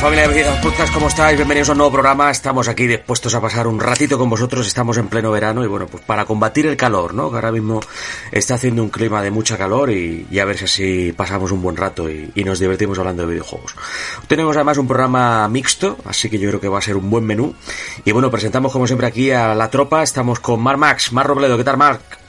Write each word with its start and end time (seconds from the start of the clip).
familia 0.00 0.26
de 0.28 0.44
Podcast? 0.62 0.94
¿Cómo 0.94 1.08
estáis? 1.08 1.36
Bienvenidos 1.36 1.68
a 1.68 1.72
un 1.72 1.78
nuevo 1.78 1.92
programa. 1.92 2.30
Estamos 2.30 2.68
aquí 2.68 2.86
dispuestos 2.86 3.34
a 3.34 3.40
pasar 3.40 3.66
un 3.66 3.78
ratito 3.78 4.16
con 4.16 4.30
vosotros. 4.30 4.66
Estamos 4.66 4.96
en 4.96 5.08
pleno 5.08 5.30
verano 5.30 5.62
y 5.62 5.66
bueno, 5.66 5.86
pues 5.88 6.02
para 6.02 6.24
combatir 6.24 6.64
el 6.64 6.76
calor, 6.78 7.12
¿no? 7.12 7.28
Que 7.28 7.36
ahora 7.36 7.52
mismo 7.52 7.80
está 8.32 8.54
haciendo 8.54 8.82
un 8.82 8.88
clima 8.88 9.22
de 9.22 9.30
mucha 9.30 9.58
calor 9.58 9.90
y, 9.90 10.26
y 10.30 10.38
a 10.38 10.46
ver 10.46 10.56
si 10.56 10.64
así 10.64 11.12
pasamos 11.12 11.52
un 11.52 11.60
buen 11.60 11.76
rato 11.76 12.08
y, 12.08 12.32
y, 12.34 12.44
nos 12.44 12.58
divertimos 12.58 12.98
hablando 12.98 13.24
de 13.24 13.32
videojuegos. 13.32 13.76
Tenemos 14.26 14.56
además 14.56 14.78
un 14.78 14.88
programa 14.88 15.46
mixto, 15.48 15.98
así 16.06 16.30
que 16.30 16.38
yo 16.38 16.48
creo 16.48 16.60
que 16.62 16.68
va 16.68 16.78
a 16.78 16.82
ser 16.82 16.96
un 16.96 17.10
buen 17.10 17.26
menú. 17.26 17.54
Y 18.02 18.12
bueno, 18.12 18.30
presentamos 18.30 18.72
como 18.72 18.86
siempre 18.86 19.06
aquí 19.06 19.30
a 19.32 19.54
la 19.54 19.68
tropa. 19.68 20.02
Estamos 20.02 20.40
con 20.40 20.62
Mar 20.62 20.78
Max, 20.78 21.12
Mar 21.12 21.26
Robledo. 21.26 21.58
¿Qué 21.58 21.64
tal, 21.64 21.76
Marc? 21.76 22.19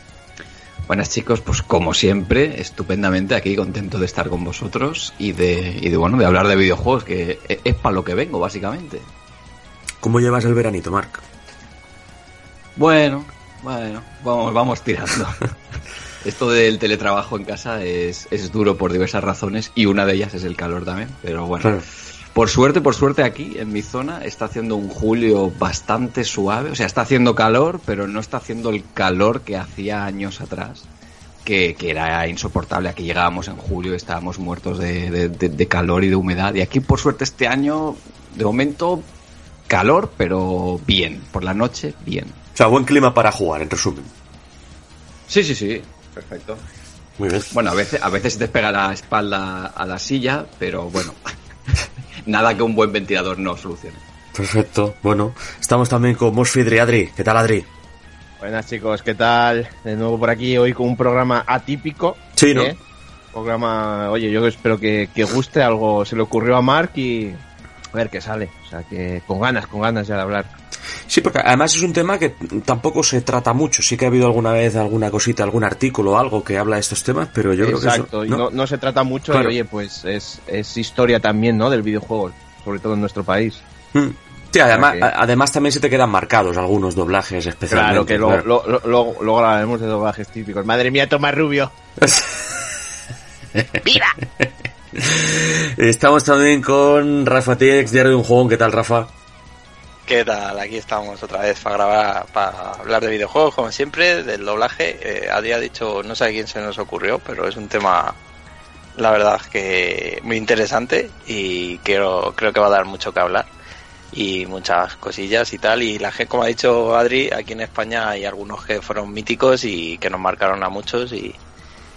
Buenas 0.87 1.09
chicos, 1.09 1.39
pues 1.41 1.61
como 1.61 1.93
siempre, 1.93 2.59
estupendamente 2.59 3.35
aquí, 3.35 3.55
contento 3.55 3.97
de 3.97 4.05
estar 4.05 4.29
con 4.29 4.43
vosotros 4.43 5.13
y 5.17 5.31
de, 5.31 5.79
y 5.81 5.89
de 5.89 5.97
bueno, 5.97 6.17
de 6.17 6.25
hablar 6.25 6.47
de 6.47 6.55
videojuegos, 6.55 7.03
que 7.03 7.39
es, 7.63 7.75
para 7.75 7.95
lo 7.95 8.03
que 8.03 8.13
vengo, 8.13 8.39
básicamente. 8.39 9.01
¿Cómo 10.01 10.19
llevas 10.19 10.43
el 10.45 10.53
veranito, 10.53 10.91
Marc? 10.91 11.19
Bueno, 12.75 13.25
bueno, 13.63 14.01
vamos, 14.23 14.53
vamos 14.53 14.81
tirando. 14.81 15.27
Esto 16.25 16.49
del 16.49 16.77
teletrabajo 16.77 17.37
en 17.37 17.45
casa 17.45 17.83
es, 17.83 18.27
es, 18.29 18.51
duro 18.51 18.77
por 18.77 18.91
diversas 18.91 19.23
razones 19.23 19.71
y 19.73 19.85
una 19.85 20.05
de 20.05 20.13
ellas 20.13 20.33
es 20.33 20.43
el 20.43 20.55
calor 20.55 20.85
también, 20.85 21.09
pero 21.21 21.45
bueno. 21.45 21.63
Claro. 21.63 21.81
Por 22.33 22.49
suerte, 22.49 22.79
por 22.79 22.95
suerte 22.95 23.23
aquí 23.23 23.55
en 23.57 23.73
mi 23.73 23.81
zona 23.81 24.23
está 24.23 24.45
haciendo 24.45 24.77
un 24.77 24.87
julio 24.87 25.51
bastante 25.59 26.23
suave, 26.23 26.71
o 26.71 26.75
sea, 26.75 26.85
está 26.85 27.01
haciendo 27.01 27.35
calor, 27.35 27.81
pero 27.85 28.07
no 28.07 28.21
está 28.21 28.37
haciendo 28.37 28.69
el 28.69 28.85
calor 28.93 29.41
que 29.41 29.57
hacía 29.57 30.05
años 30.05 30.39
atrás, 30.39 30.83
que, 31.43 31.75
que 31.75 31.91
era 31.91 32.25
insoportable. 32.27 32.87
Aquí 32.87 33.03
llegábamos 33.03 33.49
en 33.49 33.57
julio, 33.57 33.95
estábamos 33.95 34.39
muertos 34.39 34.79
de, 34.79 35.11
de, 35.11 35.27
de, 35.27 35.49
de, 35.49 35.67
calor 35.67 36.05
y 36.05 36.09
de 36.09 36.15
humedad, 36.15 36.55
y 36.55 36.61
aquí 36.61 36.79
por 36.79 36.99
suerte 36.99 37.25
este 37.25 37.49
año, 37.49 37.97
de 38.35 38.45
momento, 38.45 39.03
calor, 39.67 40.13
pero 40.15 40.79
bien, 40.87 41.21
por 41.33 41.43
la 41.43 41.53
noche, 41.53 41.93
bien. 42.05 42.27
O 42.53 42.57
sea, 42.57 42.67
buen 42.67 42.85
clima 42.85 43.13
para 43.13 43.33
jugar, 43.33 43.61
en 43.61 43.69
resumen. 43.69 44.05
Sí, 45.27 45.43
sí, 45.43 45.53
sí, 45.53 45.81
perfecto. 46.13 46.57
Muy 47.17 47.27
bien. 47.27 47.41
Bueno, 47.51 47.71
a 47.71 47.73
veces, 47.73 48.01
a 48.01 48.09
veces 48.09 48.37
te 48.37 48.47
pega 48.47 48.71
la 48.71 48.93
espalda 48.93 49.67
a 49.67 49.85
la 49.85 49.99
silla, 49.99 50.45
pero 50.59 50.89
bueno. 50.89 51.13
nada 52.25 52.55
que 52.55 52.63
un 52.63 52.75
buen 52.75 52.91
ventilador 52.91 53.39
no 53.39 53.57
solucione. 53.57 53.97
Perfecto. 54.35 54.95
Bueno, 55.01 55.33
estamos 55.59 55.89
también 55.89 56.15
con 56.15 56.33
Mosfidri 56.33 56.79
Adri. 56.79 57.09
¿Qué 57.15 57.23
tal, 57.23 57.37
Adri? 57.37 57.63
Buenas, 58.39 58.67
chicos. 58.67 59.03
¿Qué 59.03 59.13
tal? 59.13 59.69
De 59.83 59.95
nuevo 59.95 60.17
por 60.17 60.29
aquí 60.29 60.57
hoy 60.57 60.73
con 60.73 60.87
un 60.87 60.97
programa 60.97 61.43
atípico. 61.45 62.17
Sí, 62.35 62.53
¿no? 62.53 62.63
¿eh? 62.63 62.75
Programa, 63.31 64.09
oye, 64.09 64.31
yo 64.31 64.45
espero 64.47 64.79
que, 64.79 65.09
que, 65.13 65.23
guste. 65.25 65.61
Algo 65.61 66.05
se 66.05 66.15
le 66.15 66.21
ocurrió 66.21 66.57
a 66.57 66.61
Mark 66.61 66.91
y 66.95 67.31
a 67.91 67.95
ver 67.95 68.09
qué 68.09 68.21
sale. 68.21 68.49
O 68.65 68.69
sea, 68.69 68.83
que 68.83 69.21
con 69.27 69.39
ganas, 69.39 69.67
con 69.67 69.81
ganas 69.81 70.07
ya 70.07 70.15
de 70.15 70.21
hablar. 70.21 70.60
Sí, 71.07 71.21
porque 71.21 71.39
además 71.39 71.75
es 71.75 71.81
un 71.81 71.93
tema 71.93 72.17
que 72.17 72.35
tampoco 72.65 73.03
se 73.03 73.21
trata 73.21 73.53
mucho. 73.53 73.81
Sí 73.81 73.97
que 73.97 74.05
ha 74.05 74.07
habido 74.07 74.25
alguna 74.25 74.51
vez 74.51 74.75
alguna 74.75 75.11
cosita, 75.11 75.43
algún 75.43 75.63
artículo 75.63 76.11
o 76.11 76.17
algo 76.17 76.43
que 76.43 76.57
habla 76.57 76.75
de 76.75 76.81
estos 76.81 77.03
temas, 77.03 77.29
pero 77.33 77.53
yo 77.53 77.65
Exacto, 77.65 78.07
creo 78.07 78.21
que 78.21 78.27
eso, 78.27 78.37
¿no? 78.37 78.43
No, 78.45 78.51
no 78.51 78.67
se 78.67 78.77
trata 78.77 79.03
mucho 79.03 79.31
claro. 79.31 79.49
y 79.49 79.53
oye, 79.53 79.65
pues 79.65 80.05
es, 80.05 80.39
es, 80.47 80.77
historia 80.77 81.19
también, 81.19 81.57
¿no? 81.57 81.69
Del 81.69 81.81
videojuego, 81.81 82.31
sobre 82.63 82.79
todo 82.79 82.93
en 82.93 83.01
nuestro 83.01 83.23
país. 83.23 83.61
Mm. 83.93 84.09
Sí, 84.51 84.59
además, 84.59 84.93
que... 84.95 85.03
además 85.03 85.51
también 85.51 85.71
se 85.71 85.79
te 85.79 85.89
quedan 85.89 86.09
marcados 86.09 86.57
algunos 86.57 86.95
doblajes 86.95 87.45
especialmente. 87.45 87.93
Claro, 87.93 88.05
que 88.05 88.17
luego, 88.17 88.43
claro. 88.43 88.81
Lo, 88.83 89.13
lo, 89.13 89.23
luego 89.23 89.39
hablaremos 89.39 89.79
de 89.79 89.87
doblajes 89.87 90.27
típicos. 90.27 90.65
Madre 90.65 90.91
mía, 90.91 91.07
Tomás 91.07 91.33
Rubio. 91.35 91.71
¡Viva! 93.85 94.07
Estamos 95.77 96.23
también 96.23 96.61
con 96.61 97.25
Rafa 97.25 97.57
Tiex, 97.57 97.91
diario 97.91 98.11
de 98.11 98.17
un 98.17 98.23
juego. 98.23 98.49
¿Qué 98.49 98.57
tal, 98.57 98.73
Rafa? 98.73 99.07
¿Qué 100.05 100.25
tal? 100.25 100.59
Aquí 100.59 100.77
estamos 100.77 101.21
otra 101.23 101.39
vez 101.39 101.59
para 101.59 101.75
grabar, 101.75 102.25
para 102.33 102.71
hablar 102.73 103.01
de 103.01 103.11
videojuegos, 103.11 103.55
como 103.55 103.71
siempre, 103.71 104.23
del 104.23 104.43
doblaje. 104.43 104.99
Eh, 105.01 105.29
Adi 105.29 105.51
ha 105.53 105.59
dicho, 105.59 106.03
no 106.03 106.15
sé 106.15 106.25
a 106.25 106.29
quién 106.29 106.47
se 106.47 106.59
nos 106.59 106.77
ocurrió, 106.79 107.19
pero 107.19 107.47
es 107.47 107.55
un 107.55 107.69
tema, 107.69 108.13
la 108.97 109.11
verdad, 109.11 109.39
que 109.41 110.19
muy 110.23 110.37
interesante 110.37 111.09
y 111.27 111.77
creo, 111.79 112.33
creo 112.35 112.51
que 112.51 112.59
va 112.59 112.67
a 112.67 112.71
dar 112.71 112.85
mucho 112.85 113.13
que 113.13 113.19
hablar 113.21 113.45
y 114.11 114.45
muchas 114.47 114.97
cosillas 114.97 115.53
y 115.53 115.59
tal. 115.59 115.83
Y 115.83 115.99
la 115.99 116.11
gente, 116.11 116.29
como 116.29 116.43
ha 116.43 116.47
dicho 116.47 116.95
Adri, 116.95 117.29
aquí 117.31 117.53
en 117.53 117.61
España 117.61 118.09
hay 118.09 118.25
algunos 118.25 118.65
que 118.65 118.81
fueron 118.81 119.13
míticos 119.13 119.63
y 119.63 119.97
que 119.97 120.09
nos 120.09 120.19
marcaron 120.19 120.63
a 120.63 120.69
muchos 120.69 121.13
y, 121.13 121.33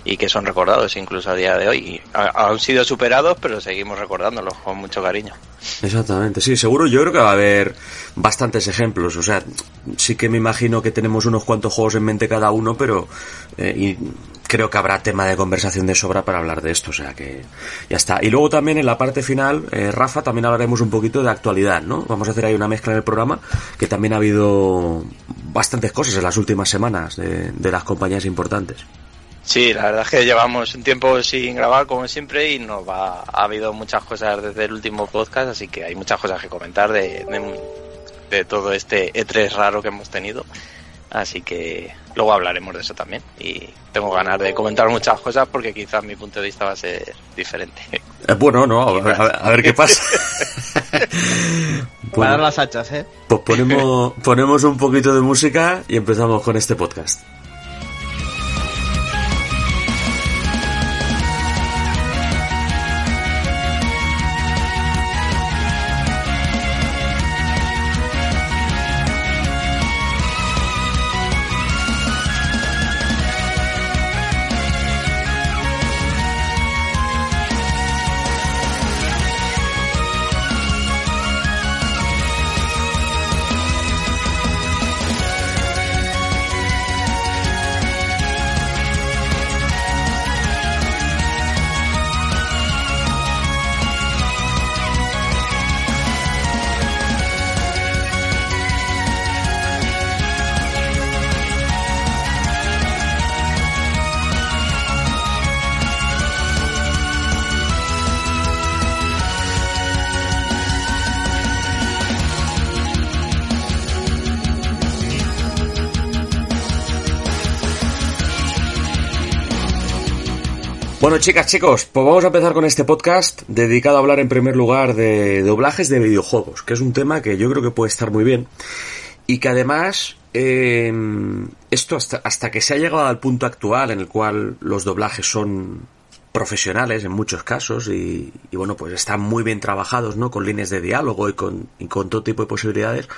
y 0.04 0.16
que 0.16 0.28
son 0.28 0.44
recordados 0.44 0.96
incluso 0.96 1.30
a 1.30 1.34
día 1.34 1.56
de 1.56 1.68
hoy. 1.68 1.78
Y 1.78 2.00
han 2.12 2.58
sido 2.58 2.84
superados, 2.84 3.36
pero 3.40 3.60
seguimos 3.60 3.98
recordándolos 3.98 4.54
con 4.58 4.78
mucho 4.78 5.02
cariño. 5.02 5.34
Exactamente, 5.82 6.40
sí, 6.40 6.56
seguro 6.56 6.86
yo 6.86 7.00
creo 7.00 7.12
que 7.12 7.18
va 7.18 7.30
a 7.30 7.32
haber 7.32 7.74
bastantes 8.14 8.68
ejemplos. 8.68 9.16
O 9.16 9.22
sea, 9.22 9.42
sí 9.96 10.14
que 10.14 10.28
me 10.28 10.36
imagino 10.36 10.82
que 10.82 10.90
tenemos 10.90 11.24
unos 11.24 11.44
cuantos 11.44 11.72
juegos 11.72 11.94
en 11.94 12.04
mente 12.04 12.28
cada 12.28 12.50
uno, 12.50 12.76
pero 12.76 13.08
eh, 13.56 13.74
y 13.74 13.98
creo 14.46 14.68
que 14.68 14.76
habrá 14.76 15.02
tema 15.02 15.26
de 15.26 15.36
conversación 15.36 15.86
de 15.86 15.94
sobra 15.94 16.22
para 16.22 16.38
hablar 16.38 16.60
de 16.60 16.70
esto. 16.70 16.90
O 16.90 16.94
sea 16.94 17.14
que 17.14 17.42
ya 17.88 17.96
está. 17.96 18.18
Y 18.22 18.28
luego 18.28 18.50
también 18.50 18.76
en 18.76 18.86
la 18.86 18.98
parte 18.98 19.22
final, 19.22 19.64
eh, 19.72 19.90
Rafa, 19.90 20.22
también 20.22 20.44
hablaremos 20.44 20.82
un 20.82 20.90
poquito 20.90 21.22
de 21.22 21.30
actualidad, 21.30 21.80
¿no? 21.80 22.02
Vamos 22.02 22.28
a 22.28 22.32
hacer 22.32 22.44
ahí 22.44 22.54
una 22.54 22.68
mezcla 22.68 22.92
en 22.92 22.98
el 22.98 23.04
programa, 23.04 23.38
que 23.78 23.86
también 23.86 24.12
ha 24.12 24.16
habido 24.16 25.02
bastantes 25.52 25.92
cosas 25.92 26.14
en 26.16 26.22
las 26.24 26.36
últimas 26.36 26.68
semanas 26.68 27.16
de, 27.16 27.52
de 27.52 27.72
las 27.72 27.84
compañías 27.84 28.26
importantes. 28.26 28.84
Sí, 29.44 29.74
la 29.74 29.82
verdad 29.84 30.02
es 30.02 30.08
que 30.08 30.24
llevamos 30.24 30.74
un 30.74 30.82
tiempo 30.82 31.22
sin 31.22 31.56
grabar 31.56 31.86
como 31.86 32.08
siempre 32.08 32.52
y 32.52 32.58
nos 32.58 32.88
va, 32.88 33.20
ha 33.20 33.44
habido 33.44 33.72
muchas 33.74 34.02
cosas 34.04 34.42
desde 34.42 34.64
el 34.64 34.72
último 34.72 35.06
podcast, 35.06 35.50
así 35.50 35.68
que 35.68 35.84
hay 35.84 35.94
muchas 35.94 36.18
cosas 36.18 36.40
que 36.40 36.48
comentar 36.48 36.90
de, 36.90 37.24
de, 37.24 37.60
de 38.30 38.44
todo 38.46 38.72
este 38.72 39.12
E3 39.12 39.52
raro 39.54 39.82
que 39.82 39.88
hemos 39.88 40.08
tenido. 40.08 40.44
Así 41.10 41.42
que 41.42 41.94
luego 42.16 42.32
hablaremos 42.32 42.74
de 42.74 42.80
eso 42.80 42.92
también. 42.92 43.22
Y 43.38 43.68
tengo 43.92 44.10
ganas 44.10 44.40
de 44.40 44.52
comentar 44.52 44.88
muchas 44.88 45.20
cosas 45.20 45.46
porque 45.46 45.72
quizás 45.72 46.02
mi 46.02 46.16
punto 46.16 46.40
de 46.40 46.46
vista 46.46 46.64
va 46.64 46.72
a 46.72 46.76
ser 46.76 47.14
diferente. 47.36 47.82
Eh, 48.26 48.34
bueno, 48.34 48.66
no, 48.66 48.82
a 48.82 49.00
ver, 49.00 49.14
a 49.20 49.48
ver 49.50 49.62
qué 49.62 49.74
pasa. 49.74 50.02
bueno, 52.16 52.32
dar 52.32 52.40
las 52.40 52.58
hachas, 52.58 52.90
¿eh? 52.90 53.06
Pues 53.28 53.42
ponemos, 53.42 54.14
ponemos 54.24 54.64
un 54.64 54.76
poquito 54.76 55.14
de 55.14 55.20
música 55.20 55.84
y 55.86 55.96
empezamos 55.96 56.42
con 56.42 56.56
este 56.56 56.74
podcast. 56.74 57.20
Bueno, 121.14 121.22
chicas, 121.22 121.46
chicos, 121.46 121.84
pues 121.84 122.04
vamos 122.04 122.24
a 122.24 122.26
empezar 122.26 122.52
con 122.54 122.64
este 122.64 122.82
podcast 122.82 123.42
dedicado 123.46 123.98
a 123.98 124.00
hablar 124.00 124.18
en 124.18 124.28
primer 124.28 124.56
lugar 124.56 124.94
de 124.96 125.44
doblajes 125.44 125.88
de 125.88 126.00
videojuegos, 126.00 126.64
que 126.64 126.74
es 126.74 126.80
un 126.80 126.92
tema 126.92 127.22
que 127.22 127.36
yo 127.36 127.48
creo 127.48 127.62
que 127.62 127.70
puede 127.70 127.88
estar 127.88 128.10
muy 128.10 128.24
bien 128.24 128.48
y 129.28 129.38
que 129.38 129.48
además 129.48 130.16
eh, 130.32 130.92
esto 131.70 131.94
hasta, 131.94 132.16
hasta 132.16 132.50
que 132.50 132.60
se 132.60 132.74
ha 132.74 132.78
llegado 132.78 133.06
al 133.06 133.20
punto 133.20 133.46
actual 133.46 133.92
en 133.92 134.00
el 134.00 134.08
cual 134.08 134.56
los 134.58 134.82
doblajes 134.82 135.24
son 135.24 135.82
profesionales 136.32 137.04
en 137.04 137.12
muchos 137.12 137.44
casos 137.44 137.86
y, 137.86 138.32
bueno 138.50 138.76
pues 138.76 138.92
están 138.92 139.20
muy 139.20 139.44
bien 139.44 139.60
trabajados 139.60 140.16
no 140.16 140.32
con 140.32 140.44
líneas 140.44 140.70
de 140.70 140.80
diálogo 140.80 141.28
y 141.28 141.34
con, 141.34 141.68
y 141.78 141.86
con 141.86 142.10
todo 142.10 142.24
tipo 142.24 142.42
de 142.42 142.48
posibilidades. 142.48 143.08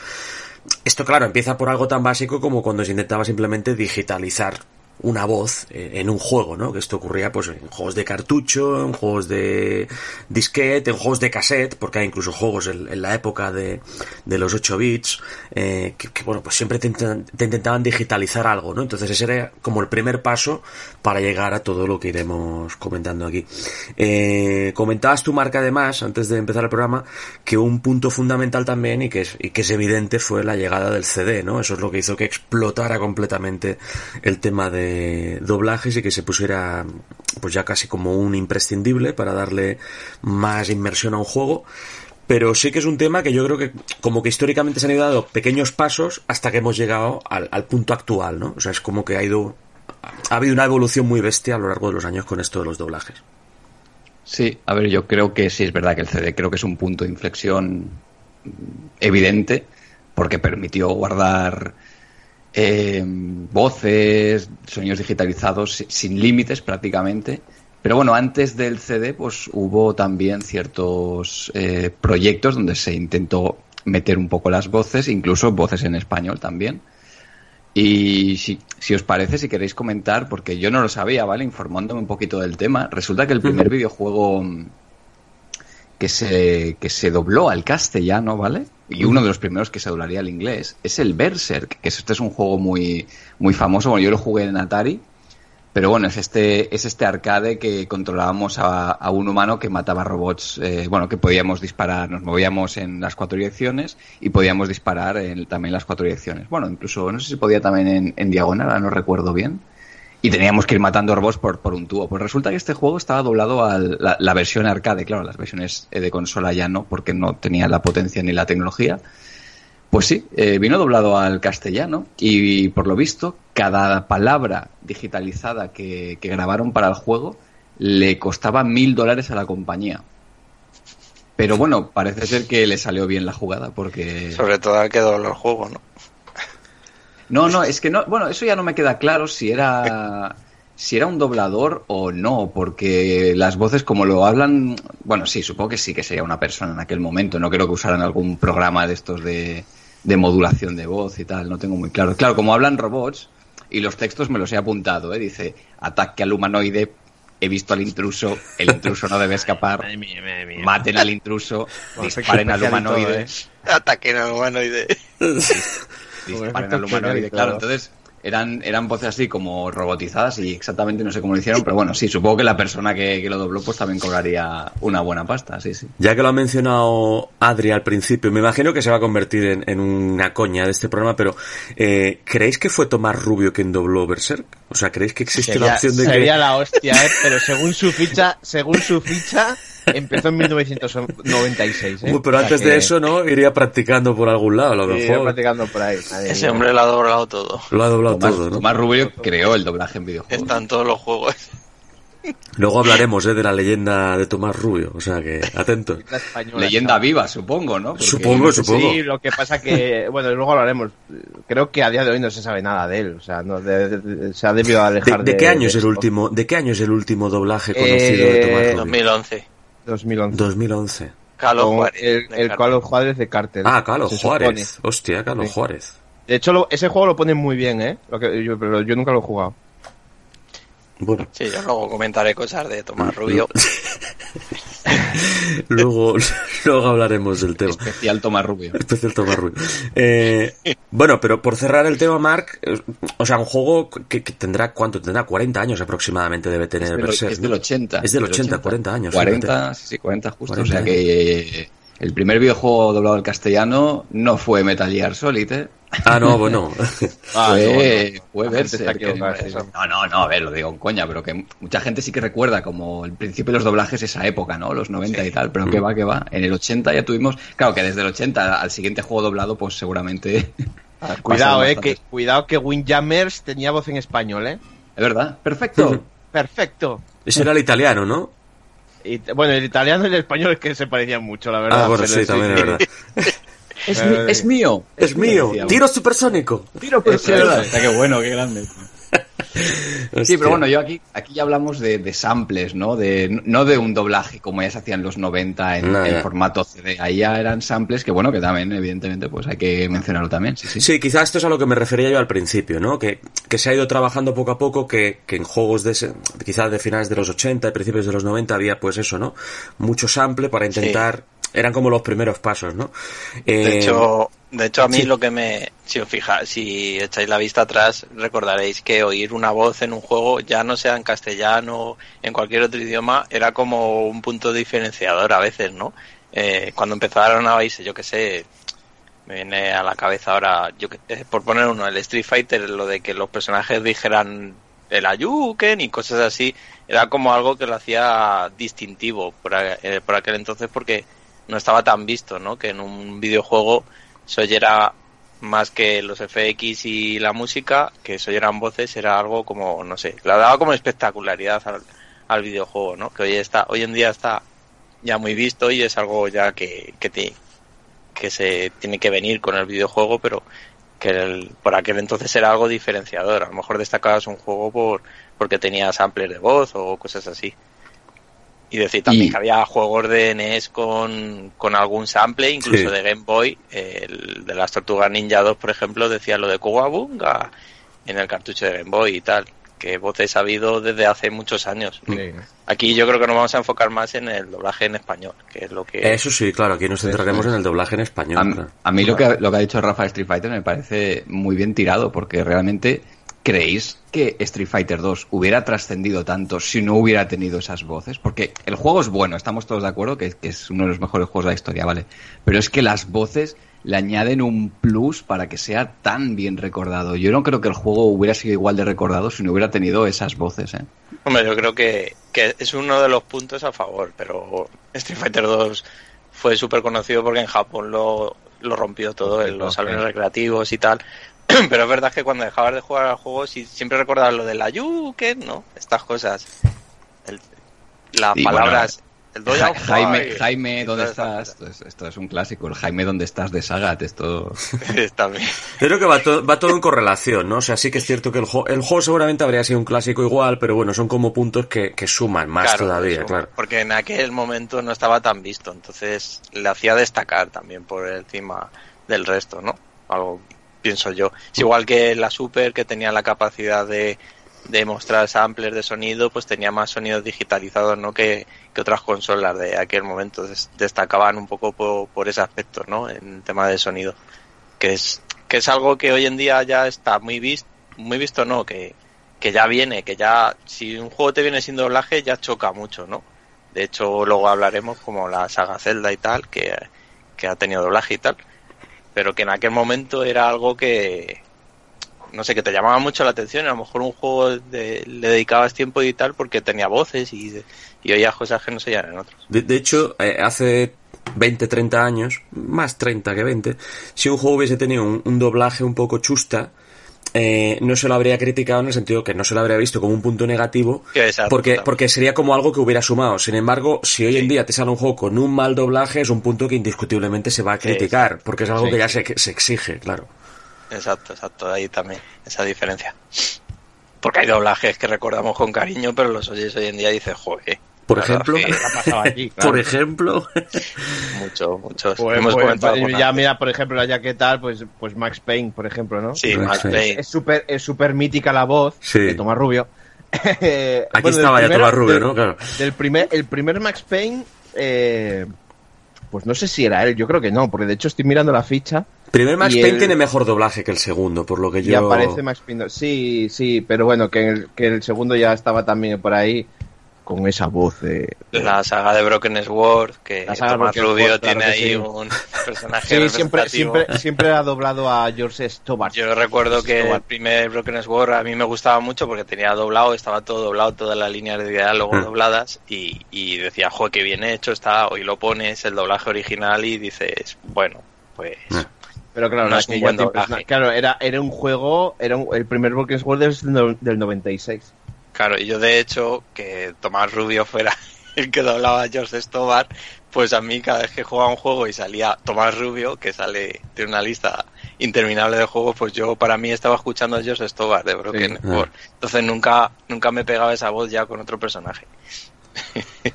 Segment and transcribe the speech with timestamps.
[0.85, 5.67] Esto claro empieza por algo tan básico como cuando se intentaba simplemente digitalizar una voz
[5.71, 6.73] eh, en un juego, ¿no?
[6.73, 9.89] Que esto ocurría pues en juegos de cartucho, en juegos de
[10.29, 13.81] disquete, en juegos de cassette, porque hay incluso juegos en, la época de,
[14.25, 15.21] de, los 8 bits,
[15.55, 18.83] eh, que, bueno, pues siempre te, intentaban digitalizar algo, ¿no?
[18.83, 20.63] Entonces ese era como el primer paso
[21.03, 23.45] para llegar a todo lo que iremos comentando aquí.
[23.97, 27.05] Eh, comentabas tu marca además, antes de empezar el programa,
[27.45, 30.91] que un punto fundamental también y que, es, y que es evidente fue la llegada
[30.91, 31.61] del CD, ¿no?
[31.61, 33.79] Eso es lo que hizo que explotara completamente
[34.23, 34.86] el tema de
[35.41, 36.85] doblajes y que se pusiera
[37.41, 39.79] pues ya casi como un imprescindible para darle
[40.23, 41.65] más inmersión a un juego
[42.27, 44.93] pero sí que es un tema que yo creo que como que históricamente se han
[44.93, 48.55] ido dando pequeños pasos hasta que hemos llegado al, punto actual, ¿no?
[48.57, 49.55] O sea, es como que ha ido
[50.31, 52.65] ha habido una evolución muy bestia a lo largo de los años con esto de
[52.65, 53.23] los doblajes.
[54.25, 56.65] Sí, a ver, yo creo que sí es verdad que el CD creo que es
[56.65, 57.91] un punto de inflexión
[58.99, 59.65] evidente
[60.15, 61.75] porque permitió guardar
[62.59, 67.43] eh, voces, sonidos digitalizados sin límites prácticamente.
[67.83, 74.17] Pero bueno, antes del CD pues hubo también ciertos eh, proyectos donde se intentó meter
[74.17, 76.81] un poco las voces, incluso voces en español también.
[77.75, 81.45] Y si, si, os parece, si queréis comentar, porque yo no lo sabía, ¿vale?
[81.45, 84.43] Informándome un poquito del tema, resulta que el primer videojuego
[85.99, 88.67] que se, que se dobló al castellano, ¿vale?
[88.89, 92.13] y uno de los primeros que se doblaría al inglés, es el Berserk, que este
[92.13, 93.07] es un juego muy,
[93.39, 93.91] muy famoso.
[93.91, 95.01] Bueno, yo lo jugué en Atari,
[95.73, 100.59] pero bueno, es este, es este arcade que controlábamos a, un humano que mataba robots,
[100.63, 105.47] eh, bueno, que podíamos disparar, nos movíamos en las cuatro direcciones y podíamos disparar en,
[105.47, 106.49] también las cuatro direcciones.
[106.49, 109.61] Bueno, incluso, no sé si podía también en, en diagonal, no recuerdo bien
[110.23, 112.09] y teníamos que ir matando robots por, por un tubo.
[112.09, 116.11] Pues resulta que este juego estaba doblado a la, versión arcade, claro, las versiones de
[116.11, 118.99] consola ya no, porque no tenía la potencia ni la tecnología.
[119.91, 126.19] Pues sí, eh, vino doblado al castellano y, por lo visto cada palabra digitalizada que,
[126.21, 127.37] grabaron para el juego
[127.79, 130.03] le costaba mil dólares a la compañía.
[131.37, 134.33] Pero bueno, parece ser que le salió bien la jugada porque...
[134.33, 135.81] Sobre todo al que dobló el juego, ¿no?
[137.29, 140.37] No, no, es que no, bueno, eso ya no me queda claro si era
[140.77, 145.71] si era un doblador o no, porque las voces como lo hablan, bueno, sí, supongo
[145.71, 148.87] que sí que sería una persona en aquel momento, no creo que usaran algún programa
[148.87, 149.65] de estos de,
[150.05, 152.15] de modulación de voz y tal, no tengo muy claro.
[152.15, 153.31] Claro, como hablan robots
[153.71, 155.19] y los textos me los he apuntado, ¿eh?
[155.19, 156.93] dice ataque al humanoide,
[157.41, 159.83] he visto al intruso, el intruso no debe escapar,
[160.63, 161.67] maten al intruso,
[162.03, 163.23] disparen al humanoide.
[163.23, 163.27] ¿eh?
[163.65, 164.87] Ataquen al humanoide.
[166.27, 167.31] disparen al humanoide.
[167.31, 167.91] Claro, entonces
[168.27, 171.95] eran, eran voces así como robotizadas y exactamente no sé cómo lo hicieron, pero bueno,
[171.95, 175.75] sí, supongo que la persona que, lo dobló pues también cobraría una buena pasta, sí,
[175.75, 175.87] sí.
[175.99, 179.63] Ya que lo ha mencionado Adri al principio, me imagino que se va a convertir
[179.65, 181.37] en, una coña de este programa, pero
[181.77, 184.45] eh, ¿creéis que fue Tomás Rubio quien dobló Berserk?
[184.71, 186.11] O sea, ¿creéis que existe la opción de que...
[186.11, 187.11] Sería la hostia, ¿eh?
[187.23, 192.03] Pero según su ficha, según su ficha Empezó en 1996.
[192.05, 192.21] ¿eh?
[192.23, 193.25] pero antes de eso, ¿no?
[193.25, 195.01] Iría practicando por algún lado, a lo mejor.
[195.01, 195.97] Iría practicando por ahí.
[195.97, 197.61] Ese hombre lo ha doblado todo.
[197.71, 198.57] Lo ha doblado todo, ¿no?
[198.57, 200.43] Tomás Rubio creó el doblaje en videojuegos.
[200.43, 201.35] Están todos los juegos.
[202.57, 203.35] Luego hablaremos ¿eh?
[203.35, 205.99] de la leyenda de Tomás Rubio, o sea que atentos.
[206.57, 207.99] leyenda viva, supongo, ¿no?
[207.99, 208.93] supongo, supongo.
[208.93, 210.91] Sí, lo que pasa que, bueno, luego hablaremos.
[211.47, 213.61] Creo que a día de hoy no se sabe nada de él, o sea, no,
[213.61, 215.33] se ha debido alejar de.
[215.33, 216.29] ¿De, qué año es el último?
[216.29, 218.77] ¿De qué año es el último doblaje conocido de Tomás Rubio?
[218.79, 219.56] 2011.
[219.87, 220.37] 2011.
[220.37, 221.13] 2011.
[221.37, 222.03] Carlos Juárez.
[222.03, 223.63] El, el Carlos Juárez de Cartel.
[223.67, 224.79] Ah, Carlos Juárez.
[224.83, 225.95] Hostia, Carlos Juárez.
[226.27, 227.99] De hecho, ese juego lo ponen muy bien, ¿eh?
[228.11, 229.55] Lo que, yo, pero yo nunca lo he jugado.
[230.99, 231.27] Bueno.
[231.31, 233.49] Sí, yo luego comentaré cosas de Tomás Rubio.
[235.69, 236.17] luego,
[236.65, 237.71] luego hablaremos del tema.
[237.71, 238.73] Especial Tomás Rubio.
[238.75, 239.63] Especial Tomás Rubio.
[239.95, 240.55] Eh,
[240.91, 242.81] bueno, pero por cerrar el tema, Mark, eh,
[243.17, 245.01] o sea, un juego que, tendrá, ¿cuánto?
[245.01, 247.01] Tendrá 40 años aproximadamente debe tener.
[247.09, 248.01] Es, del, es del 80.
[248.01, 249.15] Es del 80, 40 años.
[249.15, 250.61] 40, sí, 40 justo.
[250.61, 255.69] o sea que el primer videojuego doblado al castellano no fue Metal Gear Solid, ¿eh?
[256.05, 256.71] Ah, no, bueno.
[257.35, 258.51] ah, fue, fue
[259.75, 262.21] No, no, no, a ver, lo digo en coña, pero que mucha gente sí que
[262.21, 264.75] recuerda como el principio de los doblajes esa época, ¿no?
[264.75, 266.27] Los 90 y tal, pero que va, que va.
[266.31, 269.77] En el 80 ya tuvimos, claro que desde el 80 al siguiente juego doblado, pues
[269.77, 270.53] seguramente...
[270.99, 274.59] Ah, cuidado, eh, que, cuidado que Windjammers tenía voz en español, eh.
[274.97, 276.03] Es verdad, perfecto.
[276.33, 277.03] Perfecto.
[277.27, 278.31] Ese era el italiano, ¿no?
[279.35, 281.85] bueno, el italiano y el español es que se parecían mucho, la verdad.
[281.85, 282.79] Ah, bueno, sí, también es verdad.
[283.87, 284.85] Es, mío.
[284.97, 285.53] Es mío.
[285.69, 286.65] Tiro supersónico.
[286.79, 287.51] Tiro supersónico.
[287.61, 288.65] Está qué bueno, qué grande.
[290.25, 292.95] Sí, pero bueno, yo aquí, aquí ya hablamos de, de samples, ¿no?
[292.97, 296.23] De, no de un doblaje como ya se hacía en los 90 en, No, en
[296.23, 296.97] formato CD.
[297.01, 300.57] Ahí ya eran samples que, bueno, que también, evidentemente, pues hay que mencionarlo también.
[300.57, 300.81] Sí, sí.
[300.81, 302.99] Sí, quizás esto es a lo que me refería yo al principio, ¿no?
[302.99, 306.13] Que, que se ha ido trabajando poco a poco, que, que en juegos de ese-
[306.45, 309.35] quizás de finales de los 80 y principios de los 90 había pues eso, ¿no?
[309.79, 311.25] Mucho sample para intentar...
[311.57, 312.91] Eran como los primeros pasos, ¿no?
[313.61, 315.05] De Eh, hecho, de hecho a mí sí.
[315.05, 319.51] lo que me, si os fijáis, si echáis la vista atrás, recordaréis que oír una
[319.51, 324.07] voz en un juego, ya no sea en castellano, en cualquier otro idioma, era como
[324.09, 325.95] un punto diferenciador a veces, ¿no?
[326.33, 328.45] Eh, cuando empezaron a oírse, yo que sé,
[329.27, 332.69] me viene a la cabeza ahora, yo que, eh, por poner uno, el Street Fighter,
[332.71, 334.55] lo de que los personajes dijeran
[334.91, 336.55] el Ayuken y cosas así,
[336.87, 341.05] era como algo que lo hacía distintivo por, eh, por aquel entonces porque
[341.49, 342.59] no estaba tan visto, ¿no?
[342.59, 343.87] Que en un videojuego
[344.25, 344.99] se oyera
[345.41, 349.97] más que los FX y la música, que se oyeran voces, era algo como, no
[349.97, 351.87] sé, le daba como espectacularidad al,
[352.29, 353.13] al videojuego, ¿no?
[353.13, 354.47] Que hoy está, hoy en día está
[355.01, 357.11] ya muy visto y es algo ya que, que,
[358.31, 360.45] se tiene que venir con el videojuego, pero
[360.99, 363.43] que el- por aquel entonces era algo diferenciador.
[363.45, 365.03] A lo mejor destacabas un juego por
[365.37, 367.59] porque tenía samples de voz o cosas así.
[368.69, 372.91] Y decir también Y- que había juegos de NES con, con algún sample, incluso Sí.
[372.95, 373.57] de Game Boy.
[373.71, 377.51] El de las Tortugas Ninja 2, por ejemplo, decía lo de Kowabunga
[378.07, 379.45] en el cartucho de Game Boy y tal.
[379.79, 382.01] Que voces ha habido desde hace muchos años.
[382.07, 382.31] Sí.
[382.65, 385.67] Aquí yo creo que nos vamos a enfocar más en el doblaje en español, que
[385.67, 386.15] es lo que...
[386.15, 388.39] Eso sí, claro, aquí nos centraremos en el doblaje en español.
[388.39, 388.71] A, claro.
[388.83, 391.55] a mí lo que, lo que ha dicho Rafa de Street Fighter me parece muy
[391.57, 393.03] bien tirado, porque realmente
[393.47, 398.19] ¿creéis que Street Fighter 2 hubiera trascendido tanto si no hubiera tenido esas voces?
[398.19, 400.99] Porque el juego es bueno, estamos todos de acuerdo que, que es uno de los
[400.99, 402.07] mejores juegos de la historia, ¿vale?
[402.45, 407.15] Pero es que las voces le añaden un plus para que sea tan bien recordado.
[407.15, 410.09] Yo no creo que el juego hubiera sido igual de recordado si no hubiera tenido
[410.09, 410.85] esas voces, ¿eh?
[411.23, 415.45] Hombre, yo creo que, que es uno de los puntos a favor, pero Street Fighter
[415.45, 415.85] 2
[416.33, 420.79] fue súper conocido porque en Japón lo, lo rompió todo en los salones recreativos y
[420.79, 420.99] tal.
[421.69, 424.55] Pero es verdad que cuando dejabas de jugar al juego, sí, siempre recordabas lo de
[424.55, 425.65] la Yuken, ¿no?
[425.77, 426.45] Estas cosas.
[427.27, 427.41] El-
[428.13, 429.01] las Y palabras.
[429.35, 431.49] el Dojo Ja- Jaime, Jaime, ¿dónde estás?
[431.51, 433.51] Esto es, esto es un clásico, el Jaime, ¿dónde estás?
[433.53, 434.49] de Sagat, esto...
[434.49, 435.13] cosas.
[435.15, 435.45] También.
[435.81, 437.59] Yo creo que va, to- va todo en correlación, ¿no?
[437.59, 439.85] O sea, sí que es cierto que el, juego el juego seguramente habría sido un
[439.85, 443.49] clásico igual, pero bueno, son como puntos que, que suman más Claro, todavía, eso, claro.
[443.55, 448.71] Porque en aquel momento no estaba tan visto, entonces le hacía destacar también por encima
[449.07, 449.75] del resto, ¿no?
[450.09, 450.41] Algo
[450.87, 451.33] pienso yo.
[451.53, 454.19] Es igual que la Super, que tenía la capacidad de,
[454.69, 458.13] de mostrar samplers de sonido, pues tenía más sonidos digitalizados, ¿no?
[458.13, 460.47] Que, que otras consolas de aquel momento.
[460.79, 463.11] Destacaban un poco por, por ese aspecto, ¿no?
[463.11, 464.15] En tema de sonido.
[464.79, 468.45] Que es, que es algo que hoy en día ya está muy visto, muy visto,
[468.45, 468.95] no, que,
[469.41, 473.09] que ya viene, que ya, si un juego te viene sin doblaje, ya choca mucho,
[473.09, 473.25] ¿no?
[473.75, 476.77] De hecho, luego hablaremos como la saga Zelda y tal, que,
[477.37, 478.37] que ha tenido doblaje y tal,
[479.17, 481.41] pero que en aquel momento era algo que,
[482.35, 485.29] no sé, que te llamaba mucho la atención, a lo mejor un juego de- le
[485.29, 487.63] dedicabas tiempo y tal porque tenía voces y,
[488.03, 489.47] y oías cosas que no se oían en otros.
[489.49, 490.93] De, hecho, eh, hace
[491.35, 493.77] 20, 30 años, más 30 que 20,
[494.13, 496.73] si un juego hubiese tenido un doblaje un poco chusta,
[497.39, 500.01] eh, no se lo habría criticado en el sentido que no se lo habría visto
[500.01, 501.85] como un punto negativo, exacto, porque, también.
[501.85, 503.39] porque sería como algo que hubiera sumado.
[503.39, 506.31] Sin embargo, si hoy en día te sale un juego con un mal doblaje, es
[506.31, 509.25] un punto que indiscutiblemente se va a criticar, porque es algo Sí, que ya se,
[509.37, 510.27] se exige, claro.
[510.91, 513.15] Exacto, exacto, ahí también, esa diferencia.
[514.21, 517.35] Porque hay doblajes que recordamos con cariño, pero los oyes hoy en día y dices,
[517.35, 517.79] joder.
[518.07, 518.57] Por la ejemplo,
[519.25, 519.71] aquí, claro.
[519.71, 520.49] por ejemplo,
[521.41, 522.15] Muchos, muchos.
[522.17, 525.41] Pues, Hemos pues, comentado pues, ya mira, por ejemplo, ya que tal, pues, pues Max
[525.41, 526.35] Payne, por ejemplo, ¿no?
[526.37, 526.81] Sí, Max.
[526.83, 527.17] Payne.
[527.21, 529.19] Es súper es súper mítica la voz Sí.
[529.19, 529.89] de Tomás Rubio.
[530.33, 530.57] Aquí
[531.23, 532.35] bueno, estaba ya primero- Tomás Rubio, del- ¿no?
[532.35, 532.57] Claro.
[532.79, 534.45] Del primer, el primer Max Payne,
[534.75, 535.47] eh,
[536.31, 538.53] pues no sé si era él, yo creo que no, porque de hecho estoy mirando
[538.53, 541.71] la ficha Primer Max y Payne el- tiene mejor doblaje que el segundo, por lo
[541.73, 542.07] que y yo...
[542.07, 542.89] aparece Max Payne.
[542.89, 546.67] Sí, sí, pero bueno, que el, que el segundo ya estaba también por ahí
[547.27, 548.37] con esa voz de...
[548.53, 551.97] La saga de Broken Sword, que La saga de Tomás Rubio Sword, tiene ahí sí.
[551.97, 552.29] un
[552.65, 556.15] personaje Sí, siempre, siempre, siempre ha doblado a George Stobart.
[556.15, 560.15] Yo recuerdo que el primer Broken Sword a mí me gustaba mucho porque tenía doblado,
[560.15, 562.23] estaba todo doblado, todas las líneas de diálogo Mm.
[562.23, 566.85] dobladas y, y decía, jo, qué bien hecho está, hoy lo pones el doblaje original
[566.85, 568.01] y dices, bueno,
[568.37, 568.77] pues Mm.
[569.35, 570.65] Pero claro, No es un buen doblaje.
[570.65, 574.95] claro era, era un juego, era un- el primer Broken Sword es del, del 96.
[575.37, 577.93] Claro, y yo de hecho, que Tomás Rubio fuera
[578.37, 579.93] el que doblaba a George Stobart,
[580.31, 583.83] pues a mí cada vez que jugaba un juego y salía Tomás Rubio, que sale
[583.95, 584.65] de una lista
[584.99, 588.85] interminable de juegos, pues yo para mí estaba escuchando a Josh Stobar de Broken Sí.
[589.13, 592.07] Entonces nunca, nunca me pegaba esa voz ya con otro personaje.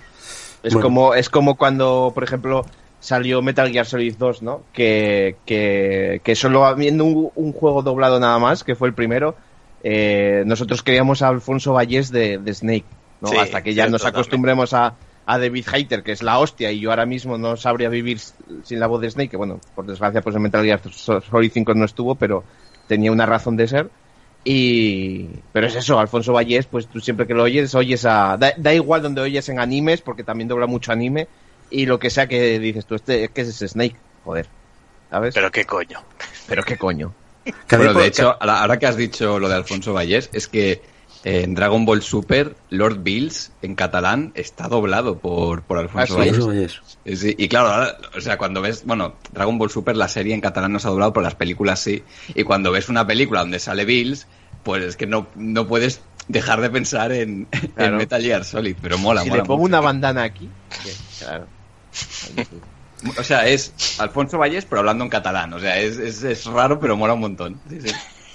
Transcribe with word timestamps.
Es, 0.63 0.73
Bueno. 0.75 0.85
como, 0.85 1.15
es 1.15 1.27
como 1.27 1.57
cuando, 1.57 2.11
por 2.13 2.23
ejemplo, 2.23 2.63
salió 2.99 3.41
Metal 3.41 3.71
Gear 3.71 3.87
Solid 3.87 4.15
2, 4.15 4.43
¿no? 4.43 4.61
Que, 4.73 5.37
que, 5.43 6.21
que 6.23 6.35
solo 6.35 6.67
habiendo 6.67 7.03
un, 7.03 7.31
un 7.33 7.51
juego 7.51 7.81
doblado 7.81 8.19
nada 8.19 8.37
más, 8.37 8.63
que 8.63 8.75
fue 8.75 8.87
el 8.87 8.93
primero, 8.93 9.35
eh, 9.83 10.43
nosotros 10.45 10.83
queríamos 10.83 11.21
a 11.21 11.27
Alfonso 11.27 11.73
Vallés 11.73 12.11
de, 12.11 12.37
de 12.37 12.53
Snake, 12.53 12.85
¿no? 13.21 13.29
Sí, 13.29 13.37
Hasta 13.37 13.61
que 13.61 13.73
ya 13.73 13.83
cierto, 13.83 13.91
nos 13.93 14.05
acostumbremos 14.05 14.73
a, 14.73 14.95
a 15.25 15.39
David 15.39 15.65
Hayter, 15.71 16.03
que 16.03 16.11
es 16.11 16.23
la 16.23 16.39
hostia, 16.39 16.71
y 16.71 16.79
yo 16.79 16.89
ahora 16.89 17.05
mismo 17.05 17.37
no 17.37 17.57
sabría 17.57 17.89
vivir 17.89 18.19
sin 18.19 18.79
la 18.79 18.87
voz 18.87 19.01
de 19.01 19.09
Snake, 19.09 19.29
que 19.29 19.37
bueno, 19.37 19.59
por 19.75 19.85
desgracia, 19.85 20.21
pues 20.21 20.35
en 20.35 20.41
Metal 20.41 20.63
Gear 20.63 20.81
Solid 20.91 21.51
5 21.51 21.73
no 21.73 21.85
estuvo, 21.85 22.15
pero 22.15 22.43
tenía 22.87 23.11
una 23.11 23.25
razón 23.25 23.57
de 23.57 23.67
ser. 23.67 23.89
Y. 24.43 25.27
Pero 25.53 25.67
es 25.67 25.75
eso, 25.75 25.99
Alfonso 25.99 26.33
Vallés, 26.33 26.65
pues 26.65 26.87
tú 26.87 26.99
siempre 26.99 27.27
que 27.27 27.33
lo 27.33 27.43
oyes, 27.43 27.75
oyes 27.75 28.05
a. 28.05 28.37
Da, 28.37 28.53
da 28.57 28.73
igual 28.73 29.03
donde 29.03 29.21
oyes 29.21 29.47
en 29.49 29.59
animes, 29.59 30.01
porque 30.01 30.23
también 30.23 30.47
dobla 30.47 30.65
mucho 30.65 30.91
anime. 30.91 31.27
Y 31.69 31.85
lo 31.85 31.99
que 31.99 32.09
sea 32.09 32.27
que 32.27 32.59
dices 32.59 32.85
tú, 32.85 32.95
este 32.95 33.23
es 33.23 33.29
que 33.29 33.41
es 33.41 33.59
Snake, 33.59 33.95
joder. 34.25 34.47
¿Sabes? 35.09 35.33
Pero, 35.33 35.47
Pero 35.47 35.51
qué 35.51 35.65
coño. 35.65 36.03
qué 36.65 36.77
coño. 36.77 37.13
Bueno, 37.69 37.93
de 37.93 38.07
hecho, 38.07 38.35
ahora 38.41 38.77
que 38.79 38.85
has 38.87 38.95
dicho 38.97 39.39
lo 39.39 39.49
de 39.49 39.55
Alfonso 39.55 39.93
Vallés, 39.93 40.29
es 40.33 40.47
que 40.47 40.81
eh, 41.23 41.41
en 41.43 41.53
Dragon 41.55 41.85
Ball 41.85 42.01
Super, 42.01 42.55
Lord 42.69 42.99
Bills, 43.03 43.51
en 43.61 43.75
catalán, 43.75 44.31
está 44.35 44.67
doblado 44.67 45.17
por, 45.19 45.61
por 45.63 45.77
Alfonso 45.77 46.19
Ah, 46.19 46.23
sí. 46.25 46.39
Vallés. 46.39 46.81
Sí, 47.05 47.35
y 47.37 47.47
claro, 47.47 47.69
ahora, 47.69 47.97
o 48.15 48.21
sea, 48.21 48.37
cuando 48.37 48.61
ves, 48.61 48.83
bueno, 48.85 49.15
Dragon 49.31 49.57
Ball 49.57 49.69
Super, 49.69 49.95
la 49.97 50.07
serie 50.07 50.33
en 50.33 50.41
catalán 50.41 50.71
no 50.73 50.79
se 50.79 50.87
ha 50.87 50.91
doblado, 50.91 51.13
pero 51.13 51.23
las 51.23 51.35
películas 51.35 51.79
sí. 51.79 52.03
Y 52.35 52.43
cuando 52.43 52.71
ves 52.71 52.89
una 52.89 53.05
película 53.07 53.39
donde 53.41 53.59
sale 53.59 53.85
Bills, 53.85 54.27
pues 54.63 54.83
es 54.83 54.95
que 54.97 55.07
no, 55.07 55.27
no 55.35 55.67
puedes 55.67 56.01
dejar 56.27 56.61
de 56.61 56.69
pensar 56.69 57.11
en, 57.11 57.47
en 57.51 57.67
Claro. 57.71 57.97
Metal 57.97 58.21
Gear 58.21 58.45
Solid, 58.45 58.75
pero 58.81 58.97
mola, 58.99 59.23
si 59.23 59.29
mola 59.29 59.41
le 59.41 59.47
pongo 59.47 59.61
mucho. 59.61 59.69
una 59.69 59.81
bandana 59.81 60.23
aquí. 60.23 60.47
Claro. 61.19 61.47
O 63.17 63.23
sea, 63.23 63.47
es 63.47 63.73
Alfonso 63.99 64.37
Vallés, 64.37 64.65
pero 64.65 64.79
hablando 64.79 65.03
en 65.03 65.09
catalán. 65.09 65.53
O 65.53 65.59
sea, 65.59 65.79
es, 65.79 65.97
es, 65.97 66.23
es 66.23 66.45
raro, 66.45 66.79
pero 66.79 66.95
mola 66.95 67.13
un 67.13 67.21
montón. 67.21 67.59
Sí, 67.69 67.79
sí. 67.81 67.93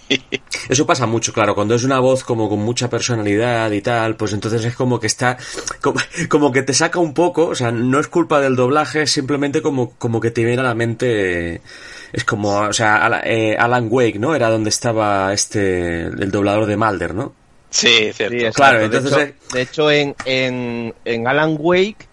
Eso 0.69 0.87
pasa 0.87 1.05
mucho, 1.07 1.33
claro, 1.33 1.55
cuando 1.57 1.75
es 1.75 1.83
una 1.83 1.99
voz 1.99 2.23
como 2.23 2.49
con 2.49 2.61
mucha 2.61 2.89
personalidad 2.89 3.71
y 3.73 3.81
tal, 3.83 4.15
pues 4.17 4.33
entonces 4.33 4.65
es 4.65 4.77
como 4.77 5.01
que 5.01 5.09
está, 5.09 5.37
como, 5.81 5.99
como 6.29 6.53
que 6.53 6.63
te 6.63 6.75
saca 6.75 7.01
un 7.01 7.13
poco, 7.13 7.47
o 7.47 7.55
sea, 7.57 7.73
no 7.73 7.99
es 7.99 8.07
culpa 8.07 8.41
del 8.41 8.55
doblaje, 8.55 9.03
es 9.03 9.11
simplemente 9.13 9.63
como, 9.63 9.91
como 9.99 10.21
que 10.21 10.31
te 10.31 10.45
viene 10.45 10.61
a 10.61 10.65
la 10.65 10.75
mente, 10.77 11.61
es 12.13 12.25
como, 12.25 12.51
o 12.59 12.73
sea, 12.73 13.21
eh, 13.25 13.57
Alan 13.59 13.89
Wake, 13.91 14.19
¿no? 14.21 14.35
Era 14.37 14.49
donde 14.49 14.71
estaba 14.71 15.33
este, 15.33 16.03
el 16.03 16.31
doblador 16.31 16.67
de 16.67 16.77
Mulder, 16.77 17.13
¿no? 17.15 17.33
Sí, 17.71 18.13
cierto. 18.13 18.37
Sí. 18.39 18.53
Claro, 18.55 18.79
De 18.79 18.85
entonces, 18.87 19.13
hecho- 19.13 19.21
eh- 19.23 19.35
De 19.53 19.63
hecho, 19.63 19.91
en, 19.91 20.15
en, 20.25 20.95
en 21.05 21.27
Alan 21.29 21.57
Wake, 21.59 22.07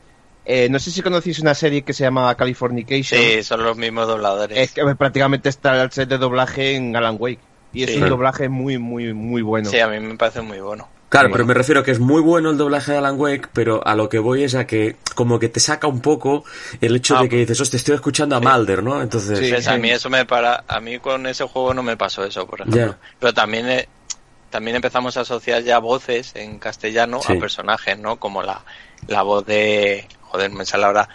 eh, 0.45 0.67
no 0.69 0.79
sé 0.79 0.91
si 0.91 1.01
conocéis 1.01 1.39
una 1.39 1.53
serie 1.55 1.83
que 1.83 1.93
se 1.93 2.03
llama 2.03 2.33
Californication. 2.35 3.19
Sí, 3.19 3.43
son 3.43 3.63
los 3.63 3.77
mismos 3.77 4.07
dobladores. 4.07 4.57
Es 4.57 4.71
que 4.71 4.83
prácticamente 4.95 5.49
está 5.49 5.81
el 5.81 5.91
set 5.91 6.09
de 6.09 6.17
doblaje 6.17 6.75
en 6.75 6.95
Alan 6.95 7.15
Wake. 7.19 7.39
Y 7.73 7.83
es 7.83 7.91
Sí. 7.91 8.01
un 8.01 8.09
doblaje 8.09 8.49
muy, 8.49 8.77
muy, 8.77 9.13
muy 9.13 9.41
bueno. 9.41 9.69
Sí, 9.69 9.79
a 9.79 9.87
mí 9.87 9.99
me 9.99 10.15
parece 10.15 10.41
muy 10.41 10.59
bueno. 10.59 10.87
Claro, 11.09 11.29
pero 11.31 11.45
me 11.45 11.53
refiero 11.53 11.83
que 11.83 11.91
es 11.91 11.99
muy 11.99 12.21
bueno 12.21 12.49
el 12.49 12.57
doblaje 12.57 12.91
de 12.91 12.97
Alan 12.97 13.19
Wake, 13.19 13.47
pero 13.53 13.85
a 13.85 13.93
lo 13.95 14.09
que 14.09 14.17
voy 14.17 14.43
es 14.43 14.55
a 14.55 14.65
que 14.65 14.95
como 15.13 15.37
que 15.39 15.47
te 15.47 15.59
saca 15.59 15.85
un 15.87 16.01
poco 16.01 16.43
el 16.81 16.95
hecho 16.95 17.15
Ah, 17.17 17.21
de 17.21 17.29
que 17.29 17.35
dices, 17.37 17.61
hostia, 17.61 17.77
estoy 17.77 17.93
escuchando 17.95 18.35
a 18.35 18.39
Mulder, 18.39 18.81
¿no? 18.81 18.99
Entonces, 18.99 19.37
Sí. 19.37 19.49
Pues 19.51 19.67
a 19.67 19.77
mí 19.77 19.91
eso 19.91 20.09
me 20.09 20.25
para, 20.25 20.63
a 20.67 20.79
mí 20.79 20.97
con 20.97 21.27
ese 21.27 21.43
juego 21.45 21.73
no 21.75 21.83
me 21.83 21.97
pasó 21.97 22.23
eso, 22.25 22.47
por 22.47 22.61
ejemplo. 22.61 22.95
Pero 23.19 23.31
también 23.33 23.69
eh, 23.69 23.87
también 24.49 24.75
empezamos 24.75 25.15
a 25.17 25.21
asociar 25.21 25.61
ya 25.63 25.77
voces 25.79 26.31
en 26.35 26.57
castellano 26.59 27.19
Sí. 27.25 27.33
a 27.33 27.39
personajes, 27.39 27.97
¿no? 27.99 28.15
Como 28.17 28.41
la, 28.41 28.63
la 29.07 29.21
voz 29.21 29.45
de, 29.45 30.07
joder, 30.33 30.49
me 30.51 30.65
sale 30.65 30.85
ahora 30.85 31.07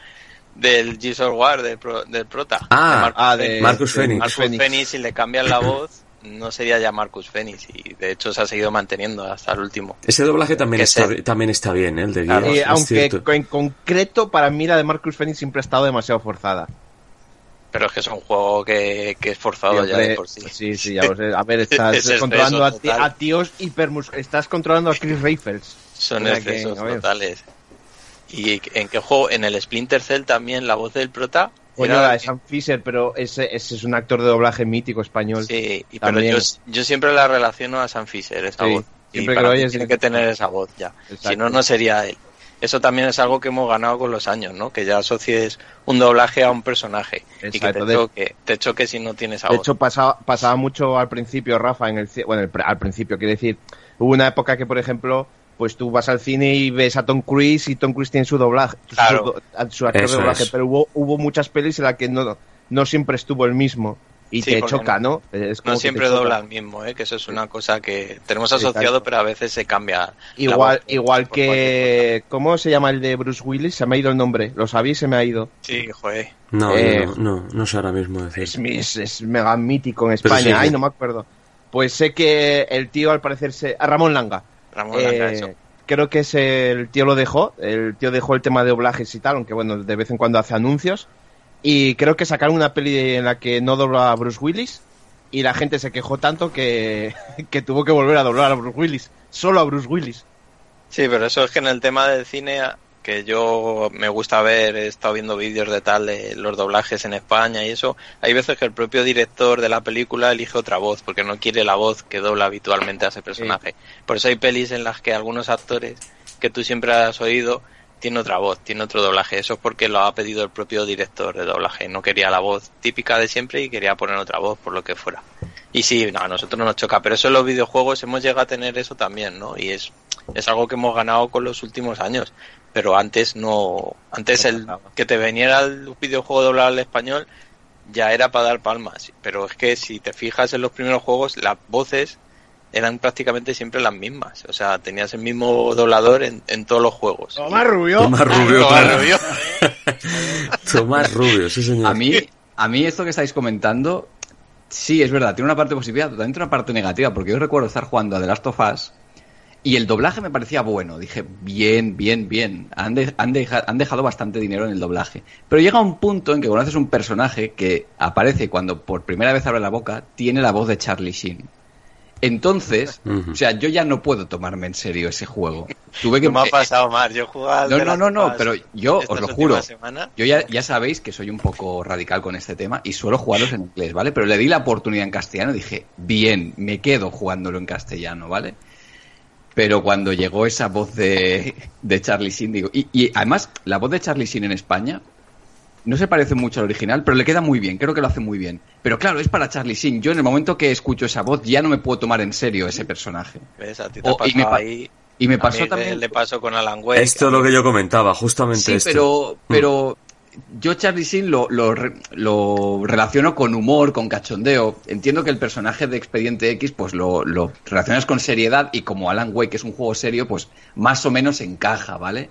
del 0.54 0.98
Jesus 1.00 1.28
War 1.34 1.60
del, 1.62 1.76
pro- 1.78 2.04
del 2.04 2.26
prota. 2.26 2.60
Ah, 2.70 2.94
de 2.96 3.00
Marcus 3.02 3.16
Ah, 3.20 3.36
de 3.36 3.44
Phoenix. 3.44 3.62
Marcus 3.62 3.92
de 3.92 4.00
Phoenix. 4.00 4.18
Marcus. 4.20 4.34
Phoenix, 4.58 4.88
si 4.88 4.98
le 4.98 5.12
cambian 5.12 5.48
la 5.48 5.58
voz, 5.58 5.90
no 6.22 6.50
sería 6.50 6.78
ya 6.78 6.90
Marcus 6.92 7.28
Phoenix 7.28 7.66
y 7.72 7.94
de 7.94 8.12
hecho 8.12 8.32
se 8.32 8.42
ha 8.42 8.46
seguido 8.46 8.70
manteniendo 8.70 9.24
hasta 9.24 9.52
el 9.52 9.60
último. 9.60 9.96
ese 10.06 10.24
doblaje 10.24 10.54
también 10.56 10.78
Que 10.78 10.84
está, 10.84 11.06
se- 11.08 11.22
también 11.22 11.50
está 11.50 11.72
bien, 11.72 11.98
¿eh? 11.98 12.02
el 12.04 12.14
de 12.14 12.24
Claro. 12.24 12.46
Eh, 12.46 12.64
aunque 12.64 13.08
cierto. 13.08 13.32
en 13.32 13.42
concreto, 13.44 14.30
para 14.30 14.50
mí 14.50 14.66
la 14.66 14.76
de 14.76 14.84
Marcus 14.84 15.16
Phoenix 15.16 15.38
siempre 15.38 15.58
ha 15.60 15.62
estado 15.62 15.84
demasiado 15.84 16.20
forzada. 16.20 16.68
Pero 17.70 17.86
es 17.86 17.92
que 17.92 18.00
es 18.00 18.06
un 18.06 18.20
juego 18.20 18.64
que, 18.64 19.16
que 19.20 19.30
es 19.32 19.38
forzado 19.38 19.84
ya 19.84 19.98
de 19.98 20.14
por 20.14 20.26
sí. 20.26 20.40
sí, 20.50 20.74
sí, 20.76 20.94
ya 20.94 21.02
lo 21.04 21.14
sé. 21.14 21.34
A 21.34 21.42
ver, 21.42 21.60
estás 21.70 21.96
Es 21.96 22.18
controlando 22.18 22.64
a, 22.64 22.72
a 23.04 23.14
tíos 23.14 23.52
hipermus... 23.58 24.10
Estás 24.14 24.48
controlando 24.48 24.90
a 24.90 24.94
Chris 24.94 25.20
Rifles. 25.20 25.76
Son 25.92 26.24
que, 26.24 26.32
excesos 26.32 26.80
ver. 26.82 26.94
totales. 26.96 27.44
¿Y 28.30 28.60
en 28.74 28.88
qué 28.88 28.98
juego? 28.98 29.30
En 29.30 29.44
el 29.44 29.60
Splinter 29.60 30.02
Cell 30.02 30.24
también 30.24 30.66
la 30.66 30.74
voz 30.74 30.92
del 30.94 31.10
prota. 31.10 31.50
La 31.76 32.12
de 32.12 32.18
Sam 32.18 32.40
Fisher, 32.44 32.82
pero 32.82 33.14
ese, 33.14 33.54
ese 33.54 33.76
es 33.76 33.84
un 33.84 33.94
actor 33.94 34.20
de 34.20 34.28
doblaje 34.28 34.64
mítico 34.64 35.00
español. 35.00 35.44
Sí, 35.44 35.84
y- 35.90 35.98
pero 36.00 36.20
yo, 36.20 36.38
yo 36.66 36.84
siempre 36.84 37.12
la 37.12 37.28
relaciono 37.28 37.80
a 37.80 37.86
Sam 37.88 38.06
Fisher, 38.06 38.44
esa 38.44 38.64
Sí, 38.64 38.72
voz. 38.72 38.84
Y 39.10 39.12
siempre 39.12 39.34
que 39.34 39.36
para 39.36 39.48
lo 39.48 39.54
oyes, 39.54 39.70
tiene 39.70 39.86
que 39.86 39.96
tener 39.98 40.28
esa 40.28 40.48
voz 40.48 40.70
ya. 40.76 40.88
Exacto. 41.02 41.28
Si 41.28 41.36
no, 41.36 41.48
no 41.50 41.62
sería 41.62 42.06
él. 42.06 42.18
Eso 42.60 42.80
también 42.80 43.06
es 43.06 43.20
algo 43.20 43.38
que 43.38 43.48
hemos 43.48 43.68
ganado 43.68 43.98
con 44.00 44.10
los 44.10 44.26
años, 44.26 44.52
¿no? 44.52 44.72
Que 44.72 44.84
ya 44.84 44.98
asocies 44.98 45.60
un 45.84 46.00
doblaje 46.00 46.42
a 46.42 46.50
un 46.50 46.62
personaje. 46.62 47.24
Y 47.40 47.52
que 47.52 47.58
te 47.60 47.66
Exacto, 47.66 47.86
choque, 47.92 48.36
te 48.44 48.58
choque 48.58 48.86
si 48.88 48.98
no 48.98 49.14
tienes 49.14 49.36
esa 49.42 49.48
De 49.48 49.56
voz. 49.58 49.64
hecho, 49.64 49.76
pasaba, 49.76 50.18
pasaba 50.18 50.56
mucho 50.56 50.98
al 50.98 51.08
principio, 51.08 51.56
Rafa, 51.60 51.88
en 51.88 51.98
el 51.98 52.08
bueno, 52.26 52.42
el 52.42 52.50
al 52.64 52.78
principio, 52.78 53.16
quiero 53.16 53.30
decir, 53.30 53.60
hubo 53.98 54.12
una 54.12 54.26
época 54.26 54.56
que, 54.56 54.66
por 54.66 54.78
ejemplo, 54.78 55.28
pues 55.58 55.76
tú 55.76 55.90
vas 55.90 56.08
al 56.08 56.20
cine 56.20 56.54
y 56.54 56.70
ves 56.70 56.96
a 56.96 57.04
Tom 57.04 57.20
Cruise 57.20 57.68
y 57.68 57.76
Tom 57.76 57.92
Cruise 57.92 58.10
tiene 58.10 58.24
su 58.24 58.38
doblaje, 58.38 58.76
su 58.88 58.94
Claro. 58.96 59.34
a- 59.56 59.68
su, 59.68 59.86
actor 59.86 60.08
de 60.08 60.16
doblaje, 60.16 60.44
es. 60.44 60.50
pero 60.50 60.64
hubo, 60.66 60.88
hubo 60.94 61.18
muchas 61.18 61.48
pelis 61.50 61.78
en 61.80 61.84
las 61.84 61.96
que 61.96 62.08
no, 62.08 62.38
no 62.70 62.86
siempre 62.86 63.16
estuvo 63.16 63.44
el 63.44 63.54
mismo 63.54 63.98
y 64.30 64.42
Sí, 64.42 64.50
te 64.52 64.62
choca, 64.62 64.98
¿no? 65.00 65.22
Es 65.32 65.62
como 65.62 65.72
no 65.74 65.80
siempre 65.80 66.06
dobla 66.08 66.38
el 66.40 66.48
mismo, 66.48 66.84
¿eh? 66.84 66.94
que 66.94 67.04
eso 67.04 67.16
es 67.16 67.28
una 67.28 67.46
cosa 67.46 67.80
que 67.80 68.20
tenemos 68.26 68.52
asociado, 68.52 69.02
pero 69.02 69.16
a 69.16 69.22
veces 69.22 69.50
se 69.52 69.64
cambia. 69.64 70.00
la 70.00 70.12
Igual, 70.36 70.76
voz 70.78 70.84
igual 70.92 71.28
que, 71.30 72.22
¿cómo 72.28 72.58
se 72.58 72.70
llama 72.70 72.90
el 72.90 73.00
de 73.00 73.16
Bruce 73.16 73.42
Willis? 73.42 73.74
Se 73.74 73.86
me 73.86 73.96
ha 73.96 73.98
ido 73.98 74.10
el 74.10 74.16
nombre, 74.18 74.52
¿lo 74.54 74.66
sabéis? 74.66 74.98
Se 74.98 75.08
me 75.08 75.16
ha 75.16 75.24
ido. 75.24 75.48
Sí, 75.62 75.88
joder. 75.90 76.28
No, 76.50 76.76
Eh, 76.76 77.04
yo 77.06 77.14
no, 77.16 77.36
no, 77.40 77.46
no 77.52 77.66
sé 77.66 77.78
ahora 77.78 77.90
mismo 77.90 78.22
decir. 78.22 78.42
Es, 78.44 78.58
mi- 78.58 78.76
es, 78.76 78.96
es 78.96 79.22
mega 79.22 79.56
mítico 79.56 80.06
en 80.08 80.12
España, 80.12 80.38
sí, 80.42 80.52
ay, 80.52 80.70
no 80.70 80.78
me 80.78 80.86
acuerdo. 80.88 81.24
Pues 81.70 81.92
sé 81.94 82.12
que 82.12 82.66
el 82.70 82.90
tío 82.90 83.10
al 83.10 83.20
parecer 83.22 83.52
se... 83.54 83.76
A 83.78 83.86
Ramón 83.86 84.12
Langa. 84.14 84.42
Ramón 84.72 85.00
Eh, 85.00 85.54
creo 85.86 86.08
que 86.10 86.20
es 86.20 86.34
el 86.34 86.88
tío 86.88 87.04
lo 87.04 87.14
dejó, 87.14 87.54
el 87.58 87.96
tío 87.96 88.10
dejó 88.10 88.34
el 88.34 88.42
tema 88.42 88.62
de 88.62 88.70
doblajes 88.70 89.14
y 89.14 89.20
tal, 89.20 89.36
aunque 89.36 89.54
bueno, 89.54 89.82
de 89.82 89.96
vez 89.96 90.10
en 90.10 90.16
cuando 90.16 90.38
hace 90.38 90.54
anuncios. 90.54 91.08
Y 91.62 91.96
creo 91.96 92.16
que 92.16 92.26
sacaron 92.26 92.54
una 92.54 92.74
peli 92.74 93.16
en 93.16 93.24
la 93.24 93.38
que 93.38 93.60
no 93.60 93.76
dobla 93.76 94.12
a 94.12 94.14
Bruce 94.14 94.38
Willis 94.40 94.80
y 95.30 95.42
la 95.42 95.54
gente 95.54 95.78
se 95.78 95.90
quejó 95.90 96.18
tanto 96.18 96.52
que, 96.52 97.14
que 97.50 97.62
tuvo 97.62 97.84
que 97.84 97.92
volver 97.92 98.16
a 98.16 98.22
doblar 98.22 98.52
a 98.52 98.54
Bruce 98.54 98.78
Willis, 98.78 99.10
solo 99.30 99.60
a 99.60 99.64
Bruce 99.64 99.88
Willis. 99.88 100.24
Sí, 100.88 101.06
pero 101.08 101.26
eso 101.26 101.44
es 101.44 101.50
que 101.50 101.58
en 101.58 101.66
el 101.66 101.80
tema 101.80 102.08
del 102.08 102.24
cine, 102.24 102.60
que 103.08 103.24
yo 103.24 103.88
me 103.90 104.10
gusta 104.10 104.42
ver, 104.42 104.76
he 104.76 104.86
estado 104.86 105.14
viendo 105.14 105.38
vídeos 105.38 105.70
de 105.70 105.80
tal 105.80 106.04
de 106.04 106.36
los 106.36 106.58
doblajes 106.58 107.06
en 107.06 107.14
España 107.14 107.64
y 107.64 107.70
eso, 107.70 107.96
hay 108.20 108.34
veces 108.34 108.58
que 108.58 108.66
el 108.66 108.72
propio 108.72 109.02
director 109.02 109.62
de 109.62 109.70
la 109.70 109.80
película 109.80 110.30
elige 110.30 110.58
otra 110.58 110.76
voz, 110.76 111.00
porque 111.00 111.24
no 111.24 111.38
quiere 111.38 111.64
la 111.64 111.74
voz 111.74 112.02
que 112.02 112.20
dobla 112.20 112.44
habitualmente 112.44 113.06
a 113.06 113.08
ese 113.08 113.22
personaje. 113.22 113.74
Por 114.04 114.18
eso 114.18 114.28
hay 114.28 114.36
pelis 114.36 114.72
en 114.72 114.84
las 114.84 115.00
que 115.00 115.14
algunos 115.14 115.48
actores 115.48 115.98
que 116.38 116.50
tú 116.50 116.62
siempre 116.62 116.92
has 116.92 117.18
oído 117.22 117.62
tiene 117.98 118.20
otra 118.20 118.36
voz, 118.36 118.58
tiene 118.60 118.82
otro 118.82 119.00
doblaje. 119.00 119.38
Eso 119.38 119.54
es 119.54 119.58
porque 119.58 119.88
lo 119.88 120.00
ha 120.00 120.14
pedido 120.14 120.42
el 120.42 120.50
propio 120.50 120.84
director 120.84 121.34
de 121.34 121.46
doblaje. 121.46 121.88
No 121.88 122.02
quería 122.02 122.28
la 122.28 122.40
voz 122.40 122.70
típica 122.82 123.18
de 123.18 123.26
siempre 123.26 123.62
y 123.62 123.70
quería 123.70 123.96
poner 123.96 124.16
otra 124.16 124.38
voz 124.38 124.58
por 124.58 124.74
lo 124.74 124.84
que 124.84 124.94
fuera. 124.94 125.22
Y 125.72 125.82
sí, 125.82 126.10
no, 126.12 126.20
a 126.20 126.28
nosotros 126.28 126.58
no 126.58 126.66
nos 126.66 126.76
choca, 126.76 127.02
pero 127.02 127.14
eso 127.14 127.28
en 127.28 127.34
los 127.34 127.44
videojuegos 127.44 128.02
hemos 128.02 128.22
llegado 128.22 128.40
a 128.40 128.46
tener 128.46 128.76
eso 128.78 128.94
también, 128.94 129.38
¿no? 129.38 129.56
Y 129.56 129.70
es, 129.70 129.92
es 130.34 130.48
algo 130.48 130.66
que 130.66 130.74
hemos 130.76 130.94
ganado 130.94 131.28
con 131.28 131.44
los 131.44 131.62
últimos 131.62 132.00
años. 132.00 132.32
Pero 132.72 132.96
antes 132.96 133.34
no, 133.36 133.94
antes 134.10 134.44
No 134.44 134.48
el 134.50 134.66
pasaba. 134.66 134.90
que 134.94 135.06
te 135.06 135.16
veniera 135.16 135.60
el 135.60 135.94
videojuego 136.00 136.42
doblado 136.42 136.68
al 136.68 136.78
español 136.78 137.26
ya 137.90 138.12
era 138.12 138.30
para 138.30 138.44
dar 138.46 138.60
palmas. 138.60 139.12
Pero 139.22 139.46
es 139.46 139.54
que 139.54 139.74
si 139.76 139.98
te 140.00 140.12
fijas 140.12 140.52
en 140.52 140.60
los 140.60 140.70
primeros 140.72 141.02
juegos, 141.02 141.36
las 141.38 141.56
voces 141.68 142.18
eran 142.70 142.98
prácticamente 142.98 143.54
siempre 143.54 143.80
las 143.80 143.94
mismas. 143.94 144.44
O 144.46 144.52
sea, 144.52 144.78
tenías 144.78 145.14
el 145.14 145.20
mismo 145.20 145.74
doblador 145.74 146.22
en, 146.22 146.42
en 146.48 146.66
todos 146.66 146.82
los 146.82 146.92
juegos. 146.92 147.34
Tomás 147.36 147.66
Rubio. 147.66 148.02
Tomás 148.02 148.20
Rubio, 148.20 148.60
Tomás 148.66 148.82
claro. 148.82 148.98
Rubio. 148.98 149.18
Tomás 150.70 151.12
Rubio, 151.14 151.50
sí 151.50 151.62
señor. 151.62 151.86
A 151.86 151.94
mí, 151.94 152.14
a 152.56 152.68
mí 152.68 152.84
esto 152.84 153.04
que 153.04 153.10
estáis 153.10 153.32
comentando, 153.32 154.08
sí, 154.68 155.02
es 155.02 155.10
verdad, 155.10 155.34
tiene 155.34 155.46
una 155.46 155.56
parte 155.56 155.74
positiva, 155.74 156.06
pero 156.06 156.18
también 156.18 156.34
tiene 156.34 156.44
una 156.44 156.50
parte 156.50 156.72
negativa, 156.72 157.12
porque 157.14 157.30
yo 157.30 157.38
recuerdo 157.38 157.68
estar 157.68 157.84
jugando 157.84 158.16
a 158.16 158.20
The 158.20 158.26
Last 158.26 158.46
of 158.46 158.60
Us 158.60 158.92
Y 159.62 159.76
el 159.76 159.86
doblaje 159.86 160.20
me 160.20 160.30
parecía 160.30 160.62
bueno. 160.62 160.98
Dije, 160.98 161.24
bien, 161.28 161.96
bien, 161.96 162.28
bien. 162.28 162.68
Han, 162.76 162.94
de- 162.94 163.14
han, 163.18 163.32
deja- 163.32 163.64
han 163.66 163.78
dejado 163.78 164.02
bastante 164.02 164.40
dinero 164.40 164.64
en 164.64 164.72
el 164.72 164.80
doblaje. 164.80 165.24
Pero 165.48 165.60
llega 165.60 165.80
un 165.80 165.98
punto 165.98 166.32
en 166.34 166.40
que 166.40 166.48
conoces 166.48 166.74
un 166.74 166.88
personaje 166.88 167.52
que 167.54 167.86
aparece 167.98 168.48
cuando 168.48 168.84
por 168.84 169.04
primera 169.04 169.32
vez 169.32 169.46
abre 169.46 169.60
la 169.60 169.68
boca, 169.70 170.04
tiene 170.14 170.40
la 170.42 170.52
voz 170.52 170.68
de 170.68 170.78
Charlie 170.78 171.12
Sheen. 171.12 171.48
Entonces, 172.20 173.00
o 173.04 173.34
sea, 173.34 173.52
yo 173.52 173.68
ya 173.68 173.84
no 173.84 174.02
puedo 174.02 174.26
tomarme 174.26 174.66
en 174.66 174.74
serio 174.74 175.08
ese 175.08 175.24
juego. 175.24 175.68
Tuve 176.02 176.20
que 176.20 176.26
No 176.32 176.32
me 176.42 176.48
ha 176.48 176.50
pasado 176.50 176.90
más. 176.90 177.12
Yo 177.14 177.26
jugaba 177.26 177.68
No, 177.68 177.78
no, 177.84 177.96
no, 177.96 178.10
no, 178.10 178.32
pero 178.36 178.54
yo 178.72 178.98
os 179.08 179.20
lo 179.20 179.28
juro. 179.28 179.62
semanas. 179.62 180.08
Yo 180.16 180.24
ya, 180.24 180.44
ya 180.48 180.62
sabéis 180.62 181.00
que 181.00 181.12
soy 181.12 181.30
un 181.30 181.38
poco 181.38 181.84
radical 181.84 182.20
con 182.22 182.34
este 182.34 182.56
tema 182.56 182.80
y 182.82 182.92
suelo 182.92 183.18
jugarlos 183.18 183.52
en 183.52 183.62
inglés, 183.62 183.92
¿vale? 183.92 184.10
Pero 184.10 184.26
le 184.26 184.36
di 184.36 184.48
la 184.48 184.58
oportunidad 184.58 185.04
en 185.04 185.10
castellano 185.12 185.52
y 185.52 185.54
dije, 185.54 185.86
bien, 185.96 186.54
me 186.56 186.80
quedo 186.80 187.10
jugándolo 187.12 187.58
en 187.58 187.66
castellano, 187.66 188.28
¿vale? 188.28 188.56
Pero 189.54 189.82
cuando 189.82 190.12
llegó 190.12 190.46
esa 190.46 190.68
voz 190.68 190.94
de, 190.94 191.54
de 191.82 192.00
Charlie 192.00 192.30
Sheen, 192.30 192.52
digo, 192.52 192.70
y, 192.72 192.88
y 192.92 193.10
además 193.14 193.50
la 193.64 193.78
voz 193.78 193.90
de 193.90 194.00
Charlie 194.00 194.26
Sheen 194.26 194.44
en 194.44 194.52
España 194.52 195.02
no 195.84 195.96
se 195.96 196.06
parece 196.06 196.34
mucho 196.34 196.60
al 196.60 196.64
original, 196.66 197.02
pero 197.02 197.16
le 197.16 197.24
queda 197.24 197.40
muy 197.40 197.60
bien, 197.60 197.78
creo 197.78 197.94
que 197.94 198.00
lo 198.00 198.06
hace 198.08 198.20
muy 198.20 198.36
bien. 198.38 198.60
Pero 198.82 198.98
claro, 198.98 199.20
es 199.20 199.28
para 199.28 199.48
Charlie 199.48 199.74
Sheen. 199.74 200.02
Yo 200.02 200.12
en 200.12 200.18
el 200.18 200.24
momento 200.24 200.56
que 200.58 200.70
escucho 200.70 201.06
esa 201.06 201.22
voz 201.22 201.42
ya 201.42 201.62
no 201.62 201.68
me 201.68 201.78
puedo 201.78 201.98
tomar 201.98 202.20
en 202.20 202.32
serio 202.32 202.68
ese 202.68 202.84
personaje. 202.84 203.40
¿Ves? 203.58 203.80
A 203.80 203.88
ti 203.88 204.00
te 204.02 204.10
y 204.26 204.34
me 204.34 204.44
pa- 204.44 204.56
ahí. 204.56 204.90
Y 205.18 205.26
me 205.26 205.34
A 205.34 205.38
pasó 205.38 205.62
mí 205.62 205.68
también... 205.68 205.98
Le 205.98 206.08
pasó 206.10 206.40
con 206.40 206.54
Alan 206.54 206.80
Wake. 206.82 207.02
Esto 207.02 207.26
es 207.26 207.32
lo 207.32 207.42
que 207.42 207.52
yo 207.52 207.62
comentaba, 207.64 208.14
justamente 208.14 208.62
Sí, 208.62 208.72
esto. 208.74 208.90
pero, 208.90 209.38
pero 209.48 209.98
yo 210.60 210.74
Charlie 210.74 211.04
Sheen 211.04 211.30
lo, 211.30 211.48
lo, 211.50 211.74
lo 212.12 212.82
relaciono 212.84 213.34
con 213.34 213.54
humor, 213.54 213.92
con 213.92 214.08
cachondeo. 214.08 214.76
Entiendo 214.86 215.24
que 215.24 215.30
el 215.30 215.38
personaje 215.38 215.86
de 215.86 215.96
Expediente 215.96 216.50
X 216.50 216.72
pues 216.72 216.94
lo, 216.94 217.24
lo 217.24 217.52
relacionas 217.66 218.06
con 218.06 218.20
seriedad 218.20 218.70
y 218.72 218.82
como 218.82 219.10
Alan 219.10 219.30
Wake 219.32 219.56
es 219.56 219.64
un 219.64 219.72
juego 219.72 219.94
serio, 219.94 220.28
pues 220.28 220.48
más 220.74 221.04
o 221.06 221.10
menos 221.10 221.40
encaja, 221.40 221.96
¿vale? 221.96 222.30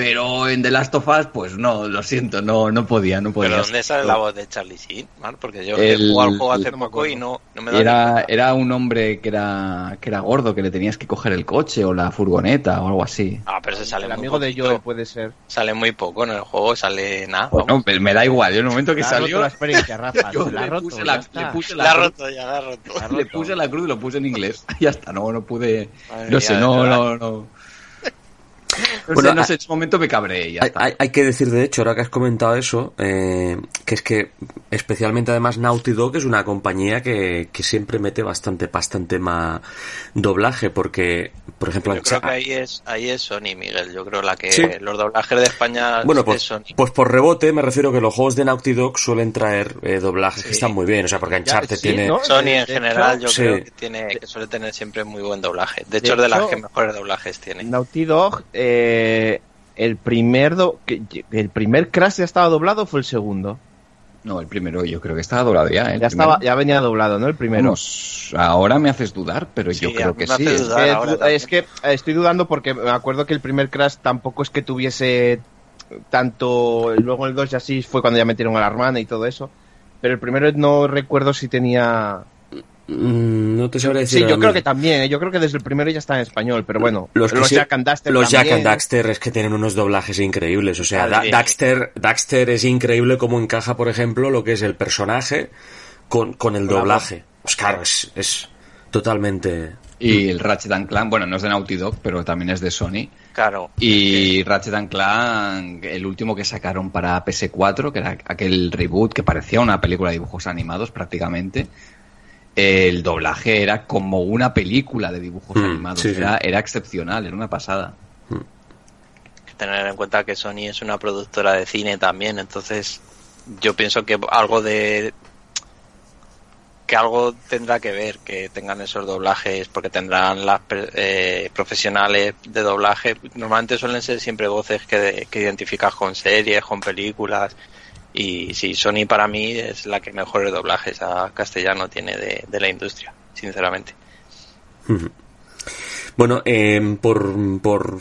Pero 0.00 0.48
en 0.48 0.62
The 0.62 0.70
Last 0.70 0.94
of 0.94 1.06
Us, 1.08 1.26
pues 1.32 1.56
no, 1.56 1.86
lo 1.88 2.02
siento, 2.02 2.40
no, 2.42 2.70
no 2.70 2.86
podía, 2.86 3.20
no 3.20 3.32
podía. 3.32 3.50
¿Pero 3.50 3.62
dónde 3.62 3.82
sale 3.82 4.04
la 4.04 4.16
voz 4.16 4.34
de 4.34 4.46
Charlie 4.48 4.76
Sheen? 4.76 5.08
Mar? 5.20 5.36
Porque 5.40 5.64
yo 5.66 5.76
El- 5.76 5.82
he 6.08 6.12
jugado 6.12 6.30
al 6.30 6.38
juego 6.38 6.52
hace 6.52 6.70
no 6.70 6.78
poco 6.78 7.06
y 7.06 7.16
no, 7.16 7.40
no 7.54 7.62
me 7.62 7.70
da 7.72 7.78
Era, 7.80 8.24
era 8.28 8.54
un 8.54 8.72
hombre 8.72 9.20
que 9.20 9.28
era, 9.28 9.98
que 10.00 10.08
era 10.08 10.20
gordo, 10.20 10.54
que 10.54 10.62
le 10.62 10.70
tenías 10.70 10.96
que 10.98 11.06
coger 11.06 11.32
el 11.32 11.44
coche 11.44 11.84
o 11.84 11.92
la 11.92 12.10
furgoneta 12.10 12.80
o 12.82 12.88
algo 12.88 13.04
así. 13.04 13.40
Ah, 13.46 13.60
pero 13.62 13.76
se 13.76 13.84
sale 13.84 14.04
El 14.06 14.10
muy 14.12 14.18
amigo 14.18 14.38
de. 14.38 14.54
Joel 14.56 14.80
puede 14.80 15.04
ser. 15.06 15.32
Sale 15.46 15.74
muy 15.74 15.92
poco 15.92 16.24
en 16.24 16.30
el 16.30 16.40
juego, 16.40 16.74
sale 16.76 17.26
nada. 17.26 17.48
Bueno, 17.48 17.66
vamos. 17.68 17.82
pero 17.84 18.00
me 18.00 18.14
da 18.14 18.24
igual, 18.24 18.52
yo 18.52 18.60
en 18.60 18.66
el 18.66 18.70
momento 18.70 18.94
que 18.94 19.00
Le 19.02 19.06
ha 19.06 19.10
salió... 19.10 19.40
la 19.40 19.48
experiencia, 19.48 19.96
Rafa. 19.98 20.32
yo 20.32 20.50
la 20.50 20.62
le 20.62 20.66
roto, 20.68 20.82
puse 20.88 21.04
la- 21.04 21.16
le 21.32 21.46
puse 21.46 21.74
la 21.76 21.84
La 21.84 21.94
roto, 21.94 22.30
ya 22.30 22.46
la 22.46 22.56
ha 22.56 22.60
roto. 22.62 22.92
La 22.98 23.08
Le 23.08 23.24
roto. 23.24 23.28
puse 23.32 23.56
la 23.56 23.68
cruz 23.68 23.84
y 23.84 23.88
lo 23.88 23.98
puse 23.98 24.18
en 24.18 24.26
inglés. 24.26 24.64
Ya 24.80 24.90
está, 24.90 25.12
no, 25.12 25.30
no 25.30 25.44
pude. 25.44 25.90
Madre 26.08 26.24
No 26.30 26.30
mía, 26.38 26.40
sé, 26.40 26.56
no, 26.56 26.86
no, 26.86 27.16
no. 27.18 27.46
No 29.08 29.14
Bueno, 29.14 29.34
no 29.34 29.44
sé, 29.44 29.54
en 29.54 29.58
ese 29.58 29.68
momento 29.68 29.98
me 29.98 30.08
cabré 30.08 30.48
y 30.48 30.52
ya 30.54 30.62
Hay, 30.62 30.68
está. 30.68 30.84
hay- 30.84 30.94
hay 30.98 31.08
que 31.10 31.24
decir, 31.24 31.50
de 31.50 31.62
hecho, 31.64 31.82
ahora 31.82 31.94
que 31.94 32.00
has 32.02 32.08
comentado 32.08 32.54
eso, 32.56 32.94
eh, 32.98 33.56
que 33.84 33.94
es 33.94 34.02
que 34.02 34.30
especialmente 34.70 35.30
además 35.30 35.58
Naughty 35.58 35.92
Dog 35.92 36.16
es 36.16 36.24
una 36.24 36.44
compañía 36.44 37.02
que, 37.02 37.48
que 37.52 37.62
siempre 37.62 37.98
mete 37.98 38.22
bastante, 38.22 38.66
bastante 38.66 39.18
más 39.18 39.60
doblaje, 40.14 40.70
porque, 40.70 41.32
por 41.58 41.68
ejemplo, 41.68 41.92
Yo 41.94 41.98
en 41.98 42.04
creo 42.04 42.20
que 42.20 42.28
ahí 42.28 42.52
es, 42.52 42.82
ahí 42.86 43.10
es 43.10 43.22
Sony, 43.22 43.54
Miguel. 43.56 43.92
Yo 43.92 44.04
creo 44.04 44.22
la 44.22 44.36
que 44.36 44.52
Sí. 44.52 44.62
los 44.80 44.96
doblajes 44.98 45.38
de 45.38 45.44
España 45.44 46.02
Bueno, 46.04 46.20
es 46.20 46.24
pues, 46.24 46.42
Sony. 46.42 46.62
pues 46.76 46.90
por 46.90 47.10
rebote 47.10 47.52
me 47.52 47.62
refiero 47.62 47.92
que 47.92 48.00
los 48.00 48.14
juegos 48.14 48.36
de 48.36 48.44
Naughty 48.44 48.72
Dog 48.72 48.98
suelen 48.98 49.32
traer 49.32 49.76
eh, 49.82 49.98
doblajes 50.00 50.44
que 50.44 50.50
están 50.52 50.72
muy 50.72 50.86
bien, 50.86 51.04
o 51.04 51.08
sea, 51.08 51.18
porque 51.18 51.36
Uncharted 51.36 51.76
sí, 51.76 51.82
tiene... 51.82 52.06
¿no? 52.08 52.22
Sony 52.22 52.48
en 52.48 52.66
general 52.66 53.20
yo 53.20 53.28
Sí. 53.28 53.42
creo 53.42 53.64
que 53.64 53.70
tiene 53.72 54.06
que 54.20 54.26
suele 54.26 54.46
tener 54.48 54.72
siempre 54.74 55.04
muy 55.04 55.22
buen 55.22 55.40
doblaje. 55.40 55.82
De 55.84 55.90
De 55.90 55.98
hecho, 55.98 56.14
es 56.14 56.20
de 56.22 56.28
las 56.28 56.42
que 56.46 56.56
mejores 56.56 56.94
doblajes 56.94 57.38
tiene. 57.38 57.62
Naughty 57.64 58.04
Dog, 58.04 58.42
eh, 58.52 58.69
el 59.76 59.96
primer 59.96 60.56
do- 60.56 60.78
que- 60.86 61.02
el 61.32 61.48
primer 61.48 61.90
Crash 61.90 62.16
ya 62.18 62.24
estaba 62.24 62.48
doblado 62.48 62.82
o 62.82 62.86
fue 62.86 63.00
el 63.00 63.04
segundo. 63.04 63.58
No, 64.22 64.40
el 64.40 64.46
primero 64.48 64.84
yo 64.84 65.00
creo 65.00 65.14
que 65.14 65.22
estaba 65.22 65.44
doblado 65.44 65.70
ya, 65.70 65.94
¿eh? 65.94 65.98
Ya 65.98 66.08
estaba, 66.08 66.38
ya 66.40 66.54
venía 66.54 66.80
doblado, 66.80 67.18
¿no? 67.18 67.26
El 67.26 67.34
primero. 67.36 67.62
Vamos, 67.64 68.34
ahora 68.36 68.78
me 68.78 68.90
haces 68.90 69.14
dudar, 69.14 69.46
pero 69.54 69.72
Sí, 69.72 69.80
yo 69.80 69.94
creo 69.94 70.14
que 70.14 70.26
sí. 70.26 70.32
hace 70.32 70.56
¿eh? 70.56 70.58
dudar. 70.58 71.18
Eh, 71.30 71.34
es 71.34 71.46
que 71.46 71.58
eh, 71.58 71.64
estoy 71.84 72.12
dudando 72.12 72.46
porque 72.46 72.74
me 72.74 72.90
acuerdo 72.90 73.24
que 73.24 73.32
el 73.32 73.40
primer 73.40 73.70
Crash 73.70 73.94
tampoco 74.02 74.42
es 74.42 74.50
que 74.50 74.60
tuviese 74.60 75.40
tanto. 76.10 76.94
Luego 76.96 77.26
el 77.26 77.34
2 77.34 77.50
ya 77.50 77.60
sí 77.60 77.82
fue 77.82 78.02
cuando 78.02 78.18
ya 78.18 78.24
metieron 78.26 78.56
a 78.56 78.60
la 78.60 78.66
hermana 78.66 79.00
y 79.00 79.06
todo 79.06 79.24
eso. 79.24 79.50
Pero 80.02 80.14
el 80.14 80.20
primero 80.20 80.50
no 80.52 80.86
recuerdo 80.86 81.32
si 81.32 81.48
tenía. 81.48 82.20
Mm, 82.90 83.56
no 83.56 83.70
te 83.70 83.78
sabré 83.78 84.00
decir 84.00 84.22
Sí, 84.24 84.28
yo 84.28 84.38
creo 84.38 84.52
que 84.52 84.62
también. 84.62 85.02
eh, 85.02 85.08
Yo 85.08 85.18
creo 85.20 85.30
que 85.30 85.38
desde 85.38 85.58
el 85.58 85.62
primero 85.64 85.90
ya 85.90 85.98
está 86.00 86.16
en 86.16 86.22
español. 86.22 86.64
Pero 86.66 86.80
bueno, 86.80 87.08
Los, 87.14 87.32
los, 87.32 87.42
que 87.42 87.48
sí- 87.50 87.54
Jack 87.54 87.72
and 87.72 87.84
Daxter 87.86 88.12
los 88.12 88.30
Jack 88.30 88.50
and 88.50 88.64
Daxter 88.64 89.06
es 89.10 89.18
que 89.20 89.30
tienen 89.30 89.52
unos 89.52 89.74
doblajes 89.74 90.18
increíbles. 90.18 90.80
O 90.80 90.84
sea, 90.84 91.06
Da-. 91.06 91.22
Daxter, 91.30 91.92
Daxter 91.94 92.50
es 92.50 92.64
increíble 92.64 93.16
cómo 93.18 93.38
encaja, 93.40 93.76
por 93.76 93.88
ejemplo, 93.88 94.30
lo 94.30 94.42
que 94.44 94.52
es 94.52 94.62
el 94.62 94.74
personaje 94.74 95.50
con, 96.08 96.32
con 96.34 96.56
el 96.56 96.66
doblaje. 96.66 97.24
Pues 97.42 97.56
claro, 97.56 97.82
es, 97.82 98.10
es 98.14 98.48
totalmente... 98.90 99.72
Y 100.02 100.30
el 100.30 100.38
Ratchet 100.40 100.72
and 100.72 100.88
Clank, 100.88 101.10
bueno, 101.10 101.26
no 101.26 101.36
es 101.36 101.42
de 101.42 101.50
Naughty 101.50 101.76
Dog, 101.76 101.96
pero 102.02 102.24
también 102.24 102.48
es 102.48 102.60
de 102.60 102.70
Sony. 102.70 103.10
Claro. 103.34 103.70
Y 103.78 104.42
Ratchet 104.44 104.72
and 104.72 104.88
Clank, 104.88 105.84
el 105.84 106.06
último 106.06 106.34
que 106.34 106.42
sacaron 106.42 106.90
para 106.90 107.22
PS4, 107.22 107.92
que 107.92 107.98
era 107.98 108.16
aquel 108.24 108.72
reboot 108.72 109.12
que 109.12 109.22
parecía 109.22 109.60
una 109.60 109.78
película 109.82 110.08
de 110.08 110.14
dibujos 110.14 110.46
animados 110.46 110.90
prácticamente, 110.90 111.66
el 112.54 113.02
doblaje 113.02 113.62
era 113.62 113.86
como 113.86 114.22
una 114.22 114.52
película 114.54 115.12
de 115.12 115.20
dibujos 115.20 115.56
Mm, 115.56 115.64
animados. 115.64 116.02
sí, 116.02 116.14
sí. 116.14 116.16
Era, 116.18 116.38
era 116.38 116.58
excepcional, 116.58 117.26
era 117.26 117.34
una 117.36 117.48
pasada. 117.50 117.96
que 119.44 119.54
tener 119.54 119.86
en 119.86 119.96
cuenta 119.96 120.24
que 120.24 120.36
Sony 120.36 120.68
es 120.68 120.82
una 120.82 120.98
productora 120.98 121.52
de 121.54 121.66
cine 121.66 121.98
también, 121.98 122.38
entonces 122.38 123.00
yo 123.44 123.74
pienso 123.74 124.04
que 124.04 124.18
algo 124.30 124.62
de 124.62 125.14
que 126.86 126.96
algo 126.96 127.34
tendrá 127.48 127.78
que 127.78 127.92
ver 127.92 128.18
que 128.20 128.48
tengan 128.50 128.80
esos 128.80 129.06
doblajes 129.06 129.68
porque 129.68 129.90
tendrán 129.90 130.44
las 130.44 130.60
per- 130.62 130.90
eh, 130.94 131.48
profesionales 131.54 132.34
de 132.42 132.62
doblaje 132.62 133.14
normalmente 133.34 133.78
suelen 133.78 134.02
ser 134.02 134.18
siempre 134.20 134.48
voces 134.48 134.86
que, 134.86 135.28
que 135.30 135.40
identificas 135.40 135.94
con 135.94 136.14
series 136.16 136.64
con 136.64 136.80
películas 136.80 137.56
y 138.12 138.54
sí 138.54 138.74
Sony 138.74 139.06
para 139.08 139.28
mí 139.28 139.52
es 139.52 139.86
la 139.86 140.00
que 140.00 140.12
mejores 140.12 140.52
doblajes 140.52 141.00
a 141.02 141.30
castellano 141.32 141.88
tiene 141.88 142.16
de, 142.16 142.44
de 142.48 142.60
la 142.60 142.68
industria 142.68 143.12
sinceramente. 143.34 143.94
Bueno, 146.16 146.42
eh, 146.44 146.98
por, 147.00 147.60
por 147.60 147.98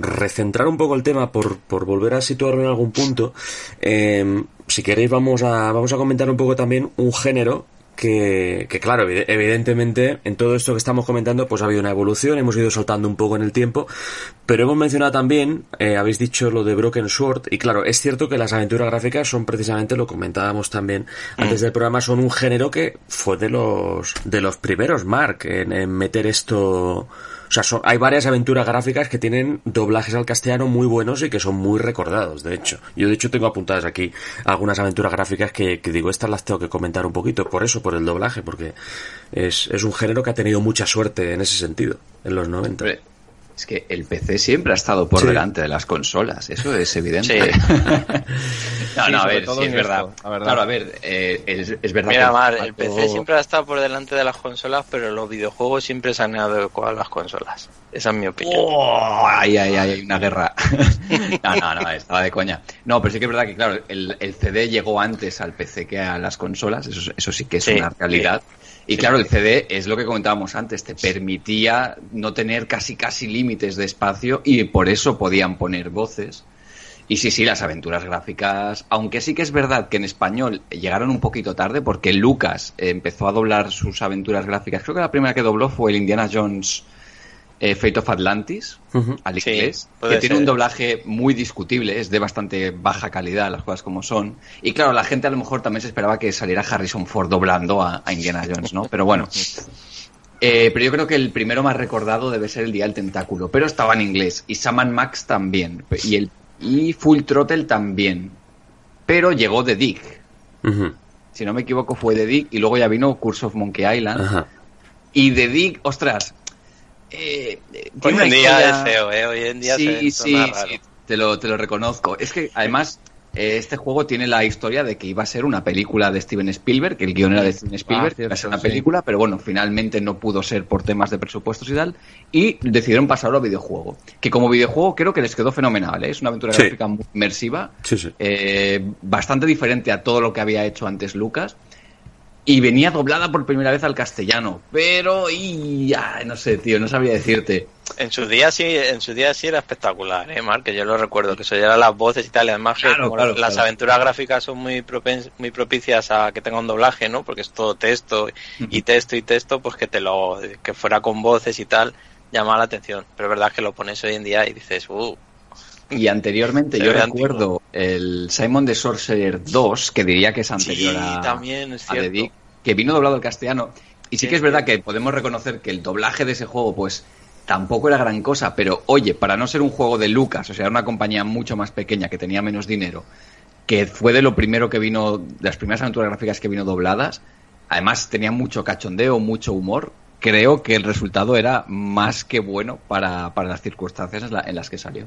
recentrar 0.00 0.66
un 0.66 0.76
poco 0.76 0.94
el 0.94 1.02
tema, 1.02 1.30
por, 1.30 1.58
por 1.58 1.84
volver 1.84 2.14
a 2.14 2.20
situarlo 2.20 2.62
en 2.62 2.68
algún 2.68 2.90
punto, 2.90 3.34
eh, 3.80 4.42
si 4.66 4.82
queréis 4.82 5.10
vamos 5.10 5.42
a, 5.42 5.70
vamos 5.70 5.92
a 5.92 5.96
comentar 5.96 6.28
un 6.28 6.36
poco 6.36 6.56
también 6.56 6.90
un 6.96 7.12
género 7.12 7.66
que, 8.02 8.66
que 8.68 8.80
claro, 8.80 9.04
evide- 9.08 9.26
evidentemente 9.28 10.18
en 10.24 10.34
todo 10.34 10.56
esto 10.56 10.72
que 10.72 10.78
estamos 10.78 11.04
comentando 11.06 11.46
pues 11.46 11.62
ha 11.62 11.66
habido 11.66 11.78
una 11.80 11.90
evolución, 11.92 12.36
hemos 12.36 12.56
ido 12.56 12.68
saltando 12.68 13.06
un 13.06 13.14
poco 13.14 13.36
en 13.36 13.42
el 13.42 13.52
tiempo, 13.52 13.86
pero 14.44 14.64
hemos 14.64 14.76
mencionado 14.76 15.12
también, 15.12 15.66
eh, 15.78 15.96
habéis 15.96 16.18
dicho 16.18 16.50
lo 16.50 16.64
de 16.64 16.74
Broken 16.74 17.08
Sword, 17.08 17.42
y 17.52 17.58
claro, 17.58 17.84
es 17.84 18.00
cierto 18.00 18.28
que 18.28 18.38
las 18.38 18.52
aventuras 18.52 18.88
gráficas 18.88 19.28
son 19.28 19.44
precisamente, 19.46 19.94
lo 19.96 20.08
comentábamos 20.08 20.68
también 20.68 21.06
antes 21.36 21.60
del 21.60 21.70
programa, 21.70 22.00
son 22.00 22.18
un 22.18 22.30
género 22.32 22.72
que 22.72 22.98
fue 23.06 23.36
de 23.36 23.50
los, 23.50 24.14
de 24.24 24.40
los 24.40 24.56
primeros, 24.56 25.04
Mark, 25.04 25.38
en, 25.44 25.72
en 25.72 25.90
meter 25.90 26.26
esto... 26.26 27.06
O 27.52 27.54
sea, 27.54 27.62
son- 27.62 27.82
hay 27.84 27.98
varias 27.98 28.24
aventuras 28.24 28.64
gráficas 28.64 29.10
que 29.10 29.18
tienen 29.18 29.60
doblajes 29.66 30.14
al 30.14 30.24
castellano 30.24 30.68
muy 30.68 30.86
buenos 30.86 31.20
y 31.20 31.28
que 31.28 31.38
son 31.38 31.56
muy 31.56 31.78
recordados, 31.78 32.42
de 32.42 32.54
hecho. 32.54 32.78
Yo, 32.96 33.08
de 33.08 33.12
hecho, 33.12 33.30
tengo 33.30 33.46
apuntadas 33.46 33.84
aquí 33.84 34.10
algunas 34.46 34.78
aventuras 34.78 35.12
gráficas 35.12 35.52
que, 35.52 35.78
que 35.82 35.92
digo, 35.92 36.08
estas 36.08 36.30
las 36.30 36.46
tengo 36.46 36.58
que 36.58 36.70
comentar 36.70 37.04
un 37.04 37.12
poquito, 37.12 37.44
por 37.50 37.62
eso, 37.62 37.82
por 37.82 37.94
el 37.94 38.06
doblaje, 38.06 38.40
porque 38.42 38.72
es, 39.32 39.66
un 39.84 39.92
género 39.92 40.22
que 40.22 40.30
ha 40.30 40.34
tenido 40.34 40.62
mucha 40.62 40.86
suerte 40.86 41.34
en 41.34 41.42
ese 41.42 41.58
sentido, 41.58 41.98
en 42.24 42.36
los 42.36 42.48
90. 42.48 42.84
Hombre, 42.84 43.00
es 43.62 43.66
que 43.66 43.86
el 43.88 44.04
PC 44.04 44.38
siempre 44.38 44.72
ha 44.72 44.74
estado 44.76 45.08
por 45.08 45.20
Sí. 45.20 45.26
delante 45.28 45.62
de 45.62 45.68
las 45.68 45.86
consolas, 45.86 46.50
eso 46.50 46.76
es 46.76 46.94
evidente. 46.96 47.52
Sí. 47.52 47.60
no, 48.96 49.06
Sí, 49.06 49.12
no, 49.12 49.22
a 49.22 49.26
ver, 49.26 49.46
sí, 49.46 49.64
es 49.64 49.72
verdad. 49.72 50.06
esto, 50.10 50.22
la 50.24 50.30
verdad. 50.30 50.44
Claro, 50.46 50.60
a 50.62 50.64
ver, 50.66 50.98
eh, 51.02 51.42
es, 51.46 51.74
es 51.80 51.92
verdad 51.92 52.10
Mira, 52.10 52.26
que 52.26 52.32
Mar, 52.32 52.56
el 52.60 52.74
PC 52.74 53.08
siempre 53.08 53.34
ha 53.36 53.40
estado 53.40 53.64
por 53.64 53.80
delante 53.80 54.14
de 54.14 54.24
las 54.24 54.36
consolas, 54.36 54.84
pero 54.90 55.10
los 55.12 55.28
videojuegos 55.28 55.84
siempre 55.84 56.12
se 56.12 56.22
han 56.24 56.36
adecuado 56.36 56.90
a 56.90 56.94
las 56.94 57.08
consolas. 57.08 57.70
Esa 57.92 58.10
es 58.10 58.16
mi 58.16 58.26
opinión. 58.26 58.56
¡Oh! 58.62 59.24
Ay, 59.26 59.56
ay, 59.56 59.76
ay, 59.76 59.90
hay 59.92 60.00
una 60.02 60.18
guerra. 60.18 60.54
no, 61.44 61.56
no, 61.56 61.74
no, 61.76 61.90
estaba 61.90 62.22
de 62.22 62.30
coña. 62.30 62.60
No, 62.84 63.00
pero 63.00 63.12
sí 63.12 63.18
que 63.18 63.26
es 63.26 63.30
verdad 63.30 63.46
que, 63.46 63.54
claro, 63.54 63.78
el, 63.88 64.16
el 64.18 64.34
CD 64.34 64.68
llegó 64.68 65.00
antes 65.00 65.40
al 65.40 65.52
PC 65.54 65.86
que 65.86 65.98
a 66.00 66.18
las 66.18 66.36
consolas, 66.36 66.86
eso, 66.86 67.12
eso 67.16 67.32
sí 67.32 67.44
que 67.46 67.58
es 67.58 67.64
Sí, 67.64 67.74
una 67.74 67.90
realidad. 67.98 68.42
Y 68.86 68.94
Sí, 68.94 68.98
claro, 68.98 69.16
el 69.16 69.26
CD 69.26 69.66
es 69.70 69.86
lo 69.86 69.96
que 69.96 70.04
comentábamos 70.04 70.54
antes, 70.54 70.82
te 70.82 70.94
permitía 70.94 71.96
no 72.12 72.34
tener 72.34 72.66
casi 72.66 72.96
casi 72.96 73.26
límites 73.28 73.76
de 73.76 73.84
espacio 73.84 74.42
y 74.44 74.64
por 74.64 74.88
eso 74.88 75.18
podían 75.18 75.56
poner 75.56 75.90
voces. 75.90 76.44
Y 77.08 77.18
sí, 77.18 77.30
sí, 77.30 77.44
las 77.44 77.62
aventuras 77.62 78.04
gráficas, 78.04 78.86
aunque 78.88 79.20
sí 79.20 79.34
que 79.34 79.42
es 79.42 79.50
verdad 79.50 79.88
que 79.88 79.98
en 79.98 80.04
español 80.04 80.62
llegaron 80.70 81.10
un 81.10 81.20
poquito 81.20 81.54
tarde 81.54 81.82
porque 81.82 82.12
Lucas 82.12 82.74
empezó 82.78 83.28
a 83.28 83.32
doblar 83.32 83.70
sus 83.70 84.02
aventuras 84.02 84.46
gráficas. 84.46 84.82
Creo 84.82 84.94
que 84.94 85.00
la 85.00 85.10
primera 85.10 85.34
que 85.34 85.42
dobló 85.42 85.68
fue 85.68 85.90
el 85.90 85.98
Indiana 85.98 86.28
Jones 86.32 86.84
eh, 87.64 87.76
Fate 87.76 88.00
of 88.00 88.10
Atlantis, 88.10 88.80
Ujú. 88.92 89.16
al 89.22 89.38
inglés, 89.38 89.88
que 90.00 90.16
tiene 90.16 90.36
un 90.36 90.44
doblaje 90.44 91.02
muy 91.04 91.32
discutible, 91.32 92.00
es 92.00 92.10
de 92.10 92.18
bastante 92.18 92.72
baja 92.72 93.08
calidad, 93.10 93.52
las 93.52 93.62
cosas 93.62 93.84
como 93.84 94.02
son. 94.02 94.34
Y 94.62 94.72
claro, 94.72 94.92
la 94.92 95.04
gente 95.04 95.28
a 95.28 95.30
lo 95.30 95.36
mejor 95.36 95.62
también 95.62 95.80
se 95.80 95.86
esperaba 95.86 96.18
que 96.18 96.32
saliera 96.32 96.62
Harrison 96.68 97.06
Ford 97.06 97.28
doblando 97.28 97.80
a, 97.80 98.02
a 98.04 98.12
Indiana 98.12 98.42
Jones, 98.44 98.72
¿no? 98.74 98.86
Pero 98.86 99.04
bueno. 99.04 99.28
Eh, 100.44 100.72
pero 100.72 100.84
yo 100.84 100.90
creo 100.90 101.06
que 101.06 101.14
el 101.14 101.30
primero 101.30 101.62
más 101.62 101.76
recordado 101.76 102.32
debe 102.32 102.48
ser 102.48 102.64
el 102.64 102.72
Día 102.72 102.82
del 102.84 102.94
Tentáculo, 102.94 103.48
pero 103.52 103.64
estaba 103.64 103.94
en 103.94 104.00
inglés. 104.00 104.42
Y 104.48 104.56
Sam 104.56 104.80
and 104.80 104.92
Max 104.92 105.24
también. 105.24 105.84
Y, 106.02 106.16
el, 106.16 106.30
y 106.60 106.92
Full 106.94 107.20
Throttle 107.22 107.62
también. 107.62 108.32
Pero 109.06 109.30
llegó 109.30 109.62
The 109.62 109.76
Dick. 109.76 110.00
Si 111.32 111.44
no 111.44 111.54
me 111.54 111.60
equivoco, 111.60 111.94
fue 111.94 112.16
The 112.16 112.26
Dick. 112.26 112.48
Y 112.50 112.58
luego 112.58 112.76
ya 112.76 112.88
vino 112.88 113.14
Curse 113.20 113.46
of 113.46 113.54
Monkey 113.54 113.84
Island. 113.98 114.44
Y 115.12 115.30
The 115.30 115.46
Dick, 115.46 115.78
ostras. 115.84 116.34
Eh, 117.12 117.62
Hoy 118.02 118.14
en 118.14 118.30
día 118.30 118.40
historia- 118.40 118.70
es 118.70 118.76
feo, 118.92 119.12
¿eh? 119.12 119.26
Hoy 119.26 119.40
en 119.48 119.60
día 119.60 119.76
sí, 119.76 120.10
se 120.10 120.22
sí, 120.24 120.32
torna 120.32 120.46
raro. 120.46 120.68
sí, 120.70 120.80
te 121.06 121.16
lo, 121.16 121.38
te 121.38 121.48
lo 121.48 121.56
reconozco. 121.56 122.16
Es 122.18 122.32
que 122.32 122.50
además 122.54 123.00
eh, 123.34 123.56
este 123.56 123.76
juego 123.76 124.06
tiene 124.06 124.26
la 124.26 124.44
historia 124.44 124.84
de 124.84 124.96
que 124.98 125.06
iba 125.06 125.22
a 125.22 125.26
ser 125.26 125.44
una 125.44 125.64
película 125.64 126.10
de 126.10 126.20
Steven 126.20 126.48
Spielberg, 126.50 126.96
que 126.96 127.04
el 127.04 127.14
guion 127.14 127.32
era 127.32 127.42
de 127.42 127.52
Steven 127.52 127.74
Spielberg, 127.74 128.12
Ah, 128.12 128.16
que 128.16 128.22
iba 128.24 128.34
a 128.34 128.36
ser 128.36 128.40
cierto, 128.42 128.48
una 128.48 128.58
sí. 128.58 128.68
película, 128.68 129.02
pero 129.02 129.18
bueno, 129.18 129.38
finalmente 129.38 130.00
no 130.00 130.18
pudo 130.18 130.42
ser 130.42 130.66
por 130.66 130.82
temas 130.82 131.10
de 131.10 131.18
presupuestos 131.18 131.68
y 131.70 131.74
tal, 131.74 131.96
y 132.30 132.58
decidieron 132.62 133.06
pasarlo 133.06 133.38
a 133.38 133.40
videojuego. 133.40 133.96
Que 134.20 134.30
como 134.30 134.48
videojuego 134.50 134.94
creo 134.94 135.12
que 135.14 135.22
les 135.22 135.34
quedó 135.34 135.50
fenomenal, 135.50 136.04
¿eh? 136.04 136.10
es 136.10 136.20
una 136.20 136.28
aventura 136.28 136.52
Sí. 136.52 136.62
gráfica 136.62 136.86
muy 136.88 137.04
inmersiva, 137.14 137.72
Sí, 137.84 137.96
sí. 137.98 138.14
eh, 138.18 138.84
bastante 139.02 139.46
diferente 139.46 139.92
a 139.92 140.02
todo 140.02 140.20
lo 140.20 140.32
que 140.32 140.40
había 140.40 140.64
hecho 140.66 140.86
antes 140.86 141.14
Lucas. 141.14 141.56
Y 142.44 142.60
venía 142.60 142.90
doblada 142.90 143.30
por 143.30 143.46
primera 143.46 143.70
vez 143.70 143.84
al 143.84 143.94
castellano. 143.94 144.60
Pero, 144.72 145.30
y 145.30 145.86
ya, 145.88 146.22
no 146.26 146.36
sé, 146.36 146.58
tío, 146.58 146.80
no 146.80 146.88
sabría 146.88 147.12
decirte. 147.12 147.68
En 147.98 148.10
su 148.10 148.26
día 148.26 148.50
sí, 148.50 148.64
en 148.66 149.00
su 149.00 149.14
día 149.14 149.32
sí 149.32 149.46
era 149.46 149.58
espectacular, 149.58 150.28
eh, 150.30 150.42
Mark, 150.42 150.64
que 150.64 150.74
yo 150.74 150.84
lo 150.84 150.96
recuerdo, 150.96 151.36
que 151.36 151.44
se 151.44 151.54
oyeran 151.54 151.78
las 151.78 151.96
voces 151.96 152.26
y 152.26 152.30
tal, 152.30 152.48
además 152.48 152.78
Claro, 152.80 153.04
como 153.04 153.14
claro, 153.16 153.34
las 153.36 153.54
claro. 153.54 153.62
aventuras 153.62 153.98
gráficas 154.00 154.42
son 154.44 154.58
muy 154.58 154.84
muy 155.38 155.50
propicias 155.52 156.10
a 156.10 156.32
que 156.32 156.40
tenga 156.40 156.58
un 156.58 156.66
doblaje, 156.66 157.08
¿no? 157.08 157.22
Porque 157.22 157.42
es 157.42 157.50
todo 157.50 157.76
texto 157.76 158.28
y 158.58 158.82
texto 158.82 159.14
y 159.14 159.22
texto, 159.22 159.60
pues 159.60 159.76
que 159.76 159.86
te 159.86 160.00
lo 160.00 160.40
que 160.62 160.74
fuera 160.74 161.00
con 161.00 161.22
voces 161.22 161.58
y 161.60 161.64
tal 161.66 161.94
llama 162.32 162.56
la 162.56 162.64
atención. 162.64 163.04
Pero 163.16 163.28
es 163.28 163.38
verdad 163.38 163.52
que 163.52 163.62
lo 163.62 163.72
pones 163.72 164.02
hoy 164.04 164.14
en 164.14 164.24
día 164.24 164.48
y 164.48 164.52
dices, 164.52 164.88
"Uh, 164.88 165.16
Y 165.96 166.08
anteriormente 166.08 166.78
yo 166.78 166.92
recuerdo 166.92 167.62
el 167.72 168.28
Simon 168.30 168.66
the 168.66 168.74
Sorcerer 168.74 169.42
2, 169.44 169.90
que 169.92 170.04
diría 170.04 170.32
que 170.32 170.40
es 170.42 170.50
anterior 170.50 170.94
sí, 170.94 170.98
a, 171.00 171.20
también 171.20 171.72
es 171.72 171.82
a 171.88 171.94
The 171.94 172.00
cierto." 172.00 172.12
Dick, 172.12 172.32
que 172.62 172.74
vino 172.74 172.92
doblado 172.94 173.14
al 173.16 173.20
castellano. 173.20 173.70
Y 174.10 174.16
sí 174.18 174.26
Sí, 174.26 174.28
que 174.28 174.36
es 174.36 174.42
verdad 174.42 174.64
que 174.64 174.78
podemos 174.78 175.12
reconocer 175.14 175.60
que 175.60 175.70
el 175.70 175.82
doblaje 175.82 176.24
de 176.24 176.32
ese 176.32 176.44
juego, 176.46 176.74
pues 176.74 177.04
tampoco 177.46 177.88
era 177.88 177.96
gran 177.98 178.22
cosa, 178.22 178.54
pero 178.54 178.82
oye, 178.86 179.14
para 179.14 179.36
no 179.36 179.46
ser 179.46 179.62
un 179.62 179.70
juego 179.70 179.98
de 179.98 180.08
Lucas, 180.08 180.48
o 180.50 180.54
sea, 180.54 180.68
una 180.68 180.84
compañía 180.84 181.24
mucho 181.24 181.56
más 181.56 181.70
pequeña 181.72 182.08
que 182.08 182.18
tenía 182.18 182.42
menos 182.42 182.66
dinero, 182.66 183.04
que 183.66 183.86
fue 183.86 184.12
de 184.12 184.22
lo 184.22 184.34
primero 184.34 184.68
que 184.70 184.78
vino, 184.78 185.18
de 185.18 185.26
las 185.40 185.56
primeras 185.56 185.80
aventuras 185.82 186.08
gráficas 186.10 186.40
que 186.40 186.48
vino 186.48 186.64
dobladas, 186.64 187.22
además 187.68 188.10
tenía 188.10 188.32
mucho 188.32 188.64
cachondeo, 188.64 189.18
mucho 189.18 189.52
humor. 189.52 189.92
Creo 190.18 190.62
que 190.62 190.76
el 190.76 190.84
resultado 190.84 191.36
era 191.36 191.64
más 191.68 192.24
que 192.24 192.38
bueno 192.40 192.78
para, 192.86 193.34
para 193.34 193.48
las 193.48 193.62
circunstancias 193.62 194.22
en 194.24 194.32
la- 194.32 194.44
en 194.46 194.54
las 194.54 194.70
que 194.70 194.78
salió. 194.78 195.06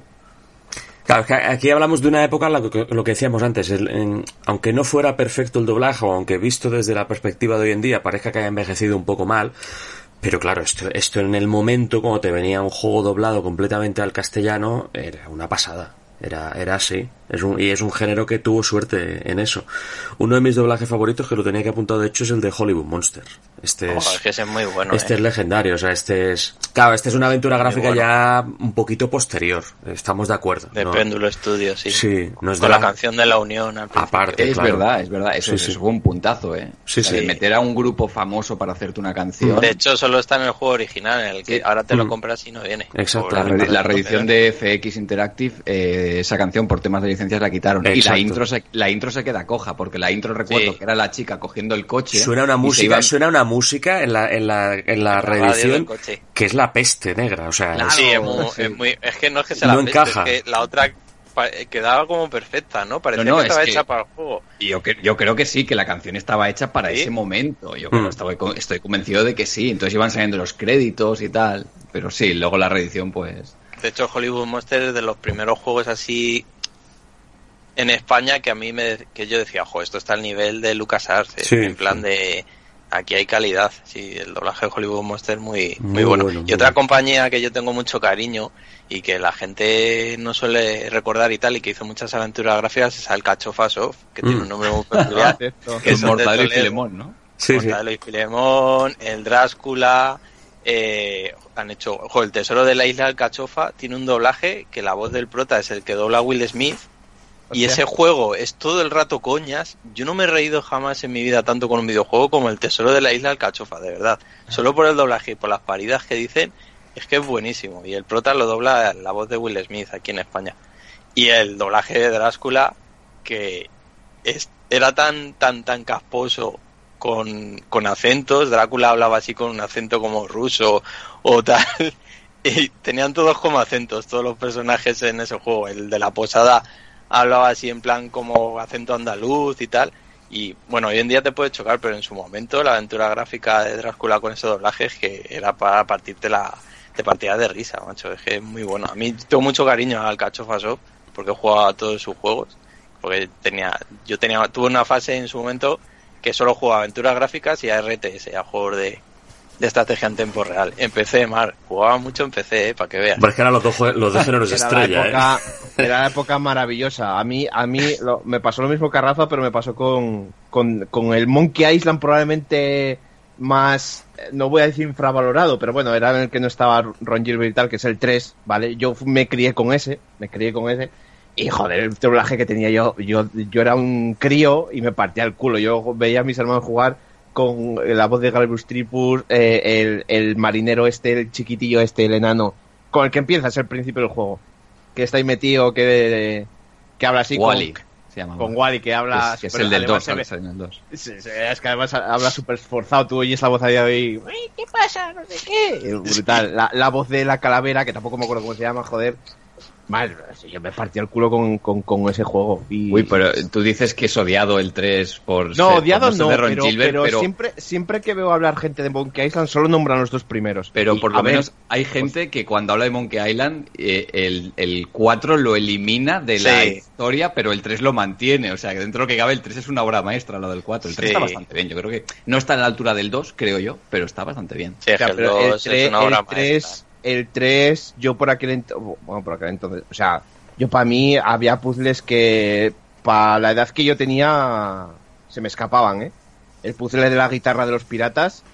Claro, 1.06 1.26
aquí 1.50 1.70
hablamos 1.70 2.02
de 2.02 2.08
una 2.08 2.24
época, 2.24 2.50
lo 2.50 2.70
que, 2.70 2.88
lo 2.90 3.04
que 3.04 3.12
decíamos 3.12 3.44
antes, 3.44 3.70
el- 3.70 3.88
en- 3.90 4.26
aunque 4.48 4.74
no 4.74 4.84
fuera 4.84 5.16
perfecto 5.16 5.60
el 5.60 5.66
doblaje, 5.68 6.04
o 6.04 6.12
aunque 6.12 6.38
visto 6.40 6.70
desde 6.72 6.96
la 6.96 7.08
perspectiva 7.08 7.58
de 7.58 7.64
hoy 7.66 7.72
en 7.74 7.82
día 7.82 8.02
parezca 8.02 8.32
que 8.32 8.40
haya 8.40 8.48
envejecido 8.48 8.98
un 8.98 9.06
poco 9.06 9.26
mal, 9.26 9.52
pero 10.20 10.40
claro, 10.40 10.62
esto, 10.64 10.90
esto 10.92 11.20
en 11.20 11.36
el 11.36 11.48
momento, 11.48 12.02
cuando 12.02 12.22
te 12.22 12.32
venía 12.32 12.62
un 12.64 12.72
juego 12.72 13.04
doblado 13.04 13.44
completamente 13.44 14.02
al 14.02 14.14
castellano, 14.14 14.90
era 14.94 15.30
una 15.30 15.48
pasada. 15.48 15.94
Era, 16.22 16.54
era 16.54 16.76
así. 16.76 17.08
Es 17.30 17.44
un, 17.44 17.60
y 17.60 17.70
es 17.70 17.82
un 17.82 17.92
género 17.92 18.26
que 18.26 18.40
tuvo 18.40 18.64
suerte 18.64 19.30
en 19.30 19.38
eso. 19.38 19.66
Uno 20.18 20.36
de 20.36 20.42
mis 20.42 20.56
doblajes 20.56 20.88
favoritos, 20.88 21.28
que 21.28 21.36
lo 21.36 21.44
tenía 21.44 21.62
que 21.62 21.70
apuntar 21.70 21.98
de 22.00 22.08
hecho, 22.08 22.24
es 22.24 22.32
el 22.32 22.40
de 22.42 22.54
Hollywood 22.58 22.86
Monster. 22.86 23.24
Este 23.66 23.90
Oh, 23.90 23.98
es, 23.98 24.14
es 24.14 24.20
que 24.22 24.30
ese 24.30 24.44
es 24.44 24.48
muy 24.48 24.64
bueno. 24.66 24.94
este 24.94 25.14
eh. 25.14 25.16
es 25.18 25.22
legendario, 25.22 25.76
o 25.76 25.78
sea, 25.78 25.92
este 25.92 26.32
es... 26.32 26.56
Claro, 26.72 26.94
este 26.94 27.10
es 27.10 27.16
una 27.16 27.28
aventura 27.28 27.58
gráfica 27.58 27.88
bueno. 27.88 28.02
ya 28.02 28.46
un 28.60 28.74
poquito 28.74 29.10
posterior, 29.10 29.64
estamos 29.88 30.28
de 30.28 30.34
acuerdo. 30.36 30.70
de 30.74 30.84
¿no? 30.86 30.92
Péndulo 30.92 31.32
Studios, 31.32 31.80
sí. 31.80 31.90
Sí, 31.92 32.30
no 32.42 32.52
es 32.52 32.60
de 32.60 32.62
Con 32.62 32.72
la 32.72 32.78
la- 32.80 32.86
canción 32.88 33.16
de 33.18 33.26
la 33.26 33.38
Unión 33.40 33.78
al 33.78 33.88
principio. 33.90 34.02
Aparte, 34.04 34.50
Es 34.50 34.54
claro. 34.58 34.78
verdad, 34.78 35.02
es 35.02 35.10
verdad. 35.10 35.36
Eso, 35.36 35.52
Sí, 35.52 35.56
eso 35.56 35.72
sí. 35.72 35.78
fue 35.80 35.90
un 35.90 36.02
puntazo, 36.02 36.56
¿eh? 36.56 36.72
Sí, 36.86 37.00
O 37.00 37.04
sea, 37.04 37.12
sí. 37.14 37.20
de 37.22 37.26
meter 37.26 37.54
a 37.54 37.60
un 37.60 37.74
grupo 37.74 38.08
famoso 38.08 38.58
para 38.58 38.74
hacerte 38.74 39.00
una 39.00 39.14
canción. 39.14 39.60
De 39.60 39.72
hecho, 39.72 39.98
solo 39.98 40.20
está 40.20 40.36
en 40.36 40.44
el 40.44 40.52
juego 40.52 40.74
original, 40.76 41.22
en 41.22 41.36
el 41.38 41.44
que 41.44 41.58
Sí. 41.58 41.62
ahora 41.66 41.84
te 41.84 41.96
lo 41.96 42.06
Mm. 42.06 42.10
compras 42.10 42.46
y 42.46 42.52
no 42.52 42.62
viene. 42.62 42.88
Exacto. 42.94 43.36
La, 43.36 43.44
re- 43.44 43.68
la 43.68 43.82
reedición 43.84 44.28
de 44.28 44.52
FX 44.52 44.98
Interactive, 44.98 45.56
eh, 45.66 46.18
esa 46.20 46.38
canción 46.38 46.68
por 46.68 46.82
temas 46.82 47.02
de 47.02 47.08
licencias 47.10 47.42
la 47.42 47.50
quitaron. 47.50 47.84
Y 47.86 47.90
la 47.90 47.94
Exacto. 47.96 48.20
intro, 48.20 48.46
se, 48.46 48.64
la 48.74 48.90
intro 48.90 49.10
se 49.12 49.24
queda 49.24 49.46
coja, 49.48 49.76
porque 49.76 49.98
la 49.98 50.12
intro 50.12 50.34
recuerdo 50.34 50.74
Sí. 50.74 50.78
que 50.78 50.84
era 50.84 50.94
la 50.96 51.10
chica 51.10 51.40
cogiendo 51.40 51.74
el 51.74 51.86
coche. 51.88 52.20
Suena 52.20 52.44
una 52.44 52.58
música, 52.58 53.02
suena 53.02 53.28
una 53.28 53.44
música 53.44 53.55
en 54.04 54.14
la, 54.14 54.30
en 54.32 54.48
la, 54.48 54.74
en 54.76 55.04
la 55.04 55.16
la 55.16 55.22
reedición 55.22 55.88
que 56.34 56.46
es 56.46 56.54
la 56.54 56.72
peste 56.74 57.16
negra, 57.16 57.48
o 57.48 57.52
sea, 57.52 57.74
Claro. 57.76 57.90
es- 57.90 57.96
Sí, 57.96 58.04
es, 58.10 58.22
muy, 58.22 58.46
sí. 58.56 58.62
es 58.64 58.72
muy- 58.72 58.98
es 59.02 59.16
que 59.18 59.30
no 59.30 59.40
es 59.42 59.48
que 59.48 59.56
sea 59.56 59.68
la 59.70 59.76
peste, 59.76 59.90
encaja. 59.92 60.24
es 60.24 60.44
que 60.44 60.50
la 60.50 60.62
otra 60.62 60.94
pa- 61.34 61.50
quedaba 61.70 62.08
como 62.08 62.30
perfecta, 62.30 62.86
¿no? 62.86 63.02
Parecía 63.02 63.24
No, 63.26 63.32
no, 63.32 63.38
que 63.38 63.44
estaba 63.44 63.62
es 63.62 63.66
que- 63.66 63.72
hecha 63.72 63.84
para 63.84 64.02
el 64.02 64.08
juego. 64.16 64.42
Y 64.60 64.68
yo, 64.70 64.82
yo 65.04 65.18
creo 65.18 65.36
que 65.36 65.46
sí, 65.46 65.66
que 65.66 65.76
la 65.76 65.86
canción 65.86 66.16
estaba 66.16 66.50
hecha 66.50 66.72
para 66.72 66.90
¿Sí? 66.90 67.02
ese 67.02 67.10
momento. 67.10 67.76
Yo 67.76 67.90
creo, 67.90 68.04
Mm. 68.04 68.08
estaba 68.08 68.34
estoy 68.56 68.80
convencido 68.80 69.24
de 69.24 69.36
que 69.36 69.46
sí. 69.46 69.70
Entonces 69.72 69.94
iban 69.94 70.12
saliendo 70.12 70.38
los 70.38 70.54
créditos 70.54 71.22
y 71.22 71.30
tal. 71.30 71.68
Pero 71.92 72.10
sí, 72.12 72.34
luego 72.34 72.58
la 72.58 72.70
reedición, 72.70 73.12
pues. 73.12 73.56
De 73.82 73.90
hecho, 73.90 74.10
Hollywood 74.14 74.46
Monster 74.46 74.82
es 74.82 74.94
de 74.94 75.02
los 75.02 75.18
primeros 75.18 75.60
juegos 75.60 75.88
así 75.90 76.46
en 77.76 77.90
España 77.90 78.40
que 78.40 78.50
a 78.52 78.56
mí 78.56 78.72
me 78.72 78.98
que 79.14 79.28
yo 79.28 79.38
decía, 79.38 79.64
ojo, 79.64 79.82
esto 79.82 79.98
está 79.98 80.14
al 80.14 80.22
nivel 80.22 80.62
de 80.62 80.74
LucasArts, 80.76 81.38
eh, 81.38 81.44
Sí, 81.44 81.56
en 81.56 81.76
plan 81.76 81.98
sí. 81.98 82.04
de 82.04 82.46
aquí 82.98 83.16
hay 83.16 83.26
calidad. 83.26 83.72
Sí, 83.84 84.16
el 84.18 84.34
doblaje 84.34 84.66
de 84.66 84.72
Hollywood 84.76 85.04
Monster 85.04 85.40
muy 85.40 85.76
muy, 85.80 85.94
Muy 85.94 86.04
bueno. 86.04 86.24
bueno, 86.26 86.40
Y 86.42 86.44
muy 86.44 86.54
otra 86.54 86.68
bueno. 86.68 86.76
compañía 86.76 87.30
que 87.30 87.42
yo 87.42 87.52
tengo 87.52 87.74
mucho 87.74 88.00
cariño 88.00 88.52
y 88.90 89.02
que 89.02 89.18
la 89.20 89.32
gente 89.32 90.16
no 90.20 90.34
suele 90.34 90.90
recordar 90.90 91.32
y 91.32 91.38
tal 91.38 91.56
y 91.58 91.62
que 91.62 91.72
hizo 91.72 91.86
muchas 91.86 92.14
aventuras 92.14 92.58
gráficas 92.58 92.98
es 92.98 93.10
Alcachofa 93.10 93.70
Soft, 93.70 93.98
que 94.14 94.22
tiene 94.22 94.38
Mm. 94.38 94.42
un 94.44 94.50
nombre 94.50 94.70
muy 94.72 94.84
peculiar. 94.84 95.38
Que 95.84 95.96
de 95.96 96.06
Mortadelo 96.06 96.44
y. 96.44 96.50
Filemón, 96.50 96.98
¿no? 96.98 97.14
sí, 97.38 97.48
sí. 97.60 97.66
Mortadelo 97.68 97.92
y 97.92 97.98
Filemón, 97.98 98.96
el 99.00 99.24
Drácula, 99.24 100.20
eh, 100.64 101.34
han 101.56 101.72
hecho, 101.72 101.94
ojo, 101.96 102.24
el 102.24 102.32
Tesoro 102.32 102.66
de 102.66 102.76
la 102.76 102.86
Isla 102.86 103.06
Alcachofa 103.08 103.72
tiene 103.74 103.96
un 103.96 104.06
doblaje 104.06 104.68
que 104.72 104.82
la 104.82 104.94
voz 104.94 105.12
del 105.12 105.28
prota 105.28 105.60
es 105.60 105.72
el 105.72 105.84
que 105.84 105.94
dobla 105.94 106.22
Will 106.22 106.48
Smith 106.48 106.78
y 107.52 107.66
ese 107.66 107.84
juego 107.84 108.36
es 108.36 108.56
todo 108.56 108.82
el 108.82 108.90
rato 108.90 109.20
coñas. 109.20 109.78
Yo 109.94 110.06
no 110.06 110.16
me 110.16 110.24
he 110.24 110.28
reído 110.28 110.62
jamás 110.62 111.04
en 111.04 111.12
mi 111.12 111.24
vida 111.24 111.44
tanto 111.44 111.70
con 111.70 111.80
un 111.80 111.88
videojuego 111.88 112.30
como 112.30 112.50
el 112.50 112.60
Tesoro 112.60 112.92
de 112.92 113.02
la 113.02 113.14
Isla 113.14 113.30
Alcachofa, 113.30 113.80
de 113.80 113.92
verdad. 113.92 114.20
Solo 114.50 114.74
por 114.74 114.88
el 114.88 114.96
doblaje 114.96 115.32
y 115.32 115.36
por 115.36 115.50
las 115.50 115.60
paridas 115.60 116.04
que 116.06 116.16
dicen, 116.16 116.52
es 116.96 117.06
que 117.06 117.18
es 117.18 117.26
buenísimo. 117.26 117.86
Y 117.86 117.94
el 117.94 118.04
prota 118.04 118.34
lo 118.34 118.48
dobla 118.48 118.94
la 118.94 119.12
voz 119.12 119.30
de 119.30 119.38
Will 119.38 119.64
Smith 119.64 119.90
aquí 119.94 120.12
en 120.12 120.20
España. 120.20 120.56
Y 121.14 121.28
el 121.28 121.58
doblaje 121.58 122.00
de 122.00 122.10
Drácula, 122.10 122.74
que 123.24 123.70
es, 124.24 124.50
era 124.70 124.96
tan, 124.96 125.34
tan, 125.34 125.64
tan 125.64 125.84
casposo 125.84 126.60
con, 126.98 127.60
con 127.70 127.86
acentos. 127.86 128.50
Drácula 128.50 128.90
hablaba 128.90 129.18
así 129.18 129.36
con 129.36 129.52
un 129.52 129.62
acento 129.62 130.02
como 130.02 130.28
ruso 130.28 130.82
o 131.22 131.44
tal. 131.44 131.66
Y 132.48 132.70
tenían 132.70 133.12
todos 133.16 133.40
como 133.40 133.58
acentos, 133.58 134.06
todos 134.06 134.24
los 134.24 134.38
personajes 134.38 135.02
en 135.02 135.20
ese 135.20 135.40
juego. 135.40 135.68
El 135.68 135.90
de 135.90 135.98
la 135.98 136.12
posada 136.12 136.62
hablaba 137.10 137.50
así 137.50 137.70
en 137.70 137.82
plan 137.82 138.10
como 138.10 138.60
acento 138.60 138.94
andaluz 138.94 139.62
y 139.62 139.68
tal. 139.68 139.92
Y 140.30 140.56
bueno, 140.68 140.88
hoy 140.88 141.00
en 141.00 141.08
día 141.08 141.22
te 141.22 141.32
puede 141.32 141.52
chocar, 141.52 141.80
pero 141.80 141.96
en 141.96 142.04
su 142.04 142.16
momento 142.16 142.64
la 142.64 142.74
aventura 142.74 143.10
gráfica 143.10 143.64
de 143.64 143.78
Drácula 143.78 144.20
con 144.20 144.34
ese 144.34 144.48
doblaje 144.48 144.90
que 144.90 145.26
era 145.30 145.54
para 145.54 145.86
partirte 145.86 146.30
la 146.30 146.54
te 146.96 147.04
partida 147.04 147.38
de 147.38 147.48
risa, 147.48 147.82
macho. 147.86 148.12
Es 148.14 148.22
que 148.22 148.36
es 148.36 148.42
muy 148.42 148.64
bueno. 148.64 148.88
A 148.90 148.96
mí 148.96 149.12
tengo 149.14 149.42
mucho 149.42 149.66
cariño 149.66 150.02
al 150.02 150.18
Cachofa 150.18 150.58
Shop 150.58 150.80
porque 151.14 151.32
he 151.32 151.36
jugado 151.36 151.68
a 151.68 151.74
todos 151.74 152.02
sus 152.02 152.16
juegos. 152.18 152.58
Porque 153.02 153.30
tenía, 153.42 153.78
yo 154.06 154.18
tenía, 154.18 154.48
tuve 154.48 154.68
una 154.68 154.86
fase 154.86 155.18
en 155.18 155.28
su 155.28 155.38
momento 155.38 155.80
que 156.22 156.34
solo 156.34 156.56
jugaba 156.56 156.82
aventuras 156.82 157.14
gráficas 157.16 157.64
y 157.64 157.70
a 157.70 157.82
RTS, 157.82 158.34
a 158.34 158.44
juegos 158.44 158.78
de, 158.78 159.00
de 159.60 159.68
estrategia 159.68 160.08
en 160.08 160.16
tiempo 160.16 160.44
real. 160.44 160.74
En 160.78 160.92
PC, 160.92 161.28
Mar, 161.28 161.56
jugaba 161.68 161.98
mucho 161.98 162.24
en 162.24 162.32
PC, 162.32 162.70
eh, 162.70 162.76
para 162.76 162.90
que 162.90 163.00
veas. 163.00 163.20
Que 163.20 163.42
eran 163.42 163.54
los 163.54 163.64
dos, 163.64 163.80
los 163.96 164.14
dos 164.14 164.26
géneros 164.26 164.50
Era 164.52 164.56
estrella, 164.58 165.00
la 165.02 165.08
época, 165.08 165.40
¿eh? 165.78 165.84
era 165.86 166.02
la 166.02 166.08
época 166.08 166.40
maravillosa. 166.40 167.20
A 167.20 167.24
mí, 167.24 167.48
a 167.52 167.66
mí 167.66 167.82
lo- 168.02 168.22
me 168.26 168.40
pasó 168.40 168.62
lo 168.62 168.70
mismo 168.70 168.90
que 168.92 168.98
a 168.98 169.02
Rafa, 169.02 169.28
pero 169.30 169.42
me 169.42 169.52
pasó 169.52 169.74
con, 169.76 170.34
con, 170.50 170.88
con 170.92 171.14
el 171.14 171.28
Monkey 171.28 171.74
Island 171.76 172.00
probablemente 172.00 173.00
más, 173.38 174.06
no 174.32 174.50
voy 174.50 174.62
a 174.62 174.68
decir 174.68 174.88
infravalorado, 174.88 175.60
pero 175.60 175.74
bueno, 175.74 175.94
era 175.94 176.12
en 176.12 176.22
el 176.24 176.30
que 176.30 176.40
no 176.40 176.48
estaba 176.48 176.82
Ron 177.02 177.26
Gilbert 177.26 177.52
y 177.52 177.54
tal, 177.54 177.70
que 177.70 177.76
es 177.76 177.86
el 177.86 177.98
3, 177.98 178.36
¿vale? 178.46 178.76
Yo 178.78 178.96
me 179.06 179.28
crié 179.28 179.54
con 179.54 179.74
ese, 179.74 180.00
me 180.20 180.30
crié 180.30 180.54
con 180.54 180.70
ese. 180.70 180.90
Y 181.36 181.50
joder, 181.50 181.80
el 181.82 181.94
doblaje 181.96 182.38
que 182.38 182.46
tenía 182.46 182.70
yo, 182.70 182.96
yo, 182.98 183.26
yo 183.34 183.62
era 183.62 183.76
un 183.76 184.16
crío 184.18 184.70
y 184.72 184.80
me 184.82 184.94
partía 184.94 185.26
el 185.26 185.34
culo. 185.34 185.60
Yo 185.60 185.94
veía 185.94 186.22
a 186.22 186.24
mis 186.24 186.38
hermanos 186.38 186.64
jugar 186.64 186.96
con 187.36 187.76
la 187.86 188.08
voz 188.08 188.22
de 188.22 188.32
Galbus 188.32 188.66
Tripus, 188.66 189.24
eh, 189.30 189.62
el, 189.82 190.06
el 190.08 190.38
marinero 190.38 190.88
este, 190.88 191.12
el 191.20 191.32
chiquitillo 191.32 191.82
este, 191.82 192.06
el 192.06 192.14
enano, 192.14 192.54
con 192.92 193.04
el 193.06 193.12
que 193.12 193.20
empieza, 193.20 193.50
es 193.50 193.58
el 193.58 193.68
principio 193.68 194.02
del 194.04 194.10
juego. 194.10 194.40
Que 194.96 195.04
está 195.04 195.18
ahí 195.18 195.26
metido, 195.26 195.74
que, 195.74 196.46
que 196.98 197.06
habla 197.06 197.20
así 197.20 197.38
Wally. 197.38 197.74
con, 197.74 197.84
Se 198.14 198.22
llama. 198.22 198.38
con 198.38 198.56
Wally, 198.56 198.80
que 198.80 198.94
habla... 198.96 199.34
Es, 199.34 199.42
que 199.42 199.48
es 199.48 199.56
el 199.56 199.70
del 199.70 199.84
además 199.84 199.98
2, 199.98 200.04
se 200.06 200.14
ve- 200.16 200.24
¿sabes? 200.24 200.44
En 200.44 200.50
el 200.52 200.58
2. 200.58 200.82
Sí, 200.94 201.12
sí, 201.20 201.30
es 201.52 201.60
que 201.60 201.68
además 201.68 201.94
habla 201.94 202.32
súper 202.32 202.56
esforzado, 202.56 203.06
tú 203.06 203.18
oyes 203.18 203.42
la 203.42 203.50
voz 203.50 203.62
ahí 203.62 203.74
de 203.74 204.18
"Uy, 204.18 204.34
¿qué 204.56 204.64
pasa? 204.72 205.12
No 205.12 205.22
sé 205.28 205.36
qué. 205.46 205.90
Es 205.90 206.16
brutal. 206.16 206.56
La, 206.56 206.70
la 206.74 206.88
voz 206.90 207.10
de 207.10 207.26
la 207.26 207.40
calavera, 207.42 207.84
que 207.84 207.92
tampoco 207.92 208.18
me 208.18 208.24
acuerdo 208.24 208.44
cómo 208.44 208.54
se 208.56 208.62
llama, 208.62 208.84
joder. 208.84 209.18
Mal, 209.88 210.16
yo 210.52 210.60
me 210.62 210.72
partí 210.72 210.98
el 210.98 211.08
culo 211.08 211.30
con, 211.30 211.60
con, 211.60 211.84
con 211.84 212.10
ese 212.10 212.24
juego. 212.24 212.66
Y... 212.70 212.92
Uy, 212.92 213.04
pero 213.04 213.32
tú 213.52 213.62
dices 213.62 213.94
que 213.94 214.06
es 214.08 214.18
odiado 214.18 214.60
el 214.60 214.74
3 214.74 215.20
por 215.24 215.50
No, 215.50 215.54
ser- 215.54 215.66
por 215.66 215.78
odiado 215.84 216.12
ser 216.12 216.20
no, 216.22 216.30
de 216.30 216.38
Ron 216.38 216.50
pero, 216.50 216.64
Gilbert, 216.66 216.90
pero 216.92 217.04
pero, 217.04 217.20
siempre, 217.20 217.54
siempre 217.58 218.02
que 218.02 218.14
veo 218.16 218.32
hablar 218.32 218.58
gente 218.58 218.82
de 218.82 218.90
Monkey 218.90 219.28
Island 219.28 219.48
solo 219.48 219.68
nombran 219.68 220.00
los 220.00 220.10
dos 220.10 220.24
primeros. 220.24 220.72
pero 220.74 220.96
Y, 220.96 221.00
por 221.00 221.12
lo 221.12 221.22
ver, 221.22 221.34
menos 221.34 221.54
hay 221.70 221.86
gente 221.86 222.30
que 222.32 222.46
cuando 222.46 222.74
habla 222.74 222.86
de 222.86 222.92
Monkey 222.92 223.30
Island, 223.30 223.70
eh, 223.78 224.08
el, 224.14 224.54
el 224.58 224.88
4 224.92 225.38
lo 225.38 225.56
elimina 225.56 226.20
de 226.20 226.40
la 226.40 226.62
Sí. 226.64 226.68
historia, 226.78 227.34
pero 227.36 227.52
el 227.52 227.62
3 227.62 227.82
lo 227.82 227.94
mantiene. 227.94 228.52
O 228.52 228.58
sea, 228.58 228.74
que 228.74 228.80
dentro 228.80 229.00
de 229.00 229.04
lo 229.04 229.08
que 229.08 229.18
cabe, 229.18 229.34
el 229.34 229.42
3 229.42 229.58
es 229.58 229.68
una 229.68 229.84
obra 229.84 230.02
maestra, 230.02 230.40
lo 230.40 230.50
del 230.50 230.64
4. 230.64 230.90
El 230.90 230.96
3 230.96 231.10
Sí. 231.10 231.14
está 231.14 231.20
bastante 231.20 231.54
bien. 231.54 231.70
Yo 231.70 231.78
creo 231.78 231.92
que 231.92 232.06
no 232.26 232.38
está 232.38 232.56
a 232.56 232.58
la 232.58 232.66
altura 232.66 232.94
del 232.96 233.12
2, 233.12 233.34
creo 233.36 233.60
yo, 233.60 233.78
pero 233.90 234.06
está 234.06 234.24
bastante 234.24 234.56
bien. 234.56 234.76
Sí, 234.80 234.94
que 234.98 235.04
el 235.04 235.16
pero 235.16 235.34
2 235.36 235.44
el 235.46 235.54
es 235.54 235.64
3, 235.64 235.90
una 235.90 236.00
obra 236.02 236.20
el 236.22 236.26
3, 236.26 236.85
el 237.06 237.32
3, 237.32 237.94
yo 237.98 238.18
por 238.18 238.30
aquel 238.30 238.52
entonces, 238.52 238.98
bueno, 239.02 239.24
por 239.24 239.34
aquel 239.34 239.50
entonces, 239.50 239.84
o 239.90 239.94
sea, 239.94 240.26
yo 240.56 240.70
para 240.70 240.86
mí 240.86 241.18
había 241.18 241.62
puzzles 241.62 242.02
que 242.02 242.80
para 243.02 243.40
la 243.40 243.52
edad 243.52 243.70
que 243.70 243.84
yo 243.86 243.98
tenía 243.98 245.00
se 245.28 245.42
me 245.42 245.48
escapaban, 245.48 246.02
¿eh? 246.02 246.16
El 246.62 246.76
puzzle 246.76 247.10
de 247.10 247.16
la 247.16 247.30
guitarra 247.30 247.66
de 247.66 247.72
los 247.74 247.86
piratas, 247.86 248.48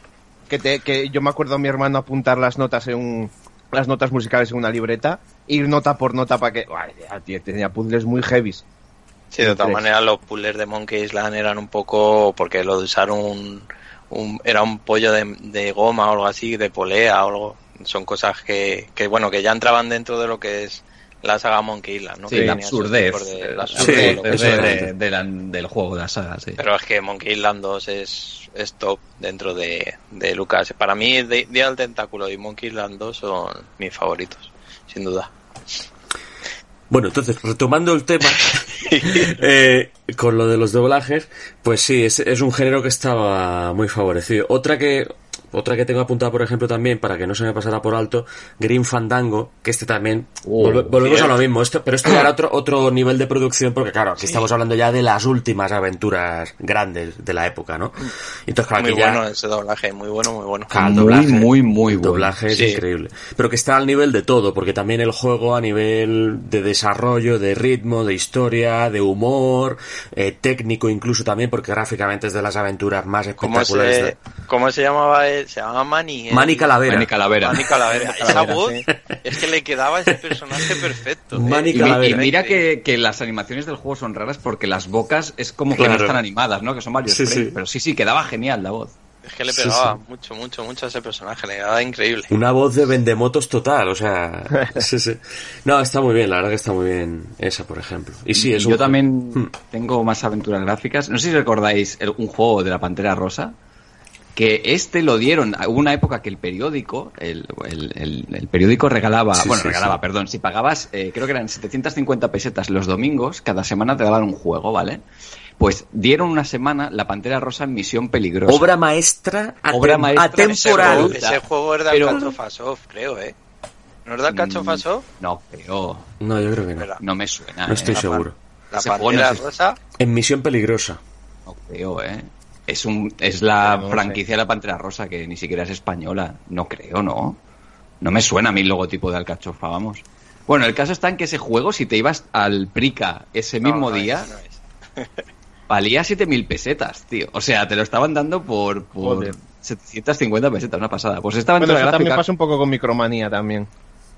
que, 0.47 0.59
te, 0.59 0.83
que 0.83 1.09
yo 1.09 1.21
me 1.21 1.29
acuerdo 1.29 1.55
a 1.55 1.59
mi 1.59 1.67
hermano 1.69 1.97
apuntar 1.99 2.37
las 2.37 2.57
notas 2.57 2.87
en 2.87 2.95
un, 2.97 3.35
las 3.71 3.87
notas 3.87 4.11
musicales 4.11 4.51
en 4.51 4.57
una 4.57 4.69
libreta, 4.71 5.23
ir 5.45 5.69
nota 5.69 5.97
por 5.97 6.13
nota 6.15 6.39
para 6.39 6.53
que, 6.53 6.65
tío, 7.25 7.43
tenía 7.43 7.71
puzzles 7.73 8.05
muy 8.05 8.21
heavies. 8.23 8.67
Sí, 9.29 9.43
de 9.43 9.55
todas 9.55 9.71
maneras 9.71 10.03
los 10.03 10.19
puzzles 10.25 10.57
de 10.57 10.65
Monkey 10.65 11.03
Island 11.03 11.35
eran 11.35 11.57
un 11.57 11.69
poco 11.69 12.35
porque 12.35 12.63
lo 12.65 12.77
de 12.77 12.83
usar 12.85 13.11
un, 13.11 13.71
un- 14.09 14.39
era 14.43 14.61
un 14.63 14.83
pollo 14.83 15.11
de, 15.13 15.23
de 15.39 15.71
goma 15.71 16.07
o 16.09 16.11
algo 16.13 16.25
así, 16.25 16.57
de 16.57 16.69
polea 16.69 17.23
o 17.25 17.29
algo. 17.29 17.60
Son 17.85 18.05
cosas 18.05 18.41
que, 18.41 18.89
que 18.95 19.07
bueno, 19.07 19.29
que 19.31 19.41
ya 19.41 19.51
entraban 19.51 19.89
dentro 19.89 20.19
de 20.19 20.27
lo 20.27 20.39
que 20.39 20.63
es 20.65 20.83
la 21.23 21.37
saga 21.37 21.61
Monkey 21.61 21.97
Island, 21.97 22.19
¿no? 22.19 22.29
Sí, 22.29 22.35
Que 22.37 22.45
la 22.45 22.53
absurdez. 22.53 23.13
de- 23.25 23.55
la 23.55 23.67
Sí, 23.67 23.73
absurdez, 23.77 24.21
que 24.21 24.29
de- 24.47 24.57
de- 24.87 24.93
de 24.93 25.11
la- 25.11 25.23
del 25.23 25.67
juego, 25.67 25.95
de 25.95 26.01
la 26.01 26.07
saga, 26.07 26.39
sí. 26.39 26.53
Pero 26.57 26.75
es 26.75 26.81
que 26.83 26.99
Monkey 26.99 27.33
Island 27.33 27.61
2 27.61 27.87
es, 27.89 28.49
es 28.55 28.73
top 28.73 28.99
dentro 29.19 29.53
de, 29.53 29.95
de 30.09 30.33
Lucas. 30.35 30.73
Para 30.77 30.95
mí, 30.95 31.21
Día 31.23 31.67
del 31.67 31.75
Tentáculo 31.75 32.27
y 32.29 32.37
Monkey 32.37 32.69
Island 32.69 32.97
2 32.97 33.17
son 33.17 33.53
mis 33.77 33.93
favoritos, 33.93 34.51
sin 34.91 35.03
duda. 35.03 35.29
Bueno, 36.89 37.07
entonces, 37.09 37.41
retomando 37.41 37.93
el 37.93 38.03
tema, 38.03 38.27
eh, 38.91 39.91
con 40.17 40.37
lo 40.37 40.47
de 40.47 40.57
los 40.57 40.71
doblajes, 40.71 41.27
pues 41.63 41.81
sí, 41.81 42.03
es, 42.03 42.19
es 42.19 42.41
un 42.41 42.51
género 42.51 42.81
que 42.81 42.89
estaba 42.89 43.73
muy 43.73 43.87
favorecido. 43.87 44.45
Otra 44.49 44.77
que, 44.77 45.07
otra 45.53 45.75
que 45.75 45.85
tengo 45.85 45.99
apuntada, 45.99 46.31
por 46.31 46.41
ejemplo, 46.41 46.67
también, 46.67 46.97
para 46.99 47.17
que 47.17 47.27
no 47.27 47.35
se 47.35 47.43
me 47.43 47.53
pasara 47.53 47.81
por 47.81 47.93
alto, 47.95 48.25
Green 48.59 48.85
Fandango, 48.85 49.51
que 49.61 49.71
este 49.71 49.85
también, 49.85 50.27
Oh, 50.45 50.63
volve- 50.69 50.87
volvemos 50.89 51.21
a 51.21 51.27
lo 51.27 51.37
mismo, 51.37 51.61
esto, 51.61 51.83
pero 51.83 51.95
esto 51.95 52.09
era 52.11 52.29
otro, 52.29 52.49
otro 52.51 52.89
nivel 52.91 53.17
de 53.17 53.27
producción, 53.27 53.73
porque 53.73 53.91
claro, 53.91 54.11
aquí 54.13 54.25
estamos 54.25 54.51
hablando 54.51 54.75
ya 54.75 54.91
de 54.91 55.01
las 55.01 55.25
últimas 55.25 55.71
aventuras 55.71 56.53
grandes 56.59 57.23
de 57.23 57.33
la 57.33 57.45
época, 57.47 57.77
¿no? 57.77 57.91
Entonces, 58.45 58.67
claro, 58.67 58.83
Muy 58.83 58.91
aquí 58.91 58.99
ya... 59.01 59.11
bueno 59.11 59.27
ese 59.27 59.47
doblaje, 59.47 59.93
muy 59.93 60.09
bueno, 60.09 60.33
muy 60.33 60.45
bueno. 60.45 60.67
Claro, 60.69 60.87
el 60.87 60.93
Muy, 60.93 61.01
doblaje, 61.03 61.27
muy, 61.27 61.61
muy 61.61 61.93
el 61.93 61.99
bueno. 61.99 62.11
doblaje 62.13 62.47
es 62.47 62.57
Sí. 62.57 62.65
increíble. 62.67 63.09
Pero 63.35 63.49
que 63.49 63.55
está 63.55 63.75
al 63.77 63.85
nivel 63.85 64.11
de 64.11 64.21
todo, 64.23 64.53
porque 64.53 64.73
también 64.73 65.01
el 65.01 65.11
juego 65.11 65.55
a 65.55 65.61
nivel 65.61 66.49
de 66.49 66.61
desarrollo, 66.61 67.39
de 67.39 67.55
ritmo, 67.55 68.03
de 68.05 68.13
historia, 68.13 68.89
de 68.89 69.01
humor, 69.01 69.77
eh, 70.15 70.35
técnico 70.39 70.89
incluso 70.89 71.23
también, 71.23 71.49
porque 71.49 71.71
gráficamente 71.71 72.27
es 72.27 72.33
de 72.33 72.41
las 72.41 72.55
aventuras 72.55 73.05
más 73.05 73.27
¿Cómo 73.35 73.59
espectaculares. 73.59 73.95
se, 73.97 74.03
de- 74.03 74.17
¿Cómo 74.47 74.71
se 74.71 74.81
llamaba 74.81 75.20
él? 75.27 75.47
Se 75.49 75.59
llamaba 75.59 75.83
Manny. 75.83 76.29
¿eh? 76.29 76.33
Manny 76.33 76.55
Calavera. 76.55 76.93
Manny 76.93 77.05
Calavera. 77.05 77.51
Manny 77.51 77.63
Calavera. 77.63 78.11
Esa 78.19 78.41
voz 78.43 78.71
sí. 78.73 78.85
es 79.23 79.37
que 79.37 79.47
le 79.47 79.63
quedaba 79.63 79.99
ese 80.01 80.13
personaje 80.15 80.75
perfecto. 80.75 81.37
¿eh? 81.37 81.39
Manny 81.39 81.69
Y, 81.71 81.79
Calavera. 81.79 82.15
y 82.15 82.19
mira 82.19 82.43
que, 82.43 82.81
que 82.83 82.97
las 82.97 83.21
animaciones 83.21 83.65
del 83.65 83.75
juego 83.75 83.95
son 83.95 84.13
raras 84.15 84.37
porque 84.37 84.67
las 84.67 84.87
bocas 84.87 85.33
es 85.37 85.53
como 85.53 85.71
que 85.71 85.77
Claro. 85.77 85.93
no 85.93 85.99
están 85.99 86.17
animadas, 86.17 86.61
¿no? 86.61 86.73
Que 86.75 86.81
son 86.81 86.93
varios 86.93 87.15
Sí, 87.15 87.25
frames. 87.25 87.45
sí. 87.47 87.51
Pero 87.53 87.65
sí, 87.65 87.79
sí, 87.79 87.95
quedaba 87.95 88.23
genial 88.23 88.63
la 88.63 88.71
voz. 88.71 88.91
Es 89.23 89.33
que 89.35 89.45
le 89.45 89.53
Sí, 89.53 89.61
pegaba 89.61 89.97
sí. 89.97 90.03
mucho, 90.07 90.33
mucho, 90.33 90.63
mucho 90.63 90.85
a 90.87 90.89
ese 90.89 90.99
personaje. 90.99 91.45
Le 91.45 91.57
quedaba 91.57 91.83
increíble. 91.83 92.23
Una 92.31 92.51
voz 92.51 92.73
de 92.73 92.87
vendemotos 92.87 93.47
total, 93.49 93.89
o 93.89 93.93
sea... 93.93 94.43
sí, 94.79 94.99
sí. 94.99 95.15
No, 95.63 95.79
está 95.79 96.01
muy 96.01 96.15
bien, 96.15 96.27
la 96.31 96.37
verdad 96.37 96.49
que 96.49 96.55
está 96.55 96.73
muy 96.73 96.87
bien 96.87 97.25
esa, 97.37 97.63
por 97.65 97.77
ejemplo. 97.77 98.15
Y 98.25 98.33
sí, 98.33 98.51
es 98.51 98.63
yo 98.63 98.69
un- 98.69 98.77
también 98.79 99.05
Hmm. 99.31 99.51
tengo 99.69 100.03
más 100.03 100.23
aventuras 100.23 100.61
gráficas. 100.63 101.07
No 101.09 101.19
sé 101.19 101.29
si 101.29 101.35
recordáis 101.35 101.97
el- 101.99 102.15
un 102.17 102.25
juego 102.27 102.63
de 102.63 102.71
la 102.71 102.79
Pantera 102.79 103.13
Rosa. 103.13 103.53
Que 104.35 104.61
este 104.63 105.01
lo 105.01 105.17
dieron, 105.17 105.55
hubo 105.67 105.77
una 105.77 105.91
época 105.93 106.21
que 106.21 106.29
el 106.29 106.37
periódico, 106.37 107.11
el, 107.19 107.45
el- 107.65 107.91
el- 107.95 108.27
el 108.33 108.47
periódico 108.47 108.87
regalaba, 108.87 109.35
Sí, 109.35 109.47
bueno, 109.49 109.61
sí, 109.61 109.67
regalaba, 109.67 109.95
sí. 109.95 110.01
perdón, 110.01 110.27
si 110.27 110.39
pagabas, 110.39 110.87
eh, 110.93 111.11
creo 111.13 111.25
que 111.25 111.31
eran 111.33 111.49
750 111.49 112.31
pesetas 112.31 112.69
los 112.69 112.85
domingos, 112.87 113.41
cada 113.41 113.63
semana 113.65 113.97
te 113.97 114.03
daban 114.05 114.23
un 114.23 114.33
juego, 114.33 114.71
¿vale? 114.71 115.01
Pues 115.57 115.85
dieron 115.91 116.29
una 116.29 116.45
semana 116.45 116.89
la 116.89 117.07
Pantera 117.07 117.39
Rosa 117.39 117.65
en 117.65 117.73
Misión 117.73 118.09
Peligrosa. 118.09 118.55
Obra 118.55 118.77
maestra, 118.77 119.55
Obra 119.73 119.97
maestra 119.97 120.45
Ese 120.45 120.69
atemporal. 120.69 120.97
juego, 121.01 121.13
ese 121.13 121.39
juego 121.39 121.75
es 121.75 121.83
de 121.83 121.89
Alcatraz 121.89 122.79
creo, 122.87 123.19
¿eh? 123.19 123.35
¿No 124.05 124.15
es 124.15 124.21
de 124.21 124.27
Alcatraz 124.29 124.85
No, 125.19 125.41
pero 125.51 125.97
No, 126.21 126.39
yo 126.41 126.51
creo 126.51 126.67
que 126.67 126.73
no. 126.75 126.85
No 127.01 127.15
me 127.15 127.27
suena. 127.27 127.67
No 127.67 127.73
estoy 127.73 127.93
¿eh? 127.93 127.97
seguro. 127.97 128.33
La 128.71 128.81
Pantera 128.81 129.27
no 129.27 129.33
es- 129.33 129.39
Rosa. 129.39 129.75
En 129.99 130.13
Misión 130.13 130.41
Peligrosa. 130.41 130.99
No 131.45 131.55
creo, 131.67 132.01
¿eh? 132.01 132.23
Es, 132.71 132.85
un, 132.85 133.13
es 133.19 133.41
la 133.41 133.77
No 133.77 133.89
franquicia 133.89 134.33
de 134.33 134.37
la 134.37 134.47
Pantera 134.47 134.77
Rosa, 134.77 135.07
que 135.07 135.27
ni 135.27 135.37
siquiera 135.37 135.63
es 135.63 135.69
española. 135.69 136.35
No 136.49 136.67
creo, 136.67 137.03
¿no? 137.03 137.35
No 137.99 138.11
me 138.11 138.21
suena 138.21 138.49
a 138.49 138.51
mí 138.51 138.61
el 138.61 138.67
logotipo 138.67 139.11
de 139.11 139.17
Alcachofa, 139.17 139.67
vamos. 139.67 139.99
Bueno, 140.47 140.65
el 140.65 140.73
caso 140.73 140.91
está 140.91 141.09
en 141.09 141.17
que 141.17 141.25
ese 141.25 141.37
juego, 141.37 141.71
si 141.71 141.85
te 141.85 141.97
ibas 141.97 142.25
al 142.31 142.67
Prica 142.67 143.25
ese 143.33 143.59
No, 143.59 143.69
mismo 143.69 143.89
no 143.89 143.95
es, 143.95 144.01
día, 144.03 144.25
no 144.27 145.01
es. 145.03 145.09
valía 145.67 146.01
7.000 146.01 146.47
pesetas, 146.47 147.03
tío. 147.03 147.27
O 147.31 147.41
sea, 147.41 147.67
te 147.67 147.75
lo 147.75 147.81
estaban 147.81 148.13
dando 148.13 148.43
por, 148.43 148.83
por 148.85 149.15
Joder. 149.17 149.35
750 149.61 150.51
pesetas, 150.51 150.77
una 150.77 150.89
pasada. 150.89 151.21
Pues 151.21 151.35
esta 151.37 151.57
Bueno, 151.57 151.77
eso 151.77 151.91
también 151.91 152.15
pasa 152.15 152.31
un 152.31 152.37
poco 152.37 152.57
con 152.57 152.69
Micromanía 152.69 153.29
también. 153.29 153.67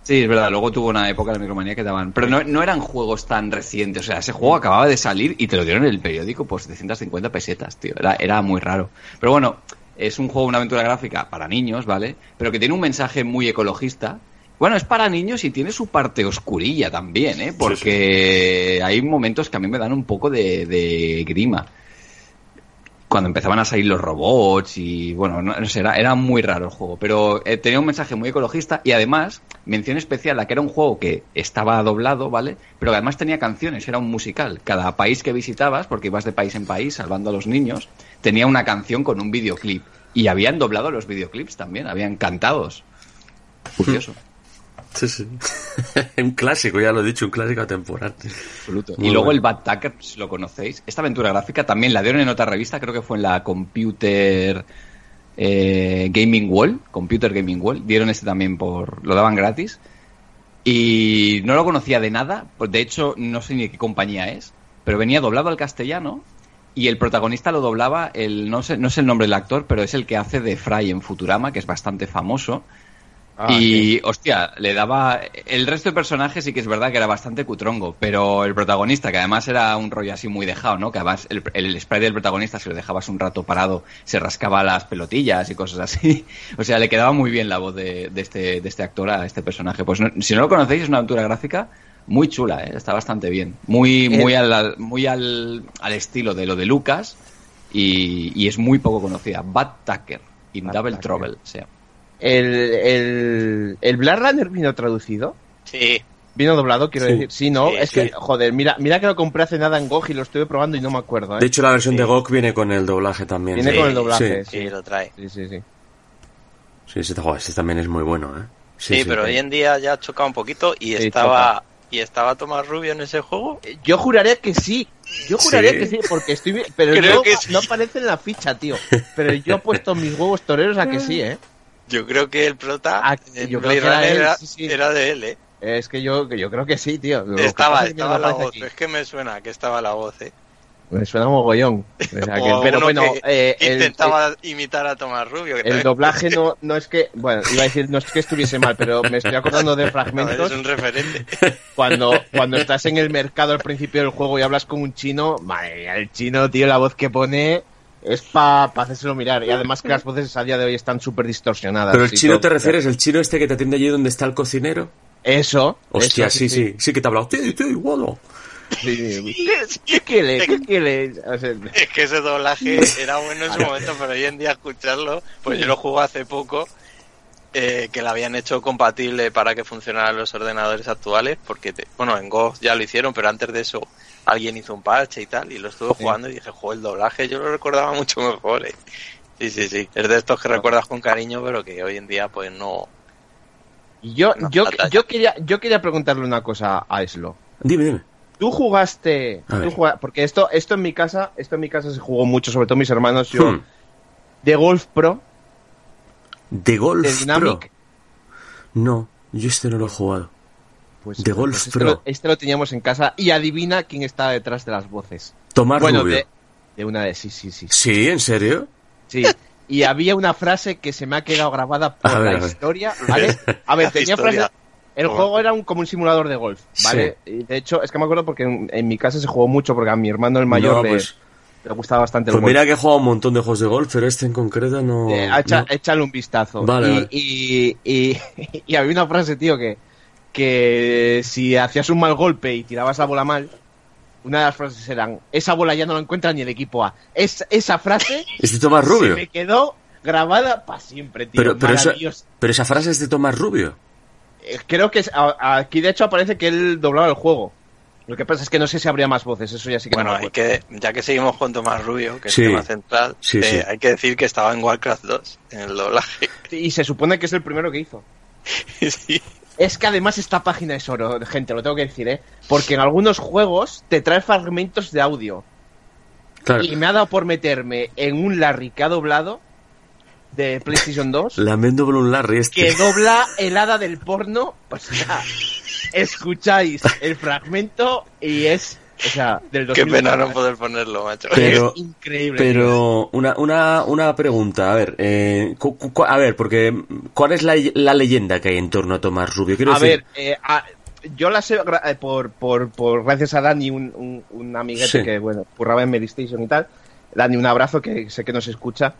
Sí, 0.03 0.23
es 0.23 0.27
verdad, 0.27 0.51
luego 0.51 0.69
tuvo 0.71 0.89
una 0.89 1.09
época 1.09 1.31
de 1.31 1.39
micromanía 1.39 1.75
que 1.75 1.83
daban. 1.83 2.11
Pero 2.11 2.27
no, 2.27 2.43
no 2.43 2.61
eran 2.61 2.81
juegos 2.81 3.25
tan 3.25 3.51
recientes. 3.51 4.03
O 4.03 4.05
sea, 4.05 4.19
ese 4.19 4.33
juego 4.33 4.55
acababa 4.55 4.85
de 4.85 4.97
salir 4.97 5.35
y 5.37 5.47
te 5.47 5.55
lo 5.55 5.63
dieron 5.63 5.83
en 5.85 5.89
el 5.89 5.99
periódico 5.99 6.45
por 6.45 6.61
750 6.61 7.31
pesetas, 7.31 7.77
tío. 7.77 7.93
Era, 7.97 8.15
era 8.15 8.41
muy 8.41 8.59
raro. 8.59 8.89
Pero 9.19 9.31
bueno, 9.31 9.57
es 9.97 10.19
un 10.19 10.27
juego, 10.27 10.47
una 10.47 10.57
aventura 10.57 10.83
gráfica 10.83 11.29
para 11.29 11.47
niños, 11.47 11.85
¿vale? 11.85 12.15
Pero 12.37 12.51
que 12.51 12.59
tiene 12.59 12.73
un 12.73 12.81
mensaje 12.81 13.23
muy 13.23 13.47
ecologista. 13.47 14.19
Bueno, 14.59 14.75
es 14.75 14.83
para 14.83 15.07
niños 15.07 15.43
y 15.45 15.51
tiene 15.51 15.71
su 15.71 15.87
parte 15.87 16.25
oscurilla 16.25 16.91
también, 16.91 17.39
¿eh? 17.39 17.53
Porque 17.57 18.81
hay 18.83 19.01
momentos 19.01 19.49
que 19.49 19.57
a 19.57 19.59
mí 19.59 19.67
me 19.67 19.79
dan 19.79 19.93
un 19.93 20.03
poco 20.03 20.29
de, 20.29 20.65
de 20.65 21.23
grima 21.25 21.65
cuando 23.13 23.27
empezaban 23.27 23.59
a 23.59 23.65
salir 23.65 23.85
los 23.85 24.01
robots 24.01 24.79
y 24.79 25.13
bueno, 25.13 25.43
no, 25.43 25.53
no 25.53 25.65
sé, 25.67 25.81
era, 25.81 25.97
era 25.97 26.15
muy 26.15 26.41
raro 26.41 26.65
el 26.65 26.71
juego, 26.71 26.97
pero 26.97 27.45
eh, 27.45 27.57
tenía 27.57 27.79
un 27.79 27.85
mensaje 27.85 28.15
muy 28.15 28.29
ecologista 28.29 28.81
y 28.83 28.91
además, 28.91 29.43
mención 29.67 29.97
especial 29.97 30.39
a 30.39 30.47
que 30.47 30.53
era 30.53 30.61
un 30.61 30.67
juego 30.67 30.97
que 30.97 31.21
estaba 31.35 31.83
doblado, 31.83 32.31
¿vale? 32.31 32.57
Pero 32.79 32.91
que 32.91 32.95
además 32.95 33.17
tenía 33.17 33.37
canciones, 33.37 33.87
era 33.87 33.99
un 33.99 34.09
musical. 34.09 34.61
Cada 34.63 34.95
país 34.95 35.21
que 35.21 35.31
visitabas, 35.31 35.85
porque 35.85 36.07
ibas 36.07 36.25
de 36.25 36.31
país 36.31 36.55
en 36.55 36.65
país 36.65 36.95
salvando 36.95 37.29
a 37.29 37.33
los 37.33 37.45
niños, 37.45 37.87
tenía 38.21 38.47
una 38.47 38.65
canción 38.65 39.03
con 39.03 39.21
un 39.21 39.29
videoclip. 39.29 39.83
Y 40.15 40.25
habían 40.25 40.57
doblado 40.57 40.89
los 40.89 41.05
videoclips 41.05 41.55
también, 41.55 41.85
habían 41.85 42.15
cantados. 42.15 42.83
Curioso. 43.77 44.15
Sí, 44.93 45.07
sí. 45.07 45.27
un 46.17 46.31
clásico, 46.31 46.79
ya 46.79 46.91
lo 46.91 47.01
he 47.01 47.03
dicho, 47.03 47.25
un 47.25 47.31
clásico 47.31 47.61
atemporal. 47.61 48.13
Absoluto. 48.15 48.93
Muy 48.97 49.07
y 49.07 49.11
luego 49.11 49.25
bueno. 49.25 49.37
el 49.37 49.41
Bad 49.41 49.63
Tucker, 49.63 49.93
si 49.99 50.19
lo 50.19 50.29
conocéis. 50.29 50.83
Esta 50.85 51.01
aventura 51.01 51.29
gráfica 51.29 51.65
también 51.65 51.93
la 51.93 52.01
dieron 52.01 52.21
en 52.21 52.29
otra 52.29 52.45
revista, 52.45 52.79
creo 52.79 52.93
que 52.93 53.01
fue 53.01 53.17
en 53.17 53.23
la 53.23 53.43
Computer 53.43 54.65
eh, 55.37 56.09
Gaming 56.11 56.49
Wall. 56.51 56.79
Computer 56.91 57.33
Gaming 57.33 57.61
Wall. 57.61 57.85
Dieron 57.85 58.09
este 58.09 58.25
también 58.25 58.57
por. 58.57 59.05
Lo 59.05 59.15
daban 59.15 59.35
gratis. 59.35 59.79
Y 60.63 61.41
no 61.43 61.55
lo 61.55 61.65
conocía 61.65 61.99
de 61.99 62.11
nada. 62.11 62.45
Pues 62.57 62.71
de 62.71 62.79
hecho, 62.79 63.15
no 63.17 63.41
sé 63.41 63.55
ni 63.55 63.69
qué 63.69 63.77
compañía 63.77 64.29
es. 64.29 64.53
Pero 64.83 64.97
venía 64.97 65.21
doblado 65.21 65.49
al 65.49 65.57
castellano. 65.57 66.23
Y 66.75 66.87
el 66.87 66.97
protagonista 66.97 67.51
lo 67.51 67.61
doblaba, 67.61 68.09
el, 68.15 68.49
no, 68.49 68.63
sé, 68.63 68.77
no 68.77 68.89
sé 68.89 69.01
el 69.01 69.05
nombre 69.05 69.27
del 69.27 69.33
actor, 69.33 69.65
pero 69.67 69.83
es 69.83 69.93
el 69.93 70.07
que 70.07 70.17
hace 70.17 70.41
de 70.41 70.57
Fry 70.57 70.89
en 70.89 71.01
Futurama, 71.01 71.53
que 71.53 71.59
es 71.59 71.67
bastante 71.67 72.07
famoso. 72.07 72.63
Ah, 73.35 73.47
y, 73.51 73.99
hostia, 74.03 74.51
le 74.57 74.75
daba. 74.75 75.19
El 75.47 75.65
resto 75.65 75.89
de 75.89 75.93
personajes 75.95 76.43
sí 76.43 76.53
que 76.53 76.59
es 76.59 76.67
verdad 76.67 76.91
que 76.91 76.97
era 76.97 77.07
bastante 77.07 77.45
cutrongo, 77.45 77.95
pero 77.99 78.45
el 78.45 78.53
protagonista, 78.53 79.11
que 79.11 79.17
además 79.17 79.47
era 79.47 79.75
un 79.75 79.89
rollo 79.89 80.13
así 80.13 80.27
muy 80.27 80.45
dejado, 80.45 80.77
¿no? 80.77 80.91
Que 80.91 80.99
además 80.99 81.25
el, 81.31 81.41
el 81.55 81.81
spray 81.81 81.99
del 81.99 82.13
protagonista, 82.13 82.59
si 82.59 82.69
lo 82.69 82.75
dejabas 82.75 83.09
un 83.09 83.17
rato 83.17 83.41
parado, 83.41 83.83
se 84.03 84.19
rascaba 84.19 84.63
las 84.63 84.85
pelotillas 84.85 85.49
y 85.49 85.55
cosas 85.55 85.79
así. 85.79 86.25
O 86.57 86.63
sea, 86.63 86.77
le 86.77 86.89
quedaba 86.89 87.11
muy 87.11 87.31
bien 87.31 87.49
la 87.49 87.57
voz 87.57 87.73
de, 87.73 88.09
de 88.09 88.21
este, 88.21 88.61
de 88.61 88.69
este 88.69 88.83
actor 88.83 89.09
a 89.09 89.25
este 89.25 89.41
personaje. 89.41 89.83
Pues 89.83 89.99
no- 89.99 90.11
si 90.19 90.35
no 90.35 90.41
lo 90.41 90.49
conocéis, 90.49 90.83
es 90.83 90.89
una 90.89 90.97
aventura 90.99 91.23
gráfica 91.23 91.69
muy 92.05 92.27
chula, 92.27 92.63
¿eh? 92.63 92.73
está 92.75 92.93
bastante 92.93 93.29
bien. 93.31 93.55
Muy, 93.65 94.09
muy, 94.09 94.35
al, 94.35 94.53
al- 94.53 94.77
muy 94.77 95.07
al, 95.07 95.63
al 95.81 95.93
estilo 95.93 96.35
de 96.35 96.45
lo 96.45 96.55
de 96.55 96.65
Lucas 96.67 97.15
y, 97.71 98.31
y 98.35 98.47
es 98.47 98.57
muy 98.59 98.77
poco 98.79 99.01
conocida. 99.01 99.41
Bad 99.43 99.69
Tucker, 99.85 100.21
in 100.53 100.65
Bad 100.65 100.73
Double 100.73 100.91
Tucker. 100.91 101.01
Trouble, 101.03 101.29
o 101.31 101.45
sea. 101.45 101.65
El, 102.23 102.45
el, 102.73 103.77
el 103.81 103.97
Blade 103.97 104.19
Runner 104.19 104.49
vino 104.49 104.73
traducido. 104.73 105.35
Sí, 105.65 106.01
Vino 106.35 106.55
doblado, 106.55 106.89
quiero 106.89 107.05
Sí. 107.07 107.11
decir. 107.13 107.31
Sí, 107.31 107.51
no, 107.51 107.69
Sí, 107.69 107.75
es 107.79 107.89
sí. 107.91 107.95
que, 108.01 108.11
joder, 108.13 108.53
mira, 108.53 108.75
mira 108.79 108.99
que 108.99 109.05
lo 109.05 109.15
compré 109.15 109.43
hace 109.43 109.59
nada 109.59 109.77
en 109.77 109.87
GOG 109.87 110.09
y 110.09 110.13
lo 110.15 110.23
estuve 110.23 110.47
probando 110.47 110.75
y 110.77 110.81
no 110.81 110.89
me 110.89 110.97
acuerdo, 110.97 111.35
¿eh? 111.37 111.39
De 111.41 111.45
hecho, 111.45 111.61
la 111.61 111.69
versión 111.71 111.95
de 111.95 112.03
GOG 112.05 112.31
viene 112.31 112.53
con 112.55 112.71
el 112.71 112.87
doblaje 112.87 113.27
también. 113.27 113.55
Viene 113.55 113.71
sí. 113.71 113.77
con 113.77 113.87
el 113.89 113.93
doblaje, 113.93 114.43
Sí, 114.45 114.49
sí. 114.51 114.57
sí, 114.63 114.69
lo 114.69 114.81
trae. 114.81 115.11
Sí, 115.15 115.29
sí, 115.29 115.47
sí. 115.47 115.59
sí, 116.87 116.99
ese, 117.01 117.13
joder, 117.21 117.37
ese 117.39 117.53
también 117.53 117.77
es 117.79 117.87
muy 117.87 118.01
bueno, 118.03 118.33
¿eh? 118.37 118.43
Sí, 118.77 119.03
pero 119.07 119.25
hoy 119.25 119.37
en 119.37 119.49
día 119.51 119.77
ya 119.77 119.93
ha 119.93 119.99
chocado 119.99 120.25
un 120.27 120.33
poquito 120.33 120.73
y 120.79 120.95
Sí, 120.97 121.05
estaba 121.07 121.63
y 121.91 121.99
estaba 121.99 122.33
Tomás 122.33 122.67
Rubio 122.67 122.93
en 122.93 123.01
ese 123.01 123.21
juego. 123.21 123.61
Yo 123.83 123.99
juraría 123.99 124.35
que 124.37 124.55
sí. 124.55 124.87
Yo 125.29 125.37
juraría 125.37 125.71
Sí. 125.73 125.77
que 125.77 125.85
sí, 125.85 125.99
porque 126.09 126.31
estoy. 126.33 126.63
Pero 126.75 126.93
Creo 126.99 127.21
que 127.21 127.37
sí. 127.37 127.53
no 127.53 127.59
aparece 127.59 127.99
en 127.99 128.07
la 128.07 128.17
ficha, 128.17 128.57
tío. 128.57 128.75
Pero 129.15 129.31
yo 129.33 129.55
he 129.55 129.59
puesto 129.59 129.93
mis 129.93 130.17
huevos 130.17 130.41
toreros 130.41 130.79
a 130.79 130.89
que 130.89 130.99
sí, 130.99 131.21
¿eh? 131.21 131.37
Yo 131.89 132.05
creo 132.05 132.29
que 132.29 132.47
el 132.47 132.55
prota 132.55 133.01
Ah, 133.03 133.15
yo 133.47 133.59
creo 133.59 133.61
Blade 133.61 133.79
que 133.81 133.85
era 133.87 134.07
él, 134.07 134.17
era, 134.17 134.35
sí, 134.37 134.47
sí. 134.47 134.65
era 134.65 134.89
de 134.91 135.09
él, 135.11 135.23
¿eh? 135.23 135.37
Es 135.61 135.87
que 135.87 136.01
yo, 136.01 136.27
que 136.27 136.37
yo 136.37 136.49
creo 136.49 136.65
que 136.65 136.77
sí, 136.77 136.97
tío. 136.99 137.23
Lo 137.25 137.37
Estaba, 137.37 137.85
estaba 137.85 138.17
la 138.19 138.31
voz. 138.33 138.47
aquí. 138.49 138.63
Es 138.63 138.73
que 138.73 138.87
me 138.87 139.05
suena 139.05 139.41
que 139.41 139.49
estaba 139.49 139.81
la 139.81 139.93
voz, 139.93 140.21
¿eh? 140.21 140.31
Me 140.89 141.05
suena 141.05 141.27
mogollón. 141.27 141.85
O 141.99 142.25
sea 142.25 142.35
que- 142.35 142.51
O 142.53 142.61
pero 142.61 142.81
bueno, 142.81 143.01
que 143.13 143.21
eh, 143.25 143.55
el, 143.59 143.73
intentaba 143.75 144.35
imitar 144.43 144.85
a 144.85 144.95
Tomás 144.95 145.29
Rubio. 145.29 145.55
Que 145.55 145.69
el 145.69 145.81
doblaje 145.81 146.29
no, 146.35 146.57
no 146.61 146.75
es 146.75 146.87
que. 146.87 147.09
Bueno, 147.13 147.41
iba 147.51 147.61
a 147.61 147.65
decir, 147.65 147.89
no 147.89 147.97
es 147.97 148.05
que 148.11 148.19
estuviese 148.19 148.59
mal, 148.59 148.75
pero 148.75 149.01
me 149.03 149.17
estoy 149.17 149.35
acordando 149.35 149.75
de 149.75 149.85
No, 149.85 149.91
fragmentos. 149.91 150.51
es 150.51 150.57
un 150.57 150.63
referente. 150.65 151.25
Cuando, 151.75 152.11
cuando 152.33 152.57
estás 152.57 152.85
en 152.85 152.97
el 152.97 153.09
mercado 153.09 153.53
al 153.53 153.59
principio 153.59 154.01
del 154.01 154.09
juego 154.11 154.37
y 154.37 154.41
hablas 154.41 154.65
con 154.65 154.81
un 154.81 154.93
chino, 154.93 155.37
madre 155.41 155.75
mía, 155.75 155.95
el 155.95 156.11
chino, 156.11 156.49
tío, 156.51 156.67
la 156.67 156.77
voz 156.77 156.93
que 156.95 157.09
pone 157.09 157.63
es 158.05 158.21
para 158.21 158.73
pa 158.73 158.83
hacérselo 158.83 159.15
mirar. 159.15 159.43
Y 159.43 159.51
además 159.51 159.81
que 159.81 159.87
las 159.89 160.03
voces 160.03 160.35
a 160.37 160.43
día 160.43 160.57
de 160.57 160.65
hoy 160.65 160.75
están 160.75 160.99
súper 160.99 161.25
distorsionadas. 161.27 161.91
Pero 161.93 162.05
el 162.05 162.11
chino 162.11 162.33
todo. 162.33 162.41
te 162.41 162.49
refieres, 162.49 162.85
el 162.85 162.97
chino 162.97 163.19
este 163.19 163.39
que 163.39 163.47
te 163.47 163.53
atiende 163.55 163.77
allí 163.77 163.87
donde 163.87 164.09
está 164.09 164.25
el 164.25 164.33
cocinero. 164.33 164.89
Eso. 165.23 165.77
Hostia, 165.91 166.27
eso, 166.27 166.39
sí, 166.39 166.49
sí, 166.49 166.75
sí, 166.77 166.91
que 166.93 166.99
te 167.01 167.07
ha 167.07 167.09
hablado. 167.09 167.29
Sí, 167.31 167.53
sí, 167.57 167.73
bueno. 167.75 168.19
sí, 168.81 168.95
sí. 169.23 169.33
¿Qué, 169.45 169.67
qué 169.85 169.99
quiere? 170.01 170.45
¿Qué 170.45 170.59
quiere? 170.59 171.13
O 171.25 171.37
sea, 171.37 171.53
Es 171.73 171.89
que 171.89 172.03
ese 172.03 172.19
doblaje 172.21 172.79
era 173.01 173.17
bueno 173.19 173.45
en 173.45 173.53
su 173.53 173.59
momento, 173.61 173.95
pero 173.97 174.11
hoy 174.11 174.25
en 174.25 174.37
día 174.37 174.51
escucharlo, 174.51 175.23
pues 175.43 175.59
yo 175.59 175.65
lo 175.65 175.77
jugué 175.77 176.03
hace 176.03 176.25
poco, 176.25 176.67
eh, 177.53 177.87
que 177.91 178.01
lo 178.01 178.09
habían 178.09 178.35
hecho 178.35 178.61
compatible 178.61 179.31
para 179.31 179.55
que 179.55 179.63
funcionaran 179.63 180.17
los 180.17 180.33
ordenadores 180.33 180.87
actuales, 180.87 181.37
porque, 181.47 181.71
te- 181.71 181.87
bueno, 181.97 182.17
en 182.17 182.27
Go 182.27 182.53
ya 182.59 182.75
lo 182.75 182.83
hicieron, 182.83 183.13
pero 183.13 183.29
antes 183.29 183.53
de 183.53 183.61
eso 183.61 183.87
alguien 184.25 184.55
hizo 184.57 184.73
un 184.73 184.81
parche 184.81 185.21
y 185.21 185.25
tal, 185.25 185.51
y 185.51 185.57
lo 185.59 185.69
estuve 185.69 185.89
Sí. 185.95 186.03
jugando 186.03 186.29
y 186.29 186.33
dije, 186.35 186.49
joder, 186.51 186.77
el 186.77 186.83
doblaje 186.83 187.27
yo 187.27 187.39
lo 187.39 187.51
recordaba 187.51 187.93
mucho 187.93 188.21
mejor, 188.21 188.65
eh. 188.65 188.75
Sí, 189.39 189.49
sí, 189.49 189.67
sí. 189.67 189.89
Es 189.93 190.07
de 190.07 190.17
estos 190.17 190.41
que 190.41 190.47
recuerdas 190.47 190.85
con 190.85 191.01
cariño, 191.01 191.43
pero 191.43 191.63
que 191.63 191.83
hoy 191.83 191.97
en 191.97 192.07
día, 192.07 192.27
pues 192.29 192.51
no. 192.51 192.87
y 194.01 194.13
yo, 194.15 194.33
No, 194.37 194.49
yo, 194.49 194.65
yo, 194.91 195.05
quería, 195.07 195.33
yo 195.45 195.59
quería 195.59 195.81
preguntarle 195.81 196.23
una 196.25 196.43
cosa 196.43 196.85
a 196.89 197.03
Eslo. 197.03 197.35
Dime, 197.61 197.85
dime. 197.85 198.01
Tú 198.37 198.51
jugaste, 198.51 199.43
tú 199.47 199.71
juga- 199.71 199.97
porque 199.97 200.23
esto, 200.23 200.49
esto 200.51 200.73
en 200.73 200.81
mi 200.81 200.91
casa, 200.91 201.31
esto 201.37 201.55
en 201.55 201.61
mi 201.61 201.69
casa 201.69 201.89
se 201.91 201.99
jugó 201.99 202.25
mucho, 202.25 202.51
sobre 202.51 202.67
todo 202.67 202.75
mis 202.77 202.89
hermanos, 202.89 203.29
yo, 203.31 203.51
Hmm. 203.51 203.61
de 204.43 204.55
Golf 204.55 204.85
Pro, 204.87 205.21
¿De 206.49 206.77
Golf 206.77 207.03
de 207.03 207.13
Dynamic, 207.13 207.59
Pro? 207.59 207.69
No, 208.73 209.07
yo 209.31 209.47
este 209.47 209.69
no 209.69 209.77
lo 209.77 209.85
he 209.85 209.89
jugado. 209.89 210.29
Pues, 211.03 211.23
de 211.23 211.31
Golf 211.31 211.55
este 211.55 211.71
Pro. 211.71 211.85
Lo, 211.85 212.01
este 212.05 212.27
lo 212.27 212.37
teníamos 212.37 212.71
en 212.73 212.79
casa 212.81 213.13
y 213.17 213.31
adivina 213.31 213.83
quién 213.83 214.03
está 214.03 214.29
detrás 214.29 214.65
de 214.65 214.71
las 214.71 214.89
voces. 214.89 215.33
Tomás 215.53 215.81
bueno, 215.81 216.01
Rubio. 216.01 216.15
de, 216.17 216.27
de 216.77 216.85
una 216.85 217.03
de 217.03 217.13
sí, 217.13 217.29
sí, 217.29 217.51
sí, 217.51 217.67
Sí, 217.69 218.09
¿en 218.09 218.19
serio? 218.19 218.67
sí. 219.07 219.23
Y 219.67 219.83
había 219.83 220.15
una 220.15 220.33
frase 220.33 220.75
que 220.75 220.91
se 220.91 221.05
me 221.05 221.15
ha 221.15 221.23
quedado 221.23 221.49
grabada 221.49 221.95
por 221.95 222.11
A 222.11 222.19
la 222.19 222.31
ver. 222.33 222.43
historia, 222.43 222.93
¿vale? 223.07 223.37
A 223.65 223.75
ver, 223.77 223.91
tenía 223.91 224.13
historia. 224.15 224.33
frase. 224.41 224.53
El 224.95 225.05
Toma. 225.07 225.15
juego 225.17 225.39
era 225.39 225.53
un, 225.53 225.63
como 225.63 225.79
un 225.79 225.87
simulador 225.87 226.27
de 226.27 226.35
golf, 226.35 226.61
¿vale? 226.83 227.17
Y 227.25 227.43
de 227.43 227.55
hecho, 227.57 227.81
es 227.81 227.89
que 227.89 227.97
me 227.97 228.03
acuerdo 228.03 228.25
porque 228.25 228.43
en, 228.43 228.69
en 228.71 228.87
mi 228.87 228.97
casa 228.97 229.19
se 229.19 229.25
jugó 229.25 229.47
mucho 229.47 229.73
porque 229.73 229.89
a 229.89 229.95
mi 229.95 230.09
hermano 230.09 230.39
el 230.39 230.45
mayor 230.45 230.75
No, 230.75 230.83
le, 230.83 230.89
pues- 230.89 231.15
le 231.63 231.73
gustaba 231.73 232.01
bastante 232.01 232.29
el 232.29 232.33
Pues 232.35 232.41
golf. 232.41 232.51
mira 232.51 232.65
que 232.65 232.71
he 232.73 232.75
jugado 232.75 232.99
un 232.99 233.05
montón 233.05 233.33
de 233.33 233.39
juegos 233.39 233.59
de 233.61 233.67
golf, 233.67 233.89
pero 233.91 234.05
este 234.05 234.25
en 234.25 234.33
concreto 234.33 234.81
no. 234.81 235.09
Eh, 235.09 235.29
echa- 235.39 235.61
no. 235.61 235.65
Échale 235.69 236.01
un 236.03 236.11
vistazo. 236.11 236.63
Vale, 236.63 236.87
y, 236.89 236.93
vale. 236.93 237.07
Y, 237.09 237.77
y- 237.85 238.17
y 238.67 238.75
había 238.75 238.91
una 238.91 239.07
frase, 239.07 239.37
tío, 239.37 239.57
que, 239.57 239.77
que 240.33 241.21
si 241.23 241.55
hacías 241.55 241.89
un 241.89 241.99
mal 241.99 242.15
golpe 242.15 242.53
y 242.53 242.63
tirabas 242.63 242.97
la 242.97 243.05
bola 243.05 243.23
mal, 243.23 243.49
una 244.25 244.39
de 244.39 244.45
las 244.45 244.55
frases 244.55 244.87
eran, 244.89 245.19
esa 245.31 245.53
bola 245.53 245.73
ya 245.75 245.85
no 245.85 245.93
la 245.93 245.99
encuentra 245.99 246.33
ni 246.33 246.41
el 246.41 246.49
equipo 246.49 246.83
A. 246.83 246.93
Es, 247.13 247.45
esa 247.49 247.77
frase 247.79 248.25
Es 248.39 248.51
de 248.53 248.59
Tomás 248.59 248.83
se 248.85 248.89
Rubio. 248.91 249.15
me 249.15 249.27
quedó 249.27 249.75
grabada 250.03 250.65
para 250.65 250.79
siempre, 250.79 251.25
tío. 251.27 251.39
Pero, 251.41 251.57
pero, 251.57 251.73
esa, 251.75 251.93
pero 252.39 252.51
esa 252.51 252.65
frase 252.65 252.91
es 252.91 252.99
de 252.99 253.07
Tomás 253.07 253.37
Rubio. 253.37 253.75
Eh, 254.43 254.59
Creo 254.67 254.91
que 254.91 254.99
es- 254.99 255.11
a- 255.13 255.57
aquí 255.57 255.79
de 255.81 255.89
hecho 255.89 256.03
aparece 256.03 256.37
que 256.37 256.47
él 256.47 256.81
doblaba 256.81 257.07
el 257.07 257.13
juego. 257.13 257.53
Lo 258.07 258.17
que 258.17 258.25
pasa 258.25 258.43
es 258.43 258.49
que 258.49 258.59
no 258.59 258.67
sé 258.67 258.79
si 258.79 258.89
habría 258.89 259.07
más 259.07 259.23
voces, 259.23 259.49
eso 259.53 259.69
ya 259.69 259.79
sí 259.79 259.89
que 259.89 259.95
no 259.95 260.03
Bueno, 260.03 260.19
me 260.19 260.25
hay 260.25 260.29
que, 260.31 260.61
ya 260.71 260.91
que 260.91 261.01
seguimos 261.01 261.37
con 261.37 261.53
Tomás 261.53 261.85
Rubio, 261.85 262.19
que 262.19 262.27
es 262.27 262.33
Sí. 262.33 262.41
el 262.41 262.47
tema 262.49 262.61
central, 262.63 263.15
Sí, 263.21 263.37
eh, 263.39 263.43
sí. 263.43 263.57
hay 263.65 263.77
que 263.77 263.89
decir 263.91 264.17
que 264.17 264.25
estaba 264.25 264.51
en 264.53 264.61
Warcraft 264.61 265.05
2, 265.05 265.39
en 265.51 265.59
el 265.61 265.75
doblaje. 265.77 266.29
Y 266.51 266.71
se 266.71 266.83
supone 266.83 267.17
que 267.17 267.27
es 267.27 267.33
el 267.33 267.41
primero 267.43 267.71
que 267.71 267.79
hizo. 267.79 268.03
sí. 268.81 269.21
Es 269.57 269.77
que 269.77 269.87
además 269.87 270.17
esta 270.17 270.43
página 270.43 270.75
es 270.75 270.89
oro, 270.89 271.19
gente, 271.25 271.53
lo 271.53 271.61
tengo 271.61 271.75
que 271.75 271.85
decir, 271.85 272.07
¿eh? 272.07 272.21
Porque 272.47 272.73
en 272.73 272.79
algunos 272.79 273.19
juegos 273.19 273.83
te 273.87 274.01
trae 274.01 274.21
fragmentos 274.21 274.91
de 274.91 275.01
audio. 275.01 275.43
Claro. 276.43 276.63
Y 276.63 276.75
me 276.75 276.85
ha 276.85 276.93
dado 276.93 277.07
por 277.07 277.25
meterme 277.25 277.89
en 277.95 278.23
un 278.23 278.39
Larry 278.39 278.71
que 278.71 278.83
ha 278.83 278.89
doblado 278.89 279.39
de 280.35 280.59
PlayStation 280.61 281.11
2 281.11 281.37
Lamento 281.37 281.85
por 281.85 281.95
un 281.95 282.11
Larry 282.11 282.39
este. 282.39 282.61
que 282.61 282.73
dobla 282.73 283.25
el 283.37 283.55
hada 283.57 283.77
del 283.77 283.97
porno. 283.97 284.55
O 284.69 284.77
sea, 284.77 285.21
escucháis 285.93 286.81
el 287.01 287.15
fragmento 287.15 288.05
y 288.19 288.45
es, 288.45 288.79
o 289.05 289.09
sea, 289.09 289.41
del 289.51 289.67
Qué 289.67 289.81
2000. 289.85 289.93
pena 289.93 290.15
no 290.15 290.31
poder 290.31 290.55
ponerlo, 290.55 291.03
macho. 291.05 291.29
Pero- 291.33 291.73
es 291.75 291.81
increíble. 291.81 292.37
Pero 292.37 293.09
una, 293.11 293.33
una, 293.37 293.83
una 293.83 294.15
pregunta, 294.15 294.71
a 294.71 294.75
ver, 294.75 294.95
eh, 294.97 295.55
cu- 295.57 295.77
cu- 295.77 296.03
a 296.03 296.17
ver, 296.17 296.35
porque 296.35 296.73
¿cuál 297.13 297.31
es 297.33 297.43
la, 297.43 297.55
la 297.75 297.93
leyenda 297.93 298.39
que 298.39 298.49
hay 298.49 298.57
en 298.57 298.69
torno 298.69 298.95
a 298.95 299.01
Tomás 299.01 299.35
Rubio? 299.35 299.55
Quiero 299.57 299.73
A 299.73 299.79
decir, 299.79 300.03
ver, 300.15 300.25
eh, 300.27 300.37
a- 300.43 300.63
yo 301.17 301.29
la 301.29 301.41
sé 301.41 301.55
eh, 301.85 301.95
por, 301.95 302.29
por, 302.31 302.69
por 302.69 303.03
gracias 303.03 303.33
a 303.33 303.41
Dani, 303.41 303.69
un, 303.71 303.91
un, 303.95 304.23
un 304.31 304.55
amiguete 304.55 304.99
Sí. 304.99 305.03
que, 305.03 305.19
bueno, 305.19 305.45
curraba 305.57 305.83
en 305.83 305.89
Medistation 305.91 306.41
y 306.41 306.47
tal. 306.47 306.67
Dani, 307.13 307.35
un 307.35 307.45
abrazo, 307.45 307.81
que 307.81 308.09
sé 308.09 308.23
que 308.23 308.33
nos 308.33 308.47
escucha. 308.47 308.93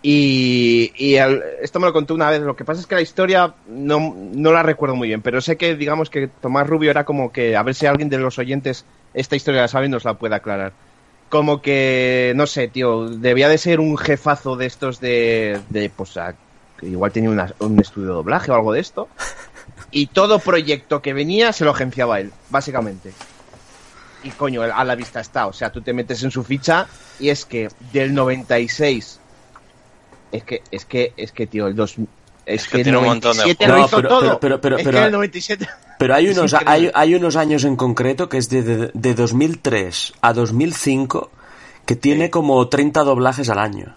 Y, 0.00 0.92
y 0.96 1.16
esto 1.60 1.80
me 1.80 1.86
lo 1.86 1.92
contó 1.92 2.14
una 2.14 2.30
vez. 2.30 2.40
Lo 2.40 2.54
que 2.56 2.64
pasa 2.64 2.80
es 2.80 2.86
que 2.86 2.94
la 2.94 3.00
historia 3.00 3.54
no, 3.68 4.14
no 4.32 4.52
la 4.52 4.62
recuerdo 4.62 4.94
muy 4.96 5.08
bien, 5.08 5.22
pero 5.22 5.40
sé 5.40 5.56
que, 5.56 5.74
digamos, 5.74 6.08
que 6.10 6.28
Tomás 6.28 6.66
Rubio 6.68 6.90
era 6.90 7.04
como 7.04 7.32
que, 7.32 7.56
a 7.56 7.62
ver 7.62 7.74
si 7.74 7.86
alguien 7.86 8.08
de 8.08 8.18
los 8.18 8.38
oyentes 8.38 8.84
esta 9.14 9.36
historia 9.36 9.62
la 9.62 9.68
sabe 9.68 9.86
y 9.86 9.90
nos 9.90 10.04
la 10.04 10.14
puede 10.14 10.34
aclarar. 10.36 10.72
Como 11.28 11.60
que, 11.60 12.32
no 12.36 12.46
sé, 12.46 12.68
tío, 12.68 13.08
debía 13.08 13.48
de 13.48 13.58
ser 13.58 13.80
un 13.80 13.98
jefazo 13.98 14.56
de 14.56 14.66
estos 14.66 15.00
de, 15.00 15.60
de 15.68 15.90
pues, 15.90 16.16
a- 16.16 16.34
igual 16.80 17.12
tenía 17.12 17.30
una- 17.30 17.52
un 17.58 17.78
estudio 17.80 18.08
de 18.08 18.14
doblaje 18.14 18.50
o 18.50 18.54
algo 18.54 18.72
de 18.72 18.80
esto. 18.80 19.08
Y 19.90 20.06
todo 20.06 20.38
proyecto 20.38 21.02
que 21.02 21.12
venía 21.12 21.52
se 21.52 21.64
lo 21.64 21.72
agenciaba 21.72 22.20
él, 22.20 22.30
básicamente. 22.50 23.12
Y 24.22 24.30
coño, 24.30 24.62
a 24.62 24.84
la 24.84 24.94
vista 24.94 25.20
está. 25.20 25.46
O 25.48 25.52
sea, 25.52 25.70
tú 25.70 25.80
te 25.82 25.92
metes 25.92 26.22
en 26.22 26.30
su 26.30 26.44
ficha 26.44 26.86
y 27.20 27.28
es 27.30 27.44
que 27.44 27.68
del 27.92 28.14
96. 28.14 29.20
Es 30.32 30.44
que, 30.44 30.62
es 30.70 30.84
que, 30.84 31.12
es 31.16 31.32
que, 31.32 31.46
tío, 31.46 31.66
el 31.66 31.74
2. 31.76 31.96
Es, 32.46 32.66
que 32.68 32.78
el 32.78 32.82
tiene 32.84 32.98
un 32.98 33.04
montón 33.04 33.36
de 33.36 33.42
97 33.42 33.64
juegos. 33.66 33.80
lo 33.80 33.86
hizo 33.86 33.96
No, 33.96 34.02
pero- 34.02 34.08
todo. 34.08 34.40
pero- 34.40 34.60
pero- 34.60 34.76
es 34.78 34.84
pero- 34.84 34.98
que 35.00 35.04
el 35.06 35.12
97. 35.12 35.68
pero 35.98 36.14
hay 36.14 36.28
unos, 36.28 36.54
hay, 36.66 36.90
hay 36.94 37.14
unos 37.14 37.36
años 37.36 37.64
en 37.64 37.76
concreto 37.76 38.28
que 38.28 38.38
es 38.38 38.48
de, 38.48 38.62
de, 38.62 38.90
de 38.94 39.14
2003 39.14 40.14
a 40.20 40.32
2005 40.32 41.30
que 41.84 41.96
tiene 41.96 42.30
como 42.30 42.68
30 42.68 43.02
doblajes 43.04 43.48
al 43.48 43.58
año. 43.58 43.94